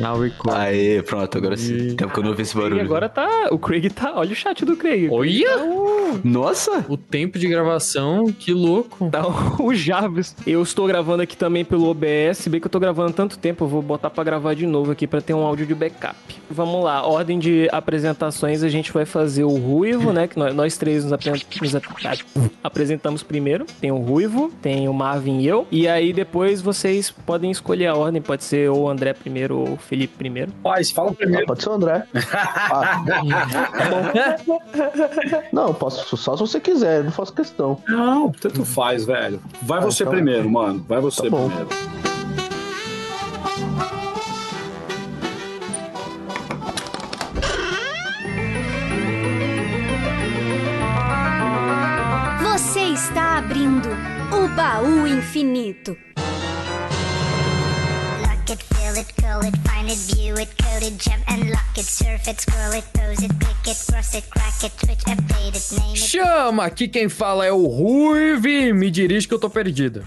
Now 0.00 0.20
record. 0.20 0.56
Aê, 0.56 1.02
pronto, 1.02 1.36
agora 1.38 1.56
sim. 1.56 1.94
Tempo 1.96 2.12
que 2.12 2.18
eu 2.18 2.22
não 2.22 2.30
ouvi 2.30 2.42
esse 2.42 2.56
E 2.56 2.60
barulho. 2.60 2.80
agora 2.80 3.08
tá. 3.08 3.48
O 3.50 3.58
Craig 3.58 3.88
tá. 3.90 4.12
Olha 4.16 4.32
o 4.32 4.34
chat 4.34 4.64
do 4.64 4.76
Craig. 4.76 5.08
Olha! 5.10 5.48
Nossa! 6.24 6.84
O 6.88 6.96
tempo 6.96 7.38
de 7.38 7.48
gravação, 7.48 8.32
que 8.32 8.52
louco. 8.52 9.08
Tá 9.10 9.24
o 9.60 9.72
Jarvis. 9.74 10.34
Eu 10.46 10.62
estou 10.62 10.86
gravando 10.86 11.22
aqui 11.22 11.36
também 11.36 11.64
pelo 11.64 11.88
OBS, 11.88 12.38
se 12.38 12.50
bem 12.50 12.60
que 12.60 12.66
eu 12.66 12.70
tô 12.70 12.80
gravando 12.80 13.12
tanto 13.12 13.38
tempo, 13.38 13.64
eu 13.64 13.68
vou 13.68 13.82
botar 13.82 14.10
pra 14.10 14.24
gravar 14.24 14.54
de 14.54 14.66
novo 14.66 14.90
aqui 14.92 15.06
pra 15.06 15.20
ter 15.20 15.34
um 15.34 15.40
áudio 15.44 15.66
de 15.66 15.74
backup. 15.74 16.16
Vamos 16.50 16.82
lá, 16.84 17.06
ordem 17.06 17.38
de 17.38 17.68
apresentações, 17.72 18.62
a 18.62 18.68
gente 18.68 18.92
vai 18.92 19.04
fazer 19.04 19.44
o 19.44 19.56
Ruivo, 19.56 20.12
né, 20.12 20.26
que 20.26 20.38
nós, 20.38 20.54
nós 20.54 20.76
três 20.76 21.04
nos, 21.04 21.12
apre- 21.12 21.42
nos 21.60 21.74
ap- 21.74 21.84
apresentamos 22.62 23.22
primeiro. 23.22 23.66
Tem 23.80 23.90
o 23.92 23.96
Ruivo, 23.98 24.50
tem 24.62 24.88
o 24.88 24.92
Marvin 24.94 25.38
e 25.40 25.46
eu. 25.48 25.66
E 25.70 25.86
aí 25.88 26.12
depois 26.12 26.60
vocês 26.60 27.10
podem 27.10 27.50
escolher 27.50 27.86
a 27.86 27.94
ordem, 27.94 28.20
pode 28.22 28.44
ser 28.44 28.70
ou 28.70 28.82
o 28.84 28.88
André 28.88 29.12
primeiro 29.12 29.56
ou 29.58 29.72
o 29.74 29.76
Felipe 29.88 30.14
primeiro. 30.18 30.52
Paz, 30.62 30.90
fala 30.90 31.10
Ah, 31.10 31.14
primeiro. 31.14 31.46
pode 31.46 31.62
ser 31.62 31.70
o 31.70 31.72
André. 31.72 32.04
Ah, 32.70 33.00
não, 35.50 35.72
posso 35.72 36.14
só 36.14 36.34
se 36.36 36.40
você 36.40 36.60
quiser, 36.60 37.02
não 37.04 37.10
faço 37.10 37.32
questão. 37.32 37.82
Não, 37.88 38.30
tanto 38.30 38.66
faz, 38.66 39.06
velho. 39.06 39.40
Vai 39.62 39.80
você 39.80 40.02
então- 40.02 40.12
primeiro, 40.12 40.50
mano. 40.50 40.84
Vai 40.86 41.00
você 41.00 41.22
Tá 41.22 41.28
primeiro. 41.36 41.68
Você 52.42 52.80
está 52.80 53.38
abrindo 53.38 53.88
o 54.32 54.48
baú 54.54 55.06
infinito. 55.06 55.96
It, 59.44 59.56
find 59.68 59.88
it, 59.90 59.98
view 60.14 60.34
it, 60.36 60.48
code 60.62 60.82
it, 60.84 60.96
jump 60.98 61.22
and 61.30 61.50
lock 61.50 61.76
it, 61.76 61.84
surf 61.84 62.26
it, 62.28 62.40
scroll 62.40 62.72
it, 62.72 62.84
pose 62.92 63.22
it, 63.22 63.32
click 63.38 63.68
it, 63.68 63.86
cross 63.86 64.14
it, 64.14 64.28
crack 64.30 64.64
it, 64.64 64.72
switch, 64.80 65.04
update 65.06 65.54
it, 65.54 65.80
name 65.80 65.92
it. 65.92 65.98
Chama! 65.98 66.64
Aqui 66.64 66.88
quem 66.88 67.08
fala 67.08 67.44
é 67.46 67.52
o 67.52 67.66
Ruive. 67.66 68.72
Me 68.72 68.90
dirige 68.90 69.28
que 69.28 69.34
eu 69.34 69.38
tô 69.38 69.50
perdido. 69.50 70.06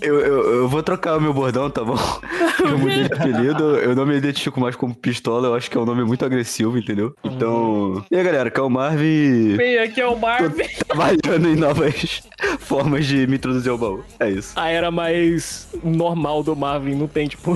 Eu, 0.00 0.20
eu, 0.20 0.54
eu 0.54 0.68
vou 0.68 0.82
trocar 0.82 1.16
o 1.16 1.20
meu 1.20 1.32
bordão, 1.32 1.70
tá 1.70 1.82
bom? 1.82 1.96
Eu 2.60 2.78
mudei 2.78 3.04
de 3.04 3.12
apelido, 3.12 3.76
eu 3.76 3.94
não 3.94 4.06
me 4.06 4.16
identifico 4.16 4.58
mais 4.60 4.74
como 4.74 4.94
pistola, 4.94 5.48
eu 5.48 5.54
acho 5.54 5.70
que 5.70 5.76
é 5.76 5.80
um 5.80 5.84
nome 5.84 6.02
muito 6.04 6.24
agressivo, 6.24 6.78
entendeu? 6.78 7.14
Então. 7.22 8.04
E 8.10 8.16
aí, 8.16 8.24
galera, 8.24 8.50
que 8.50 8.58
é 8.58 8.62
o 8.62 8.70
Marvin 8.70 9.56
Bem, 9.56 9.78
aqui 9.78 10.00
é 10.00 10.06
o 10.06 10.16
Marvin. 10.18 10.64
trabalhando 10.86 11.48
em 11.48 11.56
novas 11.56 12.22
formas 12.60 13.06
de 13.06 13.26
me 13.26 13.36
introduzir 13.36 13.70
ao 13.70 13.76
baú. 13.76 14.02
É 14.18 14.30
isso. 14.30 14.52
A 14.56 14.68
era 14.70 14.90
mais 14.90 15.68
normal 15.82 16.42
do 16.42 16.56
Marvin, 16.56 16.94
não 16.94 17.06
tem 17.06 17.28
tipo. 17.28 17.54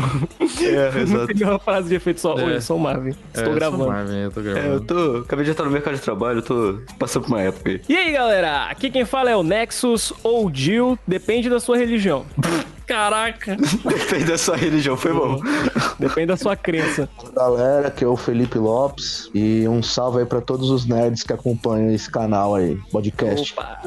É, 0.62 0.87
não 0.94 1.00
exato. 1.02 1.26
tem 1.28 1.36
nenhuma 1.36 1.58
frase 1.58 1.88
de 1.88 1.94
efeito 1.94 2.20
só. 2.20 2.38
É. 2.38 2.44
Oi, 2.44 2.54
eu 2.56 2.60
sou 2.62 2.76
o 2.76 2.80
Marvin. 2.80 3.10
Estou 3.10 3.24
É, 3.34 3.40
eu 3.40 3.44
sou 3.44 3.52
o 3.52 3.54
gravando. 3.56 3.86
Marvin, 3.88 4.16
eu 4.18 4.30
tô 4.30 4.40
É, 4.40 4.42
eu 4.42 4.54
gravando. 4.54 4.80
tô. 4.82 5.16
Acabei 5.18 5.44
de 5.44 5.50
entrar 5.50 5.64
no 5.64 5.70
mercado 5.70 5.94
de 5.94 6.00
trabalho, 6.00 6.38
eu 6.38 6.42
tô 6.42 6.78
passando 6.98 7.22
por 7.24 7.32
uma 7.32 7.42
época 7.42 7.70
aí. 7.70 7.80
E 7.88 7.96
aí, 7.96 8.12
galera? 8.12 8.66
Aqui 8.66 8.90
quem 8.90 9.04
fala 9.04 9.30
é 9.30 9.36
o 9.36 9.42
Nexus 9.42 10.12
ou 10.22 10.50
Jill, 10.52 10.98
depende 11.06 11.48
da 11.50 11.60
sua 11.60 11.76
religião. 11.76 12.24
Caraca. 12.88 13.54
Depende 13.84 14.24
da 14.24 14.38
sua 14.38 14.56
religião, 14.56 14.96
foi 14.96 15.12
bom. 15.12 15.40
Depende 15.98 16.28
da 16.28 16.36
sua 16.38 16.56
crença. 16.56 17.06
Galera, 17.36 17.90
que 17.90 18.02
é 18.02 18.06
o 18.06 18.16
Felipe 18.16 18.56
Lopes. 18.58 19.28
E 19.34 19.68
um 19.68 19.82
salve 19.82 20.20
aí 20.20 20.26
pra 20.26 20.40
todos 20.40 20.70
os 20.70 20.86
nerds 20.86 21.22
que 21.22 21.32
acompanham 21.32 21.94
esse 21.94 22.10
canal 22.10 22.54
aí, 22.54 22.76
podcast. 22.90 23.52
Opa! 23.52 23.78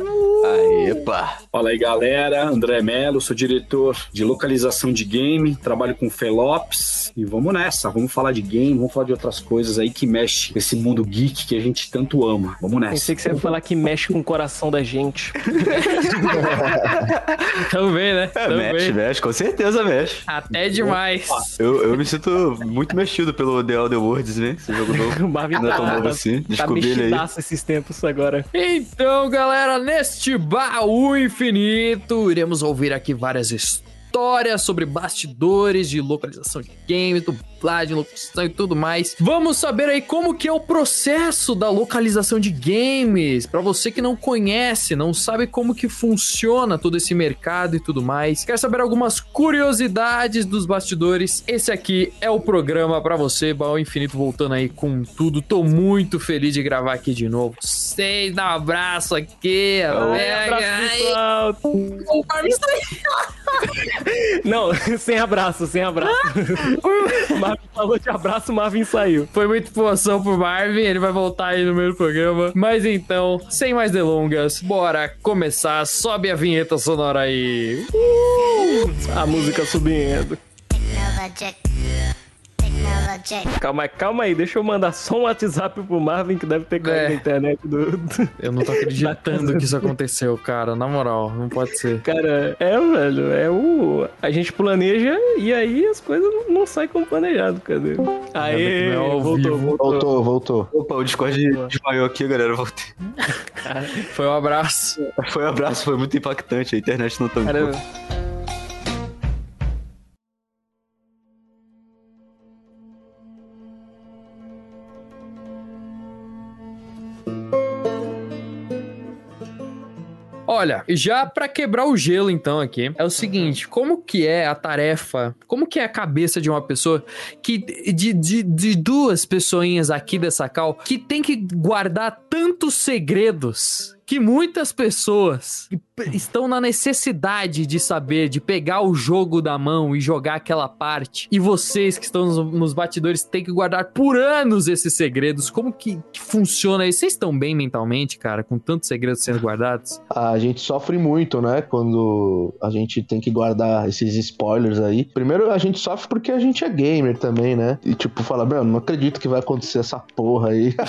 Aê, 0.43 0.95
pá. 0.95 1.37
Fala 1.51 1.69
aí, 1.69 1.77
galera. 1.77 2.43
André 2.43 2.81
Melo, 2.81 3.19
sou 3.21 3.35
diretor 3.35 3.97
de 4.11 4.23
localização 4.23 4.91
de 4.91 5.03
game, 5.03 5.55
trabalho 5.55 5.95
com 5.95 6.07
o 6.07 6.09
Felopes. 6.09 7.11
E 7.15 7.25
vamos 7.25 7.53
nessa, 7.53 7.89
vamos 7.89 8.11
falar 8.11 8.31
de 8.31 8.41
game, 8.41 8.73
vamos 8.75 8.93
falar 8.93 9.05
de 9.05 9.11
outras 9.11 9.39
coisas 9.39 9.77
aí 9.77 9.89
que 9.89 10.07
mexe 10.07 10.53
com 10.53 10.59
esse 10.59 10.75
mundo 10.75 11.03
geek 11.03 11.45
que 11.45 11.55
a 11.57 11.59
gente 11.59 11.91
tanto 11.91 12.25
ama. 12.25 12.55
Vamos 12.61 12.79
nessa. 12.79 12.93
Pensei 12.93 13.15
que 13.15 13.21
você 13.21 13.29
ia 13.29 13.37
falar 13.37 13.61
que 13.61 13.75
mexe 13.75 14.11
com 14.13 14.19
o 14.19 14.23
coração 14.23 14.71
da 14.71 14.81
gente. 14.83 15.33
Também, 17.69 18.13
né? 18.13 18.23
É, 18.23 18.27
Também. 18.27 18.73
mexe, 18.73 18.90
mexe, 18.93 19.21
com 19.21 19.31
certeza 19.31 19.83
mexe. 19.83 20.23
Até 20.27 20.69
demais. 20.69 21.29
Eu, 21.59 21.83
eu 21.83 21.97
me 21.97 22.05
sinto 22.05 22.57
muito 22.65 22.95
mexido 22.95 23.33
pelo 23.33 23.63
The 23.63 23.73
Elder 23.73 24.01
Worlds, 24.01 24.37
né? 24.37 24.55
Esse 24.57 24.73
jogo 24.73 24.93
novo. 24.95 25.27
Marvin 25.29 25.55
Não 25.55 25.71
é 25.71 25.75
tão 25.75 25.85
tá, 25.85 25.93
novo 25.95 26.07
assim. 26.07 26.41
tá 26.43 26.47
Descobri 26.49 26.89
ele 26.91 27.13
aí. 27.13 27.29
esses 27.37 27.63
tempos 27.63 28.03
agora. 28.03 28.45
Então, 28.53 29.29
galera, 29.29 29.77
neste 29.79 30.37
baú 30.37 31.15
infinito, 31.17 32.31
iremos 32.31 32.61
ouvir 32.61 32.93
aqui 32.93 33.13
várias 33.13 33.51
histórias 33.51 34.61
sobre 34.61 34.85
bastidores 34.85 35.89
de 35.89 36.01
localização 36.01 36.61
de 36.61 36.71
games, 36.87 37.23
dublagem, 37.61 37.95
locução 37.95 38.43
e 38.43 38.49
tudo 38.49 38.75
mais. 38.75 39.15
Vamos 39.19 39.57
saber 39.57 39.87
aí 39.87 40.01
como 40.01 40.33
que 40.33 40.47
é 40.47 40.51
o 40.51 40.59
processo 40.59 41.53
da 41.53 41.69
localização 41.69 42.39
de 42.39 42.49
games. 42.49 43.45
Pra 43.45 43.61
você 43.61 43.91
que 43.91 44.01
não 44.01 44.15
conhece, 44.15 44.95
não 44.95 45.13
sabe 45.13 45.45
como 45.45 45.75
que 45.75 45.87
funciona 45.87 46.79
todo 46.79 46.97
esse 46.97 47.13
mercado 47.13 47.75
e 47.75 47.79
tudo 47.79 48.01
mais. 48.01 48.43
Quer 48.43 48.57
saber 48.57 48.81
algumas 48.81 49.19
curiosidades 49.19 50.43
dos 50.45 50.65
bastidores? 50.65 51.43
Esse 51.47 51.71
aqui 51.71 52.11
é 52.19 52.29
o 52.29 52.39
programa 52.39 52.99
pra 53.01 53.15
você, 53.15 53.53
Baú 53.53 53.77
Infinito 53.77 54.17
voltando 54.17 54.55
aí 54.55 54.67
com 54.67 55.03
tudo. 55.03 55.41
Tô 55.41 55.63
muito 55.63 56.19
feliz 56.19 56.55
de 56.55 56.63
gravar 56.63 56.93
aqui 56.93 57.13
de 57.13 57.29
novo. 57.29 57.55
Vocês 57.61 58.33
dá 58.33 58.53
um 58.53 58.55
abraço 58.55 59.15
aqui. 59.15 59.81
Abraço, 59.83 61.61
Não, 64.43 64.71
sem 64.97 65.19
abraço, 65.19 65.67
sem 65.67 65.83
abraço. 65.83 66.11
Marvin 67.51 67.69
falou 67.73 67.99
de 67.99 68.09
abraço, 68.09 68.53
Marvin 68.53 68.83
saiu. 68.83 69.27
Foi 69.33 69.47
muita 69.47 69.69
informação 69.69 70.21
pro 70.21 70.37
Marvin, 70.37 70.81
ele 70.81 70.99
vai 70.99 71.11
voltar 71.11 71.47
aí 71.47 71.65
no 71.65 71.73
meio 71.73 71.91
do 71.91 71.95
programa. 71.95 72.51
Mas 72.55 72.85
então, 72.85 73.41
sem 73.49 73.73
mais 73.73 73.91
delongas, 73.91 74.61
bora 74.61 75.13
começar. 75.21 75.85
Sobe 75.85 76.31
a 76.31 76.35
vinheta 76.35 76.77
sonora 76.77 77.21
aí. 77.21 77.85
A 79.15 79.25
música 79.25 79.65
subindo. 79.65 80.37
Technologic. 80.69 81.55
Calma, 83.59 83.87
calma 83.87 84.23
aí, 84.23 84.33
deixa 84.35 84.57
eu 84.57 84.63
mandar 84.63 84.91
só 84.93 85.19
um 85.19 85.21
WhatsApp 85.23 85.81
pro 85.83 85.99
Marvin 86.01 86.37
que 86.37 86.45
deve 86.45 86.65
ter 86.65 86.79
caído 86.81 86.99
É. 87.05 87.09
na 87.09 87.13
internet 87.15 87.59
do. 87.63 87.97
do- 87.97 88.29
Eu 88.39 88.51
não 88.51 88.63
tô 88.63 88.71
acreditando 88.71 89.55
que 89.57 89.63
isso 89.63 89.77
aconteceu, 89.77 90.37
cara. 90.37 90.75
Na 90.75 90.87
moral, 90.87 91.29
não 91.31 91.47
pode 91.47 91.77
ser. 91.77 92.01
Cara, 92.01 92.55
é, 92.59 92.79
velho, 92.79 93.31
é 93.31 93.49
o. 93.49 94.07
A 94.21 94.31
gente 94.31 94.51
planeja 94.51 95.15
e 95.37 95.53
aí 95.53 95.85
as 95.85 95.99
coisas 95.99 96.27
não, 96.33 96.49
não 96.59 96.65
saem 96.65 96.87
como 96.89 97.05
planejado, 97.05 97.61
cadê? 97.61 97.95
Aê, 98.33 98.93
não 98.95 99.05
é 99.05 99.09
voltou, 99.21 99.35
vivo. 99.37 99.57
voltou. 99.57 99.91
Voltou, 99.91 100.23
voltou. 100.23 100.69
Opa, 100.73 100.95
o 100.95 101.03
Discord 101.03 101.37
desmaiou 101.67 102.05
aqui, 102.05 102.27
galera. 102.27 102.55
Voltei. 102.55 102.85
Foi 104.13 104.25
um 104.25 104.33
abraço. 104.33 104.99
Foi 105.29 105.43
um 105.43 105.47
abraço, 105.47 105.85
foi 105.85 105.95
muito 105.97 106.17
impactante. 106.17 106.75
A 106.75 106.79
internet 106.79 107.21
não 107.21 107.29
tá 107.29 107.41
Cara, 107.43 107.71
Olha, 120.53 120.83
já 120.89 121.25
pra 121.25 121.47
quebrar 121.47 121.85
o 121.85 121.95
gelo 121.95 122.29
então 122.29 122.59
aqui, 122.59 122.91
é 122.97 123.03
o 123.05 123.09
seguinte, 123.09 123.69
como 123.69 124.03
que 124.03 124.27
é 124.27 124.45
a 124.45 124.53
tarefa, 124.53 125.33
como 125.47 125.65
que 125.65 125.79
é 125.79 125.85
a 125.85 125.89
cabeça 125.89 126.41
de 126.41 126.49
uma 126.49 126.61
pessoa 126.61 127.05
que 127.41 127.57
de, 127.93 128.11
de, 128.11 128.43
de 128.43 128.75
duas 128.75 129.25
pessoinhas 129.25 129.89
aqui 129.89 130.19
dessa 130.19 130.49
cal 130.49 130.73
que 130.73 130.97
tem 130.97 131.21
que 131.21 131.37
guardar 131.37 132.19
tantos 132.29 132.73
segredos 132.73 133.95
que 134.11 134.19
muitas 134.19 134.73
pessoas 134.73 135.69
estão 136.11 136.45
na 136.45 136.59
necessidade 136.59 137.65
de 137.65 137.79
saber, 137.79 138.27
de 138.27 138.41
pegar 138.41 138.81
o 138.81 138.93
jogo 138.93 139.41
da 139.41 139.57
mão 139.57 139.95
e 139.95 140.01
jogar 140.01 140.35
aquela 140.35 140.67
parte. 140.67 141.29
E 141.31 141.39
vocês 141.39 141.97
que 141.97 142.03
estão 142.03 142.25
nos, 142.25 142.73
batidores 142.73 143.23
têm 143.23 143.41
que 143.41 143.51
guardar 143.51 143.85
por 143.85 144.17
anos 144.17 144.67
esses 144.67 144.93
segredos. 144.95 145.49
Como 145.49 145.71
que, 145.71 145.97
que 146.11 146.19
funciona 146.19 146.85
isso? 146.85 146.99
Vocês 146.99 147.13
estão 147.13 147.37
bem 147.37 147.55
mentalmente, 147.55 148.17
cara, 148.17 148.43
com 148.43 148.59
tantos 148.59 148.89
segredos 148.89 149.23
sendo 149.23 149.39
guardados? 149.39 150.01
A 150.09 150.37
gente 150.37 150.59
sofre 150.59 150.97
muito, 150.97 151.41
né? 151.41 151.61
Quando 151.61 152.53
a 152.61 152.69
gente 152.69 153.01
tem 153.01 153.21
que 153.21 153.31
guardar 153.31 153.87
esses 153.87 154.15
spoilers 154.15 154.79
aí. 154.79 155.05
Primeiro, 155.05 155.51
a 155.51 155.57
gente 155.57 155.79
sofre 155.79 156.09
porque 156.09 156.31
a 156.31 156.39
gente 156.39 156.65
é 156.65 156.69
gamer 156.69 157.17
também, 157.17 157.55
né? 157.55 157.79
E 157.85 157.93
tipo, 157.93 158.23
fala, 158.23 158.45
meu, 158.45 158.63
não 158.63 158.79
acredito 158.79 159.21
que 159.21 159.27
vai 159.27 159.39
acontecer 159.39 159.79
essa 159.79 159.99
porra 159.99 160.49
aí. 160.49 160.75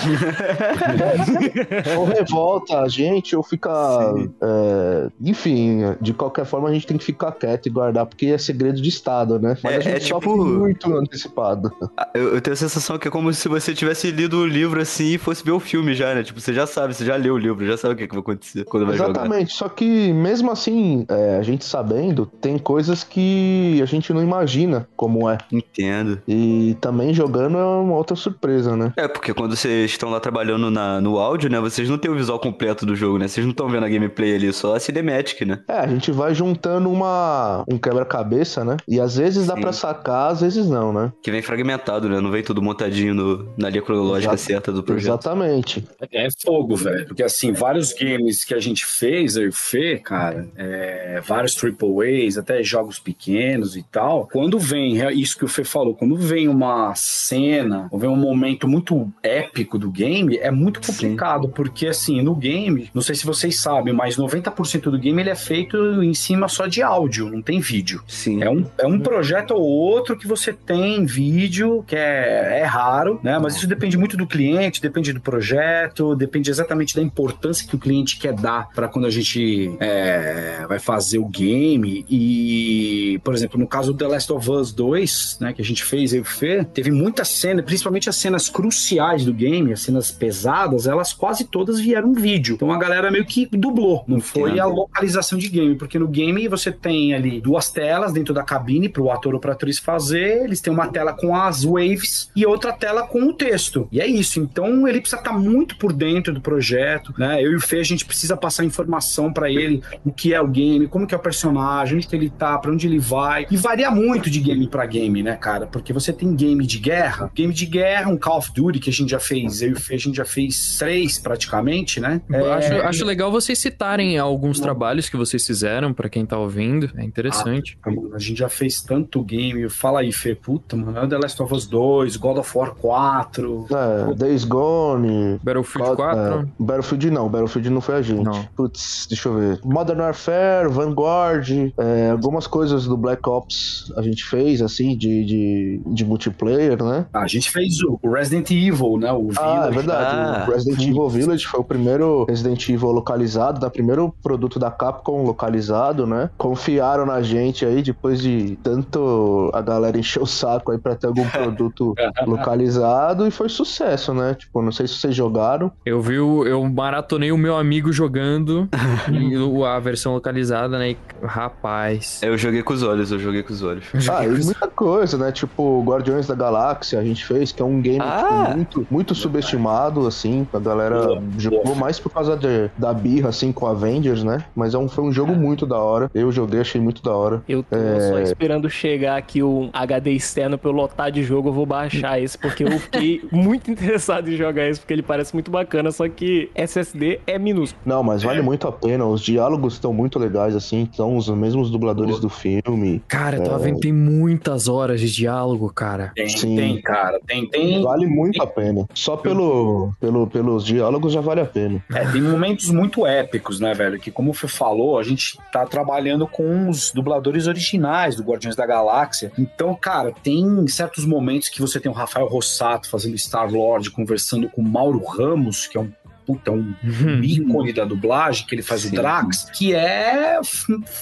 Ou 1.97 2.05
revolta 2.05 2.79
a 2.79 2.89
gente, 2.89 3.12
gente 3.13 3.35
ou 3.35 3.43
ficar. 3.43 4.13
Sim. 4.13 4.33
é, 4.41 5.07
enfim, 5.21 5.79
de 6.01 6.13
qualquer 6.13 6.45
forma 6.45 6.69
a 6.69 6.73
gente 6.73 6.85
tem 6.87 6.97
que 6.97 7.03
ficar 7.03 7.31
quieto 7.31 7.67
e 7.67 7.69
guardar, 7.69 8.05
porque 8.05 8.27
é 8.27 8.37
segredo 8.37 8.81
de 8.81 8.89
Estado, 8.89 9.39
né? 9.39 9.57
Mas 9.63 9.73
É- 9.73 9.77
a 9.77 9.79
gente 9.81 9.95
é 9.95 9.99
tipo- 10.19 10.35
muito 10.45 10.93
antecipado. 10.95 11.71
Ah, 11.97 12.09
Eu, 12.13 12.35
eu 12.35 12.41
tenho 12.41 12.53
a 12.53 12.57
sensação 12.57 12.97
que 12.97 13.07
é 13.07 13.11
como 13.11 13.33
se 13.33 13.47
você 13.47 13.73
tivesse 13.73 14.11
lido 14.11 14.37
o 14.39 14.45
livro 14.45 14.81
assim 14.81 15.13
e 15.13 15.17
fosse 15.17 15.43
ver 15.43 15.51
o 15.51 15.59
filme 15.59 15.93
já, 15.93 16.13
né? 16.13 16.23
Tipo, 16.23 16.39
você 16.39 16.53
já 16.53 16.65
sabe, 16.67 16.93
você 16.93 17.05
já 17.05 17.15
leu 17.15 17.33
o 17.35 17.37
livro, 17.37 17.65
já 17.65 17.77
sabe 17.77 17.93
o 17.93 17.97
que, 17.97 18.07
que 18.07 18.13
vai 18.13 18.21
acontecer 18.21 18.63
quando 18.65 18.85
vai 18.85 18.95
jogar. 18.97 19.11
Exatamente, 19.11 19.53
só 19.53 19.67
que 19.69 20.11
mesmo 20.13 20.51
assim, 20.51 21.05
é, 21.09 21.37
a 21.37 21.41
gente 21.43 21.65
sabendo, 21.65 22.25
tem 22.25 22.57
coisas 22.57 23.03
que 23.03 23.79
a 23.81 23.85
gente 23.85 24.13
não 24.13 24.21
imagina 24.21 24.87
como 24.95 25.29
é. 25.29 25.37
Entendo. 25.51 26.21
E 26.27 26.75
também 26.81 27.13
jogando 27.13 27.57
é 27.57 27.63
uma 27.63 27.95
outra 27.95 28.15
surpresa, 28.15 28.75
né? 28.75 28.93
É, 28.97 29.07
porque 29.07 29.33
quando 29.33 29.55
vocês 29.55 29.91
estão 29.91 30.09
lá 30.09 30.19
trabalhando 30.19 30.69
na- 30.71 30.99
no 31.01 31.17
áudio, 31.17 31.49
né? 31.49 31.59
Vocês 31.59 31.89
não 31.89 31.97
têm 31.97 32.11
o 32.11 32.15
visual 32.15 32.39
completo 32.39 32.85
do 32.85 32.92
jogo, 32.95 33.17
né? 33.17 33.27
Vocês 33.27 33.45
não 33.45 33.51
estão 33.51 33.69
vendo 33.69 33.85
a 33.85 33.89
gameplay 33.89 34.35
ali, 34.35 34.51
só 34.53 34.75
a 34.75 34.79
cinematic, 34.79 35.41
né? 35.45 35.59
É, 35.67 35.77
a 35.79 35.87
gente 35.87 36.11
vai 36.11 36.33
juntando 36.33 36.89
uma 36.91 37.63
um 37.69 37.77
quebra-cabeça, 37.77 38.63
né? 38.63 38.77
E 38.87 38.99
às 38.99 39.15
vezes 39.17 39.47
dá 39.47 39.55
Sim. 39.55 39.61
pra 39.61 39.73
sacar, 39.73 40.31
às 40.31 40.41
vezes 40.41 40.67
não, 40.67 40.91
né? 40.93 41.11
Que 41.21 41.31
vem 41.31 41.41
fragmentado, 41.41 42.09
né? 42.09 42.19
Não 42.19 42.31
vem 42.31 42.43
tudo 42.43 42.61
montadinho 42.61 43.13
no- 43.13 43.53
na 43.57 43.69
linha 43.69 43.81
cronológica 43.81 44.33
Exato. 44.33 44.49
certa 44.51 44.71
do 44.71 44.83
projeto. 44.83 45.03
Exatamente. 45.13 45.83
É 46.11 46.27
fogo, 46.43 46.75
velho. 46.75 47.07
Porque 47.07 47.23
assim, 47.23 47.51
vários 47.51 47.93
games 47.93 48.43
que 48.43 48.53
a 48.53 48.59
gente 48.59 48.85
fez, 48.85 49.35
eu 49.35 49.43
e 49.45 49.47
o 49.49 49.53
Fê, 49.53 49.97
cara, 49.97 50.47
é, 50.55 51.21
vários 51.25 51.55
triple 51.55 52.25
A's, 52.27 52.37
até 52.37 52.61
jogos 52.63 52.99
pequenos 52.99 53.75
e 53.75 53.83
tal, 53.83 54.27
quando 54.31 54.59
vem, 54.59 55.01
é 55.01 55.11
isso 55.13 55.37
que 55.37 55.45
o 55.45 55.47
Fê 55.47 55.63
falou, 55.63 55.93
quando 55.95 56.15
vem 56.17 56.47
uma 56.47 56.93
cena, 56.95 57.87
ou 57.91 57.99
vem 57.99 58.09
um 58.09 58.15
momento 58.15 58.67
muito 58.67 59.11
épico 59.21 59.77
do 59.77 59.89
game, 59.91 60.37
é 60.37 60.51
muito 60.51 60.83
Sim. 60.85 60.91
complicado, 60.91 61.49
porque 61.49 61.87
assim, 61.87 62.21
no 62.21 62.35
game, 62.35 62.82
não 62.93 63.01
sei 63.01 63.15
se 63.15 63.25
vocês 63.25 63.59
sabem, 63.59 63.93
mas 63.93 64.17
90% 64.17 64.83
do 64.83 64.97
game 64.97 65.21
ele 65.21 65.29
é 65.29 65.35
feito 65.35 66.03
em 66.03 66.13
cima 66.13 66.47
só 66.47 66.67
de 66.67 66.81
áudio, 66.81 67.29
não 67.29 67.41
tem 67.41 67.59
vídeo. 67.59 68.03
Sim. 68.07 68.43
É 68.43 68.49
um, 68.49 68.65
é 68.77 68.87
um 68.87 68.99
projeto 68.99 69.51
ou 69.51 69.61
outro 69.61 70.17
que 70.17 70.27
você 70.27 70.51
tem 70.51 71.05
vídeo, 71.05 71.83
que 71.87 71.95
é, 71.95 72.59
é 72.61 72.63
raro, 72.63 73.19
né? 73.23 73.37
Mas 73.39 73.55
isso 73.55 73.67
depende 73.67 73.97
muito 73.97 74.17
do 74.17 74.25
cliente, 74.25 74.81
depende 74.81 75.13
do 75.13 75.21
projeto, 75.21 76.15
depende 76.15 76.49
exatamente 76.49 76.95
da 76.95 77.01
importância 77.01 77.67
que 77.67 77.75
o 77.75 77.79
cliente 77.79 78.17
quer 78.17 78.33
dar 78.33 78.69
para 78.73 78.87
quando 78.87 79.05
a 79.05 79.09
gente 79.09 79.75
é, 79.79 80.65
vai 80.67 80.79
fazer 80.79 81.19
o 81.19 81.25
game. 81.25 82.05
E, 82.09 83.19
por 83.23 83.33
exemplo, 83.33 83.59
no 83.59 83.67
caso 83.67 83.93
do 83.93 83.97
The 83.97 84.07
Last 84.07 84.31
of 84.31 84.49
Us 84.49 84.73
2, 84.73 85.37
né, 85.39 85.53
que 85.53 85.61
a 85.61 85.65
gente 85.65 85.83
fez, 85.83 86.13
eu 86.13 86.21
e 86.21 86.25
Fê, 86.25 86.63
teve 86.63 86.89
muita 86.89 87.23
cena, 87.23 87.61
principalmente 87.61 88.09
as 88.09 88.15
cenas 88.15 88.49
cruciais 88.49 89.25
do 89.25 89.33
game, 89.33 89.71
as 89.71 89.81
cenas 89.81 90.11
pesadas, 90.11 90.87
elas 90.87 91.13
quase 91.13 91.45
todas 91.45 91.79
vieram 91.79 92.13
vídeo. 92.13 92.55
Então 92.55 92.72
a 92.73 92.77
galera 92.77 93.11
meio 93.11 93.25
que 93.25 93.47
dublou, 93.51 94.03
não 94.07 94.19
foi 94.19 94.59
a 94.59 94.65
localização 94.65 95.37
de 95.37 95.49
game, 95.49 95.75
porque 95.75 95.99
no 95.99 96.07
game 96.07 96.47
você 96.47 96.71
tem 96.71 97.13
ali 97.13 97.39
duas 97.41 97.69
telas 97.69 98.13
dentro 98.13 98.33
da 98.33 98.43
cabine 98.43 98.89
pro 98.89 99.09
ator 99.09 99.33
ou 99.33 99.39
pra 99.39 99.53
atriz 99.53 99.79
fazer, 99.79 100.43
eles 100.43 100.61
têm 100.61 100.73
uma 100.73 100.87
tela 100.87 101.13
com 101.13 101.35
as 101.35 101.63
waves 101.63 102.29
e 102.35 102.45
outra 102.45 102.73
tela 102.73 103.07
com 103.07 103.23
o 103.23 103.33
texto. 103.33 103.87
E 103.91 103.99
é 103.99 104.07
isso. 104.07 104.39
Então 104.39 104.87
ele 104.87 104.99
precisa 104.99 105.19
estar 105.19 105.33
muito 105.33 105.77
por 105.77 105.93
dentro 105.93 106.33
do 106.33 106.41
projeto, 106.41 107.13
né? 107.17 107.43
Eu 107.43 107.51
e 107.51 107.55
o 107.55 107.61
Fê 107.61 107.79
a 107.79 107.83
gente 107.83 108.05
precisa 108.05 108.35
passar 108.35 108.63
informação 108.63 109.31
pra 109.31 109.49
ele 109.49 109.81
o 110.05 110.11
que 110.11 110.33
é 110.33 110.41
o 110.41 110.47
game, 110.47 110.87
como 110.87 111.07
que 111.07 111.13
é 111.13 111.17
o 111.17 111.21
personagem, 111.21 111.97
onde 111.97 112.07
que 112.07 112.15
ele 112.15 112.29
tá, 112.29 112.57
pra 112.57 112.71
onde 112.71 112.87
ele 112.87 112.99
vai. 112.99 113.45
E 113.49 113.57
varia 113.57 113.89
muito 113.91 114.29
de 114.29 114.39
game 114.39 114.67
pra 114.67 114.85
game, 114.85 115.23
né, 115.23 115.35
cara? 115.35 115.67
Porque 115.67 115.93
você 115.93 116.11
tem 116.11 116.35
game 116.35 116.65
de 116.65 116.79
guerra, 116.79 117.31
game 117.33 117.53
de 117.53 117.65
guerra, 117.65 118.09
um 118.09 118.17
Call 118.17 118.37
of 118.37 118.51
Duty 118.53 118.79
que 118.79 118.89
a 118.89 118.93
gente 118.93 119.11
já 119.11 119.19
fez, 119.19 119.61
eu 119.61 119.69
e 119.69 119.73
o 119.73 119.79
Fê 119.79 119.95
a 119.95 119.99
gente 119.99 120.15
já 120.15 120.25
fez 120.25 120.77
três 120.77 121.19
praticamente, 121.19 121.99
né? 121.99 122.21
Eu 122.29 122.53
É, 122.53 122.62
Acho, 122.65 122.87
acho 122.87 123.05
legal 123.05 123.31
vocês 123.31 123.57
citarem 123.59 124.17
alguns 124.17 124.59
trabalhos 124.59 125.09
que 125.09 125.17
vocês 125.17 125.45
fizeram, 125.45 125.93
pra 125.93 126.09
quem 126.09 126.25
tá 126.25 126.37
ouvindo. 126.37 126.89
É 126.97 127.03
interessante. 127.03 127.77
Mano, 127.85 128.11
A 128.15 128.19
gente 128.19 128.37
já 128.39 128.49
fez 128.49 128.81
tanto 128.81 129.21
game. 129.23 129.69
Fala 129.69 130.01
aí, 130.01 130.11
Fê. 130.11 130.35
Puta, 130.35 130.75
mano. 130.75 130.97
É 130.97 131.07
The 131.07 131.17
Last 131.17 131.41
of 131.41 131.53
Us 131.53 131.65
2, 131.67 132.15
God 132.17 132.37
of 132.37 132.57
War 132.57 132.73
4. 132.75 133.67
É, 133.71 134.13
Days 134.15 134.43
Gone. 134.43 135.39
Battlefield 135.43 135.95
Qual- 135.95 135.97
4. 135.97 136.39
é, 136.41 136.45
Battlefield 136.59 137.11
não, 137.11 137.29
Battlefield 137.29 137.69
não 137.69 137.81
foi 137.81 137.95
a 137.95 138.01
gente. 138.01 138.23
Não. 138.23 138.43
Putz, 138.55 139.05
deixa 139.09 139.29
eu 139.29 139.35
ver. 139.35 139.59
Modern 139.63 139.99
Warfare, 140.01 140.67
Vanguard, 140.69 141.49
é, 141.77 142.09
algumas 142.11 142.47
coisas 142.47 142.85
do 142.85 142.97
Black 142.97 143.27
Ops 143.27 143.91
a 143.97 144.01
gente 144.01 144.23
fez, 144.25 144.61
assim, 144.61 144.97
de, 144.97 145.23
de, 145.25 145.81
de 145.87 146.05
multiplayer, 146.05 146.81
né? 146.83 147.05
Ah, 147.13 147.21
a 147.21 147.27
gente 147.27 147.49
fez 147.49 147.81
o 147.83 147.99
Resident 148.03 148.49
Evil, 148.51 148.97
né? 148.97 149.11
O 149.11 149.29
Ah, 149.37 149.67
é 149.67 149.69
Village. 149.69 149.75
verdade. 149.77 150.15
Ah, 150.15 150.45
o 150.47 150.51
Resident 150.51 150.81
Evil 150.81 151.09
Village 151.09 151.45
foi 151.47 151.59
o 151.59 151.63
primeiro 151.63 152.25
Resident 152.27 152.52
Evil 152.71 152.91
localizado, 152.91 153.59
né? 153.59 153.69
Primeiro 153.69 154.13
produto 154.21 154.59
da 154.59 154.69
Capcom 154.71 155.23
localizado, 155.23 156.05
né? 156.07 156.29
Confiaram 156.37 157.05
na 157.05 157.21
gente 157.21 157.65
aí, 157.65 157.81
depois 157.81 158.21
de 158.21 158.57
tanto 158.63 159.49
a 159.53 159.61
galera 159.61 159.97
encher 159.97 160.21
o 160.21 160.25
saco 160.25 160.71
aí 160.71 160.77
pra 160.77 160.95
ter 160.95 161.07
algum 161.07 161.25
produto 161.29 161.93
localizado, 162.25 163.25
e 163.27 163.31
foi 163.31 163.49
sucesso, 163.49 164.13
né? 164.13 164.33
Tipo, 164.35 164.61
não 164.61 164.71
sei 164.71 164.87
se 164.87 164.95
vocês 164.95 165.15
jogaram. 165.15 165.71
Eu 165.85 166.01
vi, 166.01 166.19
o- 166.19 166.45
eu 166.45 166.63
maratonei 166.65 167.31
o 167.31 167.37
meu 167.37 167.55
amigo 167.55 167.91
jogando 167.91 168.67
a 169.67 169.79
versão 169.79 170.13
localizada, 170.13 170.77
né? 170.77 170.91
E, 170.91 170.97
rapaz. 171.23 172.19
Eu 172.21 172.37
joguei 172.37 172.61
com 172.63 172.73
os 172.73 172.83
olhos, 172.83 173.11
eu 173.11 173.19
joguei 173.19 173.43
com 173.43 173.53
os 173.53 173.63
olhos. 173.63 173.85
Ah, 174.09 174.25
e 174.25 174.29
muita 174.43 174.67
coisa, 174.67 175.17
né? 175.17 175.31
Tipo, 175.31 175.81
Guardiões 175.83 176.27
da 176.27 176.35
Galáxia 176.35 176.99
a 176.99 177.03
gente 177.03 177.25
fez, 177.25 177.51
que 177.51 177.61
é 177.61 177.65
um 177.65 177.81
game 177.81 177.99
Ah! 178.01 178.23
tipo, 178.45 178.55
muito, 178.55 178.87
muito 178.91 179.15
subestimado, 179.15 180.05
assim. 180.07 180.47
A 180.53 180.59
galera 180.59 181.05
Boa, 181.05 181.23
jogou 181.37 181.63
boa. 181.63 181.75
mais 181.75 181.99
por 181.99 182.11
causa 182.11 182.35
de- 182.47 182.69
da 182.77 182.93
birra, 182.93 183.29
assim, 183.29 183.51
com 183.51 183.65
Avengers, 183.65 184.23
né? 184.23 184.43
Mas 184.55 184.73
é 184.73 184.77
um, 184.77 184.87
foi 184.87 185.03
um 185.03 185.11
jogo 185.11 185.33
muito 185.33 185.65
da 185.65 185.77
hora. 185.77 186.09
Eu 186.13 186.31
joguei, 186.31 186.59
achei 186.61 186.79
muito 186.79 187.01
da 187.01 187.13
hora. 187.15 187.41
Eu 187.47 187.63
tô 187.63 187.75
É. 187.75 187.99
só 188.09 188.19
esperando 188.19 188.69
chegar 188.69 189.17
aqui 189.17 189.41
o 189.41 189.69
HD 189.73 190.11
externo 190.11 190.57
pra 190.57 190.69
eu 190.69 190.73
lotar 190.73 191.11
de 191.11 191.23
jogo, 191.23 191.49
eu 191.49 191.53
vou 191.53 191.65
baixar 191.65 192.19
esse, 192.19 192.37
porque 192.37 192.63
eu 192.63 192.71
fiquei 192.79 193.21
muito 193.31 193.71
interessado 193.71 194.29
em 194.29 194.35
jogar 194.35 194.67
esse, 194.67 194.79
porque 194.79 194.93
ele 194.93 195.03
parece 195.03 195.33
muito 195.33 195.49
bacana, 195.49 195.91
só 195.91 196.07
que 196.07 196.49
SSD 196.55 197.19
é 197.25 197.37
minúsculo. 197.39 197.81
Não, 197.85 198.03
mas 198.03 198.23
vale 198.23 198.41
muito 198.41 198.67
a 198.67 198.71
pena. 198.71 199.05
Os 199.05 199.21
diálogos 199.21 199.73
estão 199.73 199.93
muito 199.93 200.19
legais, 200.19 200.55
assim. 200.55 200.87
São 200.93 201.15
os 201.17 201.29
mesmos 201.29 201.69
dubladores 201.71 202.19
do 202.19 202.29
filme. 202.29 203.01
Cara, 203.07 203.37
eu 203.37 203.43
tava 203.43 203.59
vendo, 203.59 203.79
tem 203.79 203.91
muitas 203.93 204.67
horas 204.67 204.99
de 204.99 205.11
diálogo, 205.11 205.71
cara. 205.73 206.11
Tem, 206.15 206.27
Sim. 206.29 206.55
tem, 206.55 206.81
cara. 206.81 207.19
Tem, 207.25 207.47
tem. 207.49 207.81
Vale 207.81 208.05
muito 208.05 208.41
a 208.41 208.47
pena. 208.47 208.85
Só 208.93 209.15
pelo, 209.17 209.91
pelo, 209.99 210.27
pelos 210.27 210.65
diálogos 210.65 211.13
já 211.13 211.21
vale 211.21 211.41
a 211.41 211.45
pena. 211.45 211.83
É, 211.93 212.05
tem 212.11 212.21
momentos 212.33 212.69
muito 212.69 213.05
épicos, 213.05 213.59
né, 213.59 213.73
velho? 213.73 213.99
Que, 213.99 214.11
como 214.11 214.33
você 214.33 214.47
falou, 214.47 214.97
a 214.97 215.03
gente 215.03 215.37
tá 215.51 215.65
trabalhando 215.65 216.27
com 216.27 216.69
os 216.69 216.91
dubladores 216.91 217.47
originais 217.47 218.15
do 218.15 218.23
Guardiões 218.23 218.55
da 218.55 218.65
Galáxia. 218.65 219.31
Então, 219.37 219.75
cara, 219.75 220.11
tem 220.23 220.67
certos 220.67 221.05
momentos 221.05 221.49
que 221.49 221.61
você 221.61 221.79
tem 221.79 221.91
o 221.91 221.95
Rafael 221.95 222.27
Rossato 222.27 222.89
fazendo 222.89 223.15
Star-Lord, 223.15 223.91
conversando 223.91 224.49
com 224.49 224.61
o 224.61 224.67
Mauro 224.67 225.03
Ramos, 225.03 225.67
que 225.67 225.77
é 225.77 225.81
um 225.81 225.91
puta, 226.25 226.51
um 226.51 226.73
ícone 227.21 227.73
da 227.73 227.85
dublagem, 227.85 228.45
que 228.47 228.55
ele 228.55 228.61
faz 228.61 228.81
Sim. 228.81 228.89
o 228.89 228.91
Drax, 228.91 229.45
que 229.53 229.73
é 229.73 230.39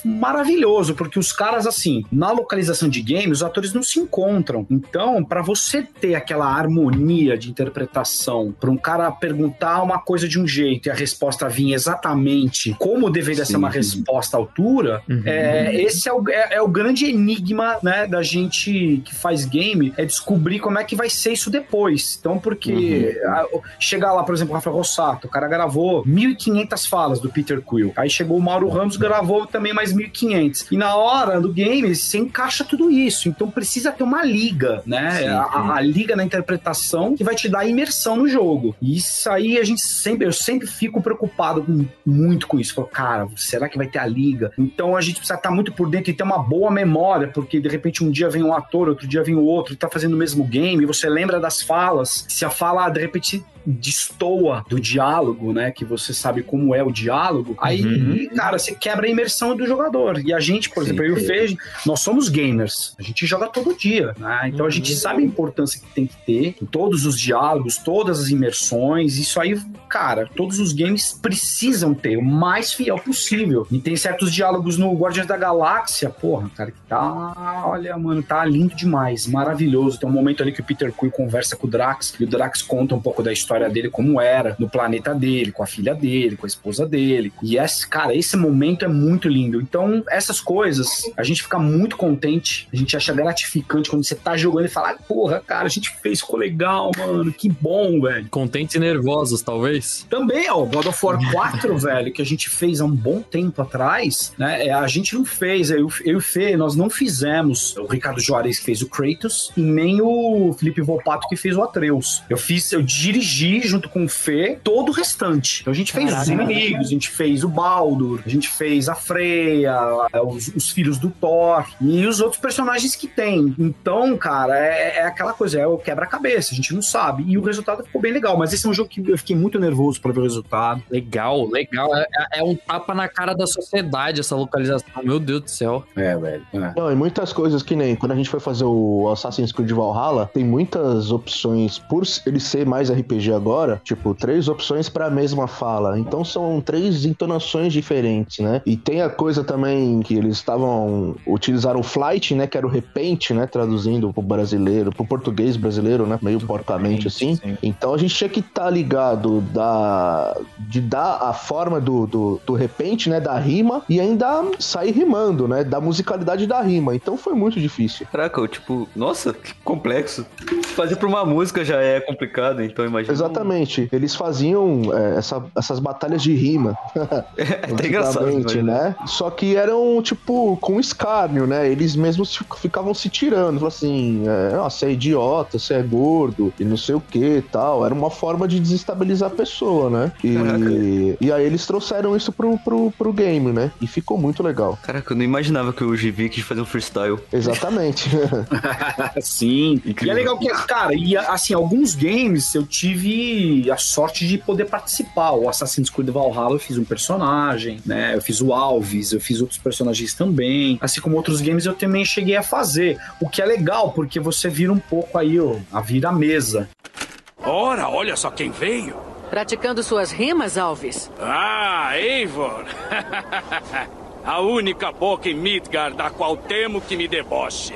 maravilhoso, 0.03 0.95
porque 0.95 1.19
os 1.19 1.31
caras, 1.31 1.65
assim, 1.67 2.03
na 2.11 2.31
localização 2.31 2.89
de 2.89 3.01
game, 3.01 3.31
os 3.31 3.43
atores 3.43 3.73
não 3.73 3.83
se 3.83 3.99
encontram. 3.99 4.65
Então, 4.69 5.23
pra 5.23 5.41
você 5.41 5.83
ter 5.83 6.15
aquela 6.15 6.45
harmonia 6.47 7.37
de 7.37 7.49
interpretação, 7.49 8.53
pra 8.59 8.69
um 8.69 8.77
cara 8.77 9.11
perguntar 9.11 9.81
uma 9.81 9.99
coisa 9.99 10.27
de 10.27 10.39
um 10.39 10.47
jeito 10.47 10.87
e 10.87 10.91
a 10.91 10.93
resposta 10.93 11.47
vir 11.49 11.73
exatamente 11.73 12.75
como 12.79 13.09
deveria 13.09 13.45
ser 13.45 13.53
Sim. 13.53 13.57
uma 13.57 13.69
resposta 13.69 14.37
à 14.37 14.39
altura, 14.39 15.01
Uhum. 15.09 15.21
é, 15.25 15.75
esse 15.81 16.07
é 16.07 16.13
o, 16.13 16.23
é- 16.29 16.55
é 16.55 16.61
o 16.61 16.67
grande 16.67 17.05
enigma, 17.05 17.77
né, 17.83 18.07
da 18.07 18.21
gente 18.21 19.01
que 19.05 19.13
faz 19.15 19.45
game, 19.45 19.93
é 19.97 20.05
descobrir 20.05 20.59
como 20.59 20.77
é 20.79 20.83
que 20.83 20.95
vai 20.95 21.09
ser 21.09 21.33
isso 21.33 21.49
depois. 21.49 22.17
Então, 22.19 22.37
porque 22.37 23.19
a- 23.25 23.45
chegar 23.79 24.13
lá, 24.13 24.23
por 24.23 24.33
exemplo, 24.35 24.51
o 24.53 24.55
Rafael 24.55 24.75
O 25.25 25.29
cara 25.29 25.47
gravou 25.47 26.03
1.500 26.05 26.87
falas 26.87 27.19
do 27.19 27.29
Peter 27.29 27.61
Quill. 27.61 27.93
Aí 27.95 28.09
chegou 28.09 28.37
o 28.37 28.41
Mauro 28.41 28.69
Ramos, 28.69 28.97
gravou 28.97 29.45
também 29.45 29.73
mais 29.73 29.93
1.500. 29.93 30.67
E 30.71 30.77
na 30.77 30.95
hora 30.95 31.39
do 31.39 31.51
game, 31.51 31.93
você 31.95 32.17
encaixa 32.17 32.63
tudo 32.63 32.89
isso. 32.89 33.27
Então 33.29 33.49
precisa 33.49 33.91
ter 33.91 34.03
uma 34.03 34.23
liga, 34.23 34.81
né? 34.85 35.11
Sim, 35.19 35.27
a, 35.27 35.41
a- 35.43 35.75
a 35.75 35.81
liga 35.81 36.15
na 36.15 36.23
interpretação 36.23 37.15
que 37.15 37.23
vai 37.23 37.35
te 37.35 37.47
dar 37.49 37.65
imersão 37.65 38.15
no 38.17 38.27
jogo. 38.27 38.75
E 38.81 38.97
isso 38.97 39.29
aí 39.29 39.57
a 39.57 39.63
gente 39.63 39.81
sempre, 39.81 40.25
eu 40.27 40.33
sempre 40.33 40.67
fico 40.67 41.01
preocupado 41.01 41.63
com- 41.63 41.85
muito 42.05 42.47
com 42.47 42.59
isso. 42.59 42.73
Falo, 42.73 42.87
cara, 42.87 43.27
será 43.35 43.67
que 43.69 43.77
vai 43.77 43.87
ter 43.87 43.99
a 43.99 44.05
liga? 44.05 44.51
Então 44.57 44.95
a 44.95 45.01
gente 45.01 45.15
precisa 45.17 45.35
estar 45.35 45.51
muito 45.51 45.71
por 45.71 45.89
dentro 45.89 46.11
e 46.11 46.13
ter 46.13 46.23
uma 46.23 46.37
boa 46.39 46.69
memória, 46.71 47.27
porque 47.27 47.59
de 47.59 47.69
repente 47.69 48.03
um 48.03 48.11
dia 48.11 48.29
vem 48.29 48.43
um 48.43 48.53
ator, 48.53 48.89
outro 48.89 49.07
dia 49.07 49.23
vem 49.23 49.35
o 49.35 49.43
outro, 49.43 49.73
e 49.73 49.77
tá 49.77 49.89
fazendo 49.89 50.13
o 50.13 50.17
mesmo 50.17 50.43
game, 50.43 50.83
e 50.83 50.85
você 50.85 51.09
lembra 51.09 51.39
das 51.39 51.61
falas. 51.61 52.25
Se 52.27 52.43
a 52.45 52.49
fala, 52.49 52.89
de 52.89 52.99
repente, 52.99 53.43
destoa 53.65 54.65
do 54.69 54.79
diálogo, 54.79 55.53
né? 55.53 55.71
Que 55.71 55.83
você 55.85 56.13
sabe 56.13 56.43
como 56.43 56.73
é 56.73 56.83
o 56.83 56.91
diálogo, 56.91 57.55
aí, 57.59 57.81
Uhum. 57.83 58.27
cara, 58.35 58.57
você 58.57 58.73
quebra 58.73 59.05
a 59.07 59.09
imersão 59.09 59.55
do 59.55 59.65
jogador. 59.65 60.19
E 60.25 60.33
a 60.33 60.39
gente, 60.39 60.69
por 60.69 60.83
Sim, 60.83 60.89
exemplo, 60.91 61.05
eu 61.05 61.17
e 61.17 61.21
o. 61.23 61.25
Fê, 61.25 61.55
nós 61.85 61.99
somos 61.99 62.29
gamers. 62.29 62.95
A 62.97 63.01
gente 63.03 63.25
joga 63.25 63.47
todo 63.47 63.75
dia, 63.77 64.15
né? 64.17 64.49
Então 64.53 64.65
a 64.65 64.69
gente 64.69 64.95
sabe 64.95 65.21
a 65.21 65.25
importância 65.25 65.79
que 65.79 65.87
tem 65.93 66.05
que 66.05 66.15
ter 66.25 66.55
em 66.61 66.65
todos 66.65 67.05
os 67.05 67.19
diálogos, 67.19 67.77
todas 67.77 68.19
as 68.19 68.29
imersões. 68.29 69.17
Isso 69.17 69.39
aí, 69.39 69.59
cara, 69.89 70.29
todos 70.35 70.59
os 70.59 70.73
games 70.73 71.17
precisam 71.21 71.93
ter 71.93 72.17
o 72.17 72.23
mais 72.23 72.73
fiel 72.73 72.97
possível. 72.97 73.67
E 73.71 73.79
tem 73.79 73.95
certos 73.95 74.31
diálogos 74.33 74.77
no 74.77 74.93
Guardiões 74.93 75.27
da 75.27 75.37
Galáxia, 75.37 76.09
porra, 76.09 76.49
cara, 76.55 76.71
que 76.71 76.79
tá, 76.87 77.63
olha, 77.65 77.97
mano, 77.97 78.21
tá 78.23 78.43
lindo 78.45 78.75
demais, 78.75 79.27
maravilhoso. 79.27 79.99
Tem 79.99 80.07
um 80.07 80.11
momento 80.11 80.41
ali 80.43 80.51
que 80.51 80.61
o 80.61 80.63
Peter 80.63 80.91
Quill 80.93 81.11
conversa 81.11 81.55
com 81.55 81.67
o 81.67 81.69
Drax, 81.69 82.13
e 82.19 82.23
o 82.23 82.27
Drax 82.27 82.61
conta 82.61 82.95
um 82.95 83.01
pouco 83.01 83.21
da 83.21 83.31
história 83.33 83.50
dele, 83.59 83.89
como 83.89 84.19
era, 84.19 84.55
no 84.59 84.69
planeta 84.69 85.13
dele, 85.13 85.51
com 85.51 85.63
a 85.63 85.67
filha 85.67 85.93
dele, 85.93 86.37
com 86.37 86.45
a 86.45 86.47
esposa 86.47 86.85
dele. 86.85 87.31
E 87.41 87.57
esse, 87.57 87.87
cara, 87.87 88.15
esse 88.15 88.35
momento 88.37 88.85
é 88.85 88.87
muito 88.87 89.27
lindo. 89.27 89.61
Então, 89.61 90.03
essas 90.09 90.39
coisas, 90.39 91.03
a 91.17 91.23
gente 91.23 91.43
fica 91.43 91.59
muito 91.59 91.97
contente, 91.97 92.67
a 92.71 92.75
gente 92.75 92.95
acha 92.95 93.13
gratificante 93.13 93.89
quando 93.89 94.03
você 94.05 94.15
tá 94.15 94.35
jogando 94.37 94.65
e 94.65 94.69
fala, 94.69 94.91
"Ah, 94.91 94.97
porra, 95.07 95.41
cara, 95.45 95.65
a 95.65 95.69
gente 95.69 95.89
fez, 96.01 96.19
ficou 96.21 96.39
legal, 96.39 96.91
mano, 96.97 97.31
que 97.31 97.49
bom, 97.49 98.01
velho. 98.01 98.27
Contentes 98.29 98.75
e 98.75 98.79
nervosos, 98.79 99.41
talvez. 99.41 100.05
Também, 100.09 100.49
ó, 100.49 100.61
o 100.61 100.65
God 100.65 100.85
of 100.87 101.05
War 101.05 101.19
4, 101.31 101.77
velho, 101.79 102.11
que 102.11 102.21
a 102.21 102.25
gente 102.25 102.49
fez 102.49 102.81
há 102.81 102.85
um 102.85 102.95
bom 102.95 103.21
tempo 103.21 103.61
atrás, 103.61 104.33
né? 104.37 104.67
é, 104.67 104.71
A 104.71 104.87
gente 104.87 105.15
não 105.15 105.25
fez, 105.25 105.69
eu, 105.71 105.89
eu 106.05 106.13
e 106.13 106.15
o 106.15 106.21
Fê, 106.21 106.55
nós 106.55 106.75
não 106.75 106.89
fizemos 106.89 107.75
o 107.77 107.85
Ricardo 107.85 108.19
Juarez 108.21 108.59
que 108.59 108.65
fez 108.65 108.81
o 108.81 108.89
Kratos 108.89 109.51
e 109.55 109.61
nem 109.61 110.01
o 110.01 110.53
Felipe 110.57 110.81
Volpato 110.81 111.27
que 111.27 111.35
fez 111.35 111.55
o 111.55 111.61
Atreus. 111.61 112.23
Eu 112.29 112.37
fiz, 112.37 112.71
eu 112.71 112.81
dirigi 112.81 113.40
junto 113.63 113.89
com 113.89 114.05
o 114.05 114.09
Fê 114.09 114.57
todo 114.63 114.89
o 114.89 114.91
restante. 114.91 115.61
Então 115.61 115.71
a 115.71 115.75
gente 115.75 115.91
fez 115.91 116.13
os 116.13 116.27
inimigos, 116.27 116.87
a 116.87 116.89
gente 116.89 117.09
fez 117.09 117.43
o 117.43 117.49
Baldur, 117.49 118.21
a 118.25 118.29
gente 118.29 118.47
fez 118.49 118.87
a 118.89 118.95
Freya, 118.95 119.77
os, 120.25 120.47
os 120.49 120.69
filhos 120.69 120.97
do 120.97 121.09
Thor 121.09 121.65
e 121.79 122.05
os 122.05 122.19
outros 122.19 122.41
personagens 122.41 122.95
que 122.95 123.07
tem. 123.07 123.55
Então, 123.57 124.17
cara, 124.17 124.57
é, 124.57 124.97
é 124.99 125.05
aquela 125.05 125.33
coisa, 125.33 125.59
é 125.59 125.67
o 125.67 125.77
quebra-cabeça, 125.77 126.53
a 126.53 126.55
gente 126.55 126.73
não 126.73 126.81
sabe. 126.81 127.23
E 127.27 127.37
o 127.37 127.41
resultado 127.43 127.83
ficou 127.83 128.01
bem 128.01 128.11
legal, 128.11 128.37
mas 128.37 128.53
esse 128.53 128.65
é 128.65 128.69
um 128.69 128.73
jogo 128.73 128.89
que 128.89 129.01
eu 129.09 129.17
fiquei 129.17 129.35
muito 129.35 129.59
nervoso 129.59 129.99
pra 130.01 130.11
ver 130.11 130.19
o 130.19 130.23
resultado. 130.23 130.81
Legal, 130.89 131.47
legal. 131.49 131.95
É, 131.95 132.01
é- 132.35 132.39
é 132.39 132.43
um 132.43 132.55
tapa 132.55 132.93
na 132.93 133.07
cara 133.07 133.33
da 133.33 133.45
sociedade 133.47 134.19
essa 134.19 134.35
localização. 134.35 134.87
Meu 135.03 135.19
Deus 135.19 135.41
do 135.41 135.49
céu. 135.49 135.83
É, 135.95 136.15
velho. 136.17 136.45
É. 136.53 136.73
Não, 136.75 136.91
e 136.91 136.95
muitas 136.95 137.33
coisas 137.33 137.61
que 137.63 137.75
nem 137.75 137.95
quando 137.95 138.11
a 138.11 138.15
gente 138.15 138.29
foi 138.29 138.39
fazer 138.39 138.63
o 138.65 139.09
Assassin's 139.09 139.51
Creed 139.51 139.71
Valhalla, 139.71 140.29
tem 140.33 140.43
muitas 140.43 141.11
opções, 141.11 141.77
por 141.79 142.03
ele 142.25 142.39
ser 142.39 142.65
mais 142.65 142.89
RPG 142.89 143.30
agora, 143.33 143.81
tipo, 143.83 144.13
três 144.13 144.47
opções 144.47 144.89
pra 144.89 145.09
mesma 145.09 145.47
fala. 145.47 145.99
Então 145.99 146.23
são 146.23 146.61
três 146.61 147.05
entonações 147.05 147.73
diferentes, 147.73 148.39
né? 148.39 148.61
E 148.65 148.75
tem 148.75 149.01
a 149.01 149.09
coisa 149.09 149.43
também 149.43 150.01
que 150.01 150.15
eles 150.15 150.37
estavam. 150.37 151.15
utilizaram 151.25 151.79
o 151.79 151.83
flight, 151.83 152.35
né? 152.35 152.47
Que 152.47 152.57
era 152.57 152.67
o 152.67 152.69
repente, 152.69 153.33
né? 153.33 153.45
Traduzindo 153.45 154.11
pro 154.13 154.21
brasileiro, 154.21 154.91
pro 154.91 155.05
português 155.05 155.57
brasileiro, 155.57 156.05
né? 156.05 156.19
Meio 156.21 156.39
porcamente 156.39 157.07
assim. 157.07 157.39
Então 157.61 157.93
a 157.93 157.97
gente 157.97 158.13
tinha 158.13 158.29
que 158.29 158.39
estar 158.39 158.69
ligado 158.69 159.41
da, 159.53 160.37
de 160.59 160.81
dar 160.81 161.17
a 161.21 161.33
forma 161.33 161.79
do, 161.79 162.05
do, 162.07 162.41
do 162.45 162.53
repente, 162.53 163.09
né? 163.09 163.19
Da 163.19 163.37
rima 163.37 163.83
e 163.89 163.99
ainda 163.99 164.43
sair 164.59 164.91
rimando, 164.91 165.47
né? 165.47 165.63
Da 165.63 165.79
musicalidade 165.79 166.45
da 166.47 166.61
rima. 166.61 166.95
Então 166.95 167.17
foi 167.17 167.33
muito 167.33 167.59
difícil. 167.59 168.07
Caraca, 168.11 168.39
eu, 168.39 168.47
tipo, 168.47 168.87
nossa, 168.95 169.33
que 169.33 169.53
complexo. 169.63 170.25
Fazer 170.75 170.95
pra 170.95 171.07
uma 171.07 171.25
música 171.25 171.63
já 171.63 171.81
é 171.81 171.99
complicado, 171.99 172.61
então 172.63 172.85
imagina. 172.85 173.13
Exatamente. 173.25 173.89
Eles 173.91 174.15
faziam 174.15 174.81
é, 174.93 175.17
essa- 175.17 175.43
essas 175.55 175.79
batalhas 175.79 176.21
de 176.21 176.33
rima. 176.33 176.77
É 177.37 177.71
até 177.73 177.87
engraçado, 177.87 178.25
mas- 178.43 178.55
né? 178.55 178.95
Só 179.05 179.29
que 179.29 179.55
eram, 179.55 180.01
tipo, 180.01 180.57
com 180.57 180.79
escárnio, 180.79 181.45
né? 181.47 181.69
Eles 181.69 181.95
mesmos 181.95 182.35
fi- 182.35 182.45
ficavam 182.57 182.93
se 182.93 183.09
tirando. 183.09 183.59
Falavam 183.59 183.67
assim, 183.67 184.23
é, 184.27 184.55
"Ah, 184.55 184.69
você 184.69 184.85
é 184.87 184.91
idiota, 184.91 185.57
você 185.57 185.75
é 185.75 185.81
gordo, 185.81 186.53
e 186.59 186.63
não 186.63 186.77
sei 186.77 186.95
o 186.95 187.01
que 187.01 187.37
e 187.37 187.41
tal. 187.41 187.85
Era 187.85 187.93
uma 187.93 188.09
forma 188.09 188.47
de 188.47 188.59
desestabilizar 188.59 189.29
a 189.31 189.33
pessoa, 189.33 189.89
né? 189.89 190.11
E, 190.23 191.17
e 191.19 191.31
aí 191.31 191.45
eles 191.45 191.65
trouxeram 191.65 192.15
isso 192.15 192.31
pro, 192.31 192.57
pro, 192.59 192.91
pro 192.91 193.13
game, 193.13 193.51
né? 193.51 193.71
E 193.81 193.87
ficou 193.87 194.17
muito 194.17 194.43
legal. 194.43 194.77
Caraca, 194.83 195.13
eu 195.13 195.17
não 195.17 195.23
imaginava 195.23 195.73
que 195.73 195.83
o 195.83 195.91
GV 195.95 196.29
quis 196.29 196.43
fazer 196.43 196.61
um 196.61 196.65
freestyle. 196.65 197.17
Exatamente. 197.31 198.09
Sim. 199.21 199.81
E 199.85 199.91
Incrível. 199.91 200.11
é 200.11 200.15
legal 200.15 200.37
que, 200.37 200.47
cara, 200.67 200.93
e 200.95 201.15
assim, 201.17 201.53
alguns 201.53 201.95
games 201.95 202.53
eu 202.55 202.65
tive 202.65 203.10
a 203.71 203.77
sorte 203.77 204.27
de 204.27 204.37
poder 204.37 204.65
participar. 204.65 205.31
O 205.31 205.49
Assassin's 205.49 205.89
Creed 205.89 206.09
Valhalla 206.09 206.55
eu 206.55 206.59
fiz 206.59 206.77
um 206.77 206.85
personagem, 206.85 207.79
né? 207.85 208.15
Eu 208.15 208.21
fiz 208.21 208.41
o 208.41 208.53
Alves, 208.53 209.11
eu 209.11 209.21
fiz 209.21 209.41
outros 209.41 209.59
personagens 209.59 210.13
também. 210.13 210.77
Assim 210.81 211.01
como 211.01 211.15
outros 211.15 211.41
games 211.41 211.65
eu 211.65 211.73
também 211.73 212.05
cheguei 212.05 212.35
a 212.35 212.43
fazer. 212.43 212.97
O 213.19 213.29
que 213.29 213.41
é 213.41 213.45
legal, 213.45 213.91
porque 213.91 214.19
você 214.19 214.49
vira 214.49 214.71
um 214.71 214.79
pouco 214.79 215.17
aí, 215.17 215.39
ó, 215.39 215.55
a 215.71 215.81
vira 215.81 216.11
mesa. 216.11 216.69
Ora, 217.43 217.89
olha 217.89 218.15
só 218.15 218.29
quem 218.29 218.51
veio. 218.51 218.95
Praticando 219.29 219.81
suas 219.81 220.11
rimas, 220.11 220.57
Alves? 220.57 221.09
Ah, 221.19 221.97
Eivor. 221.97 222.65
A 224.23 224.39
única 224.39 224.91
boca 224.91 225.27
em 225.27 225.33
Midgard 225.33 225.97
da 225.97 226.09
qual 226.11 226.37
temo 226.37 226.79
que 226.79 226.95
me 226.95 227.07
deboche. 227.07 227.73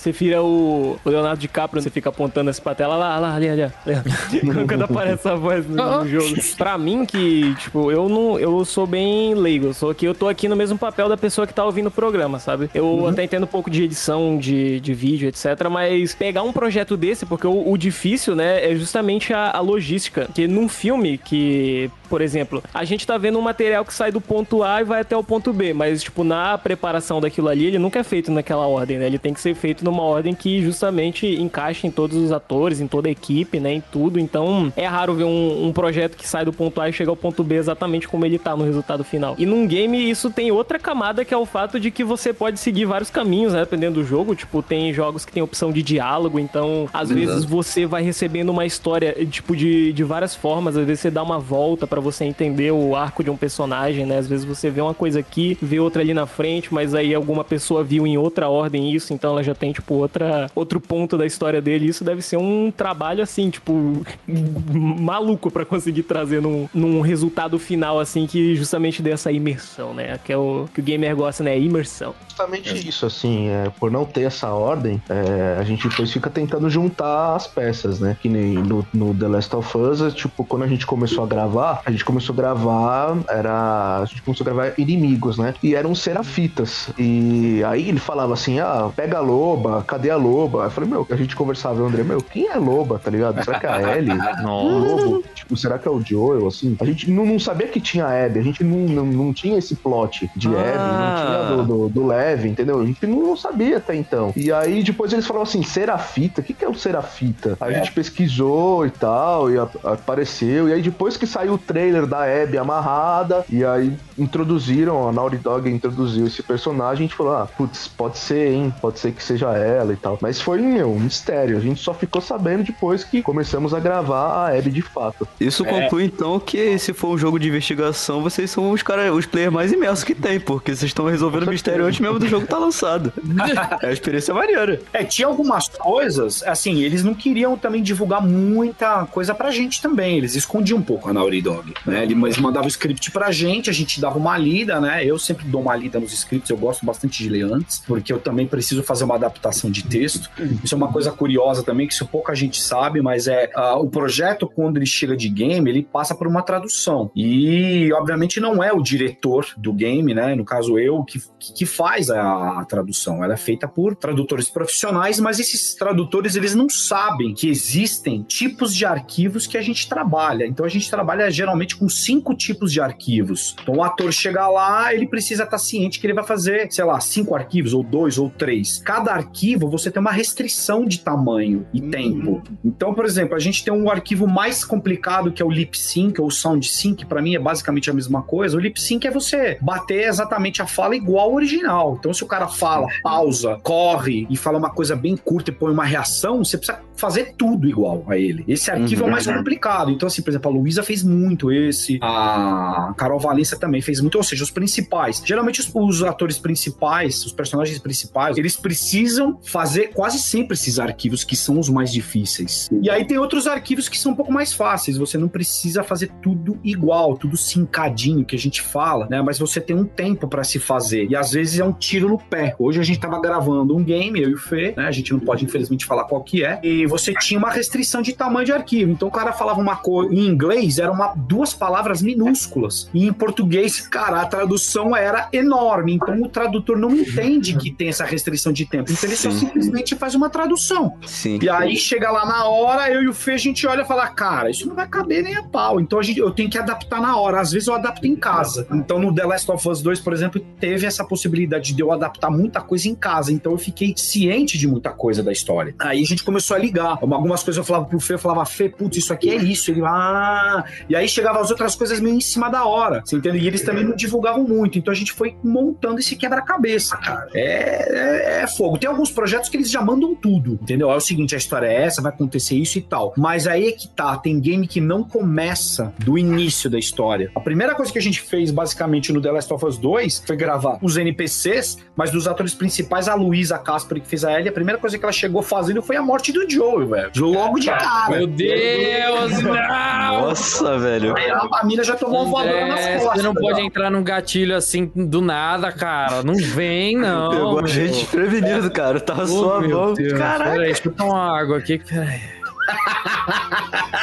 Você 0.00 0.12
vira 0.12 0.42
o, 0.42 0.98
o 1.04 1.10
Leonardo 1.10 1.38
DiCaprio, 1.38 1.82
você 1.82 1.90
fica 1.90 2.08
apontando 2.08 2.48
assim 2.48 2.62
pra 2.62 2.74
tela, 2.74 2.96
lá, 2.96 3.18
lá, 3.18 3.34
ali, 3.34 3.48
ali, 3.48 3.62
ali. 3.62 3.72
Quando 4.66 4.84
aparece 4.84 5.28
a 5.28 5.34
voz 5.34 5.68
no, 5.68 5.76
no 5.76 6.08
jogo. 6.08 6.34
Pra 6.56 6.78
mim, 6.78 7.04
que, 7.04 7.54
tipo, 7.56 7.92
eu 7.92 8.08
não. 8.08 8.38
Eu 8.38 8.64
sou 8.64 8.86
bem 8.86 9.34
leigo. 9.34 9.66
Eu 9.66 9.74
sou 9.74 9.90
aqui, 9.90 10.06
eu 10.06 10.14
tô 10.14 10.28
aqui 10.28 10.48
no 10.48 10.56
mesmo 10.56 10.78
papel 10.78 11.08
da 11.08 11.16
pessoa 11.16 11.46
que 11.46 11.52
tá 11.52 11.64
ouvindo 11.64 11.88
o 11.88 11.90
programa, 11.90 12.38
sabe? 12.38 12.70
Eu 12.74 13.06
até 13.06 13.24
entendo 13.24 13.44
um 13.44 13.48
pouco 13.48 13.70
de 13.70 13.84
edição 13.84 14.38
de, 14.38 14.80
de 14.80 14.94
vídeo, 14.94 15.28
etc. 15.28 15.68
Mas 15.70 16.14
pegar 16.14 16.42
um 16.42 16.52
projeto 16.52 16.96
desse, 16.96 17.26
porque 17.26 17.46
o, 17.46 17.70
o 17.70 17.76
difícil, 17.76 18.34
né, 18.34 18.70
é 18.70 18.74
justamente 18.74 19.34
a, 19.34 19.50
a 19.50 19.60
logística. 19.60 20.28
Que 20.34 20.48
num 20.48 20.68
filme 20.68 21.18
que. 21.18 21.90
Por 22.10 22.20
exemplo, 22.20 22.60
a 22.74 22.84
gente 22.84 23.06
tá 23.06 23.16
vendo 23.16 23.38
um 23.38 23.42
material 23.42 23.84
que 23.84 23.94
sai 23.94 24.10
do 24.10 24.20
ponto 24.20 24.64
A 24.64 24.80
e 24.80 24.84
vai 24.84 25.00
até 25.00 25.16
o 25.16 25.22
ponto 25.22 25.52
B, 25.52 25.72
mas, 25.72 26.02
tipo, 26.02 26.24
na 26.24 26.58
preparação 26.58 27.20
daquilo 27.20 27.48
ali, 27.48 27.66
ele 27.66 27.78
nunca 27.78 28.00
é 28.00 28.02
feito 28.02 28.32
naquela 28.32 28.66
ordem, 28.66 28.98
né? 28.98 29.06
Ele 29.06 29.18
tem 29.18 29.32
que 29.32 29.40
ser 29.40 29.54
feito 29.54 29.84
numa 29.84 30.02
ordem 30.02 30.34
que 30.34 30.60
justamente 30.60 31.26
encaixe 31.26 31.86
em 31.86 31.90
todos 31.90 32.16
os 32.16 32.32
atores, 32.32 32.80
em 32.80 32.88
toda 32.88 33.08
a 33.08 33.12
equipe, 33.12 33.60
né? 33.60 33.74
Em 33.74 33.80
tudo. 33.80 34.18
Então, 34.18 34.72
é 34.76 34.86
raro 34.86 35.14
ver 35.14 35.24
um, 35.24 35.66
um 35.66 35.72
projeto 35.72 36.16
que 36.16 36.26
sai 36.26 36.44
do 36.44 36.52
ponto 36.52 36.80
A 36.80 36.88
e 36.88 36.92
chega 36.92 37.10
ao 37.10 37.16
ponto 37.16 37.44
B 37.44 37.54
exatamente 37.54 38.08
como 38.08 38.26
ele 38.26 38.38
tá 38.38 38.56
no 38.56 38.64
resultado 38.64 39.04
final. 39.04 39.36
E 39.38 39.46
num 39.46 39.66
game, 39.66 40.10
isso 40.10 40.30
tem 40.30 40.50
outra 40.50 40.80
camada 40.80 41.24
que 41.24 41.32
é 41.32 41.36
o 41.36 41.46
fato 41.46 41.78
de 41.78 41.92
que 41.92 42.02
você 42.02 42.32
pode 42.32 42.58
seguir 42.58 42.86
vários 42.86 43.10
caminhos, 43.10 43.52
né? 43.52 43.60
Dependendo 43.60 44.00
do 44.00 44.04
jogo. 44.04 44.34
Tipo, 44.34 44.62
tem 44.62 44.92
jogos 44.92 45.24
que 45.24 45.32
tem 45.32 45.42
opção 45.42 45.70
de 45.70 45.82
diálogo, 45.82 46.40
então, 46.40 46.88
às 46.92 47.10
Exato. 47.10 47.26
vezes 47.26 47.44
você 47.44 47.86
vai 47.86 48.02
recebendo 48.02 48.50
uma 48.50 48.66
história, 48.66 49.14
tipo, 49.26 49.54
de, 49.54 49.92
de 49.92 50.02
várias 50.02 50.34
formas. 50.34 50.76
Às 50.76 50.86
vezes 50.86 51.00
você 51.00 51.10
dá 51.10 51.22
uma 51.22 51.38
volta 51.38 51.86
pra 52.00 52.10
você 52.10 52.24
entender 52.24 52.72
o 52.72 52.96
arco 52.96 53.22
de 53.22 53.30
um 53.30 53.36
personagem, 53.36 54.06
né? 54.06 54.18
Às 54.18 54.26
vezes 54.26 54.44
você 54.44 54.70
vê 54.70 54.80
uma 54.80 54.94
coisa 54.94 55.20
aqui, 55.20 55.56
vê 55.60 55.78
outra 55.78 56.00
ali 56.00 56.14
na 56.14 56.26
frente, 56.26 56.72
mas 56.72 56.94
aí 56.94 57.14
alguma 57.14 57.44
pessoa 57.44 57.84
viu 57.84 58.06
em 58.06 58.16
outra 58.16 58.48
ordem 58.48 58.92
isso, 58.92 59.12
então 59.12 59.32
ela 59.32 59.42
já 59.42 59.54
tem, 59.54 59.72
tipo, 59.72 59.94
outra, 59.94 60.50
outro 60.54 60.80
ponto 60.80 61.18
da 61.18 61.26
história 61.26 61.60
dele. 61.60 61.86
Isso 61.86 62.02
deve 62.02 62.22
ser 62.22 62.38
um 62.38 62.72
trabalho, 62.74 63.22
assim, 63.22 63.50
tipo, 63.50 64.02
maluco 64.26 65.50
pra 65.50 65.64
conseguir 65.64 66.04
trazer 66.04 66.40
num, 66.40 66.68
num 66.72 67.00
resultado 67.00 67.58
final, 67.58 68.00
assim, 68.00 68.26
que 68.26 68.54
justamente 68.56 69.02
dê 69.02 69.10
essa 69.10 69.30
imersão, 69.30 69.92
né? 69.92 70.18
Que 70.24 70.32
é 70.32 70.36
o 70.36 70.66
que 70.72 70.80
o 70.80 70.84
gamer 70.84 71.14
gosta, 71.14 71.44
né? 71.44 71.58
Imersão. 71.58 72.14
Justamente 72.28 72.88
isso, 72.88 73.04
assim, 73.04 73.48
é, 73.48 73.70
por 73.78 73.90
não 73.90 74.04
ter 74.04 74.22
essa 74.22 74.48
ordem, 74.48 75.02
é, 75.08 75.58
a 75.58 75.62
gente 75.62 75.86
depois 75.88 76.10
fica 76.10 76.30
tentando 76.30 76.70
juntar 76.70 77.36
as 77.36 77.46
peças, 77.46 78.00
né? 78.00 78.16
Que 78.20 78.28
nem 78.28 78.54
no, 78.54 78.86
no 78.94 79.14
The 79.14 79.28
Last 79.28 79.54
of 79.54 79.76
Us, 79.76 80.00
é, 80.00 80.10
tipo, 80.10 80.44
quando 80.44 80.62
a 80.62 80.66
gente 80.66 80.86
começou 80.86 81.24
a 81.24 81.26
gravar, 81.26 81.82
a 81.90 81.92
gente 81.92 82.04
começou 82.04 82.32
a 82.32 82.36
gravar, 82.36 83.16
era. 83.28 83.98
A 84.00 84.04
gente 84.04 84.22
começou 84.22 84.44
a 84.46 84.50
gravar 84.52 84.72
inimigos, 84.78 85.38
né? 85.38 85.54
E 85.62 85.74
eram 85.74 85.94
serafitas. 85.94 86.88
E 86.98 87.62
aí 87.66 87.88
ele 87.88 87.98
falava 87.98 88.32
assim: 88.34 88.58
ah, 88.60 88.90
pega 88.94 89.18
a 89.18 89.20
loba, 89.20 89.82
cadê 89.86 90.10
a 90.10 90.16
loba? 90.16 90.64
Eu 90.64 90.70
falei, 90.70 90.88
meu, 90.90 91.06
a 91.10 91.16
gente 91.16 91.34
conversava, 91.36 91.82
o 91.82 91.86
André, 91.86 92.02
meu, 92.02 92.20
quem 92.20 92.46
é 92.48 92.56
loba, 92.56 92.98
tá 92.98 93.10
ligado? 93.10 93.42
Será 93.44 93.58
que 93.58 93.66
é 93.66 93.68
a 93.70 93.96
Ellie? 93.98 94.18
O 94.44 94.78
lobo? 94.78 95.24
Tipo, 95.34 95.56
será 95.56 95.78
que 95.78 95.88
é 95.88 95.90
o 95.90 96.00
Joel, 96.00 96.46
assim? 96.46 96.76
A 96.80 96.84
gente 96.84 97.10
não, 97.10 97.26
não 97.26 97.38
sabia 97.38 97.66
que 97.68 97.80
tinha 97.80 98.04
a 98.06 98.26
Abby, 98.26 98.38
a 98.38 98.42
gente 98.42 98.62
não, 98.62 98.78
não, 98.78 99.06
não 99.06 99.32
tinha 99.32 99.58
esse 99.58 99.74
plot 99.74 100.30
de 100.36 100.48
Ah. 100.48 100.60
Abby, 100.60 100.94
não 100.94 101.16
tinha 101.16 101.56
do, 101.56 101.64
do, 101.64 101.88
do 101.88 102.06
Lev, 102.06 102.46
entendeu? 102.46 102.80
A 102.80 102.86
gente 102.86 103.06
não 103.06 103.36
sabia 103.36 103.78
até 103.78 103.94
então. 103.96 104.32
E 104.36 104.52
aí 104.52 104.82
depois 104.82 105.12
eles 105.12 105.26
falaram 105.26 105.42
assim, 105.44 105.62
Serafita, 105.62 106.40
o 106.40 106.44
que, 106.44 106.52
que 106.54 106.64
é 106.64 106.68
o 106.68 106.74
Serafita? 106.74 107.56
Aí 107.60 107.74
a 107.74 107.78
gente 107.78 107.92
pesquisou 107.92 108.86
e 108.86 108.90
tal, 108.90 109.50
e 109.50 109.58
a- 109.58 109.68
apareceu, 109.84 110.68
e 110.68 110.72
aí 110.72 110.82
depois 110.82 111.16
que 111.16 111.26
saiu 111.26 111.54
o 111.54 111.58
trailer 111.58 111.79
trailer 111.80 112.06
da 112.06 112.24
Abby 112.24 112.58
amarrada, 112.58 113.44
e 113.48 113.64
aí 113.64 113.92
introduziram, 114.18 115.08
a 115.08 115.12
Naughty 115.12 115.38
Dog 115.38 115.70
introduziu 115.70 116.26
esse 116.26 116.42
personagem, 116.42 117.06
a 117.06 117.08
gente 117.08 117.14
falou, 117.14 117.34
ah, 117.34 117.46
putz, 117.46 117.88
pode 117.88 118.18
ser, 118.18 118.52
hein, 118.52 118.74
pode 118.82 118.98
ser 118.98 119.12
que 119.12 119.22
seja 119.22 119.56
ela 119.56 119.94
e 119.94 119.96
tal. 119.96 120.18
Mas 120.20 120.40
foi, 120.40 120.60
meu, 120.60 120.90
um 120.90 121.00
mistério, 121.00 121.56
a 121.56 121.60
gente 121.60 121.80
só 121.80 121.94
ficou 121.94 122.20
sabendo 122.20 122.64
depois 122.64 123.02
que 123.02 123.22
começamos 123.22 123.72
a 123.72 123.80
gravar 123.80 124.46
a 124.46 124.58
Abby 124.58 124.70
de 124.70 124.82
fato. 124.82 125.26
Isso 125.40 125.64
conclui 125.64 126.04
então 126.04 126.38
que 126.38 126.78
se 126.78 126.92
for 126.92 127.08
um 127.08 127.18
jogo 127.18 127.38
de 127.38 127.48
investigação, 127.48 128.22
vocês 128.22 128.50
são 128.50 128.70
os 128.70 128.82
cara, 128.82 129.12
os 129.14 129.24
players 129.24 129.52
mais 129.52 129.72
imersos 129.72 130.04
que 130.04 130.14
tem, 130.14 130.38
porque 130.38 130.74
vocês 130.74 130.90
estão 130.90 131.06
resolvendo 131.06 131.44
o 131.44 131.50
mistério 131.50 131.86
antes 131.86 132.00
mesmo 132.00 132.18
do 132.18 132.28
jogo 132.28 132.44
estar 132.44 132.58
lançado. 132.58 133.10
é 133.80 133.86
a 133.86 133.92
experiência 133.92 134.34
maneira. 134.34 134.80
É, 134.92 135.02
tinha 135.02 135.26
algumas 135.26 135.66
coisas, 135.68 136.42
assim, 136.42 136.82
eles 136.82 137.02
não 137.02 137.14
queriam 137.14 137.56
também 137.56 137.82
divulgar 137.82 138.22
muita 138.22 139.06
coisa 139.06 139.34
pra 139.34 139.50
gente 139.50 139.80
também. 139.80 140.18
Eles 140.18 140.34
escondiam 140.34 140.78
um 140.78 140.82
pouco 140.82 141.08
a 141.08 141.12
Naughty 141.12 141.40
Dog, 141.40 141.69
né? 141.84 142.02
Eles 142.04 142.38
mandavam 142.38 142.66
o 142.66 142.68
script 142.68 143.10
pra 143.10 143.30
gente, 143.30 143.70
a 143.70 143.72
gente 143.72 144.00
dava 144.00 144.18
uma 144.18 144.36
lida, 144.36 144.80
né? 144.80 145.04
Eu 145.04 145.18
sempre 145.18 145.46
dou 145.46 145.60
uma 145.60 145.76
lida 145.76 145.98
nos 145.98 146.12
scripts, 146.12 146.50
eu 146.50 146.56
gosto 146.56 146.84
bastante 146.84 147.22
de 147.22 147.28
ler 147.28 147.44
antes, 147.44 147.82
porque 147.86 148.12
eu 148.12 148.18
também 148.18 148.46
preciso 148.46 148.82
fazer 148.82 149.04
uma 149.04 149.14
adaptação 149.14 149.70
de 149.70 149.84
texto. 149.84 150.30
Isso 150.62 150.74
é 150.74 150.76
uma 150.76 150.92
coisa 150.92 151.10
curiosa 151.10 151.62
também, 151.62 151.86
que 151.86 151.94
isso 151.94 152.06
pouca 152.06 152.34
gente 152.34 152.60
sabe, 152.60 153.00
mas 153.00 153.26
é 153.26 153.50
ah, 153.54 153.76
o 153.76 153.88
projeto, 153.88 154.48
quando 154.48 154.76
ele 154.76 154.86
chega 154.86 155.16
de 155.16 155.28
game, 155.28 155.68
ele 155.70 155.82
passa 155.82 156.14
por 156.14 156.26
uma 156.26 156.42
tradução. 156.42 157.10
E, 157.14 157.92
obviamente, 157.92 158.40
não 158.40 158.62
é 158.62 158.72
o 158.72 158.82
diretor 158.82 159.46
do 159.56 159.72
game, 159.72 160.14
né? 160.14 160.34
No 160.34 160.44
caso, 160.44 160.78
eu, 160.78 161.04
que, 161.04 161.20
que 161.54 161.66
faz 161.66 162.10
a, 162.10 162.60
a 162.60 162.64
tradução. 162.64 163.22
Ela 163.22 163.34
é 163.34 163.36
feita 163.36 163.68
por 163.68 163.94
tradutores 163.94 164.48
profissionais, 164.48 165.20
mas 165.20 165.38
esses 165.38 165.74
tradutores, 165.74 166.36
eles 166.36 166.54
não 166.54 166.68
sabem 166.68 167.34
que 167.34 167.48
existem 167.48 168.22
tipos 168.22 168.74
de 168.74 168.84
arquivos 168.84 169.46
que 169.46 169.56
a 169.56 169.62
gente 169.62 169.88
trabalha. 169.88 170.46
Então, 170.46 170.64
a 170.64 170.68
gente 170.68 170.90
trabalha 170.90 171.30
geralmente 171.30 171.59
com 171.76 171.88
cinco 171.88 172.34
tipos 172.34 172.72
de 172.72 172.80
arquivos. 172.80 173.54
Então, 173.62 173.76
o 173.76 173.82
ator 173.82 174.12
chega 174.12 174.48
lá, 174.48 174.94
ele 174.94 175.06
precisa 175.06 175.44
estar 175.44 175.58
ciente 175.58 176.00
que 176.00 176.06
ele 176.06 176.14
vai 176.14 176.24
fazer, 176.24 176.70
sei 176.70 176.84
lá, 176.84 177.00
cinco 177.00 177.34
arquivos, 177.34 177.74
ou 177.74 177.82
dois, 177.82 178.18
ou 178.18 178.30
três. 178.30 178.80
Cada 178.84 179.12
arquivo, 179.12 179.68
você 179.68 179.90
tem 179.90 180.00
uma 180.00 180.12
restrição 180.12 180.84
de 180.84 181.00
tamanho 181.00 181.66
e 181.72 181.80
tempo. 181.80 182.42
Então, 182.64 182.94
por 182.94 183.04
exemplo, 183.04 183.34
a 183.34 183.38
gente 183.38 183.64
tem 183.64 183.72
um 183.72 183.90
arquivo 183.90 184.26
mais 184.26 184.64
complicado 184.64 185.32
que 185.32 185.42
é 185.42 185.44
o 185.44 185.50
lip 185.50 185.78
sync 185.78 186.20
ou 186.20 186.30
sound 186.30 186.66
sync, 186.66 187.04
para 187.06 187.22
mim 187.22 187.34
é 187.34 187.38
basicamente 187.38 187.90
a 187.90 187.92
mesma 187.92 188.22
coisa. 188.22 188.56
O 188.56 188.60
lip 188.60 188.80
sync 188.80 189.06
é 189.06 189.10
você 189.10 189.58
bater 189.60 190.08
exatamente 190.08 190.62
a 190.62 190.66
fala 190.66 190.96
igual 190.96 191.30
ao 191.30 191.34
original. 191.34 191.96
Então, 191.98 192.12
se 192.12 192.24
o 192.24 192.26
cara 192.26 192.48
fala, 192.48 192.86
pausa, 193.02 193.58
corre 193.62 194.26
e 194.30 194.36
fala 194.36 194.58
uma 194.58 194.70
coisa 194.70 194.96
bem 194.96 195.16
curta 195.16 195.50
e 195.50 195.54
põe 195.54 195.72
uma 195.72 195.84
reação, 195.84 196.44
você 196.44 196.56
precisa 196.56 196.80
fazer 196.96 197.34
tudo 197.36 197.68
igual 197.68 198.04
a 198.08 198.16
ele. 198.16 198.44
Esse 198.46 198.70
arquivo 198.70 199.04
é 199.04 199.06
o 199.06 199.10
mais 199.10 199.26
complicado. 199.26 199.90
Então, 199.90 200.06
assim, 200.06 200.22
por 200.22 200.30
exemplo, 200.30 200.50
a 200.50 200.54
Luísa 200.54 200.82
fez 200.82 201.02
muito 201.02 201.39
esse, 201.52 202.00
a 202.02 202.92
Carol 202.96 203.20
Valença 203.20 203.56
também 203.56 203.80
fez 203.80 204.00
muito, 204.00 204.18
ou 204.18 204.24
seja, 204.24 204.42
os 204.42 204.50
principais. 204.50 205.22
Geralmente, 205.24 205.60
os, 205.60 205.70
os 205.72 206.02
atores 206.02 206.38
principais, 206.38 207.24
os 207.24 207.32
personagens 207.32 207.78
principais, 207.78 208.36
eles 208.36 208.56
precisam 208.56 209.38
fazer 209.44 209.92
quase 209.92 210.18
sempre 210.18 210.54
esses 210.54 210.78
arquivos 210.80 211.22
que 211.22 211.36
são 211.36 211.60
os 211.60 211.68
mais 211.68 211.92
difíceis. 211.92 212.68
E 212.82 212.90
aí 212.90 213.04
tem 213.04 213.18
outros 213.18 213.46
arquivos 213.46 213.88
que 213.88 213.98
são 213.98 214.12
um 214.12 214.16
pouco 214.16 214.32
mais 214.32 214.52
fáceis. 214.52 214.96
Você 214.96 215.16
não 215.16 215.28
precisa 215.28 215.84
fazer 215.84 216.10
tudo 216.22 216.58
igual, 216.64 217.16
tudo 217.16 217.36
sincadinho 217.36 218.24
que 218.24 218.34
a 218.34 218.38
gente 218.38 218.60
fala, 218.60 219.06
né? 219.08 219.22
Mas 219.22 219.38
você 219.38 219.60
tem 219.60 219.76
um 219.76 219.84
tempo 219.84 220.26
pra 220.26 220.42
se 220.42 220.58
fazer. 220.58 221.06
E 221.10 221.14
às 221.14 221.32
vezes 221.32 221.60
é 221.60 221.64
um 221.64 221.72
tiro 221.72 222.08
no 222.08 222.18
pé. 222.18 222.54
Hoje 222.58 222.80
a 222.80 222.82
gente 222.82 222.98
tava 222.98 223.20
gravando 223.20 223.76
um 223.76 223.84
game, 223.84 224.20
eu 224.20 224.30
e 224.30 224.34
o 224.34 224.38
Fê, 224.38 224.74
né? 224.76 224.86
A 224.86 224.90
gente 224.90 225.12
não 225.12 225.20
pode, 225.20 225.44
infelizmente, 225.44 225.84
falar 225.84 226.04
qual 226.04 226.22
que 226.22 226.44
é. 226.44 226.58
E 226.62 226.86
você 226.86 227.14
tinha 227.14 227.38
uma 227.38 227.50
restrição 227.50 228.02
de 228.02 228.12
tamanho 228.12 228.46
de 228.46 228.52
arquivo. 228.52 228.90
Então 228.90 229.08
o 229.08 229.10
cara 229.10 229.32
falava 229.32 229.60
uma 229.60 229.76
coisa 229.76 230.14
em 230.14 230.26
inglês, 230.26 230.78
eram 230.78 230.94
uma, 230.94 231.14
duas 231.30 231.54
palavras 231.54 232.02
minúsculas. 232.02 232.90
E 232.92 233.06
em 233.06 233.12
português, 233.12 233.80
cara, 233.86 234.20
a 234.20 234.26
tradução 234.26 234.96
era 234.96 235.28
enorme. 235.32 235.94
Então 235.94 236.20
o 236.20 236.28
tradutor 236.28 236.76
não 236.76 236.90
entende 236.90 237.56
que 237.56 237.70
tem 237.70 237.88
essa 237.88 238.04
restrição 238.04 238.52
de 238.52 238.66
tempo. 238.66 238.90
Então 238.90 239.08
ele 239.08 239.16
só 239.16 239.30
Sim. 239.30 239.38
simplesmente 239.38 239.94
faz 239.94 240.16
uma 240.16 240.28
tradução. 240.28 240.96
Sim. 241.06 241.38
E 241.40 241.48
aí 241.48 241.76
chega 241.76 242.10
lá 242.10 242.26
na 242.26 242.46
hora, 242.46 242.90
eu 242.90 243.04
e 243.04 243.08
o 243.08 243.14
Fê, 243.14 243.34
a 243.34 243.38
gente 243.38 243.64
olha 243.64 243.82
e 243.82 243.86
fala, 243.86 244.08
cara, 244.08 244.50
isso 244.50 244.66
não 244.66 244.74
vai 244.74 244.88
caber 244.88 245.22
nem 245.22 245.36
a 245.36 245.42
pau. 245.44 245.80
Então 245.80 246.00
a 246.00 246.02
gente, 246.02 246.18
eu 246.18 246.32
tenho 246.32 246.50
que 246.50 246.58
adaptar 246.58 247.00
na 247.00 247.16
hora. 247.16 247.40
Às 247.40 247.52
vezes 247.52 247.68
eu 247.68 247.74
adapto 247.74 248.04
em 248.08 248.16
casa. 248.16 248.66
Então 248.72 248.98
no 248.98 249.14
The 249.14 249.24
Last 249.24 249.48
of 249.52 249.68
Us 249.68 249.80
2, 249.80 250.00
por 250.00 250.12
exemplo, 250.12 250.44
teve 250.58 250.84
essa 250.84 251.04
possibilidade 251.04 251.72
de 251.72 251.80
eu 251.80 251.92
adaptar 251.92 252.28
muita 252.28 252.60
coisa 252.60 252.88
em 252.88 252.94
casa. 252.96 253.32
Então 253.32 253.52
eu 253.52 253.58
fiquei 253.58 253.94
ciente 253.96 254.58
de 254.58 254.66
muita 254.66 254.90
coisa 254.90 255.22
da 255.22 255.30
história. 255.30 255.76
Aí 255.78 256.02
a 256.02 256.06
gente 256.06 256.24
começou 256.24 256.56
a 256.56 256.58
ligar. 256.58 256.98
Algumas 257.00 257.44
coisas 257.44 257.58
eu 257.58 257.64
falava 257.64 257.84
pro 257.84 258.00
Fê, 258.00 258.14
eu 258.14 258.18
falava, 258.18 258.44
Fê, 258.44 258.68
putz, 258.68 258.96
isso 258.96 259.12
aqui 259.12 259.30
é 259.30 259.36
isso. 259.36 259.70
Ele, 259.70 259.82
ah. 259.84 260.64
E 260.88 260.96
aí 260.96 261.08
chegava 261.20 261.40
as 261.40 261.50
outras 261.50 261.74
coisas 261.74 262.00
meio 262.00 262.16
em 262.16 262.20
cima 262.20 262.48
da 262.48 262.64
hora. 262.64 263.02
Você 263.04 263.16
entende? 263.16 263.38
E 263.38 263.46
eles 263.46 263.62
também 263.62 263.84
não 263.84 263.94
divulgavam 263.94 264.42
muito. 264.42 264.78
Então 264.78 264.90
a 264.90 264.96
gente 264.96 265.12
foi 265.12 265.36
montando 265.44 266.00
esse 266.00 266.16
quebra-cabeça, 266.16 266.96
cara. 266.96 267.28
É, 267.34 268.40
é, 268.40 268.42
é 268.42 268.46
fogo. 268.46 268.78
Tem 268.78 268.88
alguns 268.88 269.10
projetos 269.10 269.48
que 269.48 269.56
eles 269.56 269.70
já 269.70 269.82
mandam 269.82 270.14
tudo, 270.14 270.58
entendeu? 270.62 270.90
É 270.90 270.96
o 270.96 271.00
seguinte, 271.00 271.34
a 271.34 271.38
história 271.38 271.66
é 271.66 271.82
essa, 271.82 272.00
vai 272.00 272.10
acontecer 272.10 272.56
isso 272.56 272.78
e 272.78 272.82
tal. 272.82 273.12
Mas 273.16 273.46
aí 273.46 273.68
é 273.68 273.72
que 273.72 273.86
tá, 273.88 274.16
tem 274.16 274.40
game 274.40 274.66
que 274.66 274.80
não 274.80 275.04
começa 275.04 275.92
do 275.98 276.16
início 276.16 276.70
da 276.70 276.78
história. 276.78 277.30
A 277.34 277.40
primeira 277.40 277.74
coisa 277.74 277.92
que 277.92 277.98
a 277.98 278.02
gente 278.02 278.20
fez, 278.22 278.50
basicamente, 278.50 279.12
no 279.12 279.20
The 279.20 279.30
Last 279.30 279.52
of 279.52 279.64
Us 279.64 279.76
2 279.76 280.22
foi 280.26 280.36
gravar 280.36 280.78
os 280.80 280.96
NPCs, 280.96 281.78
mas 281.94 282.10
dos 282.10 282.26
atores 282.26 282.54
principais, 282.54 283.08
a 283.08 283.14
Luísa 283.14 283.58
Casper, 283.58 284.00
que 284.00 284.08
fez 284.08 284.24
a 284.24 284.32
Ellie, 284.32 284.48
a 284.48 284.52
primeira 284.52 284.80
coisa 284.80 284.98
que 284.98 285.04
ela 285.04 285.12
chegou 285.12 285.42
fazendo 285.42 285.82
foi 285.82 285.96
a 285.96 286.02
morte 286.02 286.32
do 286.32 286.48
Joel, 286.48 286.86
velho. 286.86 287.10
Logo 287.16 287.58
de 287.58 287.66
cara. 287.66 288.10
Meu 288.16 288.26
Deus, 288.26 289.42
não! 289.42 290.22
Nossa, 290.22 290.78
velho. 290.78 291.09
Aí 291.16 291.30
a 291.30 291.40
família 291.48 291.84
já 291.84 291.96
tomou 291.96 292.24
um 292.26 292.30
voadora 292.30 292.66
nas 292.66 292.80
É, 292.80 292.94
costas. 292.98 293.16
você 293.16 293.22
não 293.22 293.34
pode 293.34 293.60
entrar 293.60 293.90
num 293.90 294.02
gatilho 294.02 294.56
assim 294.56 294.90
do 294.94 295.20
nada, 295.20 295.70
cara. 295.72 296.22
Não 296.22 296.34
vem, 296.34 296.96
não. 296.98 297.30
Pegou 297.30 297.58
a 297.60 297.66
gente 297.66 298.06
prevenido, 298.06 298.70
cara. 298.70 299.00
Tava 299.00 299.22
Oh, 299.22 299.26
só 299.26 299.56
a 299.56 299.60
meu 299.60 299.70
mão. 299.78 299.94
Deus. 299.94 300.18
Caraca. 300.18 300.50
Peraí, 300.50 300.66
deixa 300.66 300.88
eu 300.88 300.92
tomar 300.92 301.12
uma 301.12 301.38
água 301.40 301.58
aqui. 301.58 301.78
Peraí. 301.78 302.20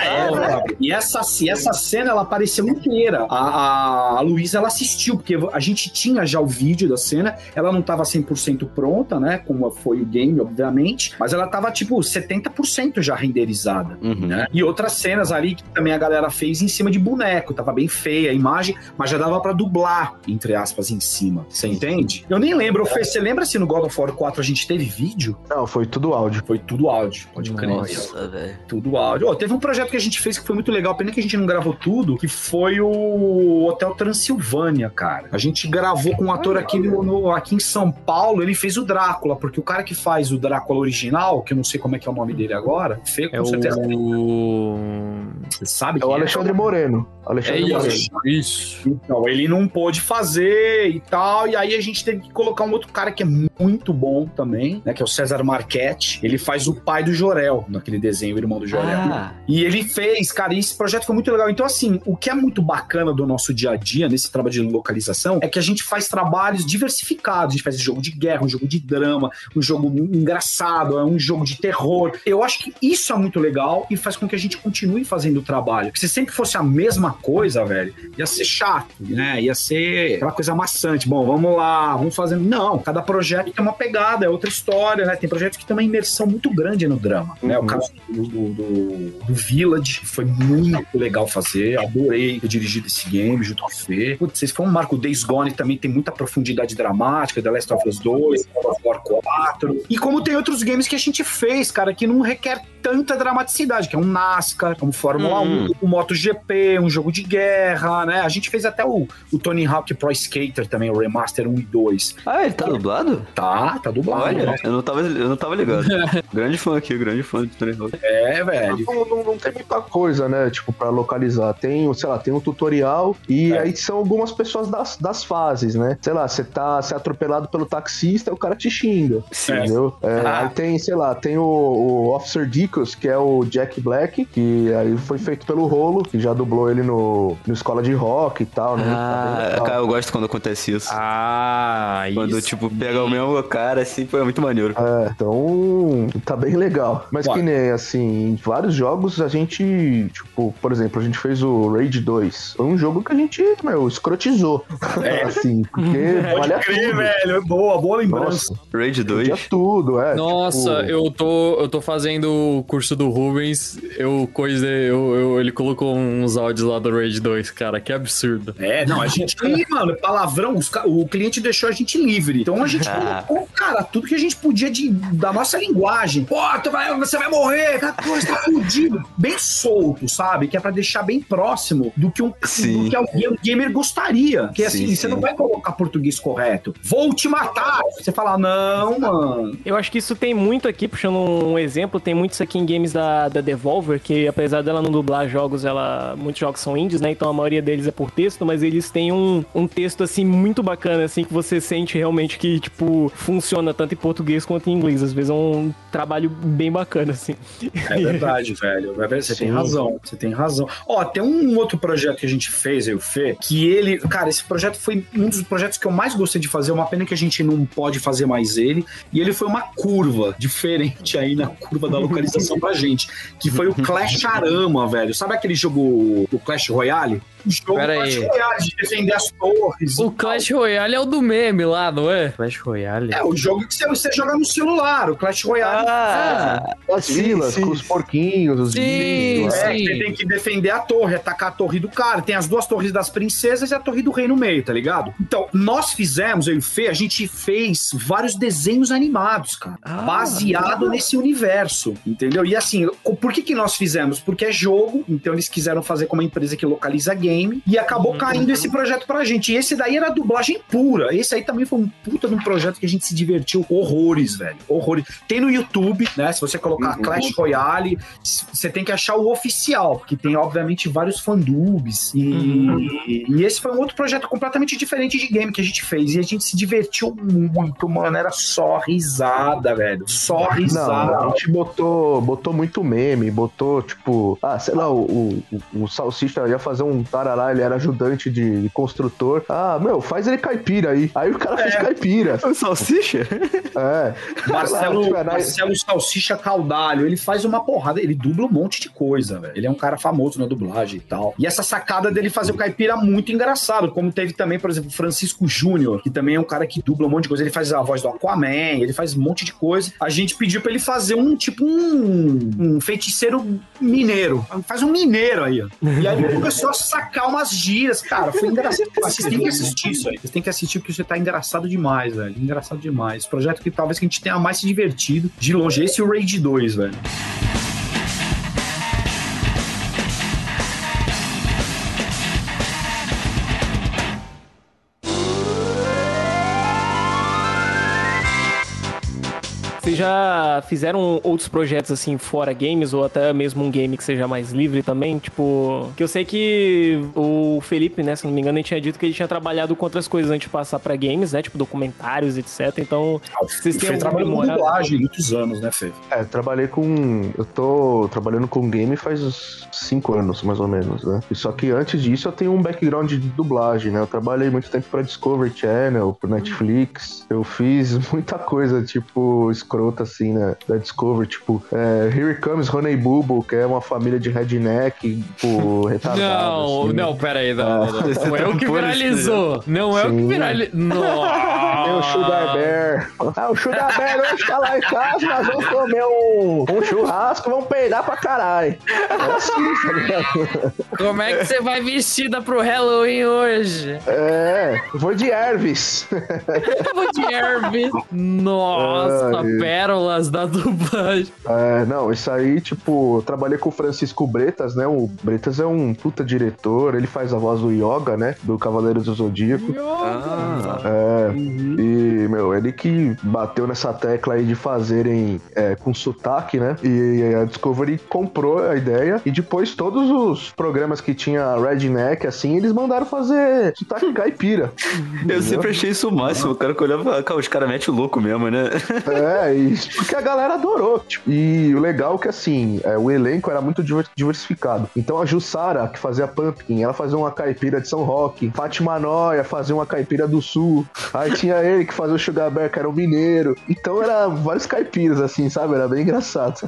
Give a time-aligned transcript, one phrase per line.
[0.01, 3.25] É, e essa, essa cena, ela apareceu inteira.
[3.29, 7.35] A, a, a Luísa, ela assistiu, porque a gente tinha já o vídeo da cena,
[7.55, 11.97] ela não tava 100% pronta, né, como foi o game, obviamente, mas ela tava, tipo,
[11.97, 14.27] 70% já renderizada, Uhum.
[14.27, 14.47] né?
[14.53, 17.87] E outras cenas ali que também a galera fez em cima de boneco, tava bem
[17.87, 22.25] feia a imagem, mas já dava pra dublar, entre aspas, em cima, você entende?
[22.29, 24.85] Eu nem lembro, Fê, você lembra se no God of War 4 a gente teve
[24.85, 25.37] vídeo?
[25.49, 26.43] Não, foi tudo áudio.
[26.45, 27.69] Foi tudo áudio, pode crer.
[27.69, 28.56] Nossa, velho.
[28.67, 29.27] Tudo áudio.
[29.29, 31.23] Ó, teve um projeto que a gente fez que foi muito legal, pena que a
[31.23, 35.27] gente não gravou tudo, que foi o Hotel Transilvânia, cara.
[35.31, 38.77] A gente gravou com um ator aqui, no, no- aqui em São Paulo, ele fez
[38.77, 41.95] o Drácula, porque o cara que faz o Drácula original, que eu não sei como
[41.95, 44.77] é que é o nome dele agora, Fê, com É certeza o.
[45.49, 47.07] você sabe É o quem Alexandre Moreno.
[47.25, 47.87] É Alexandre Moreno.
[47.87, 48.09] isso.
[48.25, 48.89] Isso.
[48.89, 52.71] Então, ele não pôde fazer e tal, e aí a gente teve que colocar um
[52.71, 53.25] outro cara que é
[53.59, 56.19] muito bom também, né, que é o César Marchetti.
[56.23, 58.99] Ele faz o pai do Jorel, naquele desenho, irmão do Jorel.
[58.99, 61.49] Ah, E ele fez, cara, e esse projeto foi muito legal.
[61.49, 64.61] Então, assim, o que é muito bacana do nosso dia a dia, nesse trabalho de
[64.61, 67.53] localização, é que a gente faz trabalhos diversificados.
[67.53, 71.45] A gente faz jogo de guerra, um jogo de drama, um jogo engraçado, um jogo
[71.45, 72.13] de terror.
[72.25, 75.37] Eu acho que isso é muito legal e faz com que a gente continue fazendo
[75.37, 75.87] o trabalho.
[75.87, 79.41] Porque se sempre fosse a mesma coisa, velho, ia ser chato, né?
[79.41, 81.07] Ia ser aquela coisa maçante.
[81.07, 82.43] Bom, vamos lá, vamos fazendo.
[82.43, 85.15] Não, cada projeto tem uma pegada, é outra história, né?
[85.15, 87.57] Tem projetos que tem uma imersão muito grande no drama, né?
[87.57, 93.09] O caso do, do, do- do Village foi muito legal fazer, adorei ter dirigido esse
[93.09, 94.15] game junto com o Fê.
[94.19, 97.87] Putz, esse foi um marco Days Gone também tem muita profundidade dramática, The Last of
[97.89, 99.83] Us 2, God of War 4.
[99.89, 103.89] E como tem outros games que a gente fez, cara, que não requer tanta dramaticidade,
[103.89, 105.67] que é um NASCAR, como Fórmula Hum.
[105.67, 108.21] 1, o MotoGP, um jogo jogo de guerra, né?
[108.21, 111.61] A gente fez até o, o Tony Hawk Pro Skater também, o Remaster 1 e
[111.61, 112.15] 2.
[112.25, 113.25] Ah, ele tá dublado?
[113.35, 114.23] Tá, tá dublado.
[114.23, 114.55] Olha, né?
[114.63, 115.85] eu não tava, eu não tava ligado.
[116.33, 117.97] grande fã aqui, grande fã de Tony Hawk.
[118.01, 118.85] É, velho.
[118.87, 120.49] Não, não- não tem muita coisa, né?
[120.49, 121.53] Tipo, pra localizar.
[121.53, 123.59] Tem, sei lá, tem um tutorial e É.
[123.59, 125.97] aí são algumas pessoas das, das fases, né?
[126.01, 129.21] Sei lá, você tá se atropelado pelo taxista, o cara te xinga.
[129.31, 129.53] Sim.
[129.53, 129.93] Entendeu?
[130.01, 130.39] É, Ah.
[130.41, 134.73] Aí tem, sei lá, tem o, o Officer Dicos, que é o Jack Black, que
[134.73, 138.45] aí foi feito pelo Rolo, que já dublou ele no, no Escola de Rock e
[138.45, 138.83] tal, né?
[138.85, 140.89] Tá Ah, cara, eu gosto quando acontece isso.
[140.91, 142.47] Ah, quando, isso.
[142.47, 144.73] tipo, pega o mesmo cara, assim, é muito maneiro.
[144.77, 147.05] É, então tá bem legal.
[147.11, 147.33] Mas Ué.
[147.35, 151.69] que nem, assim, em vários jogos a gente, tipo, por exemplo, a gente fez o
[151.71, 152.53] Raid 2.
[152.57, 154.65] Foi um jogo que a gente, meu, escrotizou.
[155.25, 155.81] assim, porque
[156.23, 156.97] Pode valha crer, tudo.
[156.97, 157.35] velho.
[157.37, 158.53] É boa, boa lembrança.
[158.53, 159.27] Nossa, Raid 2.
[159.29, 160.15] podia tudo, é.
[160.15, 165.39] Nossa, tipo, eu tô eu tô fazendo o curso do Rubens, eu coisa eu, eu-
[165.39, 168.55] ele colocou uns áudios lá do Raid 2, cara, que absurdo.
[168.59, 169.35] É, não, a gente.
[169.69, 172.41] Mano, palavrão, os o cliente deixou a gente livre.
[172.41, 173.23] Então a gente Ah.
[173.27, 176.23] colocou, cara, tudo que a gente podia de, da nossa linguagem.
[176.23, 179.03] Pô, tu vai, você vai morrer, aquela coisa, tá fudido.
[179.17, 180.47] Bem solto, sabe?
[180.47, 182.83] Que é pra deixar bem próximo do que, um, Sim.
[182.83, 184.49] do que alguém, um gamer gostaria.
[184.49, 185.13] Que assim, Sim, você sim.
[185.13, 186.73] não vai colocar português correto.
[186.83, 187.81] Vou te matar.
[187.97, 189.57] Você fala, não, mano.
[189.65, 192.65] Eu acho que isso tem muito aqui, puxando um exemplo, tem muito isso aqui em
[192.65, 197.01] games da, da Devolver, que apesar dela não dublar jogos, ela muitos jogos são indies,
[197.01, 197.11] né?
[197.11, 200.61] Então a maioria deles é por texto, mas eles têm um, um texto assim muito
[200.61, 205.01] bacana, assim, que você sente realmente que, tipo, funciona tanto em português quanto em inglês.
[205.03, 207.35] Às vezes é um trabalho bem bacana, assim.
[207.93, 209.01] É verdade, velho.
[209.01, 209.53] É Você tem Sim.
[209.53, 209.99] razão.
[210.03, 210.67] Você tem razão.
[210.87, 213.97] Ó, tem um outro projeto que a gente fez, eu o Fê, que ele.
[213.99, 216.71] Cara, esse projeto foi um dos projetos que eu mais gostei de fazer.
[216.71, 218.85] Uma pena que a gente não pode fazer mais ele.
[219.13, 223.07] E ele foi uma curva diferente aí na curva da localização pra gente.
[223.39, 225.13] Que foi o Clash Arama, velho.
[225.13, 227.21] Sabe aquele jogo, o Clash Royale?
[227.45, 228.27] O jogo Pera Clash aí.
[228.27, 229.97] Royale, de defender as torres.
[229.99, 230.11] O tal.
[230.11, 232.29] Clash Royale é o do meme lá, não é?
[232.29, 233.13] Clash Royale.
[233.13, 235.87] É, o jogo que você, você joga no celular, o Clash Royale.
[235.87, 237.61] Ah, as sim, vilas sim.
[237.61, 241.51] com os porquinhos, os Sim, bichos, É, você tem que defender a torre, atacar a
[241.51, 242.21] torre do cara.
[242.21, 245.13] Tem as duas torres das princesas e a torre do rei no meio, tá ligado?
[245.19, 249.77] Então, nós fizemos, eu e o Fê, a gente fez vários desenhos animados, cara.
[250.05, 252.45] baseado nesse universo, entendeu?
[252.45, 252.87] E assim,
[253.21, 254.19] por que que nós fizemos?
[254.19, 257.26] Porque é jogo, então eles quiseram fazer como uma empresa que localiza game
[257.65, 259.51] e acabou caindo esse projeto pra gente.
[259.53, 261.13] E esse daí era dublagem pura.
[261.15, 264.35] Esse aí também foi um puta de um projeto que a gente se divertiu horrores,
[264.35, 264.57] velho.
[264.67, 265.05] Horrores.
[265.27, 266.31] Tem no YouTube, né?
[266.31, 271.19] Se você colocar Clash Royale, você tem que achar o oficial, porque tem, obviamente, vários
[271.19, 272.13] fandubs.
[272.15, 276.15] E, e esse foi um outro projeto completamente diferente de game que a gente fez.
[276.15, 278.17] E a gente se divertiu muito, mano.
[278.17, 280.03] Era só risada, velho.
[280.07, 281.17] Só Não, risada.
[281.17, 285.87] a gente botou, botou muito meme, botou, tipo, ah, sei lá, o, o, o- o
[285.87, 289.43] Salsicha ia fazer um tarará, ele era ajudante de, construtor.
[289.49, 291.09] Ah, meu, faz ele caipira aí.
[291.15, 291.77] Aí o cara fez É.
[291.77, 292.39] caipira.
[292.43, 293.27] o Salsicha?
[293.75, 294.13] É.
[294.51, 299.39] Marcelo, lá, Marcelo Salsicha Caudalho, ele faz uma porrada, ele dubla um monte de coisa,
[299.39, 299.53] velho.
[299.55, 301.33] Ele é um cara famoso na dublagem e tal.
[301.39, 304.89] E essa sacada dele fazer o caipira é muito engraçado, como teve também, por exemplo,
[304.89, 307.43] o Francisco Júnior, que também é um cara que dubla um monte de coisa.
[307.43, 309.91] Ele faz a voz do Aquaman, ele faz um monte de coisa.
[309.99, 314.45] A gente pediu pra ele fazer um tipo um, um feiticeiro mineiro.
[314.67, 315.67] Faz um mineiro aí, ó.
[316.01, 318.31] E aí ele começou a sacar umas giras, cara.
[318.31, 318.89] Foi engraçado.
[319.01, 320.17] Vocês têm que assistir isso aí.
[320.17, 322.35] Vocês têm que assistir porque você tá engraçado demais, velho.
[322.37, 323.25] Engraçado demais.
[323.25, 325.29] Projeto que talvez que a gente tenha mais se divertido.
[325.39, 326.93] De longe, esse e o Raid 2, velho.
[339.97, 344.51] Já fizeram outros projetos assim fora games ou até mesmo um game que seja mais
[344.51, 345.19] livre também?
[345.19, 348.97] Tipo, que eu sei que o Felipe, né, se não me engano, ele tinha dito
[348.97, 352.37] que ele tinha trabalhado com outras coisas antes de passar pra games, né, tipo documentários,
[352.37, 352.77] etc.
[352.77, 355.91] Então, vocês têm Fê algum trabalhou com dublagem muitos anos, né, Fê?
[356.09, 357.31] É, trabalhei com.
[357.37, 361.19] Eu tô trabalhando com game faz uns 5 anos, mais ou menos, né?
[361.31, 363.99] Só que antes disso eu tenho um background de dublagem, né?
[363.99, 367.25] Eu trabalhei muito tempo pra Discovery Channel, pro Netflix.
[367.29, 369.49] Eu fiz muita coisa, tipo,
[369.87, 370.55] escrota assim, né?
[370.67, 375.85] Da Discovery, tipo, é, Here Comes Honey Boo que é uma família de redneck, tipo,
[375.87, 376.21] retardado.
[376.21, 376.93] Não, assim.
[376.93, 378.01] não, pera aí, não, não, não.
[378.01, 379.63] Você Não é o que viralizou.
[379.65, 380.27] Não é o que Sim.
[380.27, 380.71] viralizou.
[380.77, 383.11] Tem o Sugar Bear.
[383.35, 387.49] Ah, o Sugar Bear hoje tá lá em casa, nós vamos comer um, um churrasco,
[387.49, 388.77] vamos peidar pra caralho.
[388.87, 390.73] É assim, tá ligado?
[390.97, 393.99] Como é que você vai vestida pro Halloween hoje?
[394.07, 396.07] É, vou de Ervis.
[396.11, 397.91] Eu vou de Hermes.
[398.11, 399.57] Nossa, Ai.
[399.77, 401.31] Pérolas da dublagem.
[401.47, 404.87] É, não, isso aí, tipo, trabalhei com o Francisco Bretas, né?
[404.87, 408.35] O Bretas é um puta diretor, ele faz a voz do Yoga, né?
[408.43, 409.73] Do Cavaleiros do Zodíaco.
[409.79, 416.59] Ah, É, e, meu, ele que bateu nessa tecla aí de fazerem é, com sotaque,
[416.59, 416.75] né?
[416.83, 422.57] E a Discovery comprou a ideia e depois todos os programas que tinha Redneck, assim,
[422.57, 424.71] eles mandaram fazer sotaque caipira.
[425.27, 426.51] eu sempre achei isso o máximo.
[426.51, 428.69] O cara que olhava e falava, "Cara, os caras metem o louco mesmo, né?
[429.07, 430.99] É, e porque a galera adorou.
[430.99, 434.89] tipo, e o legal é que, assim, é, o elenco era muito diver- diversificado.
[434.95, 438.51] Então a Jussara, que fazia Pumpkin, ela fazia uma caipira de São Roque.
[438.53, 440.85] Fátima Noia fazia uma caipira do Sul.
[441.13, 443.55] Aí tinha ele que fazia o Sugar Bear, que era o mineiro.
[443.69, 445.75] Então era vários caipiras, assim, sabe?
[445.75, 446.61] Era bem engraçado.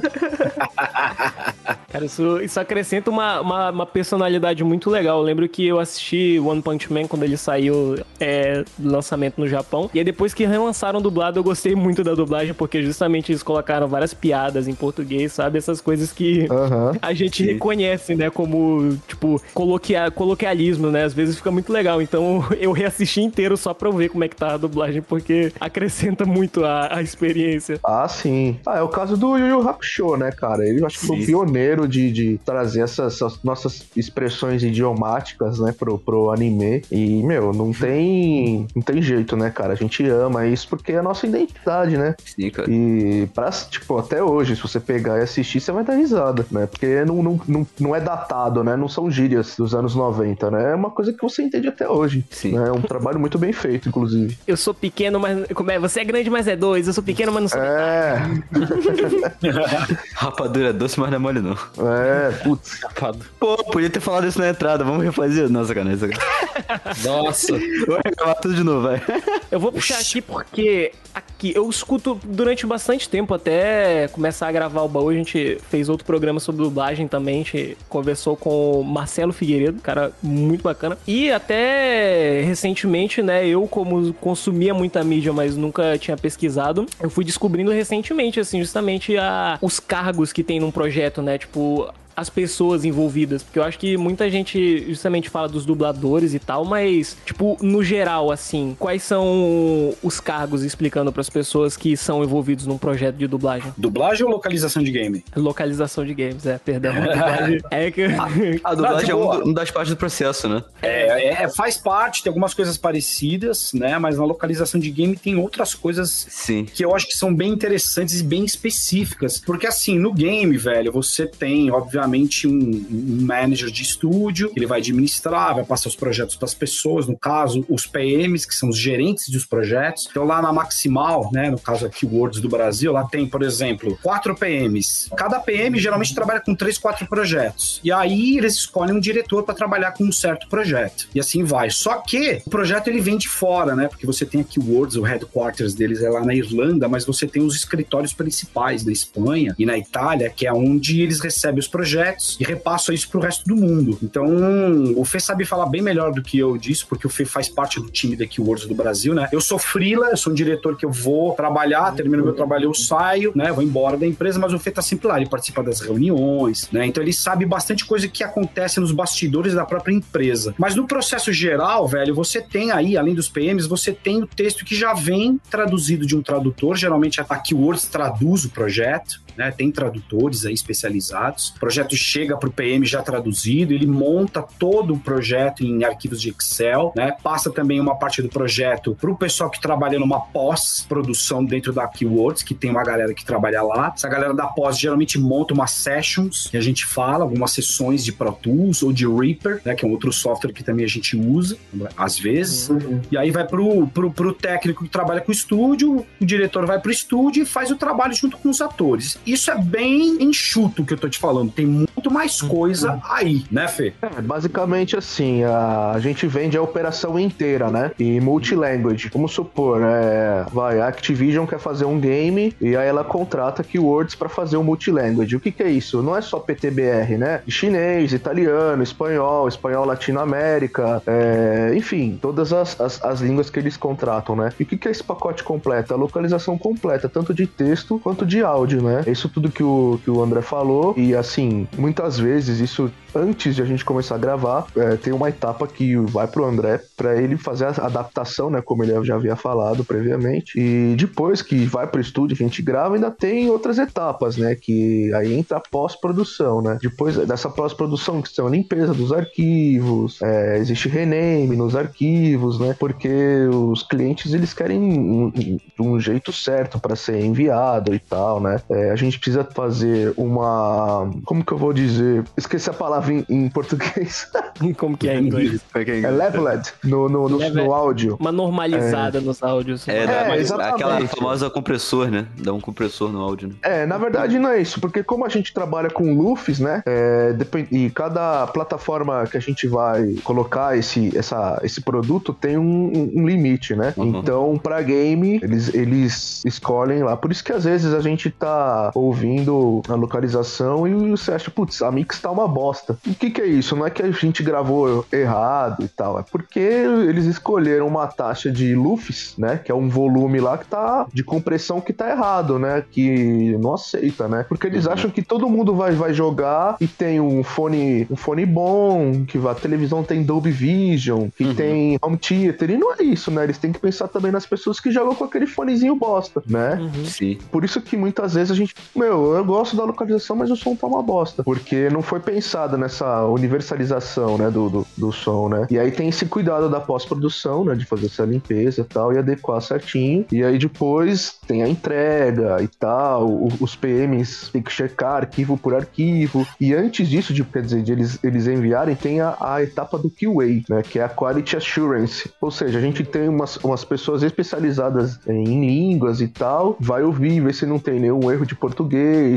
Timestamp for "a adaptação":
247.66-248.50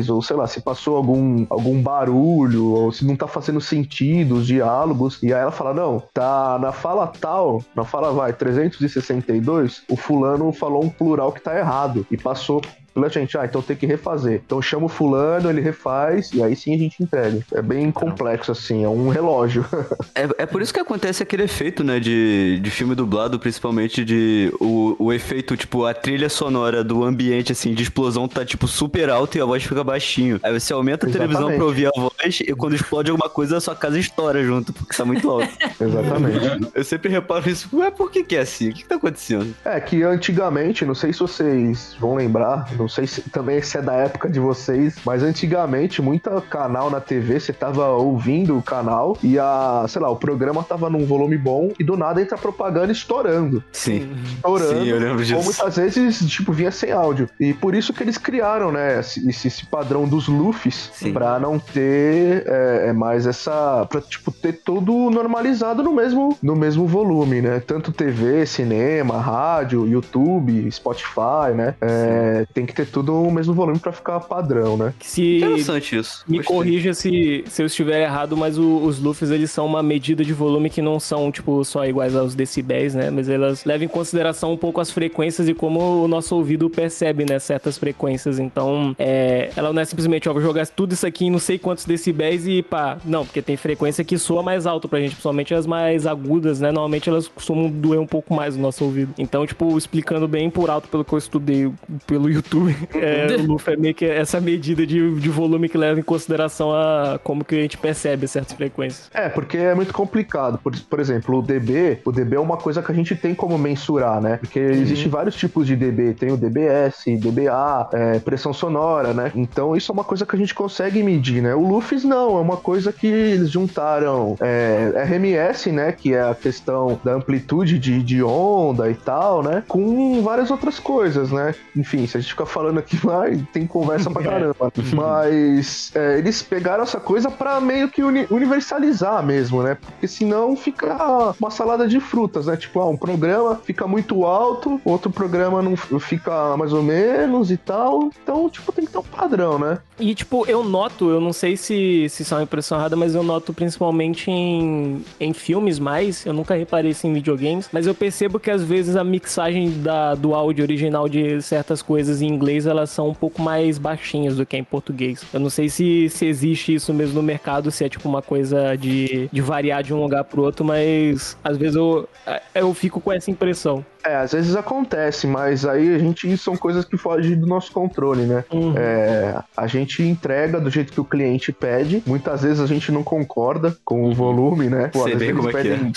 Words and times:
ou 0.10 0.22
sei 0.22 0.36
lá, 0.36 0.48
se 0.48 0.62
passou 0.62 0.98
algum, 0.98 1.46
algum 1.50 1.82
barulho, 1.82 2.68
ou 2.72 2.92
se 2.92 3.06
não 3.06 3.16
tá 3.16 3.28
fazendo 3.28 3.62
sentido 3.62 4.36
os 4.36 4.48
diálogos. 4.48 5.22
E 5.22 5.34
aí 5.34 5.42
ela 5.42 5.52
fala: 5.52 5.74
não, 5.74 6.02
tá 6.14 6.58
na 6.60 6.72
fala 6.72 7.08
tal, 7.08 7.64
na 7.76 7.84
fala 7.84 8.12
vai 8.12 8.34
362, 8.34 9.84
o 9.90 9.96
fulano 9.96 10.52
falou 10.52 10.84
um 10.84 10.90
plural 10.90 11.32
que 11.32 11.42
tá 11.42 11.58
errado 11.58 12.06
e 12.12 12.18
passou 12.18 12.62
pela 12.94 13.10
gente, 13.10 13.38
ah, 13.38 13.46
então 13.46 13.62
tem 13.62 13.76
que 13.76 13.86
refazer. 13.86 14.42
Então 14.46 14.62
chama 14.62 14.86
o 14.86 14.90
fulano, 14.90 15.50
ele 15.50 15.62
refaz 15.62 16.32
e 16.34 16.44
aí 16.44 16.56
sim 16.56 16.74
a 16.76 16.78
gente 16.78 17.02
entrega. 17.02 17.40
É 17.54 17.62
bem 17.62 17.92
complexo 17.92 18.52
assim, 18.52 18.84
é 18.84 18.90
um 18.90 19.10
relógio. 19.10 19.66
é, 20.14 20.44
é 20.44 20.46
por 20.46 20.62
isso 20.62 20.74
que 20.74 20.80
acontece 20.80 21.24
aquele 21.24 21.44
efeito, 21.44 21.84
né, 21.84 22.00
de, 22.00 22.60
de 22.62 22.72
filme 22.72 22.96
dublado, 22.96 23.40
principalmente 23.40 24.06
de 24.06 24.54
o, 24.60 24.96
o 25.00 25.14
efeito, 25.14 25.58
tipo, 25.58 25.86
a 25.86 25.94
trilha 25.94 26.30
sonora 26.30 26.84
do 26.84 27.04
ambiente, 27.04 27.52
assim, 27.52 27.74
de 27.74 27.84
explosão 27.84 28.28
tá, 28.28 28.46
tipo, 28.46 28.68
super 28.68 29.10
alto 29.10 29.38
e 29.38 29.42
a 29.42 29.46
voz 29.46 29.64
fica 29.64 29.84
baixinho. 29.84 30.40
Aí 30.44 30.58
você 30.58 30.74
aumenta 30.74 31.06
a 31.06 31.10
Exatamente. 31.10 31.36
televisão 31.36 31.58
pra 31.58 31.66
ouvir 31.66 31.88
a 31.88 31.92
voz 31.96 32.40
e 32.42 32.54
quando 32.56 32.76
explode 32.76 33.10
alguma 33.10 33.30
coisa, 33.30 33.58
a 33.58 33.62
sua 33.62 33.76
casa 33.76 34.00
estoura 34.00 34.44
junto, 34.44 34.72
porque 34.72 34.96
tá 34.96 35.04
muito 35.04 35.30
alto. 35.30 35.50
Exatamente. 35.80 36.72
Eu 36.74 36.84
sempre 36.84 37.10
reparo 37.10 37.50
isso, 37.50 37.70
ué, 37.74 37.92
por 37.92 38.12
que 38.12 38.24
que 38.24 38.36
é 38.36 38.42
assim? 38.42 38.70
O 38.70 38.74
que, 38.74 38.84
que 38.84 38.88
tá 38.88 38.96
acontecendo? 38.96 39.54
É 39.66 39.80
que 39.80 40.04
antigamente, 40.04 40.86
não 40.86 40.96
sei 40.96 41.12
se 41.12 41.20
vocês 41.20 41.96
vão 42.00 42.16
lembrar, 42.16 42.68
não 42.84 42.90
sei 42.90 43.08
se 43.08 43.22
também 43.30 43.62
se 43.62 43.78
é 43.78 43.82
da 43.82 43.94
época 43.94 44.30
de 44.30 44.40
vocês, 44.40 44.96
mas 45.06 45.24
antigamente, 45.24 46.02
muita 46.02 46.42
canal 46.42 46.90
na 46.90 47.00
TV, 47.00 47.40
você 47.40 47.54
tava 47.54 47.88
ouvindo 47.90 48.58
o 48.58 48.62
canal 48.62 49.18
e 49.24 49.40
a, 49.40 49.86
sei 49.88 50.02
lá, 50.02 50.10
o 50.10 50.18
programa 50.18 50.64
tava 50.64 50.90
num 50.90 51.06
volume 51.06 51.38
bom 51.38 51.72
e 51.80 51.84
do 51.84 51.96
nada 51.96 52.22
entra 52.22 52.38
propaganda 52.38 52.92
estourando. 52.92 53.64
Sim. 53.72 54.12
Estourando. 54.36 54.82
Sim, 54.82 54.88
eu 54.88 55.00
lembro 55.00 55.24
disso. 55.24 55.38
Ou 55.38 55.44
muitas 55.44 55.78
vezes, 55.78 56.20
tipo, 56.30 56.52
vinha 56.52 56.72
sem 56.72 56.92
áudio. 56.92 57.30
E 57.40 57.54
por 57.54 57.74
isso 57.74 57.94
que 57.94 58.04
eles 58.04 58.18
criaram, 58.18 58.72
né, 58.72 59.00
esse, 59.00 59.26
esse 59.30 59.66
padrão 59.66 60.06
dos 60.06 60.28
LUFs 60.28 60.92
pra 61.14 61.40
não 61.40 61.58
ter 61.58 62.44
é, 62.46 62.90
é, 62.90 62.94
mais 62.94 63.26
essa. 63.26 63.86
pra, 63.90 64.02
tipo, 64.02 64.30
ter 64.30 64.62
tudo 64.64 65.10
normalizado 65.10 65.82
no 65.82 65.94
mesmo, 65.94 66.38
no 66.44 66.56
mesmo 66.56 66.86
volume, 66.86 67.42
né? 67.42 67.62
Tanto 67.66 67.94
TV, 67.94 68.46
cinema, 68.46 69.22
rádio, 69.22 69.88
YouTube, 69.88 70.70
Spotify, 70.70 71.54
né? 71.56 71.76
É, 71.80 72.46
tem 72.54 72.66
que 72.66 72.73
ter 72.74 72.88
tudo 72.88 73.14
o 73.22 73.32
mesmo 73.32 73.54
volume 73.54 73.80
para 73.80 73.92
ficar 73.92 74.20
padrão, 74.22 74.78
né? 74.78 74.94
Se 75.02 75.38
Interessante 75.38 75.98
isso. 75.98 76.24
Me 76.28 76.38
Gostei. 76.38 76.56
corrija 76.56 76.94
se, 76.94 77.44
se 77.48 77.62
eu 77.62 77.66
estiver 77.66 78.02
errado, 78.04 78.36
mas 78.36 78.58
o, 78.58 78.78
os 78.78 79.00
LUFs 79.00 79.30
eles 79.32 79.52
são 79.52 79.66
uma 79.66 79.84
medida 79.84 80.24
de 80.24 80.34
volume 80.34 80.70
que 80.70 80.82
não 80.82 81.00
são, 81.00 81.32
tipo, 81.32 81.64
só 81.64 81.86
iguais 81.86 82.16
aos 82.16 82.36
decibéis, 82.36 82.94
né? 82.96 83.10
Mas 83.10 83.30
elas 83.30 83.66
levam 83.66 83.86
em 83.86 83.88
consideração 83.88 84.54
um 84.54 84.58
pouco 84.58 84.82
as 84.82 84.92
frequências 84.92 85.48
e 85.48 85.54
como 85.54 86.04
o 86.04 86.08
nosso 86.08 86.36
ouvido 86.36 86.70
percebe, 86.70 87.26
né? 87.30 87.40
Certas 87.40 87.78
frequências. 87.78 88.40
Então, 88.40 88.96
é, 88.98 89.52
ela 89.56 89.72
não 89.74 89.82
é 89.82 89.86
simplesmente, 89.86 90.28
ó, 90.30 90.34
vou 90.34 90.42
jogar 90.42 90.66
tudo 90.68 90.94
isso 90.94 91.06
aqui 91.06 91.26
em 91.26 91.32
não 91.32 91.40
sei 91.40 91.58
quantos 91.58 91.86
decibéis 91.86 92.48
e 92.48 92.62
pá. 92.62 92.98
Não, 93.06 93.26
porque 93.26 93.42
tem 93.42 93.58
frequência 93.58 94.04
que 94.04 94.18
soa 94.18 94.42
mais 94.42 94.66
alto 94.66 94.88
pra 94.88 95.00
gente, 95.00 95.12
principalmente 95.12 95.54
as 95.54 95.66
mais 95.66 96.06
agudas, 96.08 96.60
né? 96.60 96.72
Normalmente 96.72 97.10
elas 97.10 97.28
costumam 97.28 97.70
doer 97.70 98.00
um 98.00 98.08
pouco 98.08 98.34
mais 98.34 98.56
no 98.56 98.62
nosso 98.62 98.84
ouvido. 98.84 99.14
Então, 99.18 99.46
tipo, 99.46 99.78
explicando 99.78 100.28
bem 100.28 100.50
por 100.50 100.70
alto 100.70 100.88
pelo 100.88 101.04
que 101.04 101.14
eu 101.14 101.18
estudei 101.18 101.72
pelo 102.06 102.30
YouTube, 102.30 102.63
é, 102.94 103.36
o 103.40 103.46
Luffy 103.46 103.74
é 103.74 103.78
meio 103.78 103.94
que 103.94 104.06
essa 104.06 104.40
medida 104.40 104.86
de, 104.86 105.20
de 105.20 105.30
volume 105.30 105.70
que 105.70 105.78
leva 105.78 106.00
em 106.00 106.04
consideração 106.04 106.74
a 106.74 107.20
como 107.24 107.44
que 107.44 107.56
a 107.56 107.62
gente 107.62 107.78
percebe 107.78 108.28
certas 108.28 108.54
frequências. 108.54 109.10
É, 109.14 109.30
porque 109.30 109.58
é 109.58 109.76
muito 109.76 109.94
complicado. 109.94 110.58
Por, 110.58 110.78
por 110.80 111.00
exemplo, 111.00 111.40
o 111.40 111.42
DB, 111.42 112.00
o 112.06 112.12
DB 112.12 112.36
é 112.36 112.40
uma 112.40 112.58
coisa 112.58 112.82
que 112.82 112.92
a 112.92 112.96
gente 112.96 113.16
tem 113.16 113.34
como 113.34 113.58
mensurar, 113.58 114.22
né? 114.22 114.38
Porque 114.38 114.60
uhum. 114.60 114.72
existe 114.72 115.08
vários 115.08 115.36
tipos 115.36 115.68
de 115.68 115.76
DB. 115.76 116.14
Tem 116.14 116.32
o 116.32 116.38
DBS, 116.38 117.06
DBA, 117.20 117.90
é, 117.94 118.20
pressão 118.20 118.54
sonora, 118.54 119.14
né? 119.14 119.32
Então 119.36 119.76
isso 119.76 119.92
é 119.92 119.94
uma 119.94 120.04
coisa 120.04 120.26
que 120.26 120.36
a 120.36 120.40
gente 120.40 120.54
consegue 120.54 121.02
medir, 121.04 121.42
né? 121.42 121.56
O 121.56 121.68
Lufis 121.68 122.04
não, 122.04 122.38
é 122.38 122.42
uma 122.42 122.58
coisa 122.58 122.92
que 122.92 123.08
eles 123.08 123.50
juntaram 123.50 124.36
é, 124.40 125.04
RMS, 125.06 125.72
né? 125.72 125.92
Que 125.92 126.14
é 126.14 126.22
a 126.22 126.36
questão 126.36 127.00
da 127.04 127.14
amplitude 127.14 127.80
de, 127.80 128.02
de 128.02 128.24
onda 128.24 128.90
e 128.90 128.96
tal, 128.96 129.44
né? 129.44 129.64
Com 129.68 130.22
várias 130.22 130.52
outras 130.52 130.80
coisas, 130.80 131.32
né? 131.32 131.56
Enfim, 131.76 132.06
se 132.08 132.18
a 132.18 132.20
gente 132.20 132.32
ficar 132.32 132.46
falando 132.54 132.78
aqui, 132.78 132.98
mas 133.04 133.42
tem 133.52 133.66
conversa 133.68 134.10
pra 134.10 134.22
caramba. 134.24 134.72
Mas 134.94 135.92
é, 135.96 136.18
eles 136.20 136.42
pegaram 136.42 136.84
essa 136.84 137.00
coisa 137.00 137.30
pra 137.30 137.60
meio 137.60 137.90
que 137.90 138.04
uni- 138.04 138.28
universalizar 138.30 139.24
mesmo, 139.26 139.64
né? 139.64 139.76
Porque 139.82 140.08
senão 140.08 140.56
fica 140.56 141.34
uma 141.40 141.50
salada 141.52 141.88
de 141.88 142.00
frutas, 142.00 142.46
né? 142.46 142.56
Tipo, 142.56 142.80
ah, 142.82 142.90
um 142.90 142.98
programa 142.98 143.60
fica 143.64 143.88
muito 143.88 144.26
alto, 144.26 144.80
outro 144.86 145.12
programa 145.12 145.62
não 145.62 145.76
fica 146.00 146.56
mais 146.58 146.72
ou 146.74 146.84
menos 146.84 147.52
e 147.52 147.58
tal. 147.58 148.10
Então, 148.24 148.50
tipo, 148.50 148.72
tem 148.72 148.86
que 148.86 148.92
ter 148.92 148.98
um 149.00 149.04
padrão, 149.04 149.58
né? 149.60 149.80
E, 150.00 150.14
tipo, 150.16 150.46
eu 150.48 150.64
noto, 150.64 151.10
eu 151.10 151.22
não 151.22 151.32
sei 151.34 151.56
se, 151.56 152.08
se 152.10 152.24
isso 152.24 152.34
é 152.34 152.38
uma 152.38 152.44
impressão 152.44 152.78
errada, 152.78 152.96
mas 152.96 153.14
eu 153.16 153.24
noto 153.24 153.54
principalmente 153.54 154.30
em, 154.30 155.04
em 155.20 155.34
filmes 155.34 155.78
mais, 155.80 156.26
eu 156.26 156.34
nunca 156.34 156.56
reparei 156.56 156.92
isso 156.92 157.06
em 157.08 157.14
videogames, 157.14 157.70
mas 157.72 157.86
eu 157.88 157.94
percebo 157.94 158.40
que 158.40 158.50
às 158.50 158.64
vezes 158.64 158.96
a 158.96 159.04
mixagem 159.04 159.70
da, 159.82 160.16
do 160.16 160.34
áudio 160.34 160.64
original 160.64 161.08
de 161.08 161.42
certas 161.42 161.82
coisas 161.82 162.22
em 162.22 162.33
inglês, 162.34 162.66
elas 162.66 162.90
são 162.90 163.10
um 163.10 163.14
pouco 163.14 163.42
mais 163.42 163.78
baixinhas 163.78 164.38
do 164.38 164.46
que 164.46 164.58
em 164.58 164.64
português. 164.64 165.24
Eu 165.34 165.40
não 165.40 165.50
sei 165.50 165.70
se, 165.70 166.10
se 166.10 166.26
existe 166.26 166.74
isso 166.74 166.94
mesmo 166.94 167.16
no 167.16 167.24
mercado, 167.24 167.72
se 167.72 167.84
é 167.84 167.90
tipo 167.90 168.08
uma 168.08 168.22
coisa 168.22 168.76
de, 168.76 169.30
de 169.32 169.42
variar 169.42 169.84
de 169.84 169.94
um 169.94 170.02
lugar 170.02 170.24
pro 170.24 170.44
outro, 170.44 170.66
mas 170.66 171.38
às 171.44 171.58
vezes 171.58 171.76
eu, 171.76 172.08
eu 172.54 172.74
fico 172.74 173.00
com 173.00 173.12
essa 173.12 173.30
impressão. 173.32 173.86
É, 174.06 174.18
às 174.18 174.34
vezes 174.34 174.54
acontece, 174.56 175.26
mas 175.26 175.66
aí 175.66 175.96
a 175.96 175.98
gente 175.98 176.36
são 176.38 176.58
coisas 176.58 176.84
que 176.84 176.98
fogem 176.98 177.40
do 177.40 177.48
nosso 177.48 177.72
controle, 177.72 178.24
né? 178.24 178.44
Uhum. 178.52 178.74
É, 178.76 179.42
a 179.56 179.66
gente 179.66 180.04
entrega 180.04 180.60
do 180.60 180.70
jeito 180.70 180.92
que 180.92 181.00
o 181.00 181.06
cliente 181.06 181.54
pede. 181.54 182.04
Muitas 182.06 182.42
vezes 182.42 182.60
a 182.60 182.66
gente 182.66 182.92
não 182.92 183.02
concorda 183.02 183.78
com 183.86 184.04
o 184.04 184.14
volume, 184.14 184.68
né? 184.68 184.90
Pô, 184.92 185.04
Sei 185.04 185.14
às 185.14 185.20
bem 185.20 185.34
vezes 185.34 185.36
como 185.38 185.50
é 185.50 185.62
que 185.62 185.70
pedem 185.70 185.92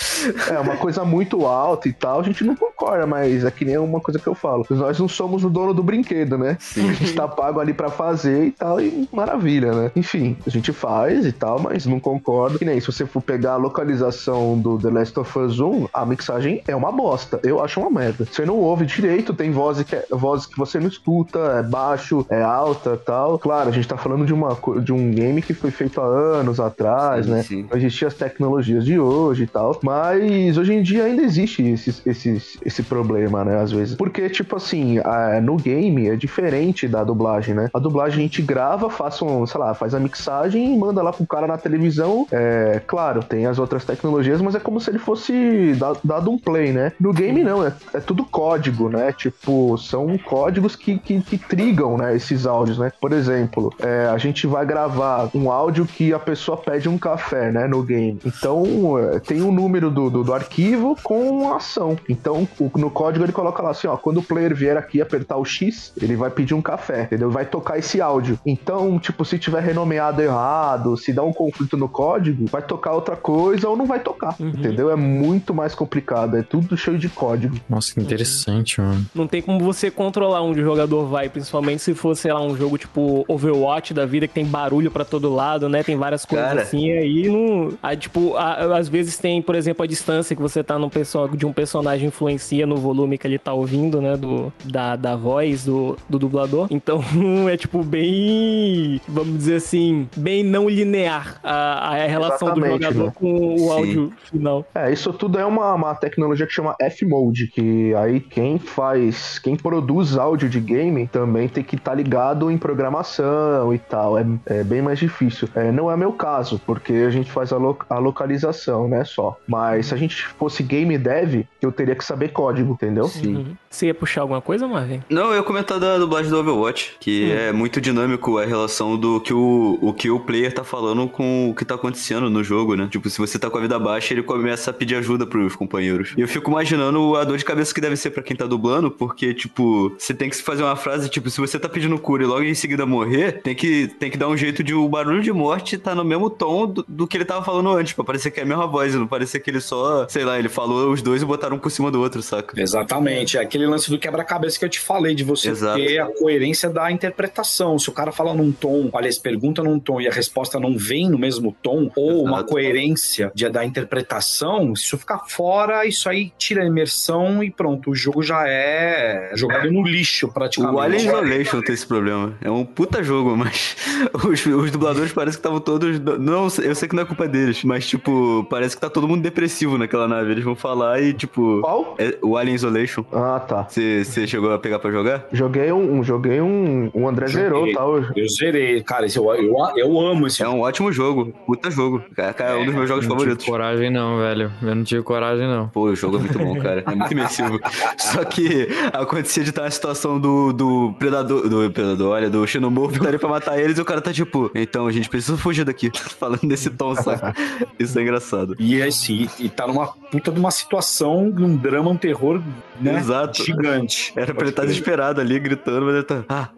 é 0.49 0.59
uma 0.59 0.77
coisa 0.77 1.03
muito 1.03 1.45
alta 1.45 1.87
e 1.87 1.93
tal, 1.93 2.19
a 2.19 2.23
gente 2.23 2.43
não 2.43 2.55
concorda, 2.55 3.05
mas 3.05 3.43
é 3.43 3.51
que 3.51 3.65
nem 3.65 3.77
uma 3.77 3.99
coisa 3.99 4.19
que 4.19 4.27
eu 4.27 4.35
falo. 4.35 4.65
Nós 4.69 4.99
não 4.99 5.07
somos 5.07 5.43
o 5.43 5.49
dono 5.49 5.73
do 5.73 5.83
brinquedo, 5.83 6.26
né? 6.35 6.57
A 6.75 6.79
gente 6.93 7.13
tá 7.13 7.27
pago 7.27 7.59
ali 7.59 7.73
pra 7.73 7.89
fazer 7.89 8.45
e 8.47 8.51
tal, 8.51 8.81
e 8.81 9.07
maravilha, 9.13 9.71
né? 9.71 9.91
Enfim, 9.95 10.35
a 10.47 10.49
gente 10.49 10.73
faz 10.73 11.25
e 11.27 11.31
tal, 11.31 11.59
mas 11.59 11.85
não 11.85 11.99
concorda. 11.99 12.57
Que 12.57 12.65
nem 12.65 12.79
se 12.79 12.87
você 12.87 13.05
for 13.05 13.21
pegar 13.21 13.53
a 13.53 13.57
localização 13.57 14.57
do 14.57 14.77
The 14.79 14.89
Last 14.89 15.19
of 15.19 15.39
Us 15.39 15.59
1, 15.59 15.87
a 15.93 16.05
mixagem 16.05 16.61
é 16.67 16.75
uma 16.75 16.91
bosta. 16.91 17.39
Eu 17.43 17.63
acho 17.63 17.79
uma 17.79 17.89
merda. 17.91 18.25
Você 18.25 18.45
não 18.45 18.55
ouve 18.57 18.85
direito, 18.85 19.33
tem 19.33 19.51
vozes 19.51 19.83
que, 19.83 19.95
é- 19.95 20.05
vozes 20.11 20.45
que 20.47 20.57
você 20.57 20.79
não 20.79 20.87
escuta, 20.87 21.37
é 21.59 21.63
baixo, 21.63 22.25
é 22.29 22.41
alta 22.41 22.97
tal. 22.97 23.37
Claro, 23.37 23.69
a 23.69 23.71
gente 23.71 23.87
tá 23.87 23.97
falando 23.97 24.25
de, 24.25 24.33
uma, 24.33 24.57
de 24.81 24.91
um 24.91 25.11
game 25.11 25.41
que 25.41 25.53
foi 25.53 25.69
feito 25.71 26.01
há 26.01 26.05
anos 26.05 26.59
atrás, 26.59 27.25
Sim, 27.25 27.31
né? 27.31 27.43
sim. 27.43 27.67
Não 27.69 27.77
existiam 27.77 28.07
as 28.07 28.13
tecnologias 28.15 28.83
de 28.85 28.99
hoje 28.99 29.43
e 29.43 29.47
tal. 29.47 29.77
Mas 29.83 30.57
hoje 30.57 30.73
em 30.73 30.81
dia 30.81 31.03
ainda 31.03 31.21
existe 31.21 31.61
esse, 31.63 32.01
esse, 32.05 32.41
esse 32.65 32.83
problema, 32.83 33.43
né? 33.43 33.59
Às 33.61 33.71
vezes. 33.71 33.95
Porque, 33.95 34.29
tipo 34.29 34.55
assim, 34.55 34.97
a- 34.99 35.39
no 35.41 35.57
game 35.57 36.07
diferente 36.17 36.87
da 36.87 37.03
dublagem, 37.03 37.53
né? 37.55 37.69
A 37.73 37.79
dublagem 37.79 38.19
a 38.19 38.21
gente 38.23 38.41
grava, 38.41 38.89
faz 38.89 39.21
um, 39.21 39.45
sei 39.45 39.59
lá, 39.59 39.73
faz 39.73 39.93
a 39.93 39.99
mixagem 39.99 40.73
e 40.73 40.77
manda 40.77 41.01
lá 41.01 41.11
pro 41.13 41.25
cara 41.25 41.47
na 41.47 41.57
televisão. 41.57 42.27
É, 42.31 42.81
claro, 42.85 43.23
tem 43.23 43.45
as 43.45 43.59
outras 43.59 43.85
tecnologias, 43.85 44.41
mas 44.41 44.55
é 44.55 44.59
como 44.59 44.79
se 44.79 44.89
ele 44.89 44.99
fosse 44.99 45.73
da- 45.79 45.95
dado 46.03 46.31
um 46.31 46.37
play, 46.37 46.71
né? 46.71 46.91
No 46.99 47.13
game 47.13 47.43
não, 47.43 47.65
é, 47.65 47.73
é 47.93 47.99
tudo 47.99 48.25
código, 48.25 48.89
né? 48.89 49.11
Tipo, 49.13 49.77
são 49.77 50.17
códigos 50.17 50.75
que, 50.75 50.97
que, 50.97 51.21
que 51.21 51.37
trigam, 51.37 51.97
né? 51.97 52.15
Esses 52.15 52.45
áudios, 52.45 52.77
né? 52.77 52.91
Por 52.99 53.11
exemplo, 53.13 53.73
é, 53.79 54.07
a 54.07 54.17
gente 54.17 54.47
vai 54.47 54.65
gravar 54.65 55.29
um 55.33 55.51
áudio 55.51 55.85
que 55.85 56.13
a 56.13 56.19
pessoa 56.19 56.57
pede 56.57 56.89
um 56.89 56.97
café, 56.97 57.51
né? 57.51 57.67
No 57.67 57.83
game. 57.83 58.19
Então, 58.25 58.97
é, 58.97 59.19
tem 59.19 59.41
o 59.41 59.51
número 59.51 59.89
do, 59.91 60.09
do, 60.09 60.23
do 60.23 60.33
arquivo 60.33 60.97
com 61.03 61.51
a 61.53 61.57
ação. 61.57 61.97
Então, 62.09 62.47
o- 62.59 62.71
no 62.77 62.89
código 62.89 63.25
ele 63.25 63.31
coloca 63.31 63.61
lá 63.61 63.71
assim, 63.71 63.87
ó, 63.87 63.97
quando 63.97 64.17
o 64.19 64.23
player 64.23 64.55
vier 64.55 64.77
aqui 64.77 65.01
apertar 65.01 65.37
o 65.37 65.45
X, 65.45 65.91
ele 66.07 66.15
vai 66.15 66.29
pedir 66.29 66.53
um 66.53 66.61
café, 66.61 67.03
entendeu? 67.03 67.29
Vai 67.29 67.45
tocar 67.45 67.77
esse 67.77 67.99
áudio. 68.01 68.39
Então, 68.45 68.97
tipo, 68.99 69.23
se 69.25 69.37
tiver 69.37 69.61
renomeado 69.61 70.21
errado, 70.21 70.95
se 70.97 71.11
dá 71.13 71.23
um 71.23 71.33
conflito 71.33 71.75
no 71.77 71.87
código, 71.89 72.45
vai 72.49 72.61
tocar 72.61 72.93
outra 72.93 73.15
coisa 73.15 73.67
ou 73.69 73.75
não 73.75 73.85
vai 73.85 73.99
tocar, 73.99 74.35
entendeu? 74.39 74.89
É 74.91 74.95
muito 74.95 75.53
mais 75.53 75.75
complicado, 75.75 76.37
é 76.37 76.41
tudo 76.43 76.77
cheio 76.77 76.97
de 76.97 77.09
código. 77.09 77.55
Nossa, 77.69 77.93
que 77.93 77.99
interessante, 77.99 78.79
mano. 78.81 79.05
Não 79.13 79.27
tem 79.27 79.41
como 79.41 79.59
você 79.59 79.91
controlar 79.91 80.41
onde 80.41 80.61
o 80.61 80.63
jogador 80.63 81.05
vai, 81.05 81.29
principalmente 81.29 81.81
se 81.81 81.93
for, 81.93 82.15
sei 82.15 82.31
lá, 82.31 82.41
um 82.41 82.55
jogo 82.55 82.77
tipo 82.77 83.25
Overwatch 83.27 83.93
da 83.93 84.05
vida, 84.05 84.27
que 84.27 84.33
tem 84.33 84.45
barulho 84.45 84.89
pra 84.91 85.03
todo 85.03 85.33
lado, 85.33 85.67
né? 85.67 85.83
Tem 85.83 85.95
várias 85.97 86.23
coisas 86.25 86.47
Cara. 86.47 86.61
assim, 86.61 86.91
aí 86.91 87.27
não. 87.29 87.73
Aí, 87.83 87.97
tipo, 87.97 88.35
a- 88.35 88.77
às 88.77 88.87
vezes 88.87 89.17
tem, 89.17 89.41
por 89.41 89.55
exemplo, 89.55 89.83
a 89.83 89.87
distância 89.87 90.35
que 90.35 90.41
você 90.41 90.63
tá 90.63 90.77
num 90.79 90.89
perso- 90.89 91.27
de 91.35 91.45
um 91.45 91.51
personagem 91.53 92.07
influencia 92.07 92.65
no 92.65 92.77
volume 92.77 93.17
que 93.17 93.27
ele 93.27 93.37
tá 93.39 93.53
ouvindo, 93.53 94.01
né? 94.01 94.15
Do, 94.15 94.51
da, 94.63 94.95
da 94.95 95.15
voz 95.15 95.65
do, 95.65 95.96
do 96.09 96.17
dublador. 96.19 96.67
Então 96.71 97.01
é, 97.49 97.57
tipo, 97.57 97.83
bem. 97.83 98.99
Vamos 99.07 99.37
dizer 99.37 99.55
assim, 99.55 100.07
bem 100.15 100.43
não 100.43 100.69
linear 100.69 101.39
a, 101.43 101.89
a 101.95 102.07
relação 102.07 102.53
do 102.53 102.59
Exatamente, 102.65 102.83
jogador 102.83 103.05
né? 103.07 103.11
com 103.15 103.53
o 103.55 103.57
Sim. 103.57 103.71
áudio 103.71 104.13
final. 104.29 104.65
É, 104.75 104.91
isso 104.91 105.11
tudo 105.13 105.39
é 105.39 105.45
uma, 105.45 105.73
uma 105.73 105.95
tecnologia 105.95 106.45
que 106.45 106.53
chama 106.53 106.75
F-Mode, 106.81 107.47
que 107.47 107.93
aí 107.95 108.19
quem 108.19 108.57
faz, 108.59 109.39
quem 109.39 109.55
produz 109.55 110.17
áudio 110.17 110.49
de 110.49 110.59
game 110.59 111.07
também 111.07 111.47
tem 111.47 111.63
que 111.63 111.75
estar 111.75 111.93
ligado 111.93 112.49
em 112.51 112.57
programação 112.57 113.73
e 113.73 113.77
tal. 113.79 114.17
É, 114.17 114.25
é 114.47 114.63
bem 114.63 114.81
mais 114.81 114.99
difícil. 114.99 115.47
É, 115.55 115.71
não 115.71 115.91
é 115.91 115.95
meu 115.97 116.11
caso, 116.11 116.59
porque 116.65 116.93
a 116.93 117.09
gente 117.09 117.31
faz 117.31 117.51
a, 117.51 117.57
lo- 117.57 117.77
a 117.89 117.97
localização, 117.97 118.87
né, 118.87 119.03
só. 119.03 119.37
Mas 119.47 119.87
se 119.87 119.93
a 119.93 119.97
gente 119.97 120.25
fosse 120.25 120.63
game 120.63 120.97
dev, 120.97 121.43
eu 121.61 121.71
teria 121.71 121.95
que 121.95 122.03
saber 122.03 122.29
código, 122.29 122.73
entendeu? 122.73 123.07
Sim. 123.07 123.35
Uhum. 123.35 123.55
Você 123.69 123.87
ia 123.87 123.93
puxar 123.93 124.21
alguma 124.21 124.41
coisa, 124.41 124.67
Marvin? 124.67 125.03
Não, 125.09 125.27
eu 125.31 125.35
ia 125.37 125.43
comentar 125.43 125.79
da 125.79 125.86
dublagem 125.97 126.29
do 126.29 126.37
Overwatch, 126.39 126.95
que 126.99 127.31
é 127.31 127.51
muito 127.51 127.79
dinâmico 127.79 128.37
a 128.37 128.45
relação 128.45 128.97
do 128.97 129.19
que 129.21 129.33
o, 129.33 129.77
o 129.81 129.93
que 129.93 130.09
o 130.09 130.19
player 130.19 130.53
tá 130.53 130.63
falando 130.63 131.07
com 131.07 131.49
o 131.49 131.55
que 131.55 131.63
tá 131.63 131.75
acontecendo 131.75 132.29
no 132.29 132.43
jogo, 132.43 132.75
né? 132.75 132.87
Tipo, 132.91 133.09
se 133.09 133.17
você 133.17 133.39
tá 133.39 133.49
com 133.49 133.57
a 133.57 133.61
vida 133.61 133.79
baixa, 133.79 134.13
ele 134.13 134.23
começa 134.23 134.71
a 134.71 134.73
pedir 134.73 134.95
ajuda 134.95 135.25
pros 135.25 135.55
companheiros. 135.55 136.13
E 136.17 136.21
eu 136.21 136.27
fico 136.27 136.51
imaginando 136.51 137.15
a 137.15 137.23
dor 137.23 137.37
de 137.37 137.45
cabeça 137.45 137.73
que 137.73 137.81
deve 137.81 137.95
ser 137.95 138.11
pra 138.11 138.23
quem 138.23 138.35
tá 138.35 138.45
dublando, 138.45 138.91
porque, 138.91 139.33
tipo, 139.33 139.95
você 139.97 140.13
tem 140.13 140.29
que 140.29 140.37
fazer 140.37 140.63
uma 140.63 140.75
frase, 140.75 141.09
tipo, 141.09 141.29
se 141.29 141.39
você 141.39 141.59
tá 141.59 141.69
pedindo 141.69 141.97
cura 141.97 142.23
e 142.23 142.27
logo 142.27 142.43
em 142.43 142.53
seguida 142.53 142.85
morrer, 142.85 143.41
tem 143.41 143.55
que, 143.55 143.87
tem 143.87 144.09
que 144.09 144.17
dar 144.17 144.27
um 144.27 144.37
jeito 144.37 144.63
de 144.63 144.73
o 144.73 144.87
barulho 144.87 145.21
de 145.21 145.31
morte 145.31 145.77
tá 145.77 145.93
no 145.93 146.03
mesmo 146.03 146.29
tom 146.29 146.67
do, 146.67 146.85
do 146.87 147.07
que 147.07 147.17
ele 147.17 147.25
tava 147.25 147.43
falando 147.43 147.71
antes, 147.71 147.93
pra 147.93 148.03
parecer 148.03 148.31
que 148.31 148.39
é 148.39 148.43
a 148.43 148.45
mesma 148.45 148.67
voz, 148.67 148.93
não 148.95 149.07
parecer 149.07 149.39
que 149.39 149.49
ele 149.49 149.61
só, 149.61 150.07
sei 150.07 150.23
lá, 150.23 150.39
ele 150.39 150.49
falou 150.49 150.91
os 150.91 151.01
dois 151.01 151.21
e 151.21 151.25
botaram 151.25 151.57
um 151.57 151.59
por 151.59 151.69
cima 151.69 151.91
do 151.91 151.99
outro, 151.99 152.21
saca? 152.21 152.59
Exatamente, 152.59 153.37
é 153.37 153.41
aquele 153.41 153.65
lance 153.67 153.89
do 153.89 153.99
quebra-cabeça 153.99 154.57
que 154.57 154.65
eu 154.65 154.69
te 154.69 154.79
falei, 154.79 155.13
de 155.15 155.23
você 155.23 155.49
Exato. 155.77 155.87
ter 155.87 155.99
a 155.99 156.05
coerência 156.07 156.69
da 156.69 156.91
interpretação. 156.91 157.77
Se 157.79 157.89
o 157.89 157.93
cara 157.93 158.11
fala 158.11 158.33
num 158.33 158.51
tom, 158.51 158.89
aliás, 158.93 159.17
pergunta 159.17 159.63
num 159.63 159.79
tom 159.79 160.01
e 160.01 160.07
a 160.07 160.11
resposta 160.11 160.59
não 160.59 160.77
vem 160.77 161.09
no 161.09 161.17
mesmo 161.17 161.55
tom, 161.61 161.91
ou 161.95 162.23
uma 162.23 162.37
Exato. 162.37 162.49
coerência 162.49 163.31
de, 163.33 163.49
da 163.49 163.65
interpretação, 163.65 164.75
se 164.75 164.83
isso 164.83 164.97
ficar 164.97 165.19
fora, 165.27 165.85
isso 165.85 166.09
aí 166.09 166.31
tira 166.37 166.63
a 166.63 166.65
imersão 166.65 167.43
e 167.43 167.51
pronto, 167.51 167.91
o 167.91 167.95
jogo 167.95 168.21
já 168.21 168.47
é 168.47 169.31
jogado 169.35 169.71
no 169.71 169.83
lixo 169.83 170.27
praticamente. 170.29 170.75
O 170.75 170.79
Alien 170.79 171.05
Isolation 171.05 171.61
tem 171.61 171.73
esse 171.73 171.85
problema. 171.85 172.33
É 172.41 172.49
um 172.49 172.65
puta 172.65 173.03
jogo, 173.03 173.35
mas 173.35 173.75
os, 174.13 174.45
os 174.45 174.71
dubladores 174.71 175.11
parecem 175.11 175.39
que 175.39 175.47
estavam 175.47 175.59
todos. 175.59 175.99
Não, 175.99 176.47
eu 176.63 176.75
sei 176.75 176.87
que 176.87 176.95
não 176.95 177.03
é 177.03 177.05
culpa 177.05 177.27
deles, 177.27 177.63
mas, 177.63 177.87
tipo, 177.87 178.45
parece 178.49 178.75
que 178.75 178.81
tá 178.81 178.89
todo 178.89 179.07
mundo 179.07 179.21
depressivo 179.21 179.77
naquela 179.77 180.07
nave. 180.07 180.31
Eles 180.31 180.43
vão 180.43 180.55
falar 180.55 181.01
e, 181.01 181.13
tipo. 181.13 181.61
Qual? 181.61 181.95
é 181.97 182.17
o 182.21 182.37
Alien 182.37 182.55
Isolation. 182.55 183.03
Ah, 183.11 183.39
tá. 183.39 183.63
Você 183.63 184.03
você 184.03 184.27
chegou 184.27 184.51
a 184.53 184.59
pegar 184.59 184.79
pra 184.79 184.91
jogar? 184.91 185.25
Joguei 185.31 185.66
um, 185.73 185.97
um- 185.99 186.03
joguei 186.03 186.39
um, 186.41 186.89
um 186.93 187.07
André 187.07 187.27
Joguei. 187.27 187.43
zerou, 187.43 187.73
tá? 187.73 187.81
Eu- 187.81 188.05
Eu 188.23 188.29
zerei, 188.29 188.81
cara, 188.83 189.05
esse 189.05 189.17
eu, 189.17 189.33
eu, 189.35 189.55
eu 189.75 189.99
amo 189.99 190.27
esse 190.27 190.41
É 190.43 190.47
um 190.49 190.61
ótimo 190.61 190.91
jogo. 190.91 191.33
Puta 191.45 191.69
jogo. 191.71 192.01
Cara, 192.15 192.33
cara, 192.33 192.51
é 192.51 192.55
um 192.57 192.65
dos 192.65 192.73
meus 192.75 192.87
jogos 192.87 193.03
Eu 193.05 193.09
não 193.09 193.15
favoritos. 193.17 193.43
tive 193.43 193.51
coragem 193.57 193.89
não, 193.89 194.17
velho. 194.17 194.51
Eu 194.61 194.75
não 194.75 194.83
tive 194.83 195.01
coragem 195.03 195.47
não. 195.47 195.67
Pô, 195.69 195.81
o 195.83 195.95
jogo 195.95 196.17
é 196.17 196.19
muito 196.19 196.37
bom, 196.39 196.55
cara. 196.59 196.83
É 196.85 196.95
muito 196.95 197.11
imersivo. 197.11 197.59
Só 197.97 198.23
que 198.23 198.67
acontecia 198.93 199.43
de 199.43 199.49
estar 199.49 199.63
na 199.63 199.71
situação 199.71 200.19
do, 200.19 200.51
do 200.53 200.93
predador, 200.99 201.47
do 201.47 201.69
predador, 201.71 202.11
olha, 202.13 202.29
do 202.29 202.45
xenomorfo 202.47 202.99
tá 203.01 203.09
ali 203.09 203.17
pra 203.17 203.29
matar 203.29 203.59
eles 203.59 203.77
e 203.77 203.81
o 203.81 203.85
cara 203.85 204.01
tá 204.01 204.11
tipo, 204.13 204.49
então 204.55 204.87
a 204.87 204.91
gente 204.91 205.09
precisa 205.09 205.37
fugir 205.37 205.63
daqui. 205.65 205.89
Falando 206.19 206.43
nesse 206.43 206.69
tom, 206.69 206.95
saca? 206.95 207.33
Isso 207.79 207.97
é 207.97 208.01
engraçado. 208.01 208.55
E 208.59 208.81
assim, 208.81 209.27
e 209.39 209.49
tá 209.49 209.67
numa 209.67 209.87
puta 209.87 210.31
de 210.31 210.39
uma 210.39 210.51
situação, 210.51 211.25
num 211.29 211.55
drama, 211.55 211.89
um 211.91 211.97
terror, 211.97 212.41
né? 212.81 212.97
Exato. 212.97 213.43
Gigante. 213.43 214.13
Era 214.15 214.33
pra 214.33 214.43
ele 214.43 214.49
estar 214.51 214.63
desesperado 214.65 215.21
ali, 215.21 215.37
gritando, 215.39 215.56
mas 215.65 215.95
ele 215.95 216.03
tá. 216.03 216.23
Ah, 216.29 216.49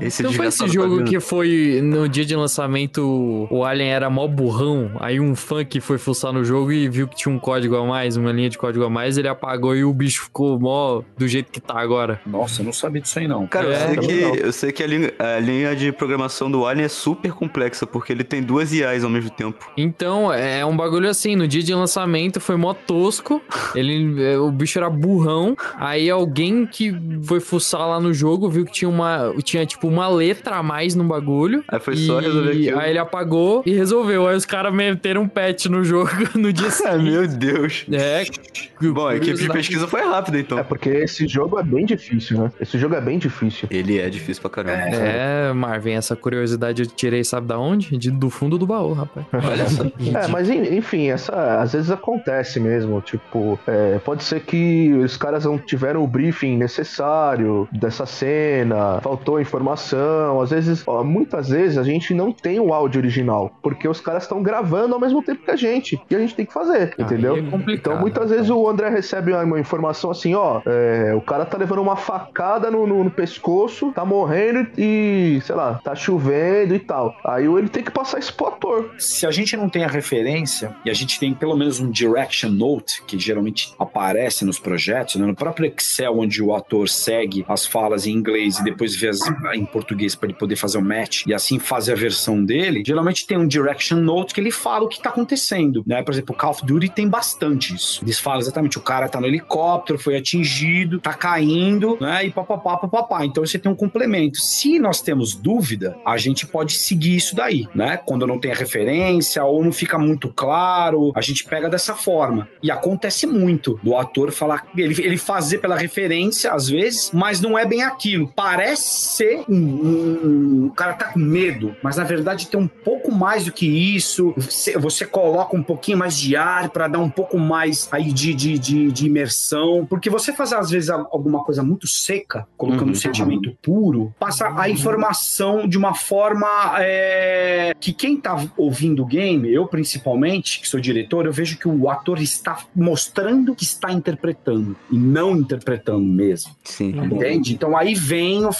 Esse 0.00 0.22
Não 0.22 0.32
foi 0.32 0.46
esse 0.46 0.66
jogo 0.68 0.90
tá 0.90 0.96
vindo. 1.04 1.10
que 1.10 1.20
foi 1.20 1.80
no 1.82 2.08
dia 2.08 2.24
de 2.24 2.34
lançamento 2.34 3.46
o 3.50 3.64
Alien 3.64 3.90
era 3.90 4.08
mó 4.10 4.26
burrão, 4.26 4.90
aí 5.00 5.20
um 5.20 5.34
fã 5.34 5.64
que 5.64 5.80
foi 5.80 5.98
fuçar 5.98 6.32
no 6.32 6.44
jogo 6.44 6.72
e 6.72 6.88
viu 6.88 7.06
que 7.08 7.16
tinha 7.16 7.34
um 7.34 7.38
código 7.38 7.76
a 7.76 7.84
mais, 7.84 8.16
uma 8.16 8.32
linha 8.32 8.48
de 8.48 8.56
código 8.58 8.84
a 8.84 8.90
mais, 8.90 9.18
ele 9.18 9.28
apagou 9.28 9.74
e 9.76 9.84
o 9.84 9.92
bicho 9.92 10.24
ficou 10.24 10.58
mó 10.58 11.02
do 11.16 11.26
jeito 11.28 11.50
que 11.52 11.60
tá 11.60 11.78
agora. 11.78 12.20
Nossa, 12.26 12.60
eu 12.62 12.64
não 12.64 12.72
sabia 12.72 13.00
disso 13.02 13.18
aí 13.18 13.28
não. 13.28 13.46
Cara, 13.46 13.68
É, 13.68 13.72
eu, 13.72 13.76
sei 13.78 13.94
também 13.96 14.08
que, 14.08 14.20
não. 14.22 14.34
eu 14.34 14.52
sei 14.52 14.72
que 14.72 14.82
a 14.82 14.86
linha, 14.86 15.12
a 15.18 15.38
linha 15.40 15.76
de 15.76 15.92
programação 15.92 16.50
do 16.50 16.64
Alien 16.66 16.86
é 16.86 16.88
super 16.88 17.32
complexa, 17.32 17.86
porque 17.86 18.12
ele 18.12 18.24
tem 18.24 18.42
duas 18.42 18.72
IAs 18.72 19.04
ao 19.04 19.10
mesmo 19.10 19.30
tempo. 19.30 19.70
Então, 19.76 20.32
é 20.32 20.64
um 20.64 20.76
bagulho 20.76 21.08
assim, 21.08 21.36
no 21.36 21.46
dia 21.46 21.62
de 21.62 21.74
lançamento 21.74 22.40
foi 22.40 22.56
mó 22.56 22.72
tosco, 22.74 23.42
ele, 23.74 24.22
é, 24.22 24.38
o 24.38 24.50
bicho 24.50 24.78
era 24.78 24.88
burrão, 24.88 25.56
aí 25.76 26.08
alguém 26.10 26.66
que 26.66 26.94
foi 27.22 27.40
fuçar 27.40 27.86
lá 27.88 28.00
no 28.00 28.12
jogo 28.14 28.48
viu 28.48 28.64
que 28.64 28.72
tinha 28.72 28.88
uma, 28.88 29.32
tinha 29.42 29.57
tipo 29.66 29.88
uma 29.88 30.08
letra 30.08 30.56
a 30.56 30.62
mais 30.62 30.94
no 30.94 31.04
bagulho. 31.04 31.64
Aí 31.68 31.78
foi 31.80 31.96
só 31.96 32.20
e 32.20 32.24
resolver 32.24 32.50
aquilo. 32.52 32.78
Aí 32.78 32.90
ele 32.90 32.98
apagou 32.98 33.62
e 33.64 33.72
resolveu, 33.72 34.26
aí 34.28 34.36
os 34.36 34.44
caras 34.44 34.72
meteram 34.72 35.22
um 35.22 35.28
patch 35.28 35.66
no 35.66 35.82
jogo 35.84 36.10
no 36.34 36.52
dia 36.52 36.68
Ah, 36.68 36.70
seguinte. 36.70 37.10
meu 37.10 37.26
Deus. 37.28 37.84
É, 37.92 38.24
Bom, 38.80 39.08
a 39.08 39.16
equipe 39.16 39.36
de 39.38 39.48
pesquisa 39.48 39.86
foi 39.88 40.02
rápida, 40.02 40.38
então. 40.38 40.58
É 40.58 40.62
porque 40.62 40.88
esse 40.88 41.26
jogo 41.26 41.58
é 41.58 41.62
bem 41.62 41.84
difícil, 41.84 42.38
né? 42.38 42.52
Esse 42.60 42.78
jogo 42.78 42.94
é 42.94 43.00
bem 43.00 43.18
difícil. 43.18 43.68
Ele 43.70 43.98
é 43.98 44.08
difícil 44.08 44.40
pra 44.40 44.50
caramba. 44.50 44.94
É, 44.96 45.52
Marvin, 45.52 45.92
essa 45.92 46.14
curiosidade 46.14 46.82
eu 46.82 46.86
tirei, 46.86 47.24
sabe 47.24 47.46
da 47.48 47.58
onde? 47.58 47.96
De, 47.98 48.10
do 48.10 48.30
fundo 48.30 48.56
do 48.56 48.66
baú, 48.66 48.92
rapaz. 48.92 49.26
Olha 49.32 49.68
só. 49.68 49.84
É, 49.84 50.26
mas 50.28 50.48
en- 50.48 50.76
enfim, 50.76 51.08
essa 51.10 51.60
às 51.60 51.72
vezes 51.72 51.90
acontece 51.90 52.60
mesmo. 52.60 53.00
Tipo, 53.00 53.58
é, 53.66 53.98
pode 53.98 54.22
ser 54.22 54.40
que 54.40 54.92
os 54.92 55.16
caras 55.16 55.44
não 55.44 55.58
tiveram 55.58 56.02
o 56.04 56.06
briefing 56.06 56.56
necessário 56.56 57.68
dessa 57.72 58.06
cena, 58.06 59.00
faltou 59.02 59.40
informação. 59.48 60.40
Às 60.40 60.50
vezes, 60.50 60.82
ó, 60.86 61.02
muitas 61.02 61.48
vezes 61.48 61.78
a 61.78 61.82
gente 61.82 62.12
não 62.14 62.32
tem 62.32 62.60
o 62.60 62.72
áudio 62.72 63.00
original, 63.00 63.50
porque 63.62 63.88
os 63.88 64.00
caras 64.00 64.22
estão 64.24 64.42
gravando 64.42 64.94
ao 64.94 65.00
mesmo 65.00 65.22
tempo 65.22 65.44
que 65.44 65.50
a 65.50 65.56
gente. 65.56 66.00
E 66.10 66.14
a 66.14 66.18
gente 66.18 66.34
tem 66.34 66.46
que 66.46 66.52
fazer, 66.52 66.94
entendeu? 66.98 67.36
É 67.36 67.42
complicado. 67.42 67.78
Então, 67.78 68.00
muitas 68.00 68.30
vezes 68.30 68.50
o 68.50 68.68
André 68.68 68.88
recebe 68.88 69.32
uma- 69.32 69.44
uma 69.44 69.60
informação 69.60 70.10
assim, 70.10 70.34
ó, 70.34 70.60
é, 70.66 71.14
o 71.14 71.20
cara 71.20 71.44
tá 71.44 71.56
levando 71.56 71.80
uma 71.80 71.96
facada 71.96 72.70
no, 72.70 72.86
no- 72.86 73.04
no 73.04 73.10
pescoço, 73.10 73.92
tá 73.92 74.04
morrendo 74.04 74.66
e, 74.76 75.40
sei 75.44 75.54
lá, 75.54 75.80
tá 75.82 75.94
chovendo 75.94 76.74
e 76.74 76.78
tal. 76.78 77.14
Aí 77.24 77.46
ele 77.46 77.68
tem 77.68 77.82
que 77.82 77.90
passar 77.90 78.18
isso 78.18 78.34
pro 78.34 78.48
ator. 78.48 78.90
Se 78.98 79.26
a 79.26 79.30
gente 79.30 79.56
não 79.56 79.68
tem 79.68 79.84
a 79.84 79.88
referência, 79.88 80.74
e 80.84 80.90
a 80.90 80.94
gente 80.94 81.18
tem 81.18 81.32
pelo 81.34 81.56
menos 81.56 81.80
um 81.80 81.90
direction 81.90 82.50
note, 82.50 83.02
que 83.06 83.18
geralmente 83.18 83.72
aparece 83.78 84.44
nos 84.44 84.58
projetos, 84.58 85.16
né? 85.16 85.26
no 85.26 85.34
próprio 85.34 85.72
Excel, 85.76 86.18
onde 86.18 86.42
o 86.42 86.54
ator 86.54 86.88
segue 86.88 87.44
as 87.48 87.66
falas 87.66 88.06
em 88.06 88.12
inglês 88.12 88.58
e 88.58 88.64
depois 88.64 88.94
vê 88.96 89.08
as, 89.08 89.20
em 89.54 89.64
português 89.64 90.14
para 90.14 90.28
ele 90.28 90.38
poder 90.38 90.56
fazer 90.56 90.78
o 90.78 90.82
match 90.82 91.24
e 91.26 91.34
assim 91.34 91.58
fazer 91.58 91.92
a 91.92 91.96
versão 91.96 92.44
dele, 92.44 92.82
geralmente 92.86 93.26
tem 93.26 93.38
um 93.38 93.46
direction 93.46 93.98
note 93.98 94.34
que 94.34 94.40
ele 94.40 94.50
fala 94.50 94.84
o 94.84 94.88
que 94.88 95.00
tá 95.00 95.10
acontecendo, 95.10 95.82
né? 95.86 96.02
Por 96.02 96.12
exemplo, 96.12 96.34
o 96.34 96.38
Call 96.38 96.50
of 96.50 96.64
Duty 96.64 96.88
tem 96.88 97.08
bastante 97.08 97.74
isso. 97.74 98.02
Eles 98.02 98.18
falam 98.18 98.40
exatamente, 98.40 98.78
o 98.78 98.82
cara 98.82 99.08
tá 99.08 99.20
no 99.20 99.26
helicóptero, 99.26 99.98
foi 99.98 100.16
atingido, 100.16 101.00
tá 101.00 101.14
caindo, 101.14 101.98
né? 102.00 102.26
E 102.26 102.30
papapá, 102.30 102.76
papapá. 102.76 103.24
Então 103.24 103.44
você 103.44 103.58
tem 103.58 103.70
um 103.70 103.74
complemento. 103.74 104.38
Se 104.38 104.78
nós 104.78 105.00
temos 105.00 105.34
dúvida, 105.34 105.96
a 106.04 106.16
gente 106.16 106.46
pode 106.46 106.72
seguir 106.72 107.16
isso 107.16 107.34
daí, 107.34 107.68
né? 107.74 107.96
Quando 107.96 108.26
não 108.26 108.38
tem 108.38 108.52
a 108.52 108.54
referência 108.54 109.44
ou 109.44 109.62
não 109.64 109.72
fica 109.72 109.98
muito 109.98 110.28
claro, 110.28 111.12
a 111.14 111.20
gente 111.20 111.44
pega 111.44 111.68
dessa 111.68 111.94
forma. 111.94 112.48
E 112.62 112.70
acontece 112.70 113.26
muito 113.26 113.78
do 113.82 113.96
ator 113.96 114.30
falar, 114.32 114.66
ele, 114.76 114.94
ele 115.02 115.16
fazer 115.16 115.58
pela 115.58 115.76
referência, 115.76 116.52
às 116.52 116.68
vezes, 116.68 117.10
mas 117.12 117.40
não 117.40 117.58
é 117.58 117.64
bem 117.64 117.82
aquilo. 117.82 118.32
Parece 118.34 119.16
ser 119.16 119.27
um, 119.48 119.54
um- 119.54 120.20
um- 120.24 120.66
o 120.66 120.70
cara 120.70 120.92
tá 120.94 121.06
com 121.06 121.18
medo, 121.18 121.74
mas 121.82 121.96
na 121.96 122.04
verdade 122.04 122.46
tem 122.48 122.58
um 122.60 122.68
pouco 122.68 123.10
mais 123.12 123.44
do 123.44 123.52
que 123.52 123.66
isso. 123.66 124.32
Você, 124.36 124.76
você 124.78 125.04
coloca 125.06 125.56
um 125.56 125.62
pouquinho 125.62 125.98
mais 125.98 126.16
de 126.18 126.36
ar 126.36 126.68
para 126.70 126.88
dar 126.88 126.98
um 126.98 127.10
pouco 127.10 127.38
mais 127.38 127.88
aí 127.92 128.12
de, 128.12 128.34
de, 128.34 128.58
de, 128.58 128.92
de 128.92 129.06
imersão, 129.06 129.86
porque 129.88 130.08
você 130.10 130.32
fazer 130.32 130.56
às 130.56 130.70
vezes 130.70 130.90
al- 130.90 131.08
alguma 131.12 131.42
coisa 131.44 131.62
muito 131.62 131.86
seca, 131.86 132.46
colocando 132.56 132.86
Uhum. 132.88 132.92
um 132.92 132.94
sentimento 132.94 133.56
puro, 133.62 134.14
passa 134.18 134.52
a 134.56 134.68
informação 134.68 135.68
de 135.68 135.76
uma 135.76 135.94
forma 135.94 136.46
é, 136.78 137.74
que 137.80 137.92
quem 137.92 138.16
tá 138.16 138.36
ouvindo 138.56 139.02
o 139.02 139.06
game, 139.06 139.52
eu 139.52 139.66
principalmente, 139.66 140.60
que 140.60 140.68
sou 140.68 140.80
diretor, 140.80 141.26
eu 141.26 141.32
vejo 141.32 141.58
que 141.58 141.68
o 141.68 141.90
ator 141.90 142.20
está 142.20 142.58
mostrando 142.74 143.54
que 143.54 143.64
está 143.64 143.92
interpretando 143.92 144.76
e 144.90 144.96
não 144.98 145.36
interpretando 145.36 146.00
mesmo. 146.04 146.52
Sim. 146.64 146.90
Entende? 147.04 147.54
Então 147.54 147.76
aí 147.76 147.94
vem 147.94 148.44
o 148.44 148.52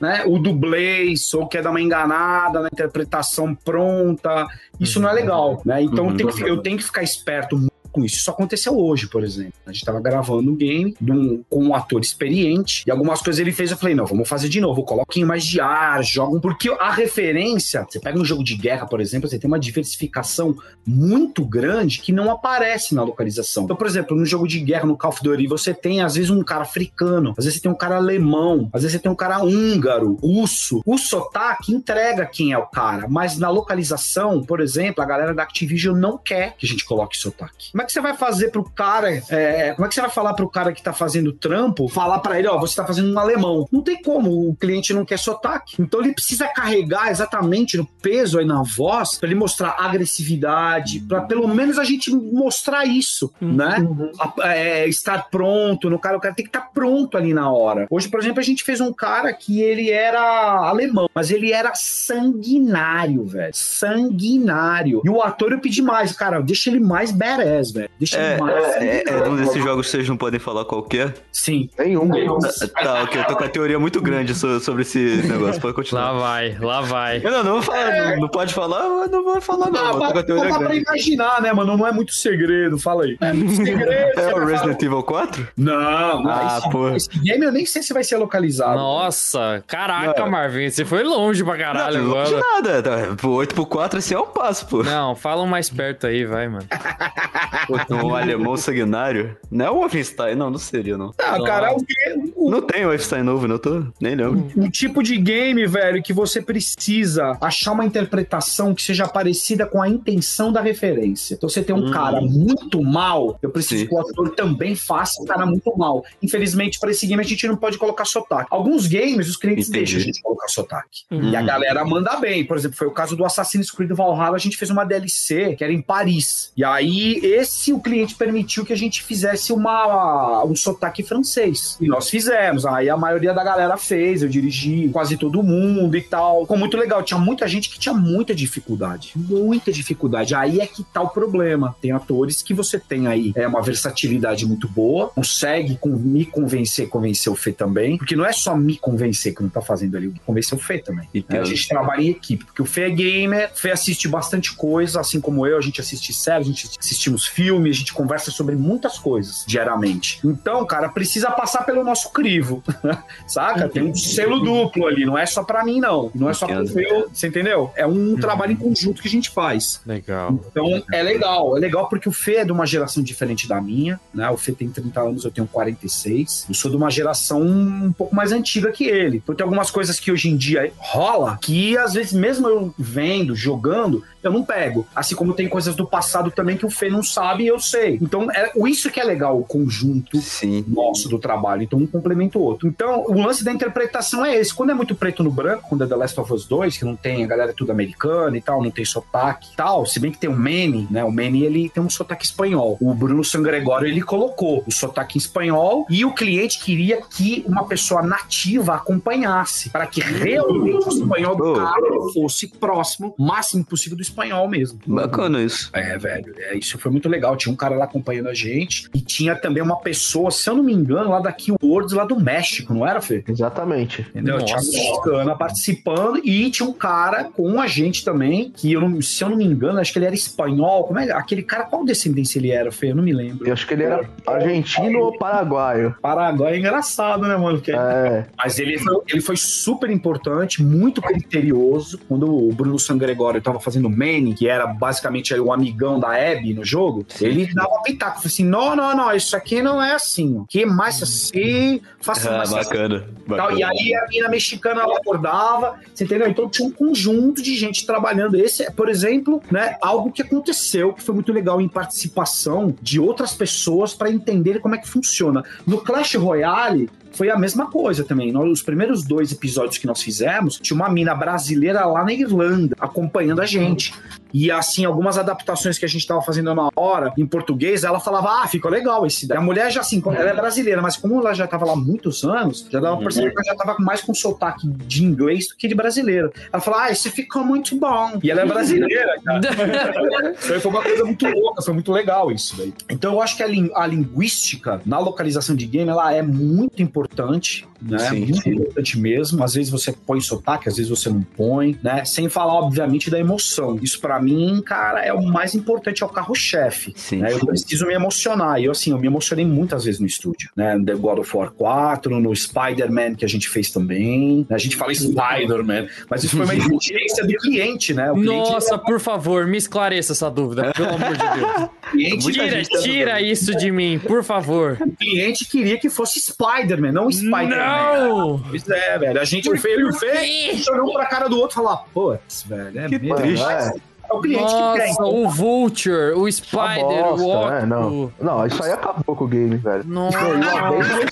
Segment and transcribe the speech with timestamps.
[0.00, 4.46] né, o dublê, ou quer dar uma enganada na interpretação pronta.
[4.80, 5.82] Isso não é legal, né?
[5.82, 7.56] Então eu, tenho que, eu tenho que ficar esperto
[7.96, 8.16] com isso.
[8.16, 9.54] Isso aconteceu hoje, por exemplo.
[9.66, 13.52] A gente tava gravando um game um- com um ator experiente e algumas coisas ele
[13.52, 13.70] fez.
[13.70, 14.84] Eu falei, não, vamos fazer de novo.
[14.84, 16.36] Pouquinho mais de ar, joga.
[16.36, 19.58] um- Porque a referência, você pega um jogo de guerra, por exemplo, você tem uma
[19.58, 20.54] diversificação
[20.86, 23.64] muito grande que não aparece na localização.
[23.64, 26.30] Então, por exemplo, no jogo de guerra, no Call of Duty, você tem às vezes
[26.30, 29.14] um cara africano, às vezes você tem um cara alemão, às vezes você tem um
[29.16, 30.82] cara húngaro, russo.
[30.84, 35.42] O sotaque entrega quem é o cara, mas na localização, por exemplo, a galera da
[35.42, 37.70] Activision não quer que a gente coloque sotaque.
[37.72, 40.34] Como é que você vai fazer pro cara, é, como é que você vai falar
[40.34, 43.66] pro cara que tá fazendo trampo, falar pra ele, ó, você tá fazendo um alemão?
[43.72, 45.76] Não tem como, o cliente não quer sotaque.
[45.80, 51.20] Então ele precisa carregar exatamente no peso aí na voz pra ele mostrar agressividade, pra
[51.22, 53.86] pelo menos a gente mostrar isso, né?
[54.18, 57.86] A- é, estar pronto no cara, o cara tem que estar pronto ali na hora.
[57.90, 60.20] Hoje, por exemplo, a gente fez um cara que ele era
[60.68, 63.52] alemão, mas ele era sanguinário, velho.
[63.54, 65.02] Sanguinário.
[65.04, 67.90] E o ator eu pedi mais, cara, deixa ele mais badass, velho.
[67.98, 68.64] Deixa É, ele mais.
[68.76, 71.14] é, é um desses jogos que vocês não podem falar qualquer.
[71.32, 71.68] Sim.
[71.78, 72.08] Nenhum.
[72.08, 75.60] Tá, ok, eu tô com a teoria muito grande so- sobre esse negócio.
[75.60, 76.12] Pode Lá continuar.
[76.14, 77.20] vai, lá vai.
[77.24, 79.80] Eu não, não vou falar, não, não pode falar, mas não vou falar, não.
[80.04, 81.76] Ah, eu tô com a dá, pra imaginar, né, mano?
[81.76, 83.16] Não é muito segredo, fala aí.
[83.20, 84.20] É muito segredo.
[84.20, 85.48] É o Resident Evil 4?
[85.56, 86.30] Não, não.
[86.30, 86.88] Ah, esse, pô.
[86.90, 88.76] esse game eu nem sei se vai ser localizado.
[88.76, 90.30] Nossa, caraca, Não.
[90.30, 92.44] Marvin, você foi longe pra caralho não, de agora.
[92.62, 92.82] nada.
[92.82, 94.82] tá, Pô, 8 por 4 assim é um passo, pô.
[94.82, 96.66] Não, fala um mais perto aí, vai, mano.
[97.66, 99.36] Pô, Um alemão sanguinário.
[99.50, 101.12] Não é o Wolfenstein, não, não seria, não.
[101.18, 101.94] Ah, cara, o, que-
[102.34, 103.82] o- Não tem Wolfenstein novo, não tô.
[104.00, 104.46] Nem lembro.
[104.56, 109.80] o tipo de game, velho, que você precisa achar uma interpretação que seja parecida com
[109.80, 111.34] a intenção da referência.
[111.34, 111.90] Então você tem um Hum.
[111.90, 113.88] cara muito mal, eu preciso Sim.
[113.88, 116.04] que o ator também faça um cara muito mal.
[116.22, 118.48] Infelizmente, para esse game a gente não pode colocar sotaque.
[118.50, 119.84] Alguns games, os clientes Entendi.
[119.84, 121.04] deixam a gente colocar sotaque.
[121.10, 121.30] Uhum.
[121.30, 122.44] E a galera manda bem.
[122.44, 125.62] Por exemplo, foi o caso do Assassin's Creed Valhalla, a gente fez uma DLC que
[125.64, 126.52] era em Paris.
[126.56, 131.76] E aí, se o cliente permitiu que a gente fizesse uma, um sotaque francês.
[131.80, 132.66] E nós fizemos.
[132.66, 136.42] Aí a maioria da galera fez, eu dirigi quase todo mundo e tal.
[136.42, 137.02] Ficou muito legal.
[137.02, 139.12] Tinha muita gente que tinha muita dificuldade.
[139.14, 140.34] Muita dificuldade.
[140.34, 141.76] Aí é que tá o problema.
[141.80, 146.88] Tem atores que você tem aí é uma versatilidade muito boa, consegue com- me convencer,
[146.88, 147.96] convencer o Fê também.
[147.96, 151.08] Porque não é só me convencer que não tá fazendo ali, convencer o Fê também.
[151.14, 151.42] Entendo.
[151.42, 155.00] A gente trabalha em equipe, porque o Fê é gamer, o Fê assiste bastante coisa,
[155.00, 158.56] assim como eu, a gente assiste séries, a gente assistimos filmes, a gente conversa sobre
[158.56, 160.18] muitas coisas diariamente.
[160.24, 162.64] Então, cara, precisa passar pelo nosso crivo,
[163.28, 163.68] saca?
[163.68, 166.10] Tem um selo duplo ali, não é só pra mim, não.
[166.14, 166.66] Não é só pro.
[166.66, 167.70] Fê, você entendeu?
[167.76, 169.82] É um trabalho em conjunto que a gente faz.
[169.84, 170.40] Legal.
[170.50, 174.00] Então é legal, é legal porque o Fê é de uma geração diferente da minha,
[174.14, 174.30] né?
[174.30, 176.46] O Fê tem 30 anos, eu tenho 46.
[176.48, 179.18] Eu sou de uma geração um pouco mais antiga que ele.
[179.18, 183.36] Então tem algumas coisas que hoje em dia rola que às vezes, mesmo eu vendo,
[183.36, 184.86] jogando, eu não pego.
[184.94, 187.98] Assim como tem coisas do passado também que o Fê não sabe e eu sei.
[188.00, 190.64] Então é isso que é legal, o conjunto Sim.
[190.68, 191.62] nosso do trabalho.
[191.62, 192.68] Então um complementa o outro.
[192.68, 194.54] Então o lance da interpretação é esse.
[194.54, 196.96] Quando é muito preto no branco, quando é The Last of Us 2, que não
[196.96, 200.10] tem a galera é tudo americana e tal, não tem sotaque e tal, se bem
[200.10, 201.04] que tem o Manny, né?
[201.04, 202.76] O Manny ele tem um sotaque espanhol.
[202.80, 207.64] O Bruno Sangregório ele colocou o sotaque em espanhol e o cliente queria que uma
[207.64, 213.96] pessoa nativa acompanhasse para que realmente o espanhol do cara fosse próximo, o máximo possível
[213.96, 214.78] do espanhol mesmo.
[214.86, 215.70] Bacana isso.
[215.72, 217.15] É, velho, é, isso foi muito legal.
[217.36, 220.62] Tinha um cara lá acompanhando a gente e tinha também uma pessoa, se eu não
[220.62, 223.22] me engano, lá da Keywords, lá do México, não era, Fê?
[223.28, 224.02] Exatamente.
[224.10, 224.38] Entendeu?
[224.42, 224.70] Tinha Nossa.
[224.70, 229.22] uma mexicana participando e tinha um cara com a gente também, que eu não, se
[229.22, 230.84] eu não me engano, acho que ele era espanhol.
[230.84, 231.10] Como é?
[231.12, 232.90] Aquele cara, qual descendência ele era, Fê?
[232.90, 233.46] Eu não me lembro.
[233.46, 235.94] Eu acho que ele era argentino ou paraguaio.
[236.00, 237.58] Paraguai é engraçado, né, mano?
[237.58, 241.98] Porque- É, Mas ele foi, ele foi super importante, muito criterioso.
[242.08, 246.08] Quando o Bruno Sangregório tava fazendo o Manny, que era basicamente aí o amigão da
[246.08, 248.20] Abby no jogo, ele dava pitaco.
[248.24, 250.44] Assim: não, não, não, isso aqui não é assim.
[250.48, 252.68] Que mais assim, faça Ah, mais assim.
[252.68, 253.04] bacana.
[253.26, 253.58] Bacana.
[253.58, 256.28] e aí a mina mexicana ela acordava, você entendeu?
[256.28, 258.36] Então tinha um conjunto de gente trabalhando.
[258.36, 263.00] Esse é, por exemplo, né, algo que aconteceu que foi muito legal em participação de
[263.00, 265.42] outras pessoas para entender como é que funciona.
[265.66, 268.30] No Clash Royale foi a mesma coisa também.
[268.30, 272.76] Nós, os primeiros dois episódios que nós fizemos, tinha uma mina brasileira lá na Irlanda
[272.78, 273.94] acompanhando a gente.
[274.34, 278.42] E assim, algumas adaptações que a gente tava fazendo na hora, em português, ela falava:
[278.42, 279.38] Ah, ficou legal esse daí.
[279.38, 282.24] A mulher já assim, ela é brasileira, mas como ela já tava lá há muitos
[282.24, 285.56] anos, já dava pra perceber que ela já tava mais com sotaque de inglês do
[285.56, 286.32] que de brasileiro.
[286.52, 288.18] Ela falou: Ah, esse ficou muito bom.
[288.22, 290.34] E ela é brasileira, cara.
[290.36, 292.74] Foi foi uma coisa muito louca, foi muito legal isso daí.
[292.90, 297.66] Então eu acho que a, a linguística na localização de game ela é muito importante,
[297.80, 297.98] né?
[297.98, 298.50] Sim, muito sim.
[298.50, 299.42] importante mesmo.
[299.42, 302.04] Às vezes você põe sotaque, às vezes você não põe, né?
[302.04, 303.78] Sem falar, obviamente, da emoção.
[303.82, 306.94] Isso pra mim, cara, é o mais importante, é o carro-chefe.
[307.12, 307.32] Né?
[307.32, 308.60] Eu preciso me emocionar.
[308.60, 310.74] E eu, assim, eu me emocionei muitas vezes no estúdio, né?
[310.76, 314.46] No The God of War 4, no Spider-Man que a gente fez também.
[314.48, 314.56] né?
[314.56, 318.10] A gente fala Spider-Man, mas isso foi uma exigência do cliente, né?
[318.10, 321.70] O cliente, Nossa, por favor, me esclareça essa dúvida, pelo amor de Deus.
[321.90, 324.76] cliente, Tira, tá tira isso de mim, por favor.
[324.80, 327.56] o cliente queria que fosse Spider-Man, não Spider-Man.
[327.66, 328.40] Não!
[328.48, 329.20] Pois é, velho.
[329.20, 330.06] A gente Por fez, quê?
[330.08, 333.14] fez, olhou um pra cara do outro e falou: putz, velho, é Que mesmo.
[333.16, 333.44] triste.
[333.44, 333.70] Mas
[334.08, 334.88] É o cliente que quer.
[334.88, 337.50] Nossa, o Vulture, o uma Spider, bosta, o Octo.
[337.50, 337.66] né?
[337.66, 339.82] Não, não, isso aí acabou com o game, velho.
[339.84, 341.10] Nossa, Não, e o Avengers,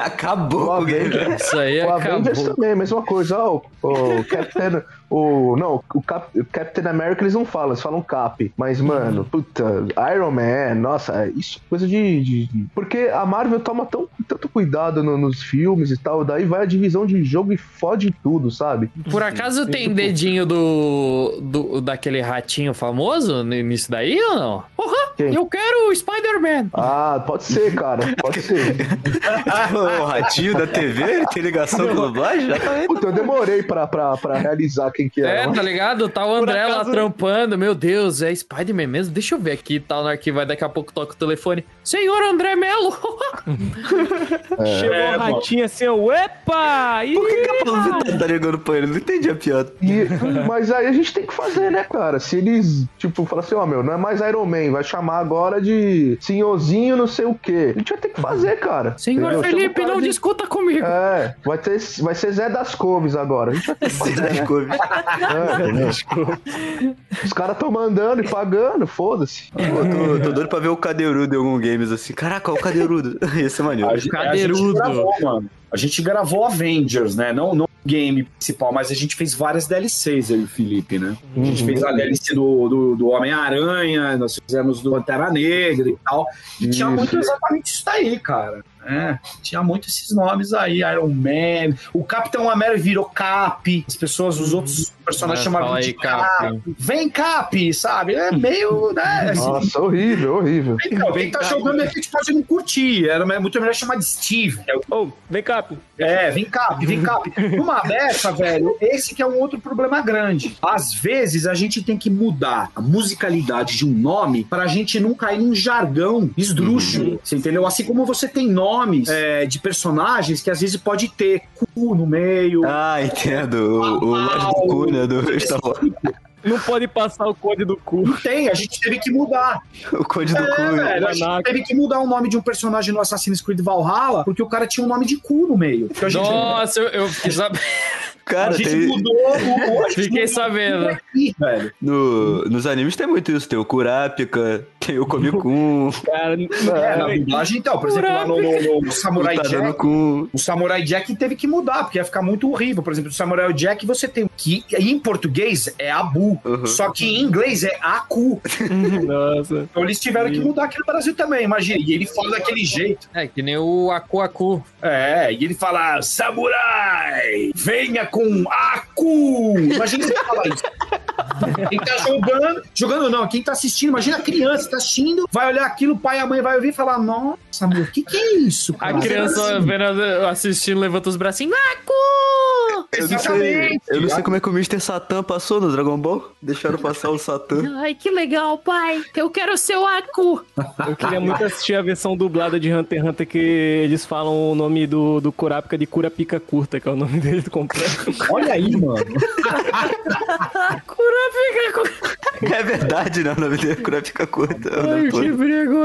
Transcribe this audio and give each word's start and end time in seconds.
Acabou 0.00 0.62
o 0.64 0.66
com 0.66 0.82
o 0.82 0.84
game. 0.84 1.06
Avengers, 1.14 1.42
isso 1.42 1.58
aí 1.58 1.80
o 1.84 1.90
Avengers 1.90 2.38
acabou. 2.38 2.54
também, 2.54 2.74
mesma 2.76 3.02
coisa. 3.02 3.38
Ó, 3.38 3.60
o, 3.82 3.88
o 4.20 4.24
Captain. 4.24 4.82
O, 5.14 5.56
não, 5.58 5.82
o, 5.94 6.02
Cap, 6.02 6.26
o 6.38 6.44
Captain 6.44 6.86
America 6.88 7.22
eles 7.22 7.34
não 7.34 7.44
falam, 7.44 7.68
eles 7.72 7.82
falam 7.82 8.00
Cap. 8.00 8.50
Mas, 8.56 8.80
mano, 8.80 9.24
puta, 9.30 9.84
Iron 10.14 10.30
Man, 10.30 10.74
nossa, 10.76 11.28
isso 11.36 11.60
é 11.62 11.68
coisa 11.68 11.86
de, 11.86 12.24
de- 12.24 12.46
de- 12.46 12.66
Porque 12.74 13.10
a 13.12 13.26
Marvel 13.26 13.60
toma 13.60 13.84
tão, 13.84 14.08
tanto 14.26 14.48
cuidado 14.48 15.02
no- 15.02 15.18
nos 15.18 15.42
filmes 15.42 15.90
e 15.90 15.98
tal, 15.98 16.24
daí 16.24 16.46
vai 16.46 16.62
a 16.62 16.64
divisão 16.64 17.04
de 17.04 17.22
jogo 17.24 17.52
e 17.52 17.58
fode 17.58 18.10
tudo, 18.22 18.50
sabe? 18.50 18.90
Por 19.10 19.22
acaso 19.22 19.66
tem 19.66 19.92
dedinho 19.92 20.46
do, 20.46 21.38
do 21.42 21.80
daquele 21.82 22.22
ratinho 22.22 22.72
famoso 22.72 23.44
nisso 23.44 23.90
daí 23.90 24.18
ou 24.18 24.34
não? 24.36 24.62
Porra, 24.74 25.12
Quem? 25.16 25.34
eu 25.34 25.44
quero 25.44 25.90
o 25.90 25.94
Spider-Man. 25.94 26.70
Ah, 26.72 27.22
pode 27.26 27.44
ser, 27.44 27.74
cara, 27.74 28.14
pode 28.18 28.40
ser. 28.40 28.76
o 30.00 30.04
ratinho 30.04 30.54
da 30.56 30.66
TV, 30.66 31.02
ele 31.02 31.26
tem 31.26 31.42
ligação 31.42 31.86
com 31.88 31.94
dublagem? 31.94 32.46
Já 32.48 32.58
tá 32.58 32.72
Puta, 32.86 33.08
eu 33.08 33.12
demorei 33.12 33.62
pra, 33.62 33.86
pra, 33.86 34.16
pra 34.16 34.38
realizar 34.38 34.90
quem 35.02 35.08
que 35.08 35.22
É, 35.22 35.42
era. 35.42 35.52
tá 35.52 35.62
ligado? 35.62 36.08
Tá 36.08 36.24
o 36.26 36.34
André 36.34 36.66
lá 36.66 36.74
acaso- 36.76 36.90
trampando. 36.92 37.56
Meu 37.58 37.74
Deus, 37.74 38.22
é 38.22 38.34
Spider-Man 38.34 38.86
mesmo? 38.86 39.12
Deixa 39.14 39.34
eu 39.34 39.38
ver 39.38 39.52
aqui, 39.52 39.78
tá 39.80 40.00
no 40.02 40.08
arquivo. 40.08 40.40
Aí 40.40 40.46
daqui 40.46 40.64
a 40.64 40.68
pouco 40.68 40.92
toca 40.92 41.12
o 41.12 41.16
telefone. 41.16 41.64
Senhor 41.84 42.22
André 42.22 42.54
Melo! 42.56 42.96
Chegou 44.80 44.94
É, 44.96 45.16
o 45.16 45.20
ratinho 45.20 45.64
assim, 45.64 45.84
eu, 45.84 46.12
epa! 46.12 47.00
Por 47.14 47.26
que, 47.28 47.36
que 47.36 47.50
a 47.50 47.64
Paulo 47.64 47.82
Vittar 47.82 48.18
tá 48.18 48.26
ligando 48.26 48.58
pra 48.58 48.76
ele? 48.78 48.86
Não 48.88 48.96
entendi 48.96 49.30
a 49.30 49.34
piada. 49.34 49.72
E- 49.82 50.06
mas 50.46 50.70
aí 50.70 50.86
a 50.86 50.92
gente 50.92 51.12
tem 51.12 51.26
que 51.26 51.32
fazer, 51.34 51.70
né, 51.70 51.84
cara? 51.84 52.18
Se 52.20 52.36
eles, 52.36 52.86
tipo, 52.98 53.24
falar 53.26 53.40
assim, 53.42 53.54
ó, 53.54 53.66
meu, 53.66 53.82
não 53.82 53.92
é 53.92 53.96
mais 53.96 54.20
Iron 54.20 54.44
Man, 54.46 54.70
vai 54.72 54.84
chamar 54.84 55.18
agora 55.18 55.60
de 55.60 56.16
senhorzinho 56.20 56.96
não 56.96 57.06
sei 57.06 57.24
o 57.24 57.34
quê. 57.34 57.72
A 57.74 57.78
gente 57.78 57.90
vai 57.92 57.98
ter 58.00 58.08
que 58.08 58.20
fazer, 58.20 58.56
cara. 58.58 58.94
Senhor 58.98 59.32
Entendeu? 59.32 59.42
Felipe, 59.50 59.82
não 59.84 60.00
de- 60.00 60.08
discuta 60.08 60.46
comigo. 60.46 60.84
É, 60.86 61.34
vai, 61.44 61.58
ter, 61.58 61.78
vai 62.00 62.14
ser 62.14 62.32
Zé 62.32 62.48
das 62.48 62.74
Couves 62.74 63.16
agora. 63.16 63.50
A 63.52 63.54
gente 63.54 63.66
vai 63.66 63.76
ter 63.76 63.88
que 63.90 63.94
fazer, 63.96 64.20
né? 64.20 64.28
É, 64.38 64.44
entendeu? 65.60 65.88
Os 67.24 67.32
caras 67.32 67.56
tão 67.58 67.70
mandando 67.70 68.22
e 68.24 68.28
pagando, 68.28 68.86
foda-se. 68.86 69.50
Pô, 69.52 69.58
tô, 69.60 70.20
tô 70.24 70.32
doido 70.32 70.48
pra 70.48 70.58
ver 70.58 70.68
o 70.68 70.76
Cadeirudo 70.76 71.34
em 71.34 71.38
algum 71.38 71.58
games 71.58 71.90
assim. 71.92 72.12
Caraca, 72.12 72.50
olha 72.50 72.60
o 72.60 72.62
Cadeirudo. 72.62 73.18
Esse 73.38 73.60
é 73.60 73.64
maneiro. 73.64 73.90
A 73.90 73.96
gente- 73.96 74.08
Cadeirudo. 74.10 74.82
A 74.82 74.86
gente 74.86 74.94
gravou, 74.94 75.14
mano. 75.22 75.50
A 75.70 75.76
gente 75.76 76.02
gravou 76.02 76.44
Avengers, 76.44 77.16
né? 77.16 77.32
Não, 77.32 77.54
não 77.54 77.64
o 77.64 77.88
game 77.88 78.24
principal, 78.24 78.72
mas 78.72 78.90
a 78.90 78.94
gente 78.94 79.16
fez 79.16 79.34
várias 79.34 79.66
DLCs 79.66 80.30
aí, 80.30 80.46
Felipe, 80.46 80.98
né? 80.98 81.16
A 81.36 81.44
gente 81.44 81.62
Uhum. 81.62 81.66
fez 81.68 81.82
a 81.82 81.92
DLC 81.92 82.34
do, 82.34 82.68
do, 82.68 82.94
do 82.96 83.08
Homem-Aranha, 83.08 84.16
nós 84.18 84.38
fizemos 84.38 84.82
do 84.82 84.90
Pantera 84.92 85.30
Negra 85.30 85.88
e 85.88 85.96
tal. 86.04 86.26
E 86.60 86.68
tinha 86.68 86.88
muito 86.90 87.18
exatamente 87.18 87.72
isso 87.72 87.84
daí, 87.86 88.18
cara. 88.18 88.62
É, 88.84 89.18
tinha 89.42 89.62
muito 89.62 89.88
esses 89.88 90.14
nomes 90.14 90.52
aí, 90.52 90.80
Iron 90.80 91.08
Man, 91.08 91.76
o 91.92 92.04
Capitão 92.04 92.50
América 92.50 92.82
virou 92.82 93.04
Cap, 93.04 93.84
as 93.86 93.96
pessoas, 93.96 94.40
os 94.40 94.52
outros 94.52 94.92
personagens 95.04 95.46
Mas 95.46 95.54
chamavam 95.54 95.80
de 95.80 95.92
Cap. 95.92 96.38
Cap. 96.38 96.62
Vem 96.78 97.08
Cap, 97.08 97.74
sabe? 97.74 98.14
É 98.14 98.32
meio, 98.32 98.92
né? 98.92 99.30
assim, 99.30 99.40
Nossa, 99.40 99.80
horrível, 99.80 100.36
horrível. 100.36 100.76
então, 100.86 101.12
quem 101.12 101.30
tá 101.30 101.42
jogando 101.42 101.80
a 101.82 101.86
gente 101.86 102.08
pode 102.10 102.32
não 102.32 102.42
curtir. 102.42 103.08
Era 103.08 103.24
muito 103.40 103.60
melhor 103.60 103.74
chamar 103.74 103.96
de 103.96 104.04
Steve. 104.04 104.60
Ô, 104.90 105.08
vem 105.28 105.42
cá, 105.42 105.62
Pi. 105.62 105.78
É, 105.98 106.30
vem 106.30 106.44
Cap, 106.44 106.84
vem 106.84 107.02
Cap. 107.02 107.30
Numa 107.56 107.80
dessa, 107.80 108.32
velho, 108.32 108.76
esse 108.80 109.14
que 109.14 109.22
é 109.22 109.26
um 109.26 109.38
outro 109.38 109.60
problema 109.60 110.00
grande. 110.00 110.56
Às 110.60 110.94
vezes 110.94 111.46
a 111.46 111.54
gente 111.54 111.82
tem 111.82 111.96
que 111.96 112.10
mudar 112.10 112.70
a 112.74 112.80
musicalidade 112.80 113.76
de 113.76 113.86
um 113.86 113.92
nome 113.92 114.44
pra 114.44 114.66
gente 114.66 114.98
não 114.98 115.14
cair 115.14 115.38
num 115.38 115.54
jargão 115.54 116.30
esdrúxulo. 116.36 117.20
Você 117.22 117.36
entendeu? 117.36 117.66
Assim 117.66 117.84
como 117.84 118.04
você 118.04 118.26
tem 118.28 118.48
nomes 118.72 119.08
é, 119.08 119.44
de 119.46 119.58
personagens 119.58 120.40
que 120.42 120.50
às 120.50 120.60
vezes 120.60 120.76
pode 120.76 121.08
ter 121.08 121.42
cu 121.74 121.94
no 121.94 122.06
meio. 122.06 122.62
Ah, 122.66 123.02
entendo. 123.02 123.54
O, 123.54 124.04
o 124.04 124.16
Lorde 124.16 124.46
do 124.46 124.52
Cu, 124.54 124.90
né? 124.90 125.06
Do 125.06 125.40
Star 125.40 125.60
Wars. 125.62 125.78
Não 126.44 126.58
pode 126.58 126.88
passar 126.88 127.28
o 127.28 127.34
código 127.36 127.66
do 127.66 127.76
cu. 127.76 128.02
Não 128.04 128.16
tem, 128.16 128.48
a 128.48 128.54
gente 128.54 128.80
teve 128.80 128.98
que 128.98 129.12
mudar. 129.12 129.60
O 129.92 130.04
Code 130.04 130.34
do 130.34 130.42
É, 130.42 130.56
Cu. 130.56 130.62
né? 130.76 130.84
velho, 130.84 131.06
a 131.06 131.12
gente 131.12 131.42
teve 131.44 131.62
que 131.62 131.72
mudar 131.72 132.00
o 132.00 132.06
nome 132.06 132.28
de 132.28 132.36
um 132.36 132.42
personagem 132.42 132.92
no 132.92 133.00
Assassin's 133.00 133.40
Creed 133.40 133.60
Valhalla 133.60 134.24
porque 134.24 134.42
o 134.42 134.48
cara 134.48 134.66
tinha 134.66 134.84
um 134.84 134.88
nome 134.88 135.06
de 135.06 135.18
cu 135.18 135.46
no 135.46 135.56
meio. 135.56 135.88
Nossa, 136.12 136.80
eu, 136.82 136.88
eu 136.88 137.08
fiquei 137.08 137.30
sabendo. 137.30 137.60
A 138.26 138.30
Cara, 138.30 138.52
gente 138.52 138.70
tem, 138.70 138.86
mudou 138.86 139.12
o. 139.14 139.84
a 139.84 139.88
gente 139.90 140.02
Fiquei 140.04 140.26
sabendo. 140.26 140.88
aqui, 140.88 141.34
velho. 141.38 141.72
no, 141.80 142.44
nos 142.44 142.66
animes 142.66 142.96
tem 142.96 143.06
muito 143.06 143.30
isso. 143.32 143.48
Tem 143.48 143.58
o 143.58 143.64
Kurapika, 143.64 144.66
tem 144.80 144.98
o 144.98 145.06
Komi-kun, 145.06 145.90
Cara, 146.04 146.34
É, 146.34 146.96
na 146.96 147.08
dublagem, 147.08 147.58
então, 147.58 147.78
por 147.78 147.88
exemplo, 147.88 148.08
lá 148.10 148.26
no, 148.26 148.40
no- 148.40 148.80
no 148.82 148.92
Samurai 148.92 149.36
o 149.36 149.42
Tadano 149.42 149.64
Jack, 149.66 149.86
o 149.86 150.38
Samurai 150.38 150.82
Jack 150.82 151.14
teve 151.16 151.36
que 151.36 151.46
mudar, 151.46 151.84
porque 151.84 151.98
ia 151.98 152.04
ficar 152.04 152.22
muito 152.22 152.50
horrível. 152.50 152.82
Por 152.82 152.92
exemplo, 152.92 153.10
no 153.10 153.14
Samurai 153.14 153.52
Jack 153.52 153.84
você 153.86 154.06
tem 154.08 154.28
que 154.36 154.64
em 154.78 154.98
português 154.98 155.72
é 155.78 155.90
Abu, 155.90 156.40
Uhum. 156.44 156.66
só 156.66 156.90
que 156.90 157.04
em 157.04 157.20
inglês 157.22 157.62
é 157.64 157.76
Aku. 157.80 158.40
Nossa. 159.06 159.66
Então 159.70 159.82
eles 159.84 159.98
tiveram 160.00 160.30
que 160.30 160.38
mudar 160.40 160.64
aqui 160.64 160.78
no 160.78 160.84
Brasil 160.86 161.14
também, 161.14 161.44
imagina. 161.44 161.78
E 161.84 161.92
ele 161.92 162.06
fala 162.06 162.30
daquele 162.30 162.64
jeito. 162.64 163.08
É, 163.14 163.26
que 163.26 163.42
nem 163.42 163.56
o 163.58 163.90
Aku 163.90 164.20
Aku. 164.20 164.64
É, 164.80 165.32
e 165.32 165.44
ele 165.44 165.54
fala, 165.54 166.00
Samurai, 166.02 167.50
venha 167.54 168.06
com 168.12 168.44
Aku. 168.48 169.58
Imagina 169.58 170.06
você 170.06 170.14
falar 170.14 170.46
isso. 170.46 170.62
Quem 171.68 171.78
tá 171.78 171.96
jogando, 171.98 172.62
jogando 172.74 173.10
não, 173.10 173.26
quem 173.26 173.42
tá 173.42 173.52
assistindo, 173.52 173.88
imagina 173.88 174.18
a 174.18 174.20
criança 174.20 174.70
tá 174.70 174.76
assistindo, 174.76 175.26
vai 175.32 175.48
olhar 175.48 175.64
aquilo, 175.66 175.94
o 175.94 175.98
pai 175.98 176.18
e 176.18 176.20
a 176.20 176.26
mãe 176.26 176.42
vai 176.42 176.56
ouvir 176.56 176.68
e 176.68 176.72
falar, 176.72 176.98
nossa, 176.98 177.64
amor, 177.64 177.80
o 177.80 177.90
que 177.90 178.02
que 178.02 178.16
é 178.16 178.36
isso? 178.36 178.74
A 178.78 178.92
cara?" 178.92 179.00
criança 179.00 179.56
Assim, 179.56 179.66
vendo, 179.66 180.26
assistindo, 180.28 180.78
levanta 180.78 181.08
os 181.08 181.16
bracinhos. 181.16 181.56
Aku! 181.72 181.92
Eu 182.94 183.08
não, 183.08 183.18
sei, 183.18 183.80
eu 183.88 184.02
não 184.02 184.08
sei 184.10 184.22
como 184.22 184.36
é 184.36 184.40
que 184.40 184.50
o 184.50 184.52
Mr. 184.52 184.78
Satan 184.78 185.22
passou 185.22 185.62
no 185.62 185.72
Dragon 185.72 185.96
Ball. 185.96 186.30
Deixaram 186.42 186.76
passar 186.76 187.08
o 187.08 187.18
Satan. 187.18 187.78
Ai, 187.78 187.94
que 187.94 188.10
legal, 188.10 188.58
pai. 188.58 189.02
Eu 189.16 189.30
quero 189.30 189.56
ser 189.56 189.78
o 189.78 189.86
Aku. 189.86 190.44
Eu 190.86 190.94
queria 190.94 191.18
muito 191.18 191.42
assistir 191.42 191.74
a 191.74 191.80
versão 191.80 192.14
dublada 192.14 192.60
de 192.60 192.70
Hunter 192.70 192.98
x 192.98 193.08
Hunter 193.08 193.26
que 193.26 193.38
eles 193.38 194.04
falam 194.04 194.52
o 194.52 194.54
nome 194.54 194.86
do, 194.86 195.22
do 195.22 195.32
Kurapika 195.32 195.78
de 195.78 195.86
Curapica 195.86 196.38
Curta, 196.38 196.78
que 196.78 196.86
é 196.86 196.92
o 196.92 196.96
nome 196.96 197.16
dele 197.18 197.42
completo. 197.48 198.12
Olha 198.28 198.52
aí, 198.52 198.76
mano. 198.76 199.06
É 202.42 202.62
verdade, 202.62 203.22
né? 203.22 203.34
O 203.36 203.40
nome 203.40 203.56
dele 203.56 203.72
é 203.72 203.76
Kurapika 203.76 204.26
Curta. 204.26 204.68
É 204.68 204.78
o 204.80 204.82
nome 204.86 205.10
todo. 205.10 205.22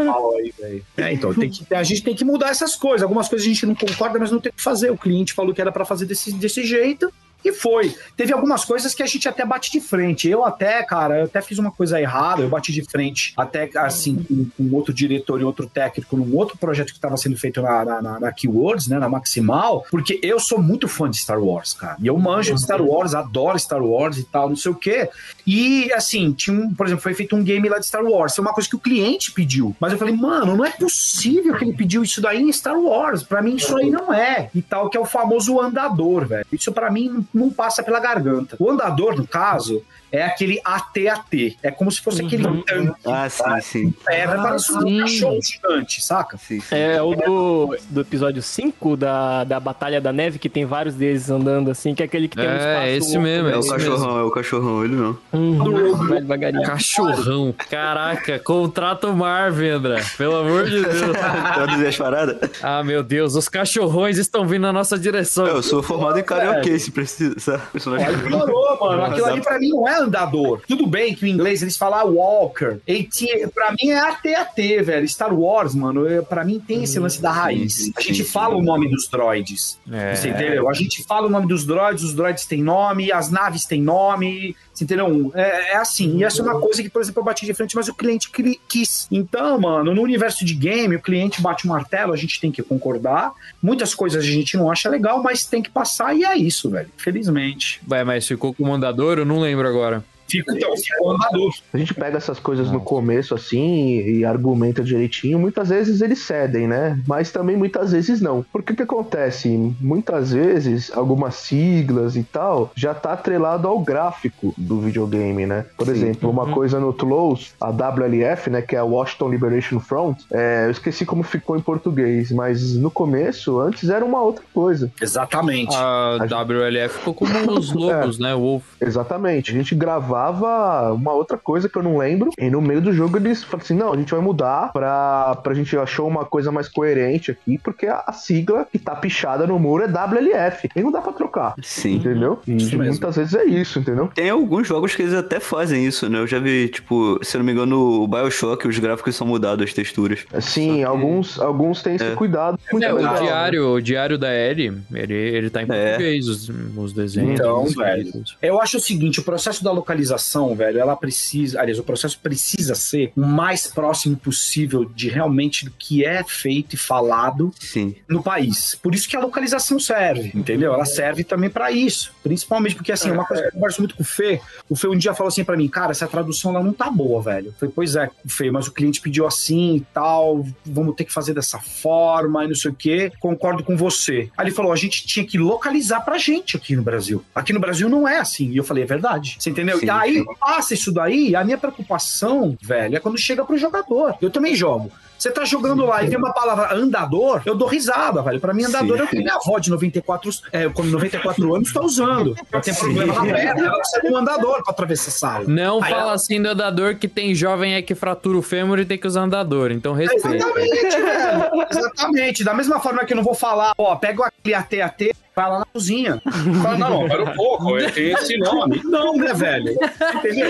Fala 0.06 0.36
aí, 0.38 0.54
velho. 0.60 0.86
É, 0.98 1.14
então, 1.14 1.34
tem 1.34 1.50
que- 1.50 1.74
a 1.76 1.84
gente 1.84 2.04
tem 2.04 2.16
que 2.16 2.24
mudar 2.26 2.50
essas 2.50 2.76
coisas. 2.76 3.04
Algumas 3.04 3.28
coisas 3.28 3.46
a 3.46 3.50
gente 3.50 3.66
não 3.66 3.76
concorda, 3.76 4.18
mas 4.20 4.32
não 4.32 4.40
tem 4.40 4.50
o 4.50 4.54
que 4.54 4.62
fazer. 4.64 4.90
O 4.92 4.98
cliente 4.98 5.34
falou 5.34 5.54
que 5.54 5.62
era 5.62 5.72
pra 5.72 5.86
fazer 5.86 6.06
desse, 6.06 6.32
desse 6.34 6.64
jeito. 6.66 7.12
E 7.46 7.52
foi. 7.54 7.96
Teve 8.18 8.34
algumas 8.34 8.66
coisas 8.66 8.94
que 8.94 9.02
a 9.02 9.06
gente 9.06 9.28
até 9.30 9.46
bate 9.46 9.72
de 9.72 9.80
frente. 9.80 10.28
Eu 10.28 10.44
até, 10.44 10.84
cara, 10.84 11.20
eu 11.20 11.26
até 11.26 11.42
fiz 11.42 11.58
uma 11.60 11.72
coisa 11.72 12.00
errada, 12.02 12.42
eu 12.42 12.50
bati 12.50 12.72
de 12.74 12.84
frente, 12.84 13.34
até 13.38 13.70
assim, 13.76 14.16
com, 14.24 14.46
com 14.70 14.76
outro 14.76 14.94
diretor 14.94 15.40
e 15.40 15.44
outro 15.44 15.68
técnico, 15.68 16.18
num 16.18 16.36
outro 16.36 16.58
projeto 16.58 16.88
que 16.88 16.98
estava 16.98 17.16
sendo 17.16 17.38
feito 17.38 17.62
na, 17.62 17.86
na, 17.86 18.02
na- 18.02 18.20
na 18.20 18.32
Keywords, 18.34 18.88
né, 18.88 19.00
na 19.00 19.08
Maximal, 19.08 19.86
porque 19.90 20.20
eu 20.24 20.40
sou 20.40 20.62
muito 20.62 20.88
fã 20.88 21.10
de 21.10 21.18
Star 21.18 21.40
Wars, 21.42 21.74
cara. 21.74 21.96
E 22.02 22.08
eu 22.08 22.18
manjo 22.18 22.54
de 22.54 22.62
Star 22.62 22.82
Wars, 22.82 23.14
adoro 23.14 23.58
Star 23.60 23.82
Wars 23.84 24.18
e 24.18 24.24
tal, 24.24 24.50
não 24.50 24.56
sei 24.56 24.72
o 24.72 24.76
quê. 24.76 25.10
E, 25.46 25.92
assim, 25.94 26.34
tinha 26.34 26.58
um, 26.60 26.74
por 26.74 26.86
exemplo, 26.88 27.04
foi 27.04 27.14
feito 27.14 27.36
um 27.36 27.44
game 27.44 27.70
lá 27.70 27.80
de 27.80 27.86
Star 27.86 28.04
Wars. 28.04 28.36
Foi 28.36 28.44
uma 28.44 28.54
coisa 28.54 28.68
que 28.70 28.76
o 28.76 28.80
cliente 28.80 29.32
pediu. 29.32 29.76
Mas 29.80 29.94
eu 29.94 29.98
falei, 30.00 30.16
mano, 30.16 30.58
não 30.58 30.66
é 30.66 30.72
possível 30.72 31.56
que 31.56 31.64
ele 31.64 31.74
pediu 31.74 32.04
isso 32.04 32.20
daí 32.22 32.42
em 32.42 32.52
Star 32.52 32.78
Wars. 32.78 33.24
Pra 33.24 33.42
mim, 33.42 33.56
isso 33.56 33.78
aí 33.78 33.90
não 33.90 34.14
é. 34.14 34.50
E 34.54 34.62
tal, 34.62 34.90
que 34.90 34.98
é 34.98 35.00
o 35.00 35.06
famoso 35.06 35.60
andador, 35.62 36.26
velho. 36.28 36.46
Isso 36.52 36.72
pra 36.72 36.92
mim 36.92 37.08
não, 37.10 37.26
não 37.34 37.50
passa 37.50 37.84
pela 37.84 38.00
garganta. 38.00 38.56
O 38.60 38.70
andador, 38.70 39.16
no 39.16 39.28
caso, 39.28 39.84
é 40.12 40.24
aquele 40.24 40.60
AT-AT. 40.64 41.58
É 41.62 41.72
como 41.72 41.92
se 41.92 42.02
fosse 42.02 42.26
aquele 42.26 42.44
tanque. 42.64 42.94
Ah, 43.06 43.30
sim, 43.30 43.62
sim. 43.62 43.94
É, 44.08 44.28
parece 44.28 44.72
um 44.74 45.00
cachorro 45.00 45.40
gigante, 45.42 46.04
saca? 46.04 46.38
sim, 46.38 46.60
sim. 46.60 46.76
É 46.76 47.02
o 47.02 47.16
do, 47.16 47.78
do 47.90 48.02
episódio 48.02 48.42
5 48.42 48.98
da, 48.98 49.44
da 49.44 49.60
Batalha 49.60 50.00
da 50.00 50.12
Neve, 50.14 50.40
que 50.40 50.50
tem 50.50 50.66
vários 50.66 50.96
deles 50.96 51.30
andando 51.30 51.72
assim, 51.72 51.94
que 51.94 52.02
é 52.02 52.06
aquele 52.06 52.28
que 52.28 52.36
tem 52.36 52.48
um 52.48 52.56
espaço. 52.56 52.68
É, 52.68 52.96
esse 52.96 53.18
mesmo, 53.18 53.50
É 53.50 53.58
o 53.58 53.68
cachorrão, 53.68 54.20
é 54.20 54.24
o 54.24 54.32
cachorrão, 54.32 54.86
ele 54.86 54.96
não. 54.96 55.18
Uhum, 55.34 56.08
vai 56.08 56.22
devagarinho. 56.22 56.64
Cachorrão. 56.64 57.54
Caraca, 57.70 58.40
contrata 58.40 59.08
o 59.08 59.16
Marvel, 59.16 59.78
André. 59.78 60.04
Pelo 60.18 60.38
amor 60.38 60.66
de 60.66 60.82
Deus. 60.84 61.18
Traduzir 61.54 61.88
as 61.88 61.98
paradas? 61.98 62.38
Ah, 62.62 62.84
meu 62.84 63.04
Deus, 63.04 63.36
os 63.36 63.50
cachorrões 63.50 64.18
estão 64.18 64.46
vindo 64.46 64.62
na 64.62 64.74
nossa 64.74 64.98
direção. 64.98 65.46
Eu 65.46 65.62
sou 65.64 65.82
formado 65.84 66.20
em 66.20 66.24
karaokê, 66.24 66.78
se 66.80 66.92
precisa? 66.92 67.60
Personagem. 67.72 68.08
Aí 68.08 68.18
piorou, 68.18 68.78
mano. 68.80 69.04
Aquilo 69.04 69.26
ali 69.26 69.42
pra 69.42 69.60
mim 69.60 69.70
não 69.70 69.88
é 69.88 69.97
andador. 70.04 70.62
Tudo 70.68 70.86
bem 70.88 71.14
que 71.16 71.26
o 71.26 71.28
inglês 71.28 71.62
eles 71.62 71.78
falam 71.78 72.14
walker. 72.16 72.80
AT, 72.88 73.50
pra 73.54 73.72
mim 73.72 73.90
é 73.92 74.00
AT-AT, 74.00 74.84
velho. 74.84 75.08
Star 75.08 75.34
Wars, 75.34 75.74
mano, 75.76 76.08
é- 76.08 76.22
pra 76.22 76.44
mim 76.44 76.60
tem 76.60 76.84
esse 76.84 77.00
lance 77.00 77.22
da 77.22 77.32
raiz. 77.32 77.74
sim, 77.74 77.94
A 77.96 78.02
gente 78.02 78.24
sim, 78.24 78.30
fala 78.30 78.56
o 78.56 78.62
nome 78.62 78.90
dos 78.90 79.08
droids. 79.08 79.78
É. 79.92 80.16
Você 80.16 80.30
entendeu? 80.30 80.70
A 80.70 80.74
gente 80.74 81.04
fala 81.04 81.28
o 81.28 81.30
nome 81.30 81.48
dos 81.48 81.66
droids, 81.66 82.04
os 82.04 82.14
droids 82.14 82.46
têm 82.46 82.62
nome, 82.62 83.12
as 83.12 83.30
naves 83.32 83.66
têm 83.66 83.82
nome. 83.82 84.56
Você 84.78 84.84
entendeu? 84.84 85.32
É, 85.34 85.72
é 85.72 85.78
assim. 85.78 86.18
E 86.18 86.24
essa 86.24 86.40
é 86.40 86.46
uma 86.46 86.60
coisa 86.60 86.84
que, 86.84 86.90
por 86.90 87.02
exemplo, 87.02 87.22
eu 87.22 87.26
bati 87.26 87.48
de 87.48 87.54
frente, 87.56 87.76
mas 87.76 87.88
o 87.88 87.96
cliente 87.96 88.30
quis. 88.68 89.08
Então, 89.12 89.60
mano, 89.60 89.96
no 89.96 90.04
universo 90.04 90.46
de 90.46 90.54
game, 90.54 90.96
o 90.96 91.02
cliente 91.02 91.42
bate 91.42 91.66
o 91.66 91.68
martelo, 91.68 92.14
a 92.14 92.16
gente 92.16 92.40
tem 92.40 92.52
que 92.52 92.62
concordar. 92.62 93.34
Muitas 93.60 93.96
coisas 93.96 94.24
a 94.24 94.28
gente 94.28 94.56
não 94.56 94.70
acha 94.70 94.88
legal, 94.88 95.24
mas 95.24 95.46
tem 95.46 95.64
que 95.64 95.72
passar 95.72 96.16
e 96.16 96.24
é 96.24 96.38
isso, 96.38 96.70
velho. 96.70 96.90
Felizmente. 96.96 97.82
Vai, 97.88 98.04
mas 98.04 98.28
ficou 98.28 98.54
com 98.54 98.64
o 98.66 98.68
mandador? 98.68 99.18
Eu 99.18 99.26
não 99.26 99.40
lembro 99.40 99.68
agora. 99.68 100.04
Fica, 100.28 100.54
então, 100.54 100.76
fica 100.76 101.04
o 101.04 101.12
andador. 101.12 101.54
A 101.74 101.78
gente 101.78 101.94
pega 101.94 102.18
essas 102.18 102.40
coisas 102.40 102.70
no 102.70 102.82
começo 102.82 103.34
assim 103.34 104.00
e, 104.00 104.20
e 104.20 104.26
argumenta 104.26 104.84
direitinho, 104.84 105.40
muitas 105.40 105.70
vezes 105.70 106.02
eles 106.02 106.20
cedem, 106.20 106.68
né? 106.68 107.00
Mas 107.08 107.32
também 107.32 107.56
muitas 107.56 107.92
vezes 107.92 108.20
não. 108.20 108.46
Porque 108.52 108.74
o 108.74 108.76
que 108.76 108.84
acontece? 108.84 109.48
Muitas 109.80 110.32
vezes 110.32 110.92
algumas 110.92 111.36
siglas 111.36 112.16
e 112.16 112.24
tal 112.24 112.72
já 112.76 112.94
tá 112.94 113.14
atrelado 113.14 113.68
ao 113.68 113.80
gráfico 113.80 114.54
do 114.58 114.80
videogame, 114.82 115.46
né? 115.46 115.66
Por 115.78 115.88
exemplo, 115.88 116.30
uma 116.30 116.48
coisa 116.48 116.80
no 116.80 116.92
Toulouse, 116.92 117.52
a 117.60 117.70
WLF, 117.70 118.50
né, 118.50 118.62
que 118.62 118.76
é 118.76 118.80
a 118.80 118.84
Washington 118.84 119.30
Liberation 119.30 119.80
Front, 119.80 120.20
é, 120.32 120.66
eu 120.66 120.72
esqueci 120.72 121.06
como 121.06 121.24
ficou 121.24 121.56
em 121.56 121.62
português, 121.62 122.32
mas 122.32 122.76
no 122.76 122.92
começo, 122.92 123.60
antes 123.60 123.90
era 123.90 124.04
uma 124.04 124.22
outra 124.22 124.44
coisa. 124.54 124.92
Exatamente. 125.02 125.76
A 125.76 126.18
WLF 126.24 127.00
ficou 127.00 127.14
como 127.14 127.52
os 127.58 127.72
logos, 127.74 128.20
né? 128.20 128.34
Wolf. 128.34 128.64
Exatamente. 128.82 129.52
A 129.52 129.54
gente 129.54 129.74
gravava 129.76 130.17
uma 130.26 131.14
outra 131.14 131.38
coisa 131.38 131.70
que 131.70 131.78
eu 131.78 131.84
não 131.84 131.98
lembro. 131.98 132.30
E 132.38 132.50
no 132.50 132.62
meio 132.62 132.82
do 132.82 132.92
jogo 132.94 133.18
eles 133.18 133.44
falaram 133.44 133.64
assim: 133.64 133.76
não, 133.76 133.94
a 133.94 133.98
gente 133.98 134.12
vai 134.12 134.22
mudar 134.22 134.72
pra, 134.74 135.36
pra 135.44 135.54
gente 135.54 135.76
achou 135.78 136.08
uma 136.08 136.26
coisa 136.26 136.52
mais 136.52 136.68
coerente 136.68 137.32
aqui, 137.32 137.58
porque 137.58 137.88
a, 137.88 138.04
a 138.08 138.14
sigla 138.14 138.68
que 138.72 138.80
tá 138.80 138.96
pichada 138.96 139.46
no 139.48 139.60
muro 139.60 139.84
é 139.84 139.88
WLF. 139.88 140.70
E 140.76 140.82
não 140.82 140.92
dá 140.92 141.02
pra 141.02 141.12
trocar. 141.14 141.56
Sim. 141.62 141.96
Entendeu? 141.96 142.40
E 142.48 142.52
mesmo. 142.52 142.84
muitas 142.84 143.16
vezes 143.16 143.34
é 143.34 143.46
isso, 143.46 143.80
entendeu? 143.80 144.10
Tem 144.14 144.30
alguns 144.30 144.68
jogos 144.68 144.96
que 144.96 145.02
eles 145.02 145.14
até 145.14 145.40
fazem 145.40 145.86
isso, 145.86 146.10
né? 146.10 146.20
Eu 146.20 146.28
já 146.28 146.40
vi, 146.40 146.68
tipo, 146.70 147.20
se 147.24 147.36
eu 147.36 147.40
não 147.40 147.46
me 147.46 147.52
engano, 147.52 148.02
o 148.04 148.08
Bioshock, 148.08 148.68
os 148.68 148.78
gráficos 148.80 149.16
são 149.16 149.28
mudados, 149.28 149.66
as 149.66 149.74
texturas. 149.74 150.26
Sim, 150.42 150.84
alguns, 150.84 151.40
alguns 151.40 151.82
têm 151.82 151.96
esse 151.96 152.06
É. 152.06 152.12
cuidado. 152.16 152.60
Muito 152.72 152.84
É, 152.84 152.92
legal, 152.94 153.12
o 153.14 153.16
né? 153.16 153.22
diário, 153.24 153.68
o 153.74 153.82
diário 153.82 154.18
da 154.18 154.34
Ellie, 154.34 154.78
ele, 154.94 155.14
ele 155.14 155.50
tá 155.50 155.62
em 155.62 155.68
É. 155.70 155.90
português, 155.90 156.28
os, 156.28 156.50
os 156.76 156.94
desenhos. 156.94 157.40
Então, 157.40 157.64
os 157.64 157.76
velho. 157.76 158.12
Eu 158.42 158.62
acho 158.62 158.78
o 158.78 158.80
seguinte, 158.80 159.20
o 159.20 159.24
processo 159.24 159.64
da 159.64 159.72
localização 159.72 160.07
localização, 160.08 160.56
velho, 160.56 160.80
ela 160.80 160.96
precisa, 160.96 161.60
aliás, 161.60 161.80
o 161.80 161.84
processo 161.84 162.20
precisa 162.20 162.74
ser 162.76 163.12
o 163.16 163.22
mais 163.22 163.68
próximo 163.68 164.16
possível 164.16 164.86
de 164.86 165.10
realmente 165.10 165.66
do 165.66 165.72
que 165.72 166.06
é 166.06 166.24
feito 166.24 166.76
e 166.76 166.78
falado 166.78 167.52
Sim. 167.60 167.96
no 168.08 168.24
país. 168.24 168.78
Por 168.82 168.96
isso 168.96 169.08
que 169.10 169.16
a 169.16 169.20
localização 169.20 169.80
serve, 169.80 170.32
entendeu? 170.34 170.74
Ela 170.74 170.86
serve 170.86 171.24
também 171.24 171.50
pra 171.50 171.72
isso. 171.72 172.14
Principalmente 172.24 172.76
porque, 172.76 172.92
assim, 172.92 173.12
uma 173.12 173.26
coisa 173.26 173.44
que 173.44 173.50
eu 173.50 173.54
converso 173.54 173.82
muito 173.82 173.96
com 173.96 174.04
o 174.04 174.06
Fê, 174.06 174.40
o 174.70 174.76
Fê 174.76 174.88
um 174.88 174.98
dia 174.98 175.14
falou 175.14 175.28
assim 175.30 175.44
pra 175.44 175.58
mim, 175.58 175.68
cara, 175.68 175.92
essa 175.92 176.08
tradução 176.08 176.52
não 176.52 176.74
tá 176.74 176.90
boa, 176.90 177.22
velho. 177.22 177.48
Eu 177.48 177.54
falei, 177.54 177.74
pois 177.76 177.96
é, 177.96 178.10
Fê, 178.28 178.50
mas 178.52 178.68
o 178.68 178.72
cliente 178.72 179.02
pediu 179.02 179.26
assim 179.26 179.78
e 179.78 179.82
tal, 179.94 180.46
vamos 180.66 180.96
ter 180.96 181.06
que 181.06 181.14
fazer 181.14 181.34
dessa 181.34 181.60
forma 181.60 182.46
e 182.46 182.48
não 182.48 182.56
sei 182.56 182.72
o 182.72 182.74
quê. 182.74 183.12
Concordo 183.20 183.64
com 183.64 183.76
você. 183.76 184.30
Aí 184.38 184.48
ele 184.48 184.56
falou, 184.56 184.72
a 184.72 184.76
gente 184.76 185.06
tinha 185.06 185.26
que 185.26 185.38
localizar 185.38 186.02
pra 186.02 186.18
gente 186.18 186.56
aqui 186.56 186.76
no 186.76 186.84
Brasil. 186.84 187.24
Aqui 187.34 187.52
no 187.52 187.60
Brasil 187.60 187.90
não 187.90 188.08
é 188.08 188.20
assim. 188.20 188.50
E 188.52 188.58
eu 188.58 188.64
falei, 188.64 188.84
é 188.84 188.88
verdade. 188.88 189.36
Você 189.40 189.50
entendeu? 189.50 189.80
Sim, 189.80 189.86
aí 190.00 190.14
sim. 190.16 190.26
passa 190.40 190.74
isso 190.74 190.92
daí, 190.92 191.36
a 191.36 191.44
minha 191.44 191.58
preocupação, 191.58 192.58
velho, 192.62 192.96
é 192.96 193.00
quando 193.00 193.18
chega 193.18 193.44
pro 193.46 193.58
jogador. 193.58 194.16
Eu 194.22 194.30
também 194.30 194.56
jogo. 194.56 194.92
Você 195.18 195.32
tá 195.32 195.44
jogando 195.44 195.84
lá 195.84 196.04
e 196.04 196.08
vem 196.08 196.18
uma 196.20 196.32
palavra 196.32 196.76
andador, 196.76 197.42
eu 197.44 197.56
dou 197.56 197.68
risada, 197.68 198.22
velho. 198.22 198.40
Pra 198.40 198.54
mim, 198.54 198.66
andador 198.66 198.98
Sim. 198.98 199.02
é 199.02 199.06
o 199.06 199.10
que 199.10 199.18
minha 199.18 199.34
avó 199.34 199.58
de 199.58 199.72
94, 199.72 200.30
é, 200.52 200.70
com 200.70 200.84
94 200.84 201.56
anos 201.56 201.74
tá 201.74 201.82
usando. 201.82 202.36
Ela 202.52 202.62
tem 202.62 202.76
problema 202.76 203.14
na 203.16 203.22
perna, 203.34 203.66
ela 203.66 203.78
precisa 203.80 204.02
de 204.04 204.14
um 204.14 204.18
andador 204.18 204.62
pra 204.64 204.72
atravessar 204.72 205.10
a 205.10 205.12
sala. 205.12 205.46
Não 205.48 205.84
Aí 205.84 205.90
fala 205.90 206.04
ela- 206.04 206.14
assim 206.14 206.40
do 206.40 206.50
andador 206.50 206.96
que 206.98 207.08
tem 207.08 207.34
jovem 207.34 207.74
aí 207.74 207.82
que 207.82 207.96
fratura 207.96 208.38
o 208.38 208.44
fêmur 208.44 208.78
e 208.78 208.86
tem 208.86 208.96
que 208.98 209.08
usar 209.08 209.22
andador. 209.22 209.72
Então 209.72 209.94
respeita. 209.94 210.36
Exatamente, 210.36 211.02
velho. 211.02 211.68
Exatamente. 211.72 212.44
Da 212.44 212.54
mesma 212.54 212.80
forma 212.80 213.04
que 213.04 213.14
eu 213.14 213.18
não 213.18 213.24
vou 213.24 213.34
falar, 213.34 213.74
ó, 213.76 213.96
pega 213.96 214.28
aquele 214.28 214.54
AT-AT, 214.54 215.16
vai 215.38 215.50
lá 215.52 215.60
na 215.60 215.66
cozinha. 215.66 216.20
Fala, 216.64 216.78
não, 216.80 217.08
para 217.08 217.24
um 217.24 217.34
pouco, 217.36 217.78
tenho 217.94 218.18
esse 218.18 218.38
nome. 218.40 218.82
Não, 218.84 219.16
né, 219.16 219.34
velho? 219.36 219.76
Entendeu? 220.16 220.48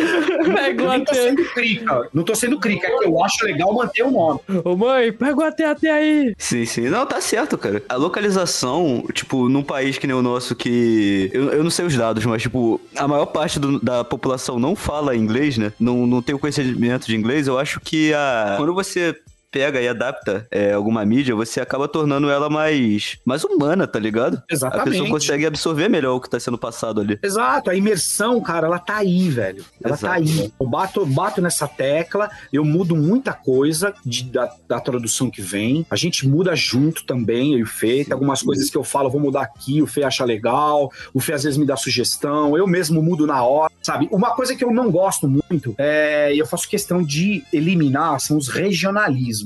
Pega 0.55 0.83
não 0.83 1.03
tô 1.03 1.13
sendo 1.13 1.45
crica. 1.53 2.09
Não 2.13 2.23
tô 2.23 2.35
sendo 2.35 2.57
crica, 2.59 2.87
é 2.87 2.97
que 2.97 3.05
eu 3.05 3.23
acho 3.23 3.45
legal 3.45 3.73
manter 3.73 4.03
o 4.03 4.11
nome. 4.11 4.39
Ô 4.63 4.77
mãe, 4.77 5.11
pega 5.11 5.37
o 5.37 5.43
AT 5.43 5.61
até 5.61 5.91
aí. 5.91 6.33
Sim, 6.37 6.65
sim. 6.65 6.87
Não, 6.89 7.05
tá 7.05 7.19
certo, 7.19 7.57
cara. 7.57 7.83
A 7.89 7.95
localização, 7.95 9.03
tipo, 9.13 9.49
num 9.49 9.61
país 9.63 9.97
que 9.97 10.07
nem 10.07 10.15
o 10.15 10.21
nosso, 10.21 10.55
que. 10.55 11.29
Eu, 11.33 11.51
eu 11.51 11.63
não 11.63 11.69
sei 11.69 11.85
os 11.85 11.95
dados, 11.95 12.25
mas, 12.25 12.41
tipo, 12.41 12.79
a 12.95 13.07
maior 13.07 13.25
parte 13.25 13.59
do- 13.59 13.79
da 13.81 14.05
população 14.05 14.57
não 14.57 14.73
fala 14.75 15.15
inglês, 15.15 15.57
né? 15.57 15.73
Não, 15.77 16.07
não 16.07 16.21
tem 16.21 16.33
o 16.33 16.39
conhecimento 16.39 17.05
de 17.07 17.15
inglês. 17.15 17.47
Eu 17.47 17.59
acho 17.59 17.81
que 17.81 18.13
a. 18.13 18.53
Quando 18.57 18.73
você 18.73 19.15
pega 19.51 19.81
e 19.81 19.87
adapta 19.87 20.45
é, 20.51 20.73
alguma 20.73 21.03
mídia, 21.05 21.35
você 21.35 21.59
acaba 21.61 21.87
tornando 21.87 22.29
ela 22.29 22.49
mais, 22.49 23.17
mais 23.25 23.43
humana, 23.43 23.87
tá 23.87 23.97
ligado? 23.99 24.37
A 24.49 24.53
Exatamente. 24.53 24.89
pessoa 24.91 25.09
consegue 25.09 25.45
absorver 25.45 25.87
melhor 25.89 26.15
o 26.15 26.21
que 26.21 26.29
tá 26.29 26.39
sendo 26.39 26.57
passado 26.57 26.99
ali. 27.01 27.17
Exato, 27.23 27.69
a 27.69 27.75
imersão, 27.75 28.41
cara, 28.41 28.67
ela 28.67 28.79
tá 28.79 28.97
aí, 28.97 29.29
velho. 29.29 29.63
Ela 29.83 29.95
Exato. 29.95 30.13
tá 30.13 30.19
aí. 30.19 30.51
Eu 30.59 30.67
bato, 30.67 31.05
bato 31.05 31.41
nessa 31.41 31.67
tecla, 31.67 32.29
eu 32.51 32.63
mudo 32.65 32.95
muita 32.95 33.33
coisa 33.33 33.93
de- 34.05 34.25
da, 34.25 34.51
da 34.67 34.79
tradução 34.79 35.29
que 35.31 35.41
vem. 35.41 35.85
A 35.89 35.95
gente 35.95 36.27
muda 36.27 36.55
junto 36.55 37.05
também, 37.05 37.53
eu 37.53 37.59
e 37.59 37.63
o 37.63 37.67
Fê. 37.67 38.03
Tem 38.03 38.13
algumas 38.13 38.41
coisas 38.41 38.69
que 38.69 38.77
eu 38.77 38.83
falo, 38.83 39.09
vou 39.09 39.21
mudar 39.21 39.43
aqui, 39.43 39.81
o 39.81 39.87
Fê 39.87 40.03
acha 40.03 40.25
legal, 40.25 40.91
o 41.13 41.19
Fê 41.19 41.33
às 41.33 41.43
vezes 41.43 41.57
me 41.57 41.65
dá 41.65 41.77
sugestão, 41.77 42.57
eu 42.57 42.67
mesmo 42.67 43.01
mudo 43.01 43.25
na 43.25 43.41
hora, 43.43 43.71
sabe? 43.81 44.07
Uma 44.11 44.31
coisa 44.35 44.55
que 44.55 44.63
eu 44.63 44.71
não 44.71 44.91
gosto 44.91 45.27
muito, 45.27 45.73
é, 45.77 46.33
e 46.33 46.39
eu 46.39 46.45
faço 46.45 46.67
questão 46.67 47.01
de 47.01 47.43
eliminar, 47.53 48.19
são 48.19 48.37
os 48.37 48.47
regionalismos. 48.49 49.36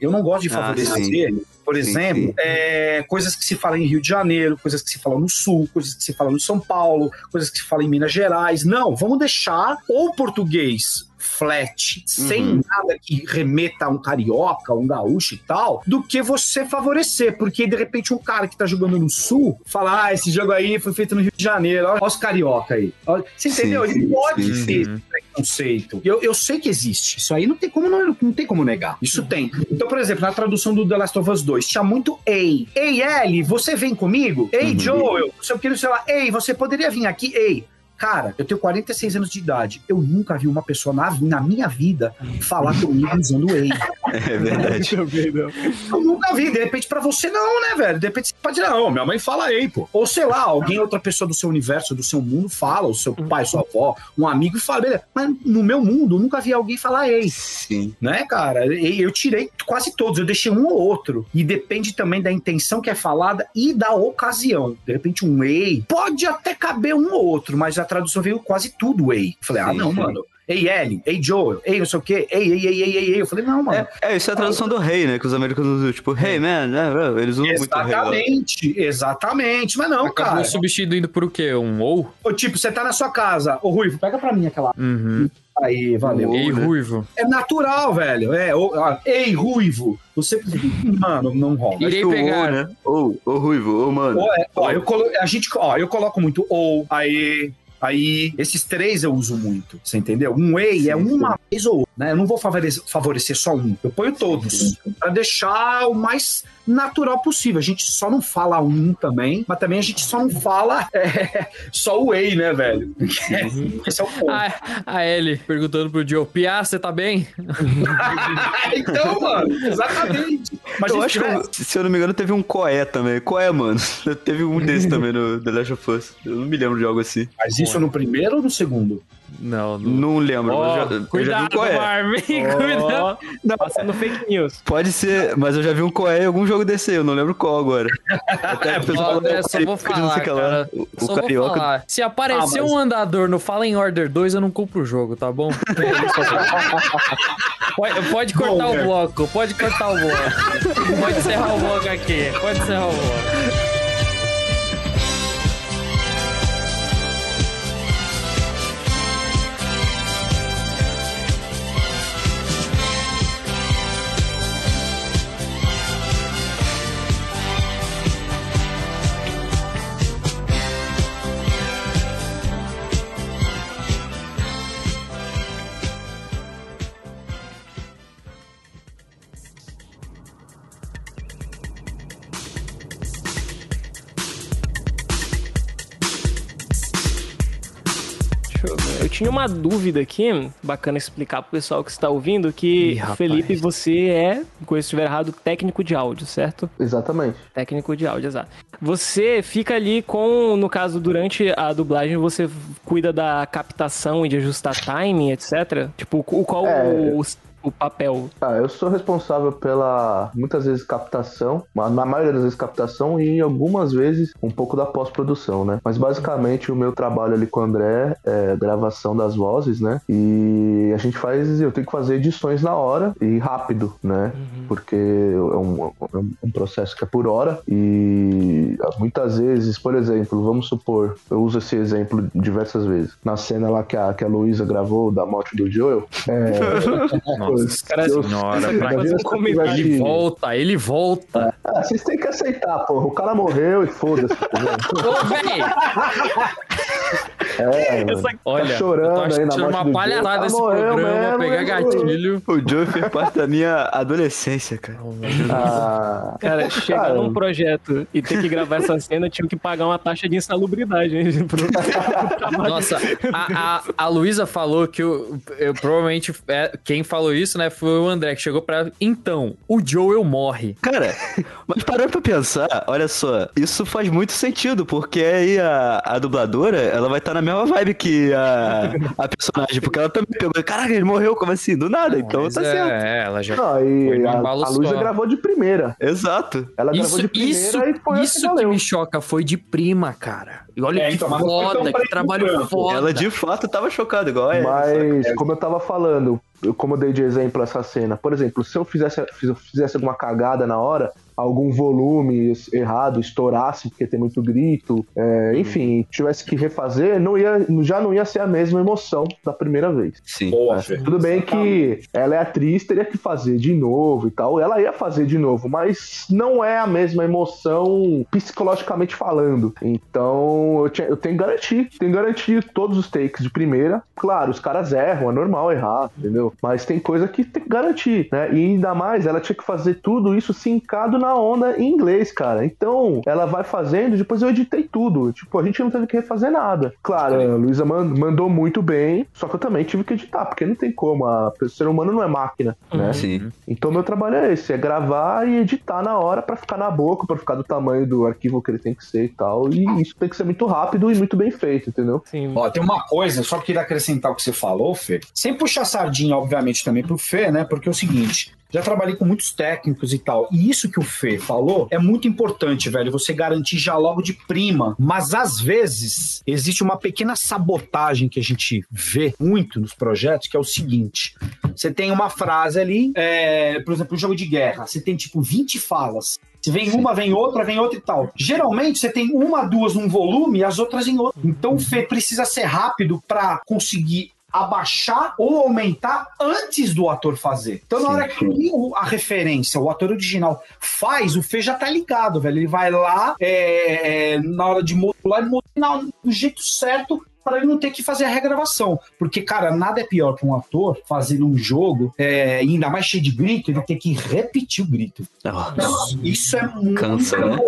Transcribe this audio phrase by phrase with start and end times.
[0.00, 1.34] Eu não gosto de Ah, favorecer,
[1.64, 2.34] por Sim, exemplo, sim.
[2.38, 5.68] é, coisas que se falam em Rio de Janeiro, coisas que se falam no Sul,
[5.72, 8.64] coisas que se falam no São Paulo, coisas que se falam em Minas Gerais.
[8.64, 11.08] Não, vamos deixar o português
[11.40, 12.60] flat, sem Uhum.
[12.68, 17.66] nada que remeta a um carioca, um gaúcho e tal, do que você favorecer, porque
[17.66, 20.92] de repente um cara que tá jogando no Sul fala, ah, esse jogo aí foi
[20.92, 22.92] feito no Rio de Janeiro, olha os carioca aí.
[23.06, 23.84] Olha- Você Sim, entendeu?
[23.84, 24.66] Ele sim, pode sim.
[24.66, 26.00] ter esse preconceito.
[26.04, 28.98] Eu, eu sei que existe, isso aí não tem como não, não tem como negar.
[29.00, 29.50] Isso tem.
[29.70, 32.68] Então, por exemplo, na tradução do The Last of Us 2, tinha muito ei.
[32.74, 34.48] Ei, Ellie, você vem comigo?
[34.52, 36.04] Ei, Joel, não sei o que, sei lá.
[36.06, 37.32] Ei, você poderia vir aqui?
[37.34, 37.64] Ei.
[38.00, 39.82] Cara, eu tenho 46 anos de idade.
[39.86, 43.68] Eu nunca vi uma pessoa na, na minha vida falar comigo usando ei.
[44.12, 44.96] É verdade.
[45.92, 46.50] Eu nunca vi.
[46.50, 48.00] De repente, pra você, não, né, velho?
[48.00, 49.88] De repente, você pode dizer, não, minha mãe fala ei, pô.
[49.92, 53.14] Ou sei lá, alguém, outra pessoa do seu universo, do seu mundo, fala, o seu
[53.14, 55.02] pai, sua avó, um amigo fala, beleza.
[55.14, 57.94] Mas no meu mundo, eu nunca vi alguém falar ei Sim.
[58.00, 58.66] né, cara?
[58.74, 61.24] E Eu tirei quase todos, eu deixei um ou outro.
[61.32, 64.76] E depende também da intenção que é falada e da ocasião.
[64.84, 68.74] De repente, um ei pode até caber um ou outro, mas a tradução veio quase
[68.78, 69.34] tudo ei.
[69.40, 69.96] Falei, ah, Sim, não, sim.
[70.00, 70.24] mano.
[70.48, 73.20] Ei, Ellie, ei, Joel, ei, não sei o quê, ei, ei, ei, ei, ei, ei.
[73.20, 73.86] Eu falei, não, mano.
[74.02, 75.16] É, é, isso é a tradução do rei, né?
[75.16, 76.90] Que os americanos usam, tipo, hey man, né,
[77.22, 77.84] eles usam muito rei.
[77.86, 79.78] Exatamente, exatamente.
[79.78, 80.44] Mas não, Acabou cara.
[80.44, 81.54] substituindo por o quê?
[81.54, 82.12] Um ou?
[82.34, 84.72] Tipo, você tá na sua casa, ô Ruivo, pega pra mim aquela.
[84.76, 85.30] Uhum.
[85.62, 86.34] Aí, valeu.
[86.34, 86.64] Ei, né?
[86.64, 87.06] ruivo.
[87.16, 88.32] É natural, velho.
[88.32, 89.98] É, ô, ó, ei, Ruivo.
[90.16, 90.40] Você.
[90.84, 91.76] Mano, não rola.
[91.80, 92.46] Irei pegar.
[92.46, 92.68] Ou, né?
[92.84, 94.20] Ou, ou ruivo, ou mano.
[94.20, 98.34] Ou é- ó, eu colo, a gente, ó, eu coloco muito ou, aí, aí.
[98.36, 99.80] Esses três eu uso muito.
[99.82, 100.34] Você entendeu?
[100.36, 102.12] Um ei é uma vez ou outra, né?
[102.12, 103.76] Eu não vou favorecer, favorecer só um.
[103.82, 104.76] Eu ponho todos.
[104.98, 107.58] Pra deixar o mais natural possível.
[107.58, 111.48] A gente só não fala um também, mas também a gente só não fala é,
[111.72, 112.94] só o ei, né, velho?
[113.86, 114.30] Esse é o ponto.
[114.30, 117.26] Ah, a Ellie perguntando pro Joe, Pia, você tá bem?
[118.74, 120.52] então, mano, exatamente.
[120.78, 123.20] Mas eu a acho que, se eu não me engano, teve um Coé também.
[123.20, 123.80] Coé, mano.
[124.24, 126.12] teve um desse também no The Last of Us.
[126.24, 127.28] Eu não me lembro de algo assim.
[127.38, 129.02] Mas isso no primeiro ou no segundo?
[129.40, 129.90] Não, não.
[129.90, 131.76] Não lembro, mas eu já, eu já vi um cuidado, Coé.
[131.76, 133.18] Marvin, cuidado.
[133.50, 134.60] Ó, passando fake news.
[134.64, 137.14] Pode ser, mas eu já vi um Coé em algum jogo desse aí, eu não
[137.14, 137.88] lembro qual agora.
[138.28, 140.68] Até o é, só vou não falar, o cara.
[140.72, 141.58] O, o carioca.
[141.58, 141.84] falar.
[141.86, 145.16] Se aparecer Ah, mas- um andador no Fallen Order 2, eu não compro o jogo,
[145.16, 145.50] tá bom?
[147.76, 151.00] pode, pode cortar Bom, o bloco, pode cortar o bloco.
[151.00, 153.79] Pode encerrar o bloco aqui, pode encerrar o bloco.
[189.20, 193.16] Tinha uma dúvida aqui, bacana explicar pro pessoal que está ouvindo, que Ih.
[193.16, 196.70] Felipe, você é, se eu estiver errado, técnico de áudio, certo?
[196.80, 197.36] Exatamente.
[197.52, 198.48] Técnico de áudio, exato.
[198.80, 202.48] Você fica ali com, no caso, durante a dublagem, você
[202.82, 205.90] cuida da captação e de ajustar timing, etc.
[205.98, 207.12] Tipo, o qual É.
[207.62, 208.28] o papel?
[208.40, 213.40] Ah, eu sou responsável pela, muitas vezes, captação, mas na maioria das vezes captação e
[213.40, 215.80] algumas vezes um pouco da pós-produção, né?
[215.84, 220.00] Mas basicamente o meu trabalho ali com o André é gravação das vozes, né?
[220.08, 224.32] E a gente faz, eu tenho que fazer edições na hora e rápido, né?
[224.68, 230.42] Porque é um, é um processo que é por hora e muitas vezes, por exemplo,
[230.42, 233.12] vamos supor, eu uso esse exemplo diversas vezes.
[233.24, 237.86] Na cena lá que a, que a Luísa gravou da morte do Joel, é, Nossa
[237.86, 239.72] Cara, senhora, pra Imagina se um comentário.
[239.72, 241.54] Ele volta, ele volta.
[241.64, 243.06] Ah, vocês têm que aceitar, porra.
[243.06, 244.34] O cara morreu e foda-se.
[244.34, 245.60] Ô, véi,
[247.58, 248.04] É,
[248.44, 250.46] olha, chorando eu tô aí na uma palhaçada Joe.
[250.46, 252.42] esse Ah, morreu programa, mesmo, pegar gatilho.
[252.46, 254.98] O Joe fez parte da minha adolescência, cara.
[255.50, 257.14] Ah, Cara, chegar Cara.
[257.14, 260.36] num projeto e ter que gravar essa cena, eu tive que pagar uma taxa de
[260.36, 261.46] insalubridade, hein?
[261.46, 261.66] pro-.
[262.68, 262.96] Nossa,
[263.32, 267.98] a, a, a Luísa falou que eu, eu provavelmente é, quem falou isso, né, foi
[267.98, 268.90] o André que chegou pra.
[269.00, 270.76] Então, o Joel morre.
[270.82, 271.14] Cara,
[271.66, 276.78] mas parando pra pensar, olha só, isso faz muito sentido, porque aí a, a dubladora,
[276.78, 280.92] ela vai estar na mesma vibe que a, a personagem, porque ela também pegou, caraca,
[280.92, 281.76] ele morreu, como assim?
[281.76, 282.90] Do nada, então Mas tá é, certo.
[282.90, 283.56] é, ela já.
[283.56, 285.96] não, e a, a Luísa gravou de primeira.
[286.00, 286.68] Exato.
[286.76, 289.56] Ela Isso, gravou de primeira isso, e foi isso que que me choca, foi de
[289.56, 290.62] prima, cara.
[290.76, 292.66] E olha É, que então, foda, que trabalho branco.
[292.68, 292.96] foda.
[292.98, 294.62] Ela de fato tava chocada, igual é.
[294.62, 298.62] Mas, como eu tava falando, eu- como eu dei de exemplo essa cena, por exemplo,
[298.64, 301.10] se eu fizesse, se eu fizesse alguma cagada na hora,
[301.40, 307.66] algum volume errado estourasse porque tem muito grito, é, enfim, tivesse que refazer, não ia,
[307.82, 310.14] já não ia ser a mesma emoção da primeira vez.
[310.24, 310.50] Sim.
[310.50, 310.96] Boa, É.
[310.96, 314.60] Tudo bem que ela é atriz, teria que fazer de novo e tal.
[314.60, 319.74] Ela ia fazer de novo, mas não é a mesma emoção psicologicamente falando.
[319.82, 324.02] Então eu, tinha- eu tenho que garantir, tenho que garantir todos os takes de primeira.
[324.16, 326.52] Claro, os caras erram, é normal errar, entendeu?
[326.62, 328.52] Mas tem coisa que tem que garantir, né?
[328.52, 332.64] E ainda mais, ela tinha que fazer tudo isso sincado na onda em inglês, cara.
[332.64, 335.32] Então ela vai fazendo, depois eu editei tudo.
[335.32, 336.92] Tipo, a gente não teve que refazer nada.
[337.02, 340.66] Claro, a Luísa man- mandou muito bem, só que eu também tive que editar, porque
[340.66, 341.26] não tem como.
[341.26, 343.12] A, o ser humano não é máquina, né?
[343.12, 343.50] Sim.
[343.66, 347.26] Então meu trabalho é esse, é gravar e editar na hora pra ficar na boca,
[347.26, 349.68] pra ficar do tamanho do arquivo que ele tem que ser e tal.
[349.72, 352.22] E isso tem que ser muito rápido e muito bem feito, entendeu?
[352.26, 352.52] Sim.
[352.54, 355.20] Ó, tem uma coisa, só queria acrescentar o que você falou, Fê.
[355.34, 357.64] Sem puxar sardinha, obviamente, também pro Fê, né?
[357.64, 358.52] Porque é o seguinte.
[358.70, 360.48] Já trabalhei com muitos técnicos e tal.
[360.52, 363.10] E isso que o Fê falou é muito importante, velho.
[363.12, 364.96] Você garantir já logo de prima.
[364.98, 370.56] Mas às vezes existe uma pequena sabotagem que a gente vê muito nos projetos, que
[370.56, 371.34] é o seguinte:
[371.74, 374.86] você tem uma frase ali, é, por exemplo, um jogo de guerra.
[374.86, 376.38] Você tem tipo 20 falas.
[376.62, 378.30] Se vem uma, vem outra, vem outra e tal.
[378.36, 381.40] Geralmente você tem uma, duas num volume e as outras em outro.
[381.42, 387.82] Então o Fê precisa ser rápido pra conseguir abaixar ou aumentar antes do ator fazer.
[387.86, 388.44] Então, na hora que
[388.96, 392.58] a referência, o ator original faz, o Fê já tá ligado, velho.
[392.58, 397.58] Ele vai lá, é, é, na hora de modular, ele modula do jeito certo para
[397.58, 398.98] ele não ter que fazer a regravação.
[399.18, 403.22] Porque, cara, nada é pior que um ator fazendo um jogo, é, ainda mais cheio
[403.22, 405.24] de grito, ele ter que repetir o grito.
[406.22, 407.58] Isso é muito, Cansa, né?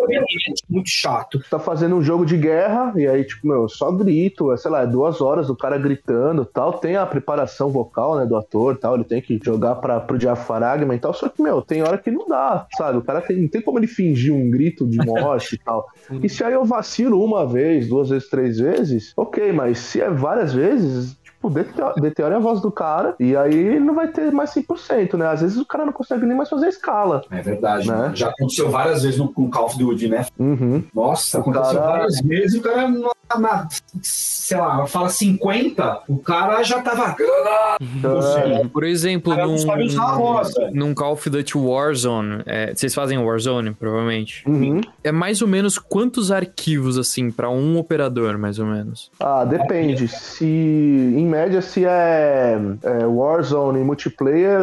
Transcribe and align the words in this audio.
muito 0.70 0.89
chato. 0.89 1.43
tá 1.51 1.59
fazendo 1.59 1.97
um 1.97 2.03
jogo 2.03 2.24
de 2.24 2.37
guerra, 2.37 2.93
e 2.97 3.07
aí, 3.07 3.24
tipo, 3.24 3.49
meu, 3.49 3.68
só 3.68 3.91
grito, 3.91 4.53
é, 4.53 4.57
sei 4.57 4.70
lá, 4.70 4.83
é 4.83 4.87
duas 4.87 5.20
horas 5.20 5.49
do 5.49 5.57
cara 5.57 5.76
gritando 5.78 6.45
tal. 6.45 6.74
Tem 6.74 6.97
a 6.97 7.05
preparação 7.05 7.70
vocal, 7.70 8.16
né, 8.16 8.24
do 8.24 8.37
ator 8.37 8.76
tal, 8.76 8.95
ele 8.95 9.05
tem 9.05 9.20
que 9.20 9.41
jogar 9.43 9.76
pra, 9.76 9.99
pro 9.99 10.18
diafragma 10.18 10.95
e 10.95 10.99
tal. 10.99 11.12
Só 11.12 11.28
que, 11.28 11.43
meu, 11.43 11.61
tem 11.61 11.83
hora 11.83 11.99
que 11.99 12.11
não 12.11 12.28
dá, 12.28 12.66
sabe? 12.76 12.99
O 12.99 13.03
cara 13.03 13.20
tem, 13.20 13.43
não 13.43 13.49
tem 13.49 13.61
como 13.61 13.78
ele 13.78 13.87
fingir 13.87 14.33
um 14.33 14.49
grito 14.49 14.87
de 14.87 14.99
morte 14.99 15.57
e 15.57 15.59
tal. 15.59 15.89
E 16.22 16.28
se 16.28 16.45
aí 16.45 16.53
eu 16.53 16.64
vacilo 16.64 17.24
uma 17.24 17.45
vez, 17.47 17.89
duas 17.89 18.11
vezes, 18.11 18.28
três 18.28 18.59
vezes, 18.59 19.12
ok, 19.16 19.51
mas 19.51 19.72
se 19.75 20.01
é 20.01 20.11
várias 20.11 20.53
vezes. 20.53 21.16
Tipo, 21.23 21.49
a 22.37 22.39
voz 22.39 22.61
do 22.61 22.70
cara 22.70 23.16
e 23.18 23.37
aí 23.37 23.81
não 23.81 23.95
vai 23.95 24.07
ter 24.07 24.31
mais 24.31 24.51
100%, 24.55 25.14
né? 25.14 25.27
Às 25.27 25.41
vezes 25.41 25.57
o 25.57 25.66
cara 25.66 25.85
não 25.85 25.93
consegue 25.93 26.25
nem 26.25 26.37
mais 26.37 26.49
fazer 26.49 26.66
a 26.66 26.68
escala. 26.68 27.23
É 27.31 27.43
verdade. 27.43 27.89
Né? 27.89 28.12
Já 28.14 28.29
aconteceu 28.29 28.70
várias 28.70 29.03
vezes 29.03 29.18
no, 29.18 29.33
com 29.33 29.51
Call 29.51 29.66
of 29.66 29.77
Duty, 29.79 30.09
né? 30.09 30.25
Uhum. 30.39 30.85
Nossa, 30.95 31.39
O 31.39 31.41
aconteceu 31.41 31.81
cara- 31.81 31.93
várias 31.93 32.20
vezes, 32.20 32.61
o 32.61 32.62
cara, 32.62 32.89
na, 32.89 33.11
na- 33.39 33.68
sei 34.03 34.57
lá, 34.57 34.87
fala 34.87 35.09
50, 35.09 36.01
o 36.09 36.18
cara 36.18 36.62
já 36.62 36.80
tava. 36.83 37.16
Ou 38.05 38.22
seja, 38.22 38.68
Por 38.72 38.85
exemplo, 38.85 39.35
num, 39.35 39.57
num 40.72 40.95
Call 40.95 41.12
of 41.12 41.28
Duty 41.30 41.57
Warzone, 41.59 42.43
é, 42.47 42.74
vocês 42.74 42.95
fazem 42.95 43.18
Warzone, 43.18 43.72
provavelmente. 43.74 44.43
Uhum. 44.47 44.80
É 45.03 45.12
mais 45.12 45.43
ou 45.43 45.49
menos 45.49 45.78
quantos 45.78 46.30
arquivos, 46.33 46.99
assim, 46.99 47.30
pra 47.30 47.49
um 47.51 47.78
operador, 47.78 48.39
mais 48.39 48.59
ou 48.59 48.66
menos? 48.66 49.11
Ah, 49.20 49.45
depende. 49.45 50.09
Se 50.09 50.45
em 50.45 51.26
média 51.26 51.61
se 51.62 51.85
é, 51.85 52.59
é 52.83 53.07
Warzone 53.07 53.80
e 53.80 53.85
multiplayer, 53.85 54.61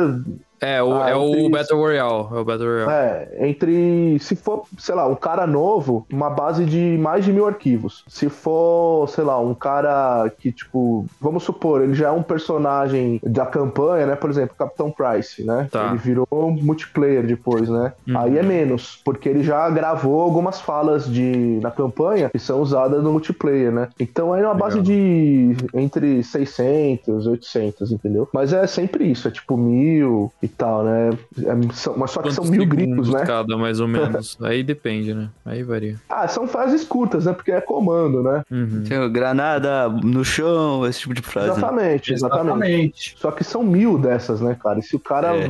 É, 0.62 0.82
o, 0.84 0.94
Ah, 1.02 1.10
é 1.10 1.16
o 1.16 1.30
entre- 1.36 1.50
Battle 1.50 1.80
Royale. 1.80 2.28
É 2.32 2.40
o 2.40 2.46
Battle 2.46 2.68
Royale. 2.86 2.92
É, 2.92 3.48
entre. 3.48 4.18
Se 4.20 4.36
for, 4.36 4.64
sei 4.78 4.96
lá, 4.96 5.08
um 5.08 5.16
cara 5.16 5.48
novo, 5.48 6.06
uma 6.12 6.30
base 6.30 6.66
de 6.66 6.98
mais 7.00 7.24
de 7.26 7.32
mil 7.32 7.48
arquivos. 7.48 8.04
Se 8.08 8.30
for, 8.30 9.08
sei 9.10 9.24
lá, 9.24 9.40
um 9.40 9.54
cara 9.54 10.30
que, 10.40 10.52
tipo, 10.52 11.06
vamos 11.22 11.44
supor, 11.44 11.82
ele 11.82 11.94
já 11.94 12.10
é 12.10 12.12
um 12.12 12.24
personagem 12.24 13.20
da 13.24 13.46
campanha, 13.46 14.06
né? 14.06 14.16
Por 14.16 14.30
exemplo, 14.30 14.56
Capitão 14.58 14.92
Price, 14.92 15.44
né? 15.44 15.68
Tá. 15.72 15.88
Ele 15.90 15.98
virou 15.98 16.28
multiplayer 16.32 17.26
depois, 17.26 17.70
né? 17.70 17.94
Uhum. 18.08 18.18
Aí 18.20 18.38
é 18.38 18.44
menos, 18.44 19.02
porque 19.06 19.30
ele 19.30 19.44
já 19.44 19.70
gravou 19.70 20.22
algumas 20.22 20.60
falas 20.60 21.06
de 21.06 21.60
na 21.62 21.72
campanha 21.72 22.30
que 22.30 22.40
são 22.40 22.62
usadas 22.62 23.02
no 23.04 23.12
multiplayer, 23.12 23.72
né? 23.72 23.90
Então 24.00 24.36
é 24.36 24.42
uma 24.46 24.54
base 24.56 24.82
de 24.82 25.56
entre 25.74 26.24
600, 26.24 27.28
800, 27.28 27.92
entendeu? 27.92 28.28
Mas 28.34 28.52
é 28.54 28.66
sempre 28.68 29.06
isso, 29.10 29.28
é 29.28 29.32
tipo 29.32 29.56
mil 29.58 30.32
e 30.42 30.49
tal, 30.50 30.84
né? 30.84 31.10
É- 31.44 31.74
são- 31.74 31.96
mas 31.98 32.12
só 32.12 32.22
que 32.22 32.32
são 32.32 32.46
mil 32.46 32.66
gritos, 32.66 33.10
né? 33.10 33.24
cada, 33.26 33.58
mais 33.58 33.80
ou 33.80 33.88
menos. 33.88 34.38
Aí 34.44 34.64
depende, 34.64 35.14
né? 35.14 35.30
Aí 35.46 35.64
varia. 35.64 35.96
Ah, 36.10 36.28
são 36.28 36.48
frases 36.48 36.84
curtas, 36.84 37.26
né? 37.26 37.34
Porque 37.34 37.52
é 37.52 37.62
comando, 37.62 38.22
né? 38.24 38.44
Uhum. 38.52 38.84
Granada 39.12 39.88
no 39.90 40.24
chão, 40.24 40.86
esse 40.86 41.00
tipo 41.02 41.14
de 41.14 41.22
frase. 41.22 41.48
né? 41.50 41.54
Exatamente, 41.58 42.14
exatamente, 42.14 42.40
Exatamente. 42.50 43.16
Só 43.18 43.32
que 43.32 43.44
são 43.44 43.64
mil 43.64 43.98
dessas, 43.98 44.42
né, 44.42 44.56
cara? 44.62 44.80
E 44.80 44.84
se 44.84 44.96
o 44.96 45.00
cara 45.00 45.36
É. 45.36 45.48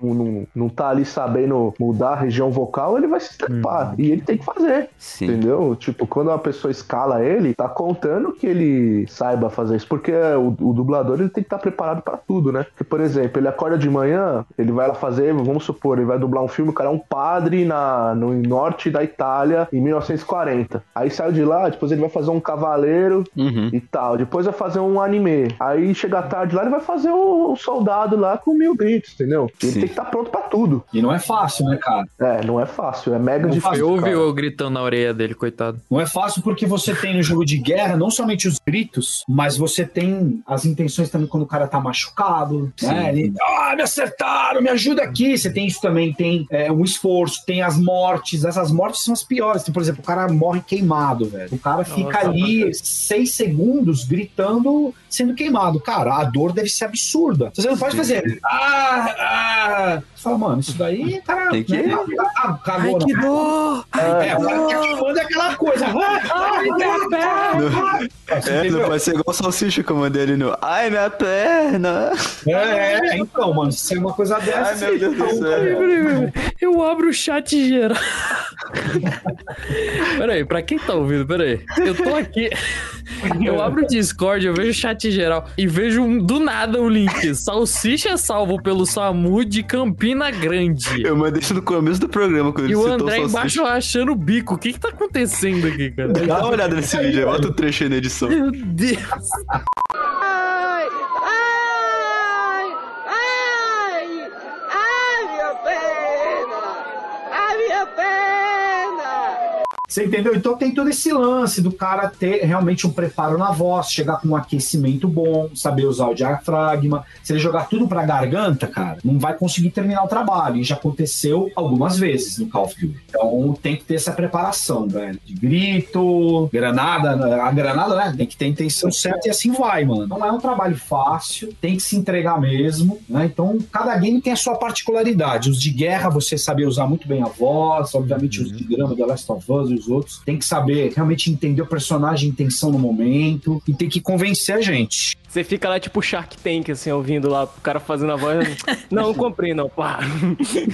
não, 0.00 0.14
não, 0.14 0.46
não 0.54 0.68
tá 0.68 0.88
ali 0.88 1.04
sabendo 1.04 1.74
mudar 1.78 2.10
a 2.10 2.16
região 2.16 2.50
vocal, 2.50 2.96
ele 2.98 3.06
vai 3.06 3.20
se 3.20 3.30
estrepar. 3.32 3.94
E 3.98 4.10
ele 4.10 4.22
tem 4.22 4.36
que 4.38 4.44
fazer, 4.44 4.88
Sim. 4.98 5.26
entendeu? 5.26 5.76
Tipo, 5.78 6.06
quando 6.06 6.28
uma 6.28 6.38
pessoa 6.38 6.70
escala 6.70 7.24
ele, 7.24 7.54
tá 7.54 7.68
contando 7.68 8.32
que 8.32 8.46
ele 8.46 9.06
saiba 9.08 9.50
fazer 9.50 9.76
isso. 9.76 9.86
Porque 9.86 10.12
o, 10.12 10.48
o 10.60 10.72
dublador 10.72 11.18
ele 11.20 11.28
tem 11.28 11.42
que 11.42 11.46
estar 11.46 11.58
preparado 11.58 12.02
pra 12.02 12.16
tudo, 12.16 12.52
né? 12.52 12.64
Porque, 12.64 12.84
por 12.84 13.00
exemplo, 13.00 13.38
ele 13.40 13.48
acorda 13.48 13.76
de 13.78 13.88
manhã, 13.88 14.41
ele 14.58 14.72
vai 14.72 14.88
lá 14.88 14.94
fazer, 14.94 15.32
vamos 15.32 15.64
supor, 15.64 15.98
ele 15.98 16.06
vai 16.06 16.18
dublar 16.18 16.42
um 16.42 16.48
filme, 16.48 16.70
o 16.70 16.74
cara 16.74 16.88
é 16.90 16.92
um 16.92 16.98
padre 16.98 17.64
na, 17.64 18.14
no 18.14 18.32
norte 18.34 18.90
da 18.90 19.02
Itália 19.02 19.68
em 19.72 19.80
1940. 19.80 20.82
Aí 20.94 21.10
saiu 21.10 21.32
de 21.32 21.44
lá, 21.44 21.68
depois 21.68 21.90
ele 21.92 22.00
vai 22.00 22.10
fazer 22.10 22.30
um 22.30 22.40
cavaleiro 22.40 23.24
Uhum. 23.36 23.70
e 23.72 23.80
tal. 23.80 24.16
Depois 24.16 24.46
vai 24.46 24.54
fazer 24.54 24.78
um 24.80 25.00
anime. 25.00 25.54
Aí 25.58 25.94
chega 25.94 26.18
à 26.18 26.22
tarde 26.22 26.54
lá, 26.54 26.62
ele 26.62 26.70
vai 26.70 26.80
fazer 26.80 27.10
o, 27.10 27.52
o 27.52 27.56
soldado 27.56 28.16
lá 28.16 28.36
com 28.38 28.54
mil 28.54 28.74
gritos, 28.74 29.12
entendeu? 29.14 29.50
Ele 29.62 29.72
Sim. 29.72 29.78
tem 29.80 29.88
que 29.88 29.92
estar 29.92 30.04
pronto 30.06 30.30
pra 30.30 30.42
tudo. 30.42 30.84
E 30.92 31.00
não 31.02 31.12
é 31.12 31.18
fácil, 31.18 31.66
né, 31.66 31.76
cara? 31.80 32.06
É, 32.20 32.44
não 32.44 32.60
é 32.60 32.66
fácil, 32.66 33.14
é 33.14 33.18
mega 33.18 33.48
difícil. 33.48 33.76
Eu 33.78 33.90
ouvi 33.90 34.10
eu 34.10 34.32
gritando 34.32 34.70
na 34.70 34.82
orelha 34.82 35.12
dele, 35.14 35.34
coitado. 35.34 35.80
Não 35.90 36.00
é 36.00 36.06
fácil 36.06 36.42
porque 36.42 36.66
você 36.66 36.94
tem 36.94 37.16
no 37.16 37.22
jogo 37.22 37.44
de 37.44 37.58
guerra 37.58 37.96
não 37.96 38.10
somente 38.10 38.46
os 38.48 38.58
gritos, 38.64 39.24
mas 39.28 39.56
você 39.56 39.84
tem 39.84 40.42
as 40.46 40.64
intenções 40.64 41.10
também 41.10 41.26
quando 41.26 41.42
o 41.44 41.46
cara 41.46 41.66
tá 41.66 41.80
machucado, 41.80 42.72
né? 42.82 43.08
Ele, 43.10 43.32
ah, 43.40 43.74
me 43.76 43.82
acertaram, 44.32 44.62
me 44.62 44.68
ajuda 44.70 45.02
aqui. 45.02 45.36
Você 45.36 45.50
tem 45.50 45.66
isso 45.66 45.80
também, 45.80 46.12
tem 46.12 46.46
é, 46.50 46.70
um 46.70 46.82
esforço, 46.82 47.44
tem 47.44 47.62
as 47.62 47.76
mortes. 47.76 48.44
Essas 48.44 48.70
mortes 48.70 49.04
são 49.04 49.12
as 49.14 49.22
piores. 49.22 49.62
Tem, 49.62 49.72
por 49.72 49.82
exemplo, 49.82 50.02
o 50.02 50.06
cara 50.06 50.28
morre 50.32 50.62
queimado, 50.66 51.26
velho. 51.26 51.48
O 51.52 51.58
cara 51.58 51.84
fica 51.84 52.24
Nossa, 52.24 52.28
ali 52.28 52.74
seis 52.74 53.34
segundos 53.34 54.04
gritando, 54.04 54.94
sendo 55.08 55.34
queimado. 55.34 55.80
Cara, 55.80 56.16
a 56.16 56.24
dor 56.24 56.52
deve 56.52 56.68
ser 56.68 56.86
absurda. 56.86 57.50
Você 57.54 57.68
não 57.68 57.76
pode 57.76 57.96
fazer. 57.96 58.40
Ah, 58.44 59.14
ah. 59.18 60.02
Você 60.14 60.22
fala, 60.22 60.38
mano, 60.38 60.60
isso 60.60 60.78
daí, 60.78 61.20
cara, 61.26 61.50
Tem 61.50 61.64
que- 61.64 61.76
né, 61.82 61.94
ah, 62.36 62.58
cagou 62.64 62.98
na 62.98 63.20
dor! 63.20 63.84
é, 63.98 64.36
o 64.36 64.42
cara 64.42 64.66
que 64.66 65.02
manda 65.02 65.20
é 65.20 65.24
aquela 65.24 65.56
coisa. 65.56 65.86
Ai, 66.32 66.64
minha 66.64 67.08
perna! 67.08 68.08
É, 68.28 68.70
não 68.70 68.80
pode 68.88 69.02
ser 69.02 69.10
igual 69.10 69.24
o 69.26 69.32
salsicha 69.32 69.82
que 69.82 69.90
eu 69.90 69.96
mandei 69.96 70.22
ali 70.22 70.36
no. 70.36 70.56
Ai, 70.62 70.90
minha 70.90 71.10
perna! 71.10 72.12
É, 72.46 72.52
é, 72.52 73.18
então, 73.18 73.52
mano, 73.52 73.72
se 73.72 73.94
é 73.94 73.98
uma 73.98 74.12
coisa 74.12 74.21
dessa. 74.28 74.86
Ai, 74.86 74.90
meu 74.98 74.98
Deus 74.98 75.16
do 75.16 75.28
céu. 75.30 75.40
Peraí, 75.40 75.74
peraí, 75.76 76.04
peraí. 76.04 76.32
Eu 76.60 76.82
abro 76.82 77.08
o 77.08 77.12
chat 77.12 77.68
geral. 77.68 77.98
peraí, 80.18 80.44
pra 80.44 80.62
quem 80.62 80.78
tá 80.78 80.94
ouvindo, 80.94 81.26
peraí. 81.26 81.60
Eu 81.78 81.94
tô 81.94 82.14
aqui. 82.14 82.50
Eu 83.44 83.60
abro 83.62 83.82
o 83.82 83.86
Discord, 83.86 84.46
eu 84.46 84.54
vejo 84.54 84.70
o 84.70 84.74
chat 84.74 85.10
geral 85.10 85.46
e 85.56 85.66
vejo 85.66 86.02
um- 86.02 86.18
do 86.18 86.38
nada 86.40 86.80
o 86.80 86.88
link. 86.88 87.34
Salsicha 87.34 88.16
salvo 88.16 88.60
pelo 88.62 88.86
SAMU 88.86 89.44
de 89.44 89.62
Campina 89.62 90.30
Grande. 90.30 91.02
Eu 91.04 91.16
mandei 91.16 91.40
isso 91.42 91.54
no 91.54 91.62
começo 91.62 92.00
do 92.00 92.08
programa, 92.08 92.52
quando 92.52 92.66
E 92.66 92.68
ele 92.72 92.76
o 92.76 92.82
citou 92.82 92.94
André 92.94 93.04
o 93.04 93.08
salsicha. 93.28 93.38
embaixo 93.38 93.64
rachando 93.64 94.12
o 94.12 94.16
bico. 94.16 94.54
O 94.54 94.58
que 94.58 94.72
que 94.72 94.80
tá 94.80 94.88
acontecendo 94.88 95.66
aqui, 95.66 95.90
cara? 95.90 96.08
Dá 96.12 96.38
uma 96.38 96.48
olhada 96.50 96.74
nesse 96.74 96.96
vídeo 96.96 97.20
aí, 97.20 97.24
bota 97.24 97.48
o 97.48 97.52
trecho 97.52 97.84
aí 97.84 97.90
na 97.90 97.96
edição. 97.96 98.28
Meu 98.28 98.50
Deus. 98.50 98.98
Ai, 100.24 100.86
ai, 101.22 102.66
ai, 103.06 104.30
ai, 104.70 105.24
minha 105.32 105.54
perna, 105.62 106.60
ai, 107.30 107.56
minha 107.58 107.86
perna. 107.86 109.12
Você 109.92 110.06
entendeu? 110.06 110.34
Então 110.34 110.56
tem 110.56 110.72
todo 110.72 110.88
esse 110.88 111.12
lance 111.12 111.60
do 111.60 111.70
cara 111.70 112.08
ter 112.08 112.46
realmente 112.46 112.86
um 112.86 112.90
preparo 112.90 113.36
na 113.36 113.50
voz, 113.50 113.90
chegar 113.90 114.16
com 114.16 114.28
um 114.28 114.36
aquecimento 114.36 115.06
bom, 115.06 115.50
saber 115.54 115.84
usar 115.84 116.08
o 116.08 116.14
diafragma. 116.14 117.04
Se 117.22 117.34
ele 117.34 117.40
jogar 117.40 117.68
tudo 117.68 117.86
pra 117.86 118.06
garganta, 118.06 118.66
cara, 118.66 118.96
não 119.04 119.18
vai 119.18 119.34
conseguir 119.34 119.68
terminar 119.68 120.02
o 120.02 120.08
trabalho. 120.08 120.56
E 120.56 120.64
já 120.64 120.76
aconteceu 120.76 121.50
algumas 121.54 121.98
vezes 121.98 122.38
no 122.38 122.48
Call 122.48 122.64
of 122.64 122.80
Duty. 122.80 123.00
Então 123.06 123.54
tem 123.60 123.76
que 123.76 123.84
ter 123.84 123.96
essa 123.96 124.12
preparação, 124.12 124.88
velho. 124.88 125.20
De 125.26 125.34
grito, 125.34 126.48
granada. 126.50 127.10
A 127.44 127.52
granada, 127.52 127.94
né? 127.94 128.14
Tem 128.16 128.26
que 128.26 128.34
ter 128.34 128.46
a 128.46 128.48
intenção 128.48 128.90
certa 128.90 129.28
e 129.28 129.30
assim 129.30 129.52
vai, 129.52 129.84
mano. 129.84 130.06
Não 130.06 130.24
é 130.24 130.32
um 130.32 130.40
trabalho 130.40 130.76
fácil, 130.76 131.52
tem 131.60 131.76
que 131.76 131.82
se 131.82 131.96
entregar 131.96 132.40
mesmo, 132.40 132.98
né? 133.06 133.26
Então 133.26 133.58
cada 133.70 133.94
game 133.98 134.22
tem 134.22 134.32
a 134.32 134.36
sua 134.36 134.54
particularidade. 134.54 135.50
Os 135.50 135.60
de 135.60 135.70
guerra, 135.70 136.08
você 136.08 136.38
saber 136.38 136.64
usar 136.64 136.86
muito 136.86 137.06
bem 137.06 137.22
a 137.22 137.26
voz, 137.26 137.94
obviamente 137.94 138.40
os 138.40 138.50
de 138.50 138.64
grama, 138.64 138.96
The 138.96 139.04
Last 139.04 139.30
of 139.30 139.52
Us 139.52 139.81
e 139.82 139.84
os 139.84 139.88
outros. 139.88 140.20
Tem 140.24 140.38
que 140.38 140.44
saber 140.44 140.92
realmente 140.94 141.30
entender 141.30 141.62
o 141.62 141.66
personagem, 141.66 142.28
intenção 142.28 142.70
no 142.70 142.78
momento 142.78 143.62
e 143.66 143.74
tem 143.74 143.88
que 143.88 144.00
convencer 144.00 144.56
a 144.56 144.60
gente. 144.60 145.16
Você 145.32 145.42
fica 145.42 145.66
lá 145.66 145.80
tipo 145.80 146.02
Shark 146.02 146.36
Tank, 146.36 146.70
assim, 146.70 146.90
ouvindo 146.92 147.26
lá 147.26 147.44
o 147.44 147.60
cara 147.62 147.80
fazendo 147.80 148.12
a 148.12 148.16
voz. 148.16 148.58
Não, 148.90 149.04
não 149.04 149.14
comprei, 149.14 149.54
não, 149.54 149.68
pá. 149.68 150.00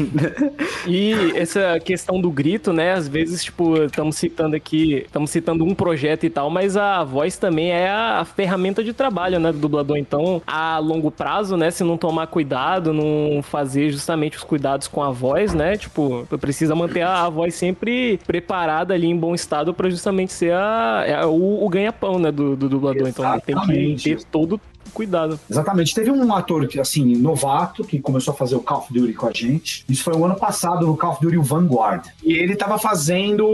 e 0.86 1.12
essa 1.36 1.78
questão 1.78 2.20
do 2.20 2.30
grito, 2.30 2.72
né? 2.72 2.92
Às 2.92 3.06
vezes, 3.06 3.44
tipo, 3.44 3.76
estamos 3.84 4.16
citando 4.16 4.56
aqui, 4.56 5.04
estamos 5.06 5.30
citando 5.30 5.64
um 5.64 5.72
projeto 5.72 6.24
e 6.24 6.30
tal, 6.30 6.50
mas 6.50 6.76
a 6.76 7.04
voz 7.04 7.36
também 7.36 7.70
é 7.70 7.88
a 7.88 8.24
ferramenta 8.24 8.82
de 8.82 8.92
trabalho, 8.92 9.38
né, 9.38 9.52
do 9.52 9.59
dublador. 9.59 9.96
Então, 9.96 10.42
a 10.44 10.78
longo 10.78 11.12
prazo, 11.12 11.56
né, 11.56 11.70
se 11.70 11.84
não 11.84 11.96
tomar 11.96 12.26
cuidado, 12.26 12.92
não 12.92 13.40
fazer 13.42 13.90
justamente 13.90 14.36
os 14.36 14.42
cuidados 14.42 14.88
com 14.88 15.02
a 15.02 15.11
voz, 15.11 15.54
né? 15.54 15.76
Tipo, 15.76 16.26
precisa 16.40 16.74
manter 16.74 17.02
a, 17.02 17.26
a 17.26 17.30
voz 17.30 17.54
sempre 17.54 18.18
preparada 18.26 18.94
ali 18.94 19.06
em 19.06 19.16
bom 19.16 19.34
estado 19.34 19.72
para 19.72 19.88
justamente 19.88 20.32
ser 20.32 20.54
a, 20.54 21.04
é 21.06 21.24
o, 21.24 21.64
o 21.64 21.68
ganha-pão, 21.68 22.18
né, 22.18 22.32
do, 22.32 22.56
do 22.56 22.68
dublador. 22.68 23.06
Então, 23.09 23.24
tem 23.40 23.40
que 23.40 23.52
Exatamente. 23.52 24.16
ter 24.16 24.24
todo 24.24 24.47
cuidado. 24.91 25.39
Exatamente. 25.49 25.95
Teve 25.95 26.11
um 26.11 26.34
ator 26.34 26.66
que, 26.66 26.80
assim, 26.80 27.16
novato, 27.16 27.84
que 27.84 27.99
começou 27.99 28.34
a 28.34 28.36
fazer 28.36 28.57
o 28.57 28.61
Call 28.61 28.78
of 28.78 28.93
Duty 28.93 29.12
com 29.12 29.26
a 29.26 29.32
gente. 29.32 29.84
Isso 29.89 30.03
foi 30.03 30.14
o 30.14 30.24
ano 30.24 30.36
passado 30.36 30.86
no 30.86 30.97
Call 30.97 31.12
of 31.12 31.22
Duty 31.22 31.36
Vanguard. 31.39 32.07
E 32.22 32.32
ele 32.32 32.57
tava 32.57 32.78
fazendo 32.78 33.47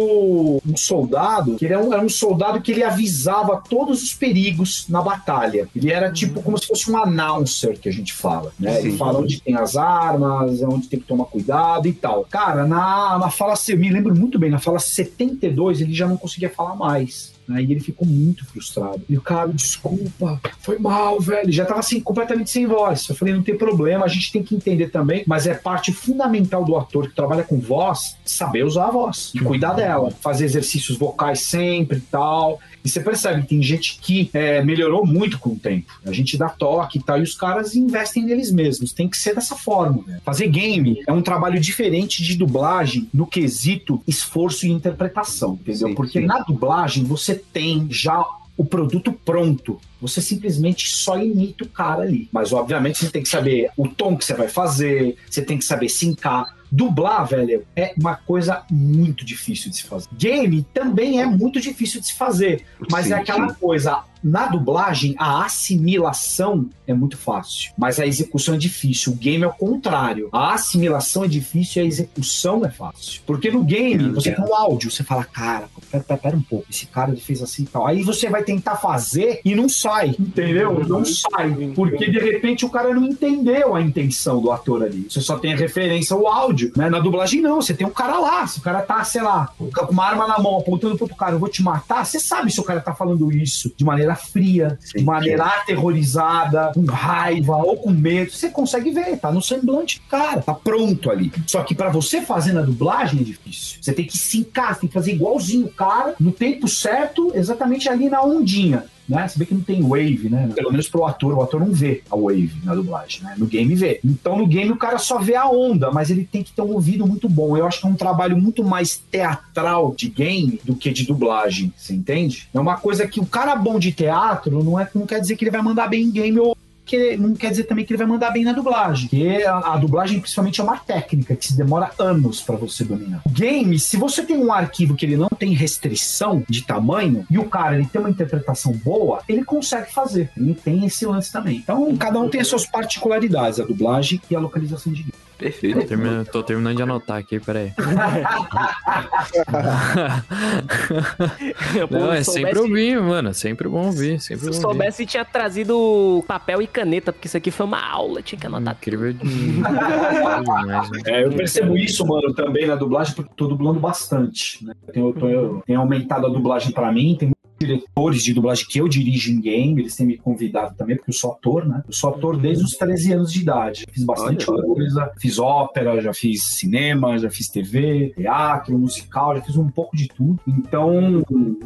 um 0.66 0.76
soldado, 0.76 1.56
que 1.56 1.64
ele 1.64 1.74
era 1.74 1.84
um, 1.84 1.92
era 1.92 2.02
um 2.02 2.08
soldado 2.08 2.60
que 2.60 2.72
ele 2.72 2.82
avisava 2.82 3.62
todos 3.68 4.02
os 4.02 4.14
perigos 4.14 4.86
na 4.88 5.02
batalha. 5.02 5.68
Ele 5.74 5.90
era 5.90 6.10
tipo 6.12 6.42
como 6.42 6.58
se 6.58 6.66
fosse 6.66 6.90
um 6.90 6.96
announcer 6.96 7.78
que 7.78 7.88
a 7.88 7.92
gente 7.92 8.12
fala, 8.12 8.52
né? 8.58 8.80
Ele 8.80 8.92
Sim. 8.92 8.98
fala 8.98 9.20
onde 9.20 9.40
tem 9.40 9.56
as 9.56 9.76
armas, 9.76 10.62
onde 10.62 10.88
tem 10.88 11.00
que 11.00 11.06
tomar 11.06 11.24
cuidado 11.26 11.86
e 11.86 11.92
tal. 11.92 12.24
Cara, 12.24 12.66
na, 12.66 13.18
na 13.18 13.30
fala, 13.30 13.54
eu 13.68 13.78
me 13.78 13.90
lembro 13.90 14.14
muito 14.14 14.38
bem, 14.38 14.50
na 14.50 14.58
fala 14.58 14.78
72 14.78 15.80
ele 15.80 15.92
já 15.92 16.06
não 16.06 16.16
conseguia 16.16 16.50
falar 16.50 16.74
mais. 16.74 17.33
E 17.48 17.72
ele 17.72 17.80
ficou 17.80 18.06
muito 18.06 18.44
frustrado. 18.46 19.02
E 19.08 19.16
o 19.16 19.20
cara, 19.20 19.48
desculpa, 19.52 20.40
foi 20.60 20.78
mal, 20.78 21.20
velho. 21.20 21.52
Já 21.52 21.64
tava 21.64 21.80
assim, 21.80 22.00
completamente 22.00 22.50
sem 22.50 22.66
voz. 22.66 23.08
Eu 23.08 23.14
falei, 23.14 23.34
não 23.34 23.42
tem 23.42 23.56
problema, 23.56 24.04
a 24.04 24.08
gente 24.08 24.32
tem 24.32 24.42
que 24.42 24.54
entender 24.54 24.88
também, 24.88 25.24
mas 25.26 25.46
é 25.46 25.54
parte 25.54 25.92
fundamental 25.92 26.64
do 26.64 26.76
ator 26.76 27.08
que 27.08 27.14
trabalha 27.14 27.42
com 27.42 27.58
voz 27.58 28.16
saber 28.24 28.64
usar 28.64 28.86
a 28.86 28.90
voz 28.90 29.32
e 29.34 29.40
cuidar 29.40 29.74
dela, 29.74 30.10
fazer 30.10 30.44
exercícios 30.44 30.98
vocais 30.98 31.40
sempre 31.40 31.98
e 31.98 32.02
tal. 32.02 32.60
E 32.84 32.88
você 32.88 33.00
percebe 33.00 33.42
que 33.42 33.48
tem 33.48 33.62
gente 33.62 33.98
que 34.00 34.28
é, 34.34 34.62
melhorou 34.62 35.06
muito 35.06 35.38
com 35.38 35.50
o 35.50 35.56
tempo. 35.56 35.92
A 36.04 36.12
gente 36.12 36.36
dá 36.36 36.48
toque 36.48 36.98
e 36.98 37.02
tal, 37.02 37.18
e 37.18 37.22
os 37.22 37.34
caras 37.34 37.74
investem 37.74 38.24
neles 38.24 38.52
mesmos. 38.52 38.92
Tem 38.92 39.08
que 39.08 39.16
ser 39.16 39.34
dessa 39.34 39.56
forma. 39.56 40.02
né? 40.06 40.20
Fazer 40.24 40.48
game 40.48 41.02
é 41.06 41.12
um 41.12 41.22
trabalho 41.22 41.58
diferente 41.58 42.22
de 42.22 42.36
dublagem 42.36 43.08
no 43.12 43.26
quesito 43.26 44.02
esforço 44.06 44.66
e 44.66 44.70
interpretação, 44.70 45.58
entendeu? 45.62 45.88
Sim, 45.88 45.94
Porque 45.94 46.20
sim. 46.20 46.26
na 46.26 46.40
dublagem 46.40 47.04
você 47.04 47.34
tem 47.34 47.86
já 47.90 48.22
o 48.56 48.64
produto 48.64 49.12
pronto. 49.12 49.80
Você 50.00 50.20
simplesmente 50.20 50.88
só 50.88 51.18
imita 51.18 51.64
o 51.64 51.68
cara 51.68 52.02
ali. 52.02 52.28
Mas, 52.30 52.52
obviamente, 52.52 52.98
você 52.98 53.10
tem 53.10 53.22
que 53.22 53.28
saber 53.28 53.70
o 53.76 53.88
tom 53.88 54.16
que 54.16 54.24
você 54.24 54.34
vai 54.34 54.48
fazer, 54.48 55.16
você 55.28 55.42
tem 55.42 55.58
que 55.58 55.64
saber 55.64 55.88
sincar. 55.88 56.44
Dublar, 56.74 57.24
velho, 57.24 57.64
é 57.76 57.94
uma 57.96 58.16
coisa 58.16 58.64
muito 58.68 59.24
difícil 59.24 59.70
de 59.70 59.76
se 59.76 59.84
fazer. 59.84 60.08
Game 60.12 60.66
também 60.74 61.20
é 61.20 61.24
muito 61.24 61.60
difícil 61.60 62.00
de 62.00 62.08
se 62.08 62.14
fazer, 62.14 62.64
mas 62.90 63.06
Sim, 63.06 63.12
é 63.12 63.16
aquela 63.16 63.48
sim. 63.50 63.54
coisa. 63.60 64.02
Na 64.24 64.46
dublagem, 64.46 65.14
a 65.18 65.44
assimilação 65.44 66.70
é 66.86 66.94
muito 66.94 67.18
fácil, 67.18 67.72
mas 67.76 68.00
a 68.00 68.06
execução 68.06 68.54
é 68.54 68.58
difícil. 68.58 69.12
O 69.12 69.16
game 69.16 69.44
é 69.44 69.46
o 69.46 69.52
contrário. 69.52 70.30
A 70.32 70.54
assimilação 70.54 71.24
é 71.24 71.28
difícil 71.28 71.82
e 71.82 71.84
a 71.84 71.88
execução 71.88 72.64
é 72.64 72.70
fácil. 72.70 73.20
Porque 73.26 73.50
no 73.50 73.62
game, 73.62 74.10
você 74.10 74.32
tem 74.32 74.42
um 74.42 74.54
áudio, 74.54 74.90
você 74.90 75.04
fala, 75.04 75.24
cara, 75.24 75.68
pera, 75.90 76.02
pera, 76.02 76.20
pera 76.20 76.36
um 76.36 76.42
pouco, 76.42 76.66
esse 76.70 76.86
cara 76.86 77.10
ele 77.10 77.20
fez 77.20 77.42
assim 77.42 77.64
e 77.64 77.66
tal. 77.66 77.86
Aí 77.86 78.02
você 78.02 78.30
vai 78.30 78.42
tentar 78.42 78.76
fazer 78.76 79.40
e 79.44 79.54
não 79.54 79.68
sai, 79.68 80.14
entendeu? 80.18 80.82
Não 80.86 81.04
sai. 81.04 81.54
Porque 81.74 82.10
de 82.10 82.18
repente 82.18 82.64
o 82.64 82.70
cara 82.70 82.94
não 82.94 83.04
entendeu 83.04 83.74
a 83.74 83.82
intenção 83.82 84.40
do 84.40 84.50
ator 84.50 84.82
ali. 84.82 85.06
Você 85.08 85.20
só 85.20 85.38
tem 85.38 85.52
a 85.52 85.56
referência 85.56 86.16
ao 86.16 86.26
áudio, 86.26 86.72
né? 86.76 86.88
Na 86.88 86.98
dublagem 86.98 87.42
não, 87.42 87.60
você 87.60 87.74
tem 87.74 87.86
um 87.86 87.90
cara 87.90 88.18
lá. 88.18 88.46
Se 88.46 88.58
o 88.58 88.62
cara 88.62 88.80
tá, 88.80 89.04
sei 89.04 89.22
lá, 89.22 89.52
com 89.58 89.92
uma 89.92 90.04
arma 90.04 90.26
na 90.26 90.38
mão 90.38 90.58
apontando 90.58 90.94
pro 90.94 91.04
outro 91.04 91.16
cara, 91.16 91.32
eu 91.34 91.38
vou 91.38 91.48
te 91.48 91.62
matar, 91.62 92.06
você 92.06 92.18
sabe 92.18 92.50
se 92.50 92.58
o 92.58 92.64
cara 92.64 92.80
tá 92.80 92.94
falando 92.94 93.30
isso 93.30 93.72
de 93.76 93.84
maneira 93.84 94.13
fria, 94.14 94.78
de 94.94 95.02
maneira 95.02 95.44
aterrorizada, 95.44 96.72
com 96.74 96.84
raiva 96.84 97.56
ou 97.56 97.76
com 97.76 97.90
medo. 97.90 98.30
Você 98.30 98.48
consegue 98.48 98.90
ver, 98.90 99.18
tá 99.18 99.30
no 99.30 99.42
semblante 99.42 100.00
do 100.00 100.06
cara, 100.08 100.42
tá 100.42 100.54
pronto 100.54 101.10
ali. 101.10 101.32
Só 101.46 101.62
que 101.62 101.74
pra 101.74 101.88
você 101.88 102.20
fazer 102.20 102.52
na 102.52 102.62
dublagem 102.62 103.20
é 103.20 103.24
difícil. 103.24 103.78
Você 103.80 103.92
tem 103.92 104.06
que 104.06 104.16
se 104.16 104.38
encaixar, 104.38 104.80
tem 104.80 104.88
que 104.88 104.94
fazer 104.94 105.12
igualzinho 105.12 105.66
o 105.66 105.72
cara, 105.72 106.14
no 106.18 106.32
tempo 106.32 106.66
certo, 106.68 107.32
exatamente 107.34 107.88
ali 107.88 108.08
na 108.08 108.22
ondinha. 108.22 108.84
Né? 109.08 109.28
Você 109.28 109.38
vê 109.38 109.46
que 109.46 109.54
não 109.54 109.60
tem 109.60 109.82
wave, 109.82 110.28
né? 110.30 110.50
Pelo 110.54 110.70
menos 110.70 110.88
pro 110.88 111.04
ator, 111.04 111.34
o 111.34 111.42
ator 111.42 111.60
não 111.60 111.72
vê 111.72 112.02
a 112.10 112.16
wave 112.16 112.54
na 112.64 112.74
dublagem, 112.74 113.22
né? 113.22 113.34
No 113.36 113.46
game 113.46 113.74
vê. 113.74 114.00
Então 114.04 114.38
no 114.38 114.46
game 114.46 114.70
o 114.70 114.76
cara 114.76 114.98
só 114.98 115.18
vê 115.18 115.34
a 115.34 115.46
onda, 115.48 115.90
mas 115.90 116.10
ele 116.10 116.24
tem 116.24 116.42
que 116.42 116.52
ter 116.52 116.62
um 116.62 116.72
ouvido 116.72 117.06
muito 117.06 117.28
bom. 117.28 117.56
Eu 117.56 117.66
acho 117.66 117.80
que 117.80 117.86
é 117.86 117.90
um 117.90 117.94
trabalho 117.94 118.36
muito 118.36 118.64
mais 118.64 118.96
teatral 119.10 119.94
de 119.96 120.08
game 120.08 120.60
do 120.64 120.74
que 120.74 120.90
de 120.90 121.06
dublagem, 121.06 121.72
você 121.76 121.94
entende? 121.94 122.48
É 122.54 122.58
uma 122.58 122.76
coisa 122.76 123.06
que 123.06 123.20
o 123.20 123.26
cara 123.26 123.54
bom 123.56 123.78
de 123.78 123.92
teatro 123.92 124.62
não, 124.62 124.78
é, 124.78 124.88
não 124.94 125.06
quer 125.06 125.20
dizer 125.20 125.36
que 125.36 125.44
ele 125.44 125.50
vai 125.50 125.62
mandar 125.62 125.88
bem 125.88 126.04
em 126.04 126.10
game 126.10 126.38
ou 126.38 126.56
que 126.84 127.16
não 127.16 127.34
quer 127.34 127.50
dizer 127.50 127.64
também 127.64 127.84
que 127.84 127.92
ele 127.92 127.98
vai 127.98 128.06
mandar 128.06 128.30
bem 128.30 128.44
na 128.44 128.52
dublagem. 128.52 129.08
Porque 129.08 129.42
a, 129.44 129.74
a 129.74 129.76
dublagem, 129.76 130.20
principalmente, 130.20 130.60
é 130.60 130.64
uma 130.64 130.78
técnica 130.78 131.34
que 131.34 131.46
se 131.46 131.56
demora 131.56 131.90
anos 131.98 132.40
para 132.40 132.56
você 132.56 132.84
dominar. 132.84 133.22
O 133.24 133.30
game, 133.30 133.78
se 133.78 133.96
você 133.96 134.22
tem 134.22 134.36
um 134.36 134.52
arquivo 134.52 134.94
que 134.94 135.06
ele 135.06 135.16
não 135.16 135.28
tem 135.28 135.52
restrição 135.52 136.44
de 136.48 136.62
tamanho 136.62 137.26
e 137.30 137.38
o 137.38 137.44
cara 137.44 137.76
ele 137.76 137.86
tem 137.86 138.00
uma 138.00 138.10
interpretação 138.10 138.72
boa, 138.72 139.22
ele 139.28 139.44
consegue 139.44 139.92
fazer. 139.92 140.30
Ele 140.36 140.54
tem 140.54 140.84
esse 140.84 141.06
lance 141.06 141.32
também. 141.32 141.56
Então, 141.56 141.96
cada 141.96 142.20
um 142.20 142.28
tem 142.28 142.40
as 142.40 142.48
suas 142.48 142.66
particularidades, 142.66 143.60
a 143.60 143.64
dublagem 143.64 144.20
e 144.30 144.36
a 144.36 144.40
localização 144.40 144.92
de 144.92 145.02
game. 145.02 145.14
Perfeito. 145.38 145.80
Tô 145.80 145.86
terminando, 145.86 146.26
tô 146.26 146.42
terminando 146.42 146.76
de 146.76 146.82
anotar 146.82 147.18
aqui, 147.18 147.40
peraí. 147.40 147.72
Não, 151.90 152.12
é 152.12 152.22
se 152.22 152.32
sempre 152.32 152.58
ouvir, 152.58 153.00
mano. 153.00 153.34
Sempre 153.34 153.68
bom 153.68 153.86
ouvir. 153.86 154.20
Sempre 154.20 154.44
Se 154.44 154.50
ouvir. 154.50 154.60
soubesse, 154.60 155.04
tinha 155.04 155.24
trazido 155.24 156.24
papel 156.26 156.62
e 156.62 156.66
caneta, 156.74 157.12
porque 157.12 157.26
isso 157.28 157.36
aqui 157.36 157.50
foi 157.50 157.64
uma 157.66 157.80
aula, 157.80 158.20
tinha 158.20 158.38
que 158.38 158.46
anotar. 158.46 158.74
Incrível 158.80 159.12
de... 159.12 159.18
demais? 159.22 160.90
É, 161.06 161.24
eu 161.24 161.30
percebo 161.32 161.76
isso, 161.76 162.04
mano, 162.06 162.34
também 162.34 162.66
na 162.66 162.74
dublagem, 162.74 163.14
porque 163.14 163.30
eu 163.30 163.36
tô 163.36 163.46
dublando 163.46 163.78
bastante. 163.80 164.64
Né? 164.64 164.74
Tenho, 164.92 165.08
eu 165.08 165.12
tô- 165.14 165.28
eu 165.28 165.62
tenho 165.66 165.80
aumentado 165.80 166.26
a 166.26 166.28
dublagem 166.30 166.72
pra 166.72 166.90
mim, 166.92 167.16
tem 167.18 167.33
diretores 167.58 168.22
de 168.22 168.34
dublagem 168.34 168.66
que 168.68 168.80
eu 168.80 168.88
dirijo 168.88 169.32
em 169.32 169.40
game, 169.40 169.80
eles 169.80 169.96
têm 169.96 170.06
me 170.06 170.16
convidado 170.16 170.74
também, 170.76 170.96
porque 170.96 171.10
eu 171.10 171.14
sou 171.14 171.32
ator, 171.32 171.66
né? 171.66 171.82
Eu 171.86 171.92
sou 171.92 172.10
ator 172.10 172.36
desde 172.36 172.64
os 172.64 172.72
13 172.72 173.12
anos 173.12 173.32
de 173.32 173.40
idade. 173.40 173.86
Fiz 173.90 174.04
bastante 174.04 174.46
coisa, 174.46 175.10
fiz 175.18 175.38
ópera, 175.38 176.00
já 176.00 176.12
fiz 176.12 176.42
cinema, 176.42 177.18
já 177.18 177.30
fiz 177.30 177.48
TV, 177.48 178.12
teatro, 178.16 178.78
musical, 178.78 179.36
já 179.36 179.42
fiz 179.42 179.56
um 179.56 179.68
pouco 179.68 179.96
de 179.96 180.08
tudo. 180.08 180.38
Então, 180.46 181.22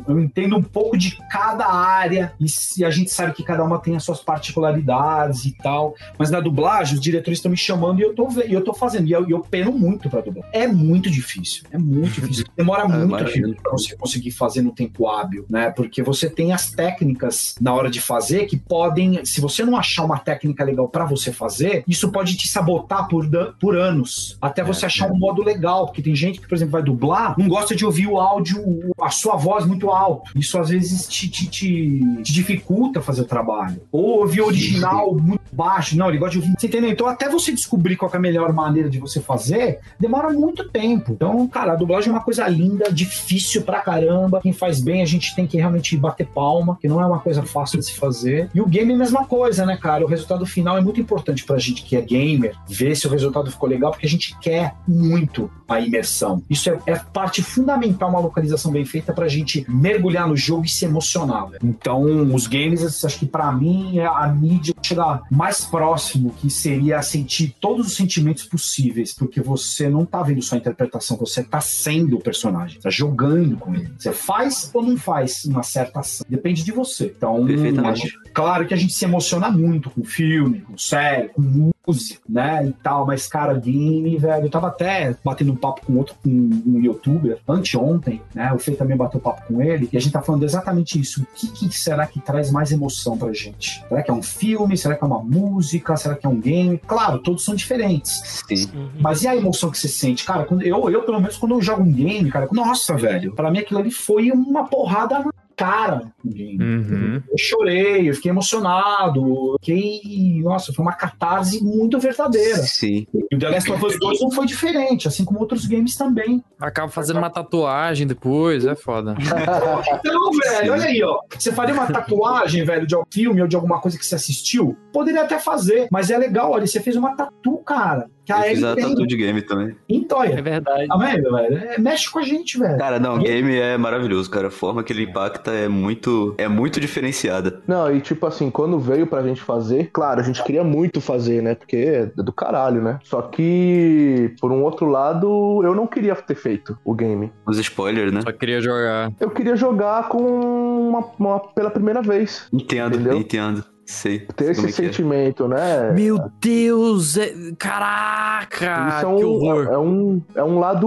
eu 0.06 0.20
entendo 0.20 0.56
um 0.56 0.62
pouco 0.62 0.96
de 0.96 1.16
cada 1.30 1.66
área 1.66 2.32
e 2.40 2.48
se 2.48 2.84
a 2.84 2.90
gente 2.90 3.10
sabe 3.10 3.32
que 3.32 3.42
cada 3.42 3.64
uma 3.64 3.78
tem 3.78 3.96
as 3.96 4.04
suas 4.04 4.20
particularidades 4.20 5.44
e 5.44 5.52
tal. 5.56 5.94
Mas 6.18 6.30
na 6.30 6.40
dublagem, 6.40 6.94
os 6.94 7.00
diretores 7.00 7.38
estão 7.38 7.50
me 7.50 7.56
chamando 7.56 8.00
e 8.00 8.02
eu 8.02 8.14
tô, 8.14 8.28
e 8.46 8.52
eu 8.52 8.62
tô 8.62 8.72
fazendo. 8.72 9.06
E 9.06 9.12
eu, 9.12 9.28
eu 9.28 9.40
peno 9.40 9.72
muito 9.72 10.08
pra 10.08 10.20
dublar. 10.20 10.48
É 10.52 10.66
muito 10.66 11.10
difícil. 11.10 11.64
É 11.70 11.78
muito 11.78 12.20
difícil. 12.20 12.44
Demora 12.56 12.86
muito 12.86 13.04
imagino. 13.04 13.48
tempo 13.48 13.62
pra 13.62 13.72
você 13.72 13.96
conseguir 13.96 14.30
fazer 14.30 14.62
no 14.62 14.72
tempo 14.72 15.08
hábil, 15.08 15.44
né? 15.48 15.70
Porque 15.78 16.02
você 16.02 16.28
tem 16.28 16.52
as 16.52 16.72
técnicas 16.72 17.54
na 17.60 17.72
hora 17.72 17.88
de 17.88 18.00
fazer 18.00 18.46
que 18.46 18.56
podem, 18.56 19.24
se 19.24 19.40
você 19.40 19.64
não 19.64 19.76
achar 19.76 20.04
uma 20.04 20.18
técnica 20.18 20.64
legal 20.64 20.88
pra 20.88 21.04
você 21.04 21.30
fazer, 21.32 21.84
isso 21.86 22.10
pode 22.10 22.36
te 22.36 22.48
sabotar 22.48 23.06
por, 23.06 23.24
por 23.60 23.76
anos. 23.76 24.36
Até 24.42 24.64
você 24.64 24.86
achar 24.86 25.08
um 25.08 25.16
modo 25.16 25.40
legal. 25.40 25.86
Porque 25.86 26.02
tem 26.02 26.16
gente 26.16 26.40
que, 26.40 26.48
por 26.48 26.56
exemplo, 26.56 26.72
vai 26.72 26.82
dublar, 26.82 27.36
não 27.38 27.46
gosta 27.46 27.76
de 27.76 27.84
ouvir 27.86 28.08
o 28.08 28.18
áudio, 28.18 28.90
a 29.00 29.08
sua 29.10 29.36
voz 29.36 29.64
muito 29.64 29.88
alto. 29.90 30.32
Isso 30.34 30.58
às 30.58 30.68
vezes 30.68 31.06
te, 31.06 31.28
te, 31.30 31.48
te- 31.48 32.00
te 32.24 32.32
dificulta 32.32 33.00
fazer 33.00 33.20
o 33.22 33.24
trabalho. 33.24 33.80
Ou 33.92 34.18
ouvir 34.22 34.40
o 34.40 34.46
original 34.46 35.14
muito 35.14 35.42
baixo. 35.52 35.96
Não, 35.96 36.08
ele 36.08 36.18
gosta 36.18 36.32
de 36.32 36.38
ouvir. 36.38 36.54
Você 36.58 36.66
entendeu? 36.66 36.90
Então, 36.90 37.06
até 37.06 37.28
você 37.28 37.52
descobrir 37.52 37.94
qual 37.96 38.10
é 38.12 38.16
a 38.16 38.20
melhor 38.20 38.52
maneira 38.52 38.90
de 38.90 38.98
você 38.98 39.20
fazer, 39.20 39.78
demora 40.00 40.30
muito 40.32 40.68
tempo. 40.68 41.12
Então, 41.12 41.46
cara, 41.46 41.74
a 41.74 41.76
dublagem 41.76 42.08
é 42.10 42.12
uma 42.12 42.24
coisa 42.24 42.48
linda, 42.48 42.90
difícil 42.90 43.62
pra 43.62 43.80
caramba. 43.80 44.40
Quem 44.40 44.52
faz 44.52 44.80
bem, 44.80 45.02
a 45.02 45.06
gente 45.06 45.36
tem 45.36 45.46
que 45.46 45.56
realmente 45.68 45.96
bater 45.96 46.26
palma, 46.26 46.78
que 46.80 46.88
não 46.88 47.00
é 47.00 47.06
uma 47.06 47.20
coisa 47.20 47.42
fácil 47.42 47.78
de 47.78 47.86
se 47.86 47.94
fazer. 47.94 48.50
E 48.54 48.60
o 48.60 48.66
game 48.66 48.92
é 48.92 48.94
a 48.94 48.98
mesma 48.98 49.24
coisa, 49.24 49.64
né, 49.64 49.76
cara? 49.76 50.04
O 50.04 50.08
resultado 50.08 50.44
final 50.46 50.76
é 50.76 50.80
muito 50.80 51.00
importante 51.00 51.44
pra 51.44 51.58
gente 51.58 51.82
que 51.82 51.96
é 51.96 52.00
gamer, 52.00 52.56
ver 52.66 52.96
se 52.96 53.06
o 53.06 53.10
resultado 53.10 53.50
ficou 53.50 53.68
legal, 53.68 53.90
porque 53.90 54.06
a 54.06 54.10
gente 54.10 54.36
quer 54.40 54.74
muito 54.86 55.50
a 55.68 55.80
imersão. 55.80 56.42
Isso 56.48 56.70
é, 56.70 56.78
é 56.86 56.96
parte 56.96 57.42
fundamental, 57.42 58.08
uma 58.08 58.20
localização 58.20 58.72
bem 58.72 58.84
feita 58.84 59.12
pra 59.12 59.28
gente 59.28 59.66
mergulhar 59.68 60.26
no 60.26 60.36
jogo 60.36 60.64
e 60.64 60.68
se 60.68 60.84
emocionar. 60.84 61.48
velho. 61.48 61.60
Então, 61.62 62.02
os 62.34 62.46
games, 62.46 63.04
acho 63.04 63.18
que 63.18 63.26
pra 63.26 63.52
mim, 63.52 63.98
é 63.98 64.06
a 64.06 64.26
mídia 64.28 64.74
que 64.74 64.88
chega 64.88 65.22
mais 65.30 65.64
próximo, 65.64 66.34
que 66.38 66.48
seria 66.50 67.02
sentir 67.02 67.54
todos 67.60 67.86
os 67.86 67.96
sentimentos 67.96 68.44
possíveis, 68.44 69.12
porque 69.12 69.40
você 69.40 69.88
não 69.88 70.06
tá 70.06 70.22
vendo 70.22 70.42
só 70.42 70.54
a 70.54 70.58
interpretação, 70.58 71.16
você 71.16 71.42
tá 71.42 71.60
sendo 71.60 72.16
o 72.16 72.20
personagem, 72.20 72.80
tá 72.80 72.90
jogando 72.90 73.56
com 73.56 73.74
ele. 73.74 73.92
Você 73.98 74.12
faz 74.12 74.70
ou 74.72 74.82
não 74.82 74.96
faz 74.96 75.44
uma 75.44 75.57
certa 75.62 76.00
ação? 76.00 76.26
Depende 76.28 76.64
de 76.64 76.72
você. 76.72 77.12
Então, 77.16 77.46
gente- 77.94 78.18
claro 78.32 78.66
que 78.66 78.74
a 78.74 78.76
gente 78.76 78.92
se 78.92 79.04
emociona 79.04 79.50
muito 79.50 79.90
com 79.90 80.04
filme, 80.04 80.60
com 80.60 80.76
série, 80.78 81.28
com 81.28 81.42
música, 81.86 82.20
né, 82.28 82.66
e 82.66 82.72
tal, 82.82 83.06
mas, 83.06 83.26
cara, 83.26 83.54
game, 83.54 84.14
velho, 84.18 84.44
eu 84.46 84.50
tava 84.50 84.68
até 84.68 85.16
batendo 85.24 85.52
um 85.52 85.56
papo 85.56 85.80
com 85.86 85.96
outro, 85.96 86.14
com 86.22 86.28
um 86.28 86.80
youtuber, 86.82 87.38
anteontem, 87.48 88.20
né, 88.34 88.52
o 88.52 88.58
Fê 88.58 88.72
também 88.72 88.94
bateu 88.96 89.18
papo 89.18 89.46
com 89.46 89.62
ele, 89.62 89.88
e 89.90 89.96
a 89.96 90.00
gente 90.00 90.12
tá 90.12 90.20
falando 90.20 90.42
exatamente 90.44 91.00
isso, 91.00 91.22
o 91.22 91.26
que, 91.34 91.68
que 91.68 91.78
será 91.78 92.06
que 92.06 92.20
traz 92.20 92.50
mais 92.50 92.72
emoção 92.72 93.16
pra 93.16 93.32
gente? 93.32 93.82
Será 93.88 94.02
que 94.02 94.10
é 94.10 94.14
um 94.14 94.22
filme? 94.22 94.76
Será 94.76 94.94
que 94.96 95.02
é 95.02 95.06
uma 95.06 95.22
música? 95.22 95.96
Será 95.96 96.14
que 96.14 96.26
é 96.26 96.28
um 96.28 96.38
game? 96.38 96.78
Claro, 96.86 97.20
todos 97.20 97.42
são 97.44 97.54
diferentes, 97.54 98.42
Sim. 98.46 98.68
mas 99.00 99.22
e 99.22 99.28
a 99.28 99.34
emoção 99.34 99.70
que 99.70 99.78
você 99.78 99.88
sente? 99.88 100.24
Cara, 100.24 100.44
quando 100.44 100.62
eu, 100.62 100.90
eu, 100.90 101.02
pelo 101.04 101.20
menos, 101.20 101.36
quando 101.38 101.52
eu 101.52 101.62
jogo 101.62 101.82
um 101.82 101.90
game, 101.92 102.30
cara, 102.30 102.48
nossa, 102.52 102.94
velho, 102.96 103.34
pra 103.34 103.50
mim 103.50 103.60
aquilo 103.60 103.80
ali 103.80 103.90
foi 103.90 104.30
uma 104.30 104.66
porrada 104.66 105.24
cara. 105.58 106.12
um. 106.24 106.56
Uhum. 106.60 107.22
Eu 107.28 107.36
chorei, 107.36 108.08
eu 108.08 108.14
fiquei 108.14 108.30
emocionado, 108.30 109.56
fiquei. 109.60 110.40
Nossa, 110.42 110.72
foi 110.72 110.84
uma 110.84 110.92
catarse 110.92 111.62
muito 111.62 111.98
verdadeira. 111.98 112.58
Sim. 112.58 113.06
E 113.12 113.34
o 113.34 113.38
The 113.38 113.48
Last 113.48 113.72
of 113.72 113.84
Us 113.84 113.98
2 113.98 114.20
não 114.20 114.30
foi 114.30 114.46
diferente, 114.46 115.08
assim 115.08 115.24
como 115.24 115.40
outros 115.40 115.66
games 115.66 115.96
também. 115.96 116.42
Acaba 116.60 116.88
fazendo 116.88 117.18
uma 117.18 117.28
tatuagem 117.28 118.06
depois, 118.06 118.64
é 118.64 118.76
foda. 118.76 119.16
Então, 119.98 120.30
velho, 120.32 120.72
olha 120.72 120.84
aí, 120.84 121.02
ó. 121.02 121.20
Você 121.36 121.50
faria 121.50 121.74
uma 121.74 121.86
tatuagem, 121.86 122.64
velho, 122.64 122.86
de 122.86 122.94
algum 122.94 123.06
filme 123.10 123.42
ou 123.42 123.48
de 123.48 123.56
alguma 123.56 123.80
coisa 123.80 123.98
que 123.98 124.06
você 124.06 124.14
assistiu? 124.14 124.76
Poderia 124.92 125.22
até 125.22 125.38
fazer, 125.38 125.88
mas 125.90 126.10
é 126.10 126.16
legal, 126.16 126.52
olha, 126.52 126.66
você 126.66 126.80
fez 126.80 126.94
uma 126.94 127.16
tatu, 127.16 127.58
cara. 127.58 128.08
Que 128.28 128.32
a 128.34 128.46
Ellie 128.50 128.64
a 128.66 128.74
tem. 128.74 128.88
tatu 128.90 129.06
de 129.06 129.16
game 129.16 129.40
também. 129.40 129.68
É 129.68 129.94
Entoia. 129.94 130.42
verdade. 130.42 130.86
Tá 130.86 130.96
vendo, 130.98 131.32
velho? 131.32 131.56
É, 131.56 131.78
mexe 131.78 132.10
com 132.10 132.18
a 132.18 132.22
gente, 132.22 132.58
velho. 132.58 132.76
Cara, 132.76 133.00
não, 133.00 133.18
game 133.18 133.56
é 133.56 133.76
maravilhoso, 133.78 134.30
cara. 134.30 134.48
A 134.48 134.50
forma 134.50 134.82
que 134.84 134.92
ele 134.92 135.04
impacta 135.04 135.50
é 135.50 135.66
muito, 135.66 136.34
é 136.36 136.46
muito 136.46 136.78
diferenciada. 136.78 137.62
Não, 137.66 137.90
e 137.94 138.00
tipo 138.02 138.26
assim, 138.26 138.50
quando 138.50 138.78
veio 138.78 139.06
pra 139.06 139.22
gente 139.22 139.40
fazer, 139.40 139.88
claro, 139.92 140.20
a 140.20 140.22
gente 140.22 140.44
queria 140.44 140.62
muito 140.62 141.00
fazer, 141.00 141.42
né? 141.42 141.54
Porque 141.54 141.76
é 141.76 142.22
do 142.22 142.32
caralho, 142.32 142.82
né? 142.82 142.98
Só 143.02 143.22
que, 143.22 144.34
por 144.40 144.52
um 144.52 144.62
outro 144.62 144.86
lado, 144.86 145.62
eu 145.64 145.74
não 145.74 145.86
queria 145.86 146.14
ter 146.14 146.34
feito 146.34 146.76
o 146.84 146.92
game. 146.94 147.32
Os 147.46 147.58
spoilers, 147.58 148.12
né? 148.12 148.20
Só 148.20 148.32
queria 148.32 148.60
jogar. 148.60 149.10
Eu 149.18 149.30
queria 149.30 149.56
jogar 149.56 150.08
com 150.08 150.18
uma, 150.90 151.04
uma- 151.18 151.40
pela 151.40 151.70
primeira 151.70 152.02
vez. 152.02 152.46
Entendo, 152.52 152.96
Entendeu? 152.96 153.16
entendo. 153.18 153.64
Sei. 153.88 154.18
Ter 154.36 154.50
esse 154.50 154.66
é 154.66 154.68
é. 154.68 154.72
sentimento, 154.72 155.48
né? 155.48 155.90
Meu 155.92 156.30
Deus! 156.38 157.16
é- 157.16 157.32
Caraca! 157.58 158.88
Isso 158.88 158.98
é 158.98 159.00
que 159.00 159.06
um, 159.24 159.28
horror! 159.28 159.68
é, 159.72 159.78
um, 159.78 160.20
é 160.34 160.44
um 160.44 160.58
lado 160.58 160.86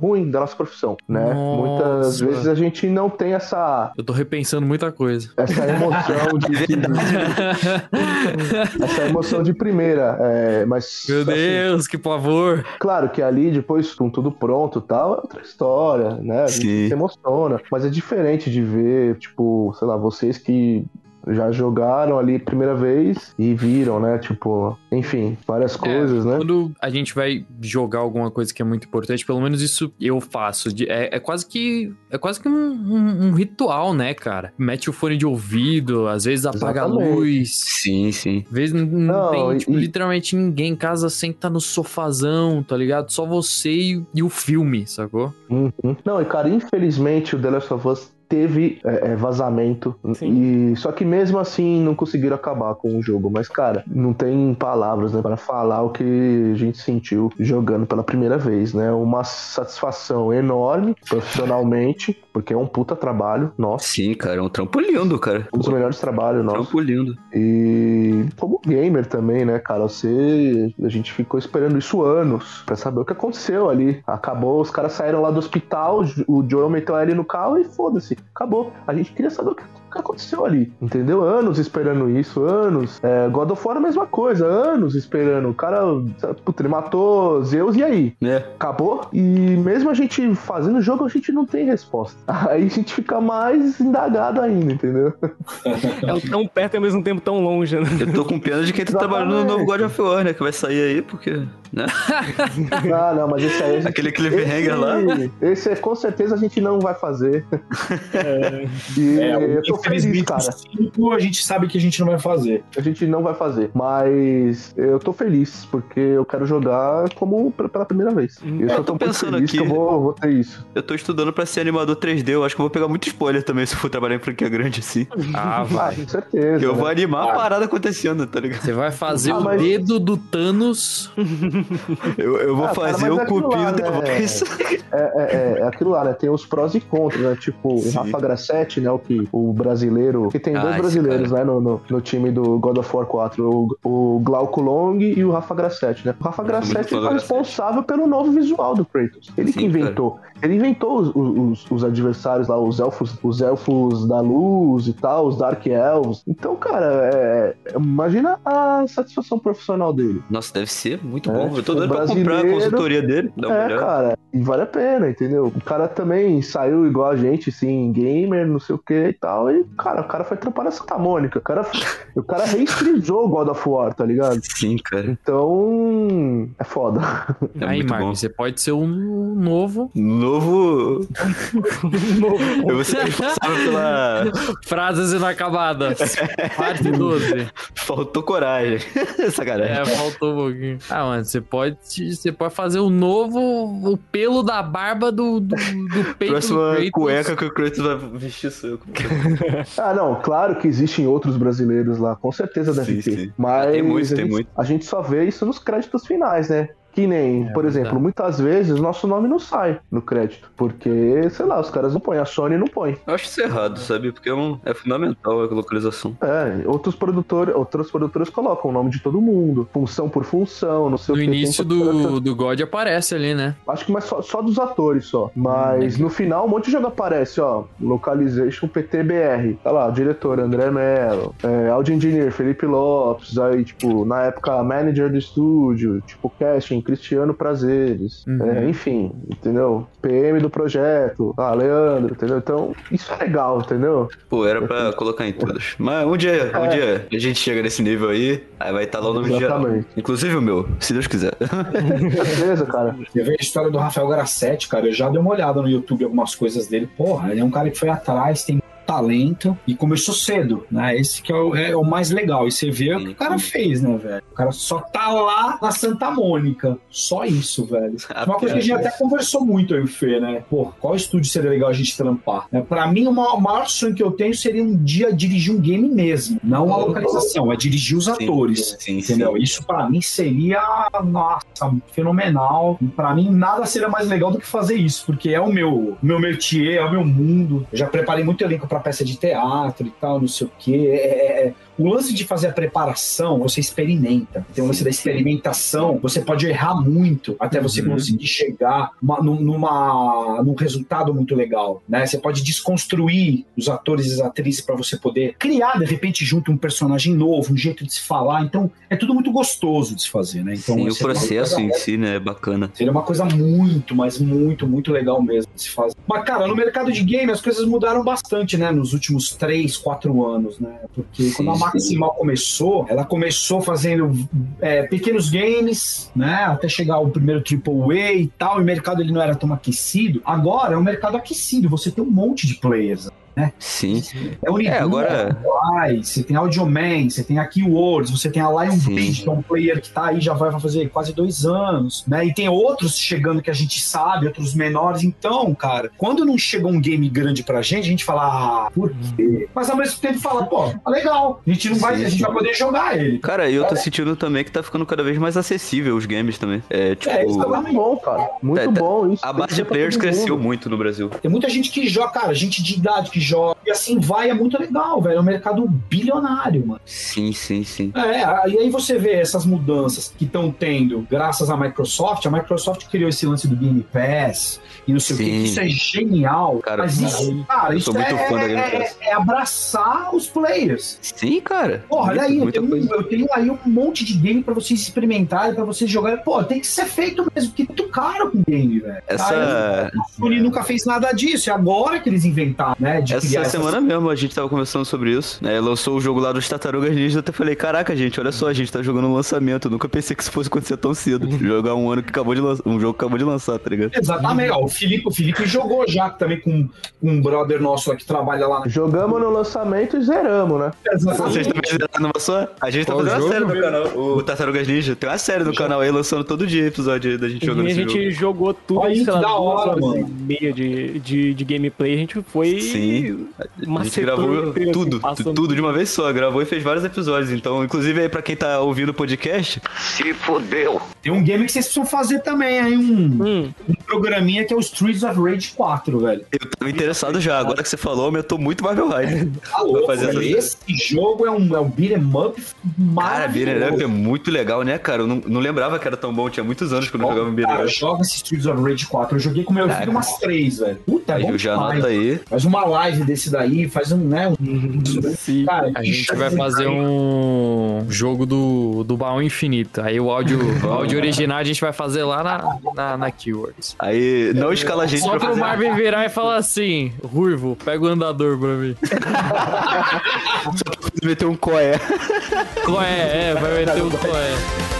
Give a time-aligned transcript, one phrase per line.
[0.00, 1.32] ruim da nossa profissão, né?
[1.32, 1.62] Nossa.
[1.62, 5.30] Muitas vezes a gente não tem essa, Eu tô repensando muita coisa.
[5.36, 6.56] essa emoção de,
[8.82, 10.18] essa emoção de primeira.
[10.20, 12.64] é, mas Meu assim, Deus, que pavor!
[12.80, 16.42] Claro que ali, depois, com tudo pronto e tal, é outra história, né?
[16.42, 16.88] A gente Sim.
[16.88, 17.60] se emociona.
[17.70, 20.84] Mas é diferente de ver, tipo, sei lá, vocês que
[21.28, 24.18] já jogaram ali primeira vez e viram, né?
[24.18, 26.36] Tipo, enfim, várias coisas, né?
[26.38, 30.20] Quando a gente vai jogar alguma coisa que é muito importante, pelo menos isso eu
[30.20, 30.72] faço.
[30.72, 34.52] de- é, é quase que é quase que um, um- um ritual, né, cara?
[34.58, 37.14] Mete o fone de ouvido, às vezes apaga a Exatamente.
[37.16, 37.50] luz.
[37.54, 38.44] Sim, sim.
[38.48, 42.76] Às vezes não, não tem, tipo, e- literalmente ninguém em casa senta no sofazão, tá
[42.76, 43.10] ligado?
[43.10, 45.32] Só você e, e o filme, sacou?
[45.50, 45.96] Uhum.
[46.04, 49.94] Não, e cara, infelizmente o The Last of Us teve é, é, vazamento.
[50.22, 53.30] E só que mesmo assim não conseguiram acabar com o jogo.
[53.30, 58.02] Mas, cara, não tem palavras, né, para falar o que a gente sentiu jogando pela
[58.02, 58.90] primeira vez, né?
[58.90, 63.86] Uma satisfação enorme profissionalmente, porque é um puta trabalho, nossa.
[63.86, 65.46] Sim, cara, é um trampo lindo, cara.
[65.52, 66.58] Um dos melhores trabalhos, nossa.
[66.58, 67.14] Trampo lindo.
[67.34, 69.82] E como gamer também, né, cara?
[69.82, 70.72] Você.
[70.82, 74.02] A gente ficou esperando isso anos pra saber o que aconteceu ali.
[74.06, 78.16] Acabou, os caras saíram lá do hospital, o Joel meteu ele no carro e foda-se.
[78.34, 78.72] Acabou.
[78.86, 80.72] A gente queria saber o que, que aconteceu ali.
[80.80, 81.22] Entendeu?
[81.22, 82.98] Anos esperando isso, anos.
[83.02, 85.48] É, God of War a mesma coisa, anos esperando.
[85.50, 85.80] O cara,
[86.44, 88.12] puta, ele matou Zeus e aí?
[88.22, 88.36] É.
[88.54, 89.06] Acabou?
[89.12, 92.18] E mesmo a gente fazendo o jogo, a gente não tem resposta.
[92.52, 95.12] Aí a gente fica mais indagado ainda, entendeu?
[95.64, 97.86] É tão perto e ao mesmo tempo tão longe, né?
[98.00, 100.32] Eu tô com pena de quem tá trabalhando no novo God of War, né?
[100.34, 101.42] Que vai sair aí, porque.
[101.72, 101.86] Né?
[102.94, 103.76] Ah, não, mas esse aí.
[103.76, 104.96] gente- Aquele cliffhanger lá.
[105.40, 107.44] Esse é com certeza a gente não vai fazer.
[108.96, 110.40] E É, eu tô feliz, infelizmente, cara.
[110.52, 112.64] cinco a gente sabe que a gente não vai fazer.
[112.76, 113.70] A gente não vai fazer.
[113.74, 118.38] Mas eu tô feliz, porque eu quero jogar como pela primeira vez.
[118.44, 120.64] E eu Eu só tô pensando feliz aqui- que eu vou, vou ter isso.
[120.74, 123.42] Eu tô estudando pra ser animador 3D, eu acho que eu vou pegar muito spoiler
[123.42, 125.06] também se eu for trabalhar em franquia grande assim.
[125.34, 125.94] Ah, Ah, vai.
[125.96, 126.58] com certeza.
[126.58, 126.92] Que eu vou né?
[126.92, 127.32] animar Ah.
[127.32, 128.62] a parada acontecendo, tá ligado?
[128.62, 131.10] Você vai fazer Ah, o mas- dedo do Thanos.
[132.18, 133.90] Eu, eu vou Ah, cara, fazer mas o é cupinho da né?
[133.90, 134.42] voz.
[134.92, 136.12] É, é, é, é aquilo lá, né?
[136.12, 137.36] Tem os prós e contras, né?
[137.40, 137.88] Tipo, Sim.
[137.88, 138.90] o Rafa Grassetti, né?
[138.90, 140.28] O, que, o brasileiro.
[140.28, 141.44] Que tem Ah, dois brasileiros, cara.
[141.44, 141.50] né?
[141.52, 143.48] No, no, no time do God of War 4.
[143.50, 146.14] O, o Glauco Long e o Rafa Grassetti, né?
[146.20, 149.30] O Rafa Grassetti foi responsável pelo novo visual do Kratos.
[149.36, 150.18] Ele que Sim, inventou.
[150.42, 155.26] Ele inventou os, os, os adversários lá, os elfos, os elfos da luz e tal,
[155.28, 156.22] os Dark Elves.
[156.26, 160.20] Então, cara, é- imagina a satisfação profissional dele.
[160.28, 161.44] Nossa, deve ser muito É, bom.
[161.56, 163.32] eu tô tipo, doido pra comprar a consultoria dele.
[163.36, 163.80] Dá uma É, olhada.
[163.82, 165.46] cara, e vale a pena, entendeu?
[165.54, 169.48] O cara também saiu igual a gente, assim, gamer, não sei o que e tal.
[169.50, 171.38] E, cara, o cara foi trampar na Santa Mônica.
[171.38, 171.66] O cara,
[172.14, 174.40] o cara reestreou o God of War, tá ligado?
[174.42, 175.06] Sim, cara.
[175.06, 176.48] Então.
[176.58, 177.00] É foda.
[177.60, 178.14] É Aí, muito Marcos, bom.
[178.14, 178.86] você pode ser um
[179.34, 179.90] novo.
[179.94, 181.06] Novo.
[182.66, 184.24] Eu vou ser responsável pela.
[184.64, 185.98] Frases inacabadas.
[186.56, 187.48] Parte 12.
[187.74, 188.78] Faltou coragem.
[189.32, 189.72] Sacanagem.
[189.76, 190.78] É, faltou um pouquinho.
[190.90, 195.56] Ah, mano, você pode, você pode fazer o novo, o pelo da barba do, do,
[195.56, 196.90] do peito Próxima do Kratos.
[196.90, 198.80] cueca que o Kratos vai vestir sou eu.
[199.78, 203.18] Ah, não, claro que existem outros brasileiros lá, com certeza deve Sim, ter.
[203.20, 203.32] sim.
[203.36, 204.50] Mas tem muito, a, tem gente, muito.
[204.56, 206.68] a gente só vê isso nos créditos finais, né?
[206.92, 208.02] Que nem, É, por exemplo, verdade.
[208.02, 210.50] muitas vezes nosso nome não sai no crédito.
[210.56, 212.96] Porque, sei lá, os caras não põem, a Sony não põe.
[213.06, 214.12] Eu acho isso errado, sabe?
[214.12, 216.16] Porque é, um, é fundamental a localização.
[216.20, 220.98] É, outros produtores, outros produtores colocam o nome de todo mundo, função por função, não
[220.98, 221.30] sei No o que.
[221.30, 223.54] tem início do, do God aparece ali, né?
[223.66, 225.30] Acho que mas só, só dos atores só.
[225.34, 227.64] Mas no final um monte de jogo aparece, ó.
[227.80, 229.54] Localization PTBR.
[229.64, 235.10] Tá lá, diretor André Mello, é, audio engineer Felipe Lopes, aí, tipo, na época, manager
[235.10, 238.24] do estúdio, tipo, casting Cristiano Prazeres.
[238.26, 238.44] Uhum.
[238.50, 239.86] É, enfim, entendeu?
[240.00, 242.38] PM do projeto, ah, Leandro, entendeu?
[242.38, 244.08] Então, isso é legal, entendeu?
[244.28, 245.74] Pô, era pra colocar em todas.
[245.78, 246.68] Mas um dia, um É.
[246.68, 249.36] dia a gente chega nesse nível aí, aí vai estar lá o nome de.
[249.44, 249.86] Exatamente.
[249.96, 251.32] Inclusive o meu, se Deus quiser.
[251.72, 252.96] Beleza, cara.
[253.14, 254.86] Eu vejo a história do Rafael Grassetti, cara.
[254.86, 256.88] Eu já dei uma olhada no YouTube algumas coisas dele.
[256.96, 260.96] Porra, ele é um cara que foi atrás, tem talento e começou cedo, né?
[260.96, 262.46] Esse que é o, é o mais legal.
[262.46, 264.22] E você vê o que o cara fez, né, velho?
[264.30, 266.78] O cara só tá lá na Santa Mônica.
[266.88, 267.96] Só isso, velho.
[268.26, 270.42] Uma coisa que a gente até conversou muito, eu e o Fê, né?
[270.48, 272.46] Pô, qual estúdio seria legal a gente trampar?
[272.50, 272.64] Né?
[272.66, 276.40] Pra mim, o maior, sonho que eu tenho seria um dia dirigir um game mesmo.
[276.42, 278.76] Não a localização, é dirigir os atores.
[278.78, 279.36] Sim, Entendeu?
[279.36, 280.62] Isso pra mim seria,
[281.04, 282.78] nossa, fenomenal.
[282.96, 286.18] Pra mim nada seria mais legal do que fazer isso, porque é o meu, meu
[286.18, 287.66] métier, é o meu mundo.
[287.72, 290.88] Eu já preparei muito elenco pra peça de teatro e tal, não sei o quê.
[290.90, 294.46] É, é- o lance de fazer a preparação, você experimenta.
[294.54, 297.90] Tem o lance da experimentação, você pode errar muito até você Uhum.
[297.92, 302.06] conseguir chegar uma- num- numa, num resultado muito legal, né?
[302.06, 306.50] Você pode desconstruir os atores e as atrizes para você poder criar, de repente, junto
[306.52, 308.42] um personagem novo, um jeito de se falar.
[308.44, 310.54] Então, é tudo muito gostoso de se fazer, né?
[310.54, 312.70] Então, Sim, o uma processo em si, né, é bacana.
[312.74, 315.94] Seria uma coisa muito, mas muito, muito legal mesmo de se fazer.
[316.06, 318.70] Mas, cara, no mercado de game as coisas mudaram bastante, né?
[318.70, 320.80] Nos últimos 3, 4 anos, né?
[320.94, 321.61] Porque Sim, quando a.
[321.66, 324.12] Maximal começou, ela começou fazendo
[324.60, 326.44] é, pequenos games, né?
[326.44, 330.20] Até chegar o primeiro AAA e tal, e o mercado ele não era tão aquecido.
[330.24, 333.08] Agora é um mercado aquecido, você tem um monte de players.
[333.34, 333.52] Né?
[333.58, 334.02] Sim.
[334.44, 335.36] É o É, agora-
[336.02, 339.12] você tem Audioman, você tem a Keywords, você tem a Sim.
[339.12, 342.26] que é um player que tá aí, já vai fazer quase dois anos, né?
[342.26, 345.02] E tem outros chegando que a gente sabe, outros menores.
[345.02, 348.92] Então, cara, quando não chega um game grande pra gente, a gente fala, ah, por
[349.16, 349.48] quê?
[349.54, 352.22] Mas ao mesmo tempo fala, pô, tá legal, a gente não vai, Sim, a gente
[352.22, 353.18] vai poder jogar ele.
[353.18, 356.36] Cara, e eu tô sentindo também que tá ficando cada vez mais acessível os games
[356.38, 356.62] também.
[356.68, 357.10] É, tipo.
[357.14, 358.30] É, isso é Muito bom, cara.
[358.42, 359.24] Muito É, tá- bom isso.
[359.24, 361.08] a base de players cresceu muito no Brasil.
[361.08, 364.34] Tem muita gente que joga, cara, gente de idade que joga, e assim vai, é
[364.34, 365.16] muito legal, velho.
[365.16, 366.80] É um mercado bilionário, mano.
[366.84, 367.92] Sim, sim, sim.
[367.94, 372.26] É, e aí você vê essas mudanças que estão tendo graças à Microsoft.
[372.26, 375.24] A Microsoft criou esse lance do Game Pass e não sei o que.
[375.24, 375.42] Sim.
[375.44, 376.58] Isso é genial.
[376.58, 378.02] Cara, mas isso, cara, isso é,
[378.52, 380.98] é- é abraçar os players.
[381.00, 381.84] Sim, cara.
[381.88, 385.54] Porra, olha aí, eu tenho, eu tenho aí um monte de game pra vocês experimentarem,
[385.54, 386.18] pra vocês jogarem.
[386.22, 389.02] Pô, tem que ser feito mesmo, porque é muito caro com game, velho.
[389.06, 393.00] Essa- Cara, a Sony nunca fez nada disso, é agora que eles inventaram, né?
[393.00, 395.38] De Essa criar semana mesmo a gente tava conversando sobre isso.
[395.42, 395.60] Né?
[395.60, 397.16] Lançou o jogo lá dos Tartarugas Ninja.
[397.16, 399.66] Eu até falei: Caraca, gente, olha só, a gente tá jogando um lançamento.
[399.66, 401.28] Eu nunca pensei que isso fosse acontecer tão cedo.
[401.38, 402.62] Jogar um ano que acabou de lançar.
[402.66, 403.92] Um jogo que acabou de lançar, tá ligado?
[403.94, 406.68] Exatamente, ó, o Felipe, o Felipe jogou já também com
[407.00, 408.62] com um brother nosso lá que trabalha lá.
[408.66, 410.70] Jogamos no lançamento e zeramos, né?
[411.00, 411.62] Vocês também
[412.00, 412.46] numa só?
[412.60, 413.86] A gente tá Qual fazendo uma série no canal.
[413.98, 414.94] O Tartarugas Ninja.
[414.96, 417.70] Tem uma série no canal aí lançando todo dia episódio da gente E jogando a
[417.70, 418.32] esse gente jogo.
[418.32, 419.98] jogou tudo, Olha, sei que lá, da hora, mano.
[419.98, 421.94] e meia de, de, de gameplay.
[421.94, 422.60] A gente foi.
[422.60, 423.01] Sim.
[423.10, 425.00] A gente gravou assim, tudo,
[425.34, 426.12] tudo de uma vez só.
[426.12, 427.30] Gravou e fez vários episódios.
[427.30, 430.80] Então, inclusive aí pra quem tá ouvindo o podcast, se fodeu.
[431.02, 434.56] Tem um game que vocês precisam fazer também, aí um, Hum, um programinha que é
[434.56, 436.24] o Streets of Rage 4, velho.
[436.32, 437.38] Eu tava interessado já.
[437.38, 439.30] Agora que você falou, aumentou muito mais meu hype.
[439.50, 440.56] Tá louco, fazer Esse
[440.88, 442.40] jogo é um, é um beat'em up
[442.96, 445.02] Cara, Beat'em Up é muito legal, né, cara?
[445.02, 446.28] Eu não, não lembrava que era tão bom.
[446.30, 447.74] Tinha muitos anos quando eu jogava um Beat'em Cara, Up.
[447.78, 449.16] joga esse Streets of Rage 4.
[449.16, 450.76] Eu joguei com meu filho umas três, velho.
[450.86, 451.72] Puta, é bom eu já demais.
[451.72, 452.20] anota aí.
[452.28, 454.28] Faz uma live desse daí, faz um, né?
[454.28, 454.82] Um...
[455.16, 455.44] sim.
[455.44, 459.80] Cara, A gente vai fazer um jogo do, do baú infinito.
[459.80, 463.74] Aí o áudio, o áudio original a gente vai fazer lá na, na, na Keywords.
[463.78, 465.36] Aí não escala a gente Só pra pro.
[465.36, 468.76] Marvin virar e falar assim: Ruivo, pega o andador pra mim.
[471.02, 471.78] meter um coé.
[472.64, 474.71] Coé, é, vai meter um coé.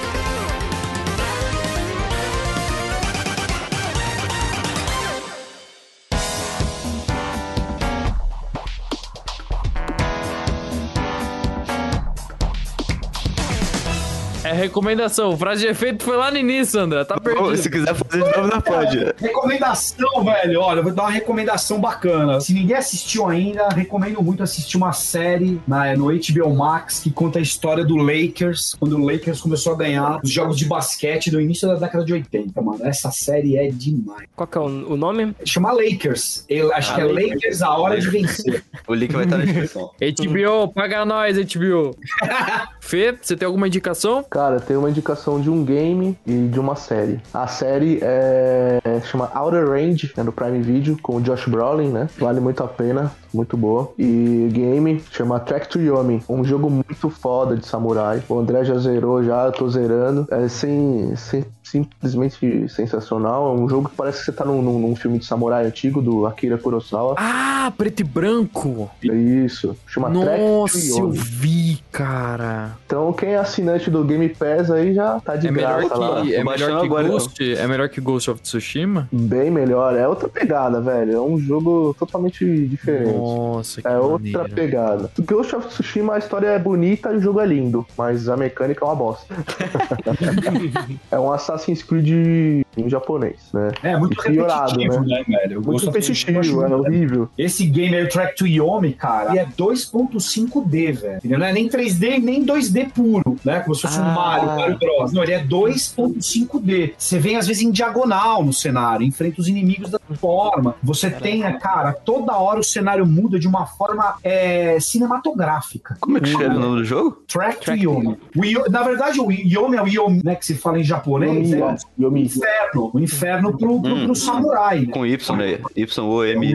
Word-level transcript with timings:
É 14.52 14.54
recomendação. 14.54 15.34
Frase 15.38 15.62
de 15.62 15.68
efeito 15.68 16.04
foi 16.04 16.14
lá 16.16 16.30
no 16.30 16.36
início, 16.36 16.78
André. 16.78 17.02
Tá 17.04 17.18
perdido. 17.18 17.56
Se 17.56 17.70
quiser 17.70 17.94
fazer 17.94 18.22
de 18.22 18.36
novo, 18.36 18.48
não 18.48 18.60
pode. 18.60 18.98
Recomendação, 19.18 20.24
velho. 20.24 20.60
Olha, 20.60 20.80
eu 20.80 20.82
vou 20.82 20.92
dar 20.92 21.04
uma 21.04 21.10
recomendação 21.10 21.80
bacana. 21.80 22.40
Se 22.40 22.52
ninguém 22.52 22.76
assistiu 22.76 23.28
ainda, 23.28 23.68
recomendo 23.70 24.22
muito 24.22 24.42
assistir 24.42 24.76
uma 24.76 24.92
série 24.92 25.60
na, 25.66 25.96
no 25.96 26.06
HBO 26.06 26.54
Max 26.54 27.00
que 27.00 27.10
conta 27.10 27.38
a 27.38 27.42
história 27.42 27.84
do 27.84 27.96
Lakers, 27.96 28.74
quando 28.78 28.96
o 28.96 29.04
Lakers 29.04 29.40
começou 29.40 29.72
a 29.72 29.76
ganhar 29.76 30.20
os 30.22 30.30
jogos 30.30 30.56
de 30.58 30.66
basquete 30.66 31.30
do 31.30 31.40
início 31.40 31.66
da 31.68 31.74
década 31.76 32.04
de 32.04 32.12
80, 32.12 32.60
mano. 32.60 32.78
Essa 32.84 33.10
série 33.10 33.56
é 33.56 33.70
demais. 33.70 34.28
Qual 34.36 34.46
que 34.46 34.58
é 34.58 34.60
o, 34.60 34.92
o 34.92 34.96
nome? 34.96 35.34
Chama 35.46 35.72
Lakers. 35.72 36.44
Eu 36.48 36.72
acho 36.74 36.92
Ah, 36.92 36.94
que 36.96 37.00
é 37.00 37.04
Lakers. 37.04 37.30
Lakers 37.34 37.62
a 37.62 37.70
hora 37.70 37.98
de 38.00 38.08
vencer. 38.10 38.62
O 38.88 38.94
link 38.94 39.12
vai 39.12 39.24
estar 39.24 39.38
na 39.38 39.44
descrição. 39.44 39.90
HBO, 40.00 40.68
paga 40.74 41.04
nós, 41.04 41.36
HBO. 41.38 41.96
Fê, 42.80 43.16
você 43.20 43.36
tem 43.36 43.46
alguma 43.46 43.68
indicação? 43.68 44.24
Cara, 44.28 44.41
tem 44.60 44.76
uma 44.76 44.90
indicação 44.90 45.40
de 45.40 45.50
um 45.50 45.64
game 45.64 46.16
e 46.26 46.48
de 46.48 46.60
uma 46.60 46.76
série. 46.76 47.20
A 47.32 47.46
série 47.46 47.98
é, 48.02 48.80
chama 49.04 49.30
Outer 49.34 49.68
Range, 49.68 50.12
é 50.16 50.22
no 50.22 50.32
Prime 50.32 50.60
Video, 50.60 50.96
com 51.02 51.16
o 51.16 51.20
Josh 51.20 51.46
Brolin, 51.46 51.88
né? 51.88 52.08
Vale 52.18 52.40
muito 52.40 52.62
a 52.62 52.68
pena, 52.68 53.12
muito 53.34 53.56
boa. 53.56 53.92
E 53.98 54.48
game 54.52 55.02
chama 55.10 55.40
Track 55.40 55.68
to 55.68 55.80
Yomi, 55.80 56.22
um 56.28 56.44
jogo 56.44 56.68
muito 56.70 57.10
foda 57.10 57.56
de 57.56 57.66
samurai. 57.66 58.22
O 58.28 58.38
André 58.38 58.64
já 58.64 58.76
zerou, 58.78 59.22
já 59.22 59.46
eu 59.46 59.52
tô 59.52 59.68
zerando. 59.68 60.26
É 60.30 60.48
sem, 60.48 61.14
sem- 61.16 61.44
simplesmente 61.62 62.68
sensacional. 62.68 63.56
É 63.56 63.60
um 63.60 63.68
jogo 63.68 63.88
que 63.88 63.96
parece 63.96 64.18
que 64.20 64.24
você 64.26 64.32
tá 64.32 64.44
num, 64.44 64.60
num- 64.62 64.78
num 64.78 64.96
filme 64.96 65.18
de 65.18 65.24
samurai 65.24 65.64
antigo 65.66 66.00
do 66.02 66.26
Akira 66.26 66.58
Kurosawa. 66.58 67.14
Ah, 67.18 67.72
preto 67.76 68.00
e 68.00 68.04
branco. 68.04 68.90
É 69.08 69.14
isso. 69.14 69.76
Chama 69.86 70.10
Track 70.10 70.40
to 70.42 70.48
Nossa, 70.48 70.78
eu 70.90 70.96
Yomi. 71.06 71.18
vi, 71.18 71.78
cara. 71.90 72.72
Então 72.86 73.12
quem 73.12 73.30
é 73.30 73.38
assinante 73.38 73.90
do 73.90 74.04
Game 74.04 74.28
Pass 74.28 74.70
aí 74.70 74.94
já 74.94 75.20
tá 75.20 75.36
de 75.36 75.48
É 75.48 75.50
melhor 75.50 75.80
graça 75.80 75.96
lá. 75.96 76.22
que, 76.22 76.34
é 76.34 76.38
Tô 76.38 76.44
baixando 76.44 76.66
melhor 76.70 76.80
que 76.80 76.86
agora. 76.86 77.08
Ghost, 77.08 77.54
é 77.54 77.66
melhor 77.66 77.88
que 77.88 78.00
Ghost 78.00 78.30
of 78.30 78.40
Tsushima? 78.42 79.08
Bem 79.12 79.50
melhor, 79.50 79.94
é 79.96 80.06
outra 80.06 80.28
pegada, 80.28 80.80
velho. 80.80 81.12
É 81.16 81.20
um 81.20 81.38
jogo 81.38 81.94
totalmente 81.98 82.44
diferente. 82.66 83.12
Nossa, 83.22 83.80
que 83.82 83.88
É 83.88 83.96
outra 83.98 84.18
maneiro. 84.42 84.54
pegada. 84.54 85.10
O 85.18 85.22
Ghost 85.22 85.54
of 85.56 85.68
Tsushima, 85.68 86.14
a 86.14 86.18
história 86.18 86.48
é 86.48 86.58
bonita 86.58 87.12
e 87.12 87.16
o 87.16 87.20
jogo 87.20 87.40
é 87.40 87.46
lindo, 87.46 87.86
mas 87.96 88.28
a 88.28 88.36
mecânica 88.36 88.84
é 88.84 88.88
uma 88.88 88.94
bosta. 88.96 89.34
é 91.10 91.18
um 91.18 91.32
Assassin's 91.32 91.82
Creed 91.82 92.64
em 92.76 92.88
japonês, 92.88 93.36
né? 93.52 93.72
É 93.82 93.96
muito 93.98 94.20
Piorado, 94.22 94.72
repetitivo, 94.72 95.04
né, 95.04 95.24
velho? 95.28 95.62
Muito 95.62 95.86
repetitivo, 95.86 96.62
é 96.64 96.74
horrível. 96.76 97.28
Esse 97.36 97.66
game 97.66 97.94
aí, 97.94 98.04
o 98.04 98.08
Track 98.08 98.36
to 98.36 98.46
Yomi, 98.46 98.92
cara, 98.94 99.30
ele 99.30 99.38
é 99.40 99.46
2.5D, 99.46 100.92
velho. 100.92 101.38
Não 101.38 101.46
é 101.46 101.52
nem 101.52 101.68
3D, 101.68 102.18
nem 102.22 102.44
2D 102.44 102.90
puro, 102.92 103.36
né? 103.44 103.60
Como 103.60 103.74
se 103.74 103.82
fosse 103.82 103.98
um 104.00 104.02
Ah. 104.04 104.14
Mario, 104.14 104.46
Mario 104.46 104.78
Bros. 104.78 105.12
Não, 105.12 105.22
ele 105.22 105.32
é 105.32 105.44
2.5D. 105.44 106.94
Você 106.96 107.18
vem, 107.18 107.36
às 107.36 107.46
vezes, 107.46 107.62
em 107.62 107.70
diagonal 107.70 108.44
no 108.44 108.52
cenário, 108.52 109.04
enfrenta 109.06 109.40
os 109.40 109.48
inimigos 109.48 109.90
da... 109.90 109.98
forma. 110.14 110.74
Você 110.82 111.10
tem, 111.10 111.40
cara, 111.58 111.92
toda 111.92 112.36
hora 112.36 112.60
o 112.60 112.64
cenário 112.64 113.06
muda 113.12 113.38
de 113.38 113.46
uma 113.46 113.66
forma 113.66 114.16
é, 114.24 114.78
cinematográfica. 114.80 115.96
Como 116.00 116.16
é 116.16 116.20
que 116.20 116.28
escreve 116.28 116.56
o 116.56 116.60
nome 116.60 116.76
do 116.76 116.84
jogo? 116.84 117.22
Track 117.28 117.64
to 117.64 117.72
Yomi. 117.74 118.16
O 118.36 118.44
Yo- 118.44 118.64
Na 118.70 118.82
verdade, 118.82 119.20
o 119.20 119.30
Yomi 119.30 119.76
é 119.76 119.82
o 119.82 119.86
Yomi, 119.86 120.22
né? 120.24 120.34
Que 120.34 120.46
se 120.46 120.54
fala 120.54 120.78
em 120.78 120.84
japonês. 120.84 121.50
Yomi, 121.50 121.60
É 121.62 121.64
o 121.98 122.02
Yomi. 122.04 122.22
inferno. 122.24 122.90
O 122.92 122.98
inferno 123.00 123.56
pro, 123.58 123.80
pro, 123.80 123.94
Hum. 123.94 124.04
pro 124.06 124.14
samurai. 124.14 124.80
né? 124.80 124.92
Com 124.92 125.06
Y, 125.06 125.36
né? 125.36 125.58
Y-O-M. 125.76 126.54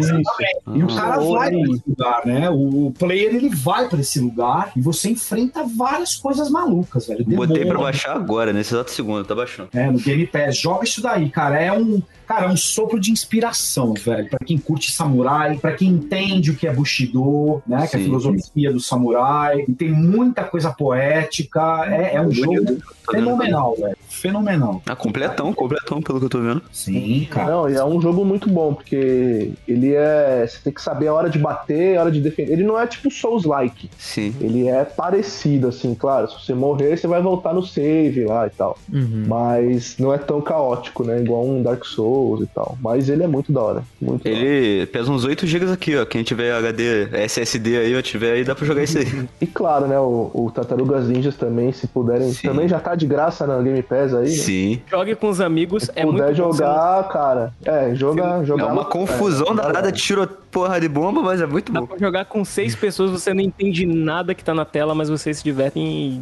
E 0.75 0.83
o 0.83 0.87
cara 0.87 1.19
Oi. 1.21 1.37
vai 1.37 1.49
pra 1.51 1.59
esse 1.59 1.83
lugar, 1.87 2.25
né? 2.25 2.49
O 2.49 2.93
player 2.97 3.35
ele 3.35 3.49
vai 3.49 3.87
pra 3.87 3.99
esse 3.99 4.19
lugar 4.19 4.71
e 4.75 4.81
você 4.81 5.09
enfrenta 5.11 5.63
várias 5.63 6.15
coisas 6.15 6.49
malucas, 6.49 7.07
velho. 7.07 7.23
Botei 7.25 7.47
pra 7.47 7.63
Demônio. 7.65 7.81
baixar 7.81 8.15
agora, 8.15 8.51
nesse 8.53 8.73
exato 8.73 8.91
segundo, 8.91 9.23
tá 9.25 9.35
baixando. 9.35 9.69
É, 9.73 9.89
no 9.89 9.99
Game 9.99 10.25
Pass. 10.27 10.57
Joga 10.57 10.83
isso 10.83 11.01
daí, 11.01 11.29
cara. 11.29 11.59
É 11.61 11.71
um, 11.71 12.01
cara, 12.27 12.45
é 12.45 12.49
um 12.49 12.57
sopro 12.57 12.99
de 12.99 13.11
inspiração, 13.11 13.93
velho. 13.93 14.29
Pra 14.29 14.39
quem 14.39 14.57
curte 14.57 14.91
samurai, 14.91 15.57
pra 15.57 15.73
quem 15.73 15.89
entende 15.89 16.46
o 16.51 16.55
que 16.55 16.67
é 16.67 16.73
Bushido, 16.73 17.61
né? 17.65 17.87
Que 17.87 17.95
é 17.95 17.99
a 17.99 18.01
Sim. 18.01 18.05
filosofia 18.05 18.71
do 18.71 18.79
samurai. 18.79 19.65
E 19.67 19.73
tem 19.73 19.91
muita 19.91 20.43
coisa 20.43 20.71
poética. 20.71 21.85
É, 21.87 22.15
é 22.15 22.21
um 22.21 22.31
jogo 22.31 22.77
fenomenal, 23.09 23.75
velho. 23.75 23.97
Fenomenal. 24.09 24.81
Ah, 24.85 24.95
completão, 24.95 25.53
completão, 25.53 26.01
pelo 26.01 26.19
que 26.19 26.25
eu 26.25 26.29
tô 26.29 26.41
vendo. 26.41 26.61
Sim, 26.71 27.27
cara. 27.29 27.51
Não, 27.51 27.69
e 27.69 27.75
é 27.75 27.85
um 27.85 28.01
jogo 28.01 28.25
muito 28.25 28.49
bom, 28.49 28.73
porque 28.73 29.51
ele 29.67 29.93
é. 29.93 30.45
Você 30.47 30.59
tem 30.63 30.73
que 30.73 30.81
saber 30.81 31.07
a 31.07 31.13
hora 31.13 31.29
de 31.29 31.37
bater, 31.37 31.97
a 31.97 32.01
hora 32.01 32.11
de 32.11 32.19
defender. 32.19 32.53
Ele 32.53 32.63
não 32.63 32.79
é 32.79 32.87
tipo 32.87 33.11
Souls-like. 33.11 33.89
Sim. 33.97 34.35
Ele 34.41 34.67
é 34.67 34.83
parecido, 34.83 35.67
assim, 35.67 35.93
claro. 35.93 36.29
Se 36.29 36.43
você 36.43 36.53
morrer, 36.53 36.97
você 36.97 37.07
vai 37.07 37.21
voltar 37.21 37.53
no 37.53 37.63
save 37.63 38.25
lá 38.25 38.47
e 38.47 38.49
tal. 38.49 38.77
Uhum. 38.91 39.25
Mas 39.27 39.97
não 39.99 40.13
é 40.13 40.17
tão 40.17 40.41
caótico, 40.41 41.03
né? 41.03 41.19
Igual 41.21 41.45
um 41.45 41.61
Dark 41.61 41.85
Souls 41.85 42.41
e 42.41 42.47
tal. 42.47 42.77
Mas 42.81 43.09
ele 43.09 43.23
é 43.23 43.27
muito 43.27 43.51
da 43.51 43.61
hora. 43.61 43.83
Muito 44.01 44.23
da 44.23 44.29
hora. 44.29 44.39
Ele 44.39 44.85
pesa 44.87 45.11
uns 45.11 45.23
8 45.23 45.45
GB 45.45 45.71
aqui, 45.71 45.95
ó. 45.95 46.05
Quem 46.05 46.23
tiver 46.23 46.36
HD, 46.43 47.09
SSD 47.13 47.77
aí, 47.77 47.95
ó, 47.97 48.01
tiver 48.01 48.33
aí, 48.33 48.43
dá 48.43 48.55
pra 48.55 48.65
jogar 48.65 48.83
isso 48.83 48.97
aí. 48.97 49.07
E 49.41 49.45
claro, 49.47 49.87
né? 49.87 49.99
O, 49.99 50.31
o 50.33 50.51
Tartarugas 50.51 51.07
Ninjas 51.07 51.35
também, 51.35 51.71
se 51.71 51.87
puderem. 51.87 52.31
Sim. 52.31 52.47
Também 52.47 52.67
já 52.67 52.79
tá 52.79 52.95
de 52.95 53.05
graça 53.05 53.45
na 53.45 53.61
Game 53.61 53.81
Pass 53.83 54.13
aí. 54.13 54.29
Né? 54.29 54.35
Sim. 54.35 54.81
Jogue 54.89 55.15
com 55.15 55.29
os 55.29 55.39
amigos, 55.41 55.83
Se 55.83 55.91
é 55.95 56.03
muito 56.03 56.17
puder 56.17 56.29
bom, 56.35 56.53
jogar, 56.53 57.07
cara. 57.09 57.53
É, 57.65 57.93
joga, 57.95 58.39
É 58.41 58.45
jogar. 58.45 58.67
uma 58.73 58.85
confusão 58.85 59.55
danada, 59.55 59.91
tiro 59.91 60.27
porra 60.51 60.79
de 60.79 60.87
bomba, 60.87 61.21
mas 61.21 61.39
é 61.41 61.45
muito 61.45 61.71
Dá 61.71 61.81
bom. 61.81 61.87
pra 61.87 61.97
jogar 61.97 62.25
com 62.25 62.43
seis 62.43 62.73
pessoas, 62.75 63.11
você 63.11 63.33
não 63.33 63.41
entende 63.41 63.85
nada 63.85 64.33
que 64.33 64.43
tá 64.43 64.53
na 64.53 64.65
tela, 64.65 64.95
mas 64.95 65.09
vocês 65.09 65.37
se 65.37 65.43
divertem 65.43 66.21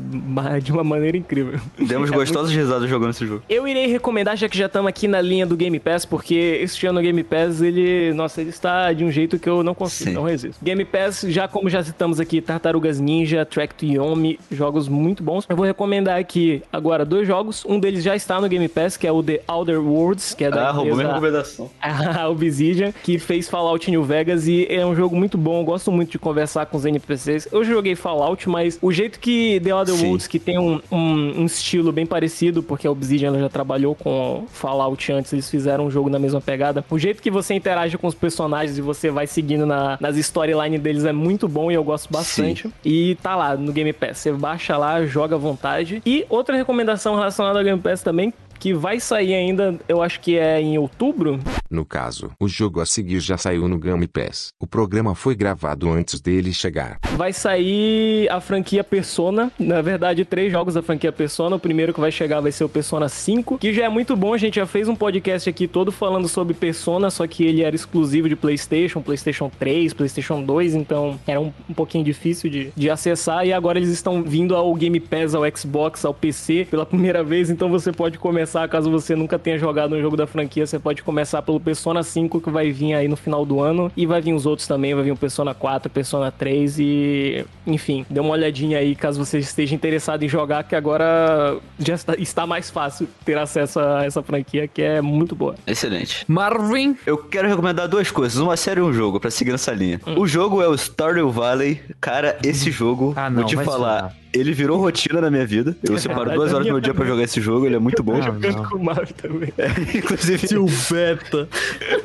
de 0.61 0.71
uma 0.71 0.83
maneira 0.83 1.15
incrível. 1.17 1.59
Demos 1.79 2.09
gostosas 2.11 2.51
risadas 2.51 2.89
jogando 2.89 3.11
esse 3.11 3.25
jogo. 3.25 3.43
Eu 3.49 3.67
irei 3.67 3.87
recomendar, 3.87 4.35
já 4.35 4.49
que 4.49 4.57
já 4.57 4.65
estamos 4.65 4.89
aqui 4.89 5.07
na 5.07 5.21
linha 5.21 5.45
do 5.45 5.55
Game 5.55 5.79
Pass, 5.79 6.05
porque 6.05 6.59
este 6.61 6.85
ano 6.87 6.99
o 6.99 7.01
Game 7.01 7.23
Pass, 7.23 7.61
ele. 7.61 8.13
Nossa, 8.13 8.41
ele 8.41 8.49
está 8.49 8.91
de 8.93 9.03
um 9.05 9.11
jeito 9.11 9.39
que 9.39 9.49
eu 9.49 9.63
não 9.63 9.73
consigo, 9.73 9.94
Sim. 10.03 10.11
não 10.13 10.23
resisto. 10.23 10.63
Game 10.63 10.83
Pass, 10.85 11.21
já 11.29 11.47
como 11.47 11.69
já 11.69 11.83
citamos 11.83 12.19
aqui, 12.19 12.41
Tartarugas 12.41 12.99
Ninja, 12.99 13.45
Track 13.45 13.73
to 13.75 13.85
Yomi, 13.85 14.39
jogos 14.51 14.87
muito 14.87 15.23
bons. 15.23 15.45
Eu 15.49 15.55
vou 15.55 15.65
recomendar 15.65 16.19
aqui 16.19 16.61
agora 16.71 17.05
dois 17.05 17.27
jogos. 17.27 17.63
Um 17.67 17.79
deles 17.79 18.03
já 18.03 18.15
está 18.15 18.39
no 18.39 18.47
Game 18.47 18.67
Pass, 18.67 18.97
que 18.97 19.07
é 19.07 19.11
o 19.11 19.21
The 19.23 19.41
Outer 19.47 19.79
Worlds, 19.81 20.33
que 20.33 20.43
é 20.43 20.49
da 20.51 20.69
Ah, 20.69 20.71
roubou 20.71 20.95
minha 20.95 21.07
recomendação. 21.07 21.69
a 21.81 22.27
Obsidian, 22.29 22.91
que 23.03 23.17
fez 23.19 23.49
Fallout 23.49 23.89
New 23.89 24.03
Vegas 24.03 24.47
e 24.47 24.65
é 24.69 24.85
um 24.85 24.95
jogo 24.95 25.15
muito 25.15 25.37
bom. 25.37 25.61
Eu 25.61 25.65
gosto 25.65 25.91
muito 25.91 26.11
de 26.11 26.19
conversar 26.19 26.65
com 26.65 26.77
os 26.77 26.85
NPCs. 26.85 27.47
Eu 27.51 27.63
joguei 27.63 27.95
Fallout, 27.95 28.47
mas 28.49 28.77
o 28.81 28.91
jeito 28.91 29.19
que 29.19 29.59
The 29.63 29.73
Other 29.75 29.95
Sim. 29.95 30.05
Worlds, 30.05 30.27
que 30.27 30.39
tem 30.39 30.57
um, 30.59 30.81
um- 30.91 31.41
um 31.41 31.45
estilo 31.45 31.91
bem 31.91 32.05
parecido, 32.05 32.61
porque 32.63 32.87
a 32.87 32.91
Obsidian 32.91 33.27
ela 33.29 33.39
já 33.39 33.49
trabalhou 33.49 33.95
com 33.95 34.45
Fallout 34.51 35.11
antes, 35.11 35.31
eles 35.33 35.49
fizeram 35.49 35.85
um 35.87 35.91
jogo 35.91 36.09
na 36.09 36.19
mesma 36.19 36.41
pegada. 36.41 36.83
O 36.89 36.97
jeito 36.97 37.21
que 37.21 37.29
você 37.31 37.53
interage 37.53 37.97
com 37.97 38.07
os 38.07 38.15
personagens 38.15 38.77
e 38.77 38.81
você 38.81 39.09
vai 39.09 39.27
seguindo 39.27 39.65
na- 39.65 39.84
nas 39.99 40.17
storylines 40.17 40.79
deles 40.81 41.05
é 41.05 41.13
muito 41.13 41.47
bom 41.47 41.71
e 41.71 41.75
eu 41.75 41.83
gosto 41.83 42.11
bastante. 42.11 42.69
E 42.83 43.15
tá 43.21 43.35
lá 43.35 43.55
no 43.55 43.71
Game 43.71 43.91
Pass. 43.93 44.19
Você 44.19 44.31
baixa 44.31 44.77
lá, 44.77 45.05
joga 45.05 45.35
à 45.35 45.37
vontade. 45.37 46.01
E 46.05 46.25
outra 46.29 46.55
recomendação 46.55 47.15
relacionada 47.15 47.59
ao 47.59 47.65
Game 47.65 47.79
Pass 47.81 48.01
também, 48.01 48.33
que 48.65 48.73
vai 48.73 48.99
sair 48.99 49.35
ainda, 49.35 49.79
eu 49.87 50.01
acho 50.01 50.19
que 50.19 50.39
é 50.39 50.59
em 50.59 50.75
outubro, 50.75 51.39
No 51.69 51.83
caso, 51.83 52.31
o 52.39 52.47
jogo 52.47 52.79
a 52.79 52.85
seguir 52.85 53.19
já 53.19 53.37
saiu 53.37 53.67
no 53.67 53.77
Game 53.77 54.07
Pass. 54.07 54.49
O 54.59 54.65
programa 54.65 55.13
foi 55.13 55.35
gravado 55.35 55.89
antes 55.89 56.21
dele 56.21 56.53
chegar. 56.53 56.97
Vai 57.15 57.33
sair 57.33 58.29
a 58.29 58.39
franquia 58.39 58.83
Persona. 58.83 59.51
Na 59.59 59.81
verdade, 59.81 60.23
três 60.23 60.51
jogos 60.51 60.75
da 60.75 60.81
franquia 60.81 61.11
Persona. 61.11 61.57
O 61.57 61.59
primeiro 61.59 61.93
que 61.93 61.99
vai 61.99 62.11
chegar 62.11 62.39
vai 62.39 62.51
ser 62.51 62.63
o 62.63 62.69
Persona 62.69 63.09
5, 63.09 63.57
que 63.57 63.73
já 63.73 63.85
é 63.85 63.89
muito 63.89 64.15
bom. 64.15 64.33
A 64.33 64.37
gente 64.37 64.55
já 64.55 64.65
fez 64.65 64.87
um 64.87 64.95
podcast 64.95 65.49
aqui 65.49 65.67
todo 65.67 65.91
falando 65.91 66.27
sobre 66.27 66.53
Persona, 66.53 67.09
só 67.09 67.27
que 67.27 67.43
ele 67.43 67.61
era 67.61 67.75
exclusivo 67.75 68.29
de 68.29 68.35
PlayStation, 68.35 69.01
PlayStation 69.01 69.51
3, 69.59 69.93
PlayStation 69.93 70.41
2, 70.43 70.75
então 70.75 71.19
era 71.27 71.41
um, 71.41 71.51
um 71.69 71.73
pouquinho 71.73 72.03
difícil 72.03 72.49
de, 72.49 72.71
de 72.75 72.89
acessar. 72.89 73.45
E 73.45 73.51
agora 73.51 73.77
eles 73.77 73.89
estão 73.89 74.23
vindo 74.23 74.55
ao 74.55 74.73
Game 74.75 74.99
Pass, 74.99 75.35
ao 75.35 75.43
Xbox, 75.55 76.05
ao 76.05 76.13
PC 76.13 76.67
pela 76.71 76.85
primeira 76.85 77.23
vez. 77.23 77.49
Então 77.49 77.69
você 77.69 77.91
pode 77.91 78.17
começar, 78.17 78.54
caso 78.67 78.89
você 78.89 79.15
nunca 79.15 79.37
tenha 79.37 79.57
jogado 79.57 79.95
um 79.95 80.01
jogo 80.01 80.15
da 80.15 80.25
franquia, 80.25 80.65
você 80.65 80.79
pode 80.79 81.03
começar 81.03 81.41
pelo 81.41 81.59
Persona 81.59 82.01
5, 82.03 82.39
que 82.41 82.49
vai 82.49 82.71
vir 82.71 82.93
aí 82.93 83.07
no 83.07 83.15
final 83.15 83.45
do 83.45 83.61
ano. 83.61 83.91
E 83.95 84.05
vai 84.05 84.21
vir 84.21 84.33
os 84.33 84.45
outros 84.45 84.67
também, 84.67 84.93
vai 84.93 85.03
vir 85.03 85.11
o 85.11 85.17
Persona 85.17 85.53
4, 85.53 85.89
Persona 85.89 86.31
3 86.31 86.79
e. 86.79 87.45
Enfim, 87.67 88.05
dê 88.09 88.19
uma 88.19 88.31
olhadinha 88.31 88.77
aí 88.77 88.95
caso 88.95 89.23
você 89.23 89.39
esteja 89.39 89.75
interessado 89.75 90.23
em 90.23 90.29
jogar, 90.29 90.63
que 90.63 90.75
agora 90.75 91.57
já 91.79 91.95
está, 91.95 92.15
está 92.15 92.47
mais 92.47 92.69
fácil 92.69 93.07
ter 93.23 93.37
acesso 93.37 93.79
a 93.79 94.05
essa 94.05 94.21
franquia, 94.23 94.67
que 94.67 94.81
é 94.81 95.01
muito 95.01 95.35
boa. 95.35 95.55
Excelente. 95.67 96.23
Marvin. 96.27 96.95
Eu 97.05 97.17
quero 97.17 97.47
recomendar 97.47 97.87
duas 97.87 98.11
coisas, 98.11 98.37
uma 98.39 98.55
série 98.57 98.79
e 98.79 98.83
um 98.83 98.93
jogo, 98.93 99.19
pra 99.19 99.31
seguir 99.31 99.51
nessa 99.51 99.71
linha. 99.73 99.99
O 100.17 100.27
jogo 100.27 100.61
é 100.61 100.67
o 100.67 100.77
Stardew 100.77 101.31
Valley. 101.31 101.81
Cara, 101.99 102.37
esse 102.43 102.71
jogo, 102.71 103.13
Ah, 103.15 103.29
não, 103.29 103.37
vou 103.41 103.45
te 103.45 103.57
falar, 103.57 103.95
ferrar. 103.95 104.15
Ele 104.35 104.53
virou 104.53 104.79
rotina 104.79 105.21
na 105.21 105.31
minha 105.31 105.45
vida. 105.45 105.75
Eu 105.83 105.97
separo 105.97 106.31
duas 106.31 106.53
horas 106.53 106.67
do 106.67 106.73
meu 106.73 106.81
dia 106.81 106.93
pra 106.93 107.05
jogar 107.05 107.23
esse 107.23 107.39
jogo, 107.39 107.65
ele 107.65 107.75
é 107.75 107.79
muito 107.79 108.03
bom. 108.03 108.19
Ah, 108.21 108.31
não. 108.31 108.65
Com 108.65 108.77
o 108.77 108.83
Mario 108.83 109.13
também. 109.13 109.53
Inclusive, 109.95 110.47
Silveta. 110.47 111.47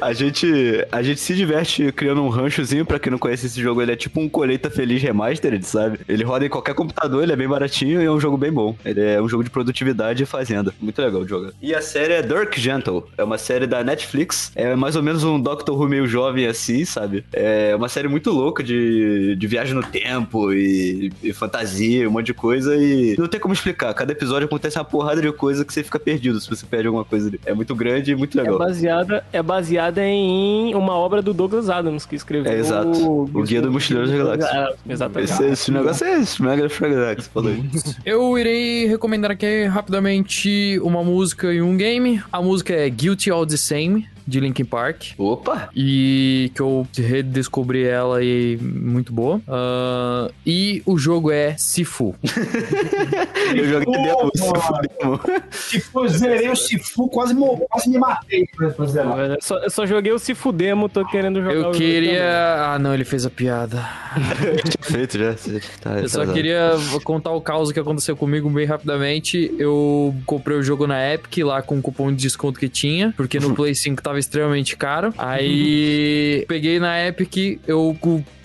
a 0.01 0.13
gente, 0.13 0.87
a 0.91 1.03
gente 1.03 1.21
se 1.21 1.35
diverte 1.35 1.91
criando 1.93 2.23
um 2.23 2.29
ranchozinho. 2.29 2.87
Pra 2.87 2.99
quem 2.99 3.11
não 3.11 3.19
conhece 3.19 3.47
esse 3.47 3.61
jogo, 3.61 3.83
ele 3.83 3.93
é 3.93 3.97
tipo 3.97 4.21
um 4.21 4.29
Colheita 4.29 4.71
Feliz 4.71 5.03
Remastered, 5.03 5.65
sabe? 5.65 6.01
Ele 6.09 6.25
roda 6.25 6.47
em 6.47 6.49
qualquer 6.49 6.75
computador, 6.75 7.23
ele 7.23 7.33
é 7.33 7.37
bem 7.37 7.49
baratinho 7.49 8.01
e 8.01 8.05
é 8.05 8.11
um 8.11 8.21
jogo 8.21 8.37
bem 8.37 8.53
bom. 8.53 8.77
Ele 8.85 9.01
é 9.01 9.21
um 9.21 9.29
jogo 9.29 9.43
de 9.43 9.51
produtividade 9.51 10.23
e 10.23 10.27
fazenda. 10.27 10.73
Muito 10.81 11.01
legal 11.01 11.25
de 11.25 11.31
jogar. 11.31 11.53
E 11.61 11.75
a 11.75 11.83
série 11.83 12.15
é 12.15 12.23
Dirk 12.23 12.61
Gentle. 12.61 13.07
É 13.19 13.25
uma 13.25 13.39
série 13.39 13.67
da 13.67 13.83
Netflix. 13.83 14.53
É 14.55 14.77
mais 14.77 14.97
ou 14.97 15.03
menos 15.03 15.25
um 15.25 15.41
Doctor 15.41 15.79
Who 15.79 15.89
meio 15.89 16.07
jovem 16.07 16.47
assim, 16.47 16.85
sabe? 16.85 17.25
É 17.33 17.75
uma 17.75 17.89
série 17.89 18.09
muito 18.09 18.31
louca 18.31 18.63
de, 18.63 19.35
de 19.37 19.47
viagem 19.47 19.75
no 19.75 19.83
tempo 19.83 20.53
e, 20.53 21.13
e 21.23 21.33
fantasia, 21.33 22.09
um 22.09 22.20
monte 22.21 22.27
de 22.27 22.35
coisa. 22.35 22.77
E 22.77 23.17
não 23.19 23.27
tem 23.27 23.41
como 23.41 23.53
explicar. 23.55 23.93
Cada 23.95 24.13
episódio 24.13 24.47
acontece 24.47 24.79
uma 24.79 24.85
porrada 24.85 25.21
de 25.21 25.31
coisa 25.33 25.65
que 25.65 25.73
você 25.73 25.83
fica 25.83 25.99
perdido 25.99 26.41
se 26.41 26.49
você 26.49 26.65
perde 26.67 26.87
alguma 26.87 27.05
coisa 27.05 27.29
ali. 27.29 27.41
É 27.45 27.53
muito 27.55 27.75
grande 27.75 28.13
e 28.13 28.15
muito 28.15 28.39
É 28.39 28.43
legal. 28.43 28.59
baseada, 28.59 29.25
é 29.33 29.43
baseada 29.43 30.05
em 30.05 30.75
uma 30.75 30.95
obra 30.95 31.21
do 31.23 31.33
Douglas 31.35 31.69
Adams, 31.69 32.07
que 32.07 32.15
escreveu 32.17 32.53
É, 32.53 32.59
exato. 32.59 32.91
O 32.91 33.43
Guia 33.43 33.61
do 33.63 33.71
Mochileiro 33.71 34.09
das 34.09 34.17
Galáxias. 34.19 34.51
Ah, 34.53 34.73
exatamente. 34.89 35.33
Esse, 35.33 35.45
esse 35.45 35.71
negócio 35.73 36.07
é 36.07 36.21
esse, 36.21 36.43
Mega 36.43 36.69
Fragax, 36.69 37.27
falou. 37.29 37.53
Eu 38.05 38.39
irei 38.39 38.87
recomendar 38.87 39.31
aqui 39.31 39.65
rapidamente 39.65 40.79
uma 40.83 41.03
música 41.03 41.53
e 41.53 41.61
um 41.63 41.77
game. 41.77 42.23
A 42.33 42.41
música 42.43 42.73
é 42.75 42.89
Guilty 42.89 43.31
All 43.31 43.47
the 43.47 43.57
Same, 43.57 44.07
de 44.31 44.41
Linkin 44.41 44.65
Park. 44.65 45.09
Opa! 45.19 45.69
E 45.75 46.51
que 46.55 46.61
eu 46.63 46.87
redescobri 46.97 47.85
ela 47.85 48.23
e 48.23 48.57
muito 48.61 49.13
boa. 49.13 49.41
Ah, 49.49 50.31
e 50.47 50.83
o 50.87 50.97
jogo 50.97 51.31
é 51.31 51.57
Sifu. 51.59 52.15
Eu 53.55 53.65
joguei 53.69 53.93
demo, 53.93 54.31
Sifu, 54.35 54.73
demo. 54.99 55.21
Sifu, 55.51 56.09
zerei 56.09 56.49
o 56.49 56.57
Sifu, 56.57 57.09
quase, 57.09 57.35
mo- 57.35 57.67
quase 57.69 57.91
me 57.91 57.99
matei. 57.99 58.47
Eu 58.61 59.37
só, 59.41 59.59
eu 59.59 59.71
só 59.71 59.87
joguei 59.87 60.13
o 60.13 60.19
Cifudemo, 60.19 60.89
tô 60.89 61.05
querendo 61.07 61.41
jogar 61.41 61.51
o 61.51 61.57
Eu 61.57 61.63
jogo 61.65 61.77
queria. 61.77 62.65
Ah, 62.75 62.79
não, 62.79 62.95
ele 62.95 63.05
fez 63.05 63.27
a 63.27 63.31
piada. 63.31 63.83
Feito 64.81 65.19
já. 65.19 65.35
Tá, 65.81 66.01
Eu 66.01 66.09
só 66.09 66.25
queria 66.27 66.73
contar 67.03 67.33
o 67.33 67.41
caos 67.41 67.73
que 67.73 67.81
aconteceu 67.81 68.17
comigo 68.17 68.49
bem 68.51 68.67
rapidamente. 68.67 69.53
Eu 69.59 70.15
comprei 70.27 70.57
o 70.57 70.63
jogo 70.63 70.87
na 70.87 71.13
Epic 71.13 71.39
lá 71.45 71.61
com 71.63 71.79
o 71.79 71.83
cupom 71.83 72.11
de 72.13 72.17
desconto 72.23 72.59
que 72.61 72.69
tinha, 72.69 73.13
porque 73.17 73.41
no 73.41 73.55
Play 73.57 73.75
5 73.75 74.01
tava 74.03 74.19
extremamente 74.21 74.77
caro. 74.77 75.13
Aí 75.19 76.45
peguei 76.49 76.79
na 76.79 77.07
Epic, 77.07 77.61
eu 77.67 77.97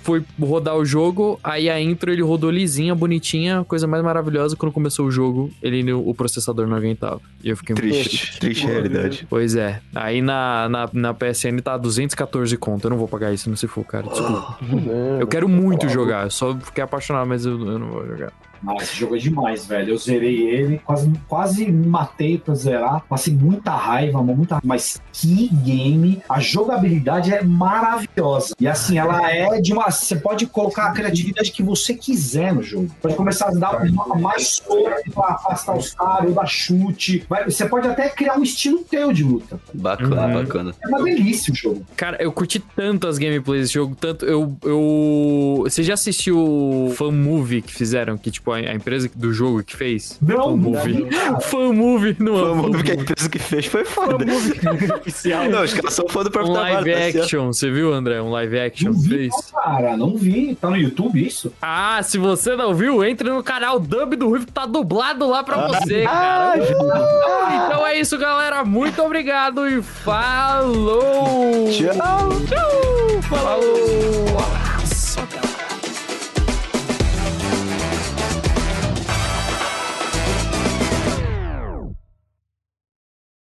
fui 0.05 0.23
rodar 0.39 0.75
o 0.77 0.85
jogo, 0.85 1.39
aí 1.43 1.67
a 1.67 1.81
intro 1.81 2.11
ele 2.11 2.21
rodou 2.21 2.51
lisinha, 2.51 2.93
bonitinha, 2.93 3.65
coisa 3.67 3.87
mais 3.87 4.03
maravilhosa. 4.03 4.55
Quando 4.55 4.71
começou 4.71 5.07
o 5.07 5.11
jogo, 5.11 5.49
ele 5.63 5.91
o 5.91 6.13
processador 6.13 6.67
não 6.67 6.77
aguentava. 6.77 7.19
E 7.43 7.49
eu 7.49 7.57
fiquei 7.57 7.73
muito 7.73 7.91
Triste, 7.91 8.39
triste 8.39 8.67
realidade. 8.67 9.25
Pois 9.27 9.55
é. 9.55 9.81
Aí 9.95 10.21
na, 10.21 10.69
na, 10.69 10.89
na 10.93 11.13
PSN 11.13 11.59
tá 11.63 11.75
214 11.75 12.55
conto. 12.57 12.85
Eu 12.85 12.91
não 12.91 12.97
vou 12.97 13.07
pagar 13.07 13.33
isso 13.33 13.49
no 13.49 13.57
se 13.57 13.67
for, 13.67 13.83
cara. 13.83 14.07
Desculpa. 14.07 14.59
Eu 15.19 15.27
quero 15.27 15.49
muito 15.49 15.89
jogar. 15.89 16.25
Eu 16.25 16.31
só 16.31 16.55
fiquei 16.55 16.83
apaixonado, 16.83 17.27
mas 17.27 17.45
eu, 17.45 17.53
eu 17.53 17.79
não 17.79 17.89
vou 17.89 18.05
jogar. 18.05 18.31
Ah, 18.67 18.75
esse 18.81 18.95
jogo 18.95 19.15
é 19.15 19.19
demais, 19.19 19.65
velho. 19.65 19.91
Eu 19.93 19.97
zerei 19.97 20.41
ele, 20.47 20.79
quase, 20.83 21.11
quase 21.27 21.65
me 21.71 21.87
matei 21.87 22.37
pra 22.37 22.53
zerar. 22.55 23.03
Passei 23.07 23.33
muita 23.33 23.71
raiva, 23.71 24.21
muita 24.23 24.59
Mas 24.63 25.01
que 25.13 25.47
game! 25.63 26.21
A 26.29 26.39
jogabilidade 26.39 27.33
é 27.33 27.43
maravilhosa. 27.43 28.55
E 28.59 28.67
assim, 28.67 28.97
ela 28.97 29.31
é 29.31 29.59
de 29.61 29.73
uma. 29.73 29.89
Você 29.91 30.15
pode 30.15 30.45
colocar 30.47 30.87
a 30.87 30.91
criatividade 30.91 31.51
que 31.51 31.61
você 31.63 31.93
quiser 31.93 32.53
no 32.53 32.63
jogo. 32.63 32.89
Pode 33.01 33.15
começar 33.15 33.47
a 33.47 33.51
dar 33.51 33.81
uma- 33.83 34.15
mais 34.15 34.47
soco 34.57 35.11
pra 35.13 35.27
afastar 35.35 35.77
os 35.77 35.93
caras, 35.93 36.33
dar 36.33 36.45
chute. 36.47 37.23
Vai- 37.29 37.45
você 37.45 37.65
pode 37.67 37.87
até 37.87 38.09
criar 38.09 38.37
um 38.37 38.43
estilo 38.43 38.79
teu 38.89 39.11
de 39.13 39.23
luta. 39.23 39.59
Bacana, 39.73 40.27
Uhum. 40.27 40.33
bacana. 40.43 40.75
É 40.83 40.87
uma 40.87 41.03
delícia 41.03 41.51
o 41.53 41.55
jogo. 41.55 41.85
Cara, 41.95 42.17
eu 42.21 42.31
curti 42.31 42.59
tanto 42.75 43.07
as 43.07 43.17
gameplays 43.17 43.63
desse 43.63 43.73
jogo, 43.73 43.95
tanto 43.95 44.25
eu. 44.25 44.55
eu... 44.63 45.61
Você 45.63 45.83
já 45.83 45.93
assistiu 45.93 46.37
o 46.37 46.93
Fan 46.95 47.11
Movie 47.11 47.61
que 47.61 47.73
fizeram? 47.73 48.17
Que, 48.17 48.31
tipo, 48.31 48.51
a, 48.55 48.71
a 48.71 48.73
empresa 48.73 49.09
do 49.13 49.31
jogo 49.33 49.63
que 49.63 49.75
fez? 49.75 50.17
Não, 50.21 50.37
Fan 50.43 50.55
Movie. 50.57 51.07
Fan 51.43 51.73
Movie, 51.73 52.15
não 52.19 52.65
é? 52.67 52.71
Ver 52.77 52.83
que 52.83 52.91
a 52.91 52.95
empresa 52.95 53.29
que 53.29 53.39
fez 53.39 53.65
foi 53.67 53.85
foda. 53.85 54.25
Oficial. 54.99 55.45
Não, 55.49 55.63
os 55.63 55.73
caras 55.73 55.93
são 55.93 56.07
fã 56.07 56.23
do 56.23 56.29
Um 56.29 56.31
próprio 56.31 56.53
trabalho. 56.53 56.85
live 56.85 57.13
tá 57.13 57.19
action, 57.21 57.47
você 57.47 57.69
viu, 57.69 57.93
André? 57.93 58.21
Um 58.21 58.31
live 58.31 58.59
action 58.59 58.91
Não 58.91 58.99
vi, 58.99 59.09
fez. 59.09 59.33
não, 59.53 59.61
cara. 59.61 59.97
Não 59.97 60.17
vi. 60.17 60.55
Tá 60.55 60.69
no 60.69 60.77
YouTube 60.77 61.23
isso? 61.25 61.53
Ah, 61.61 62.01
se 62.03 62.17
você 62.17 62.55
não 62.55 62.73
viu, 62.73 63.03
entre 63.03 63.29
no 63.29 63.43
canal 63.43 63.79
Dub 63.79 64.15
do 64.15 64.29
Ruivo 64.29 64.45
que 64.45 64.51
tá 64.51 64.65
dublado 64.65 65.27
lá 65.27 65.43
pra 65.43 65.67
você, 65.67 66.03
cara. 66.03 66.61
Uh! 66.61 67.65
Então 67.67 67.85
é 67.87 67.99
isso, 67.99 68.17
galera. 68.17 68.63
Muito 68.63 69.01
obrigado 69.03 69.67
e 69.67 69.81
falou! 69.81 71.69
Tchau. 71.71 72.29
Tchau! 72.47 73.21
Falou! 73.23 74.74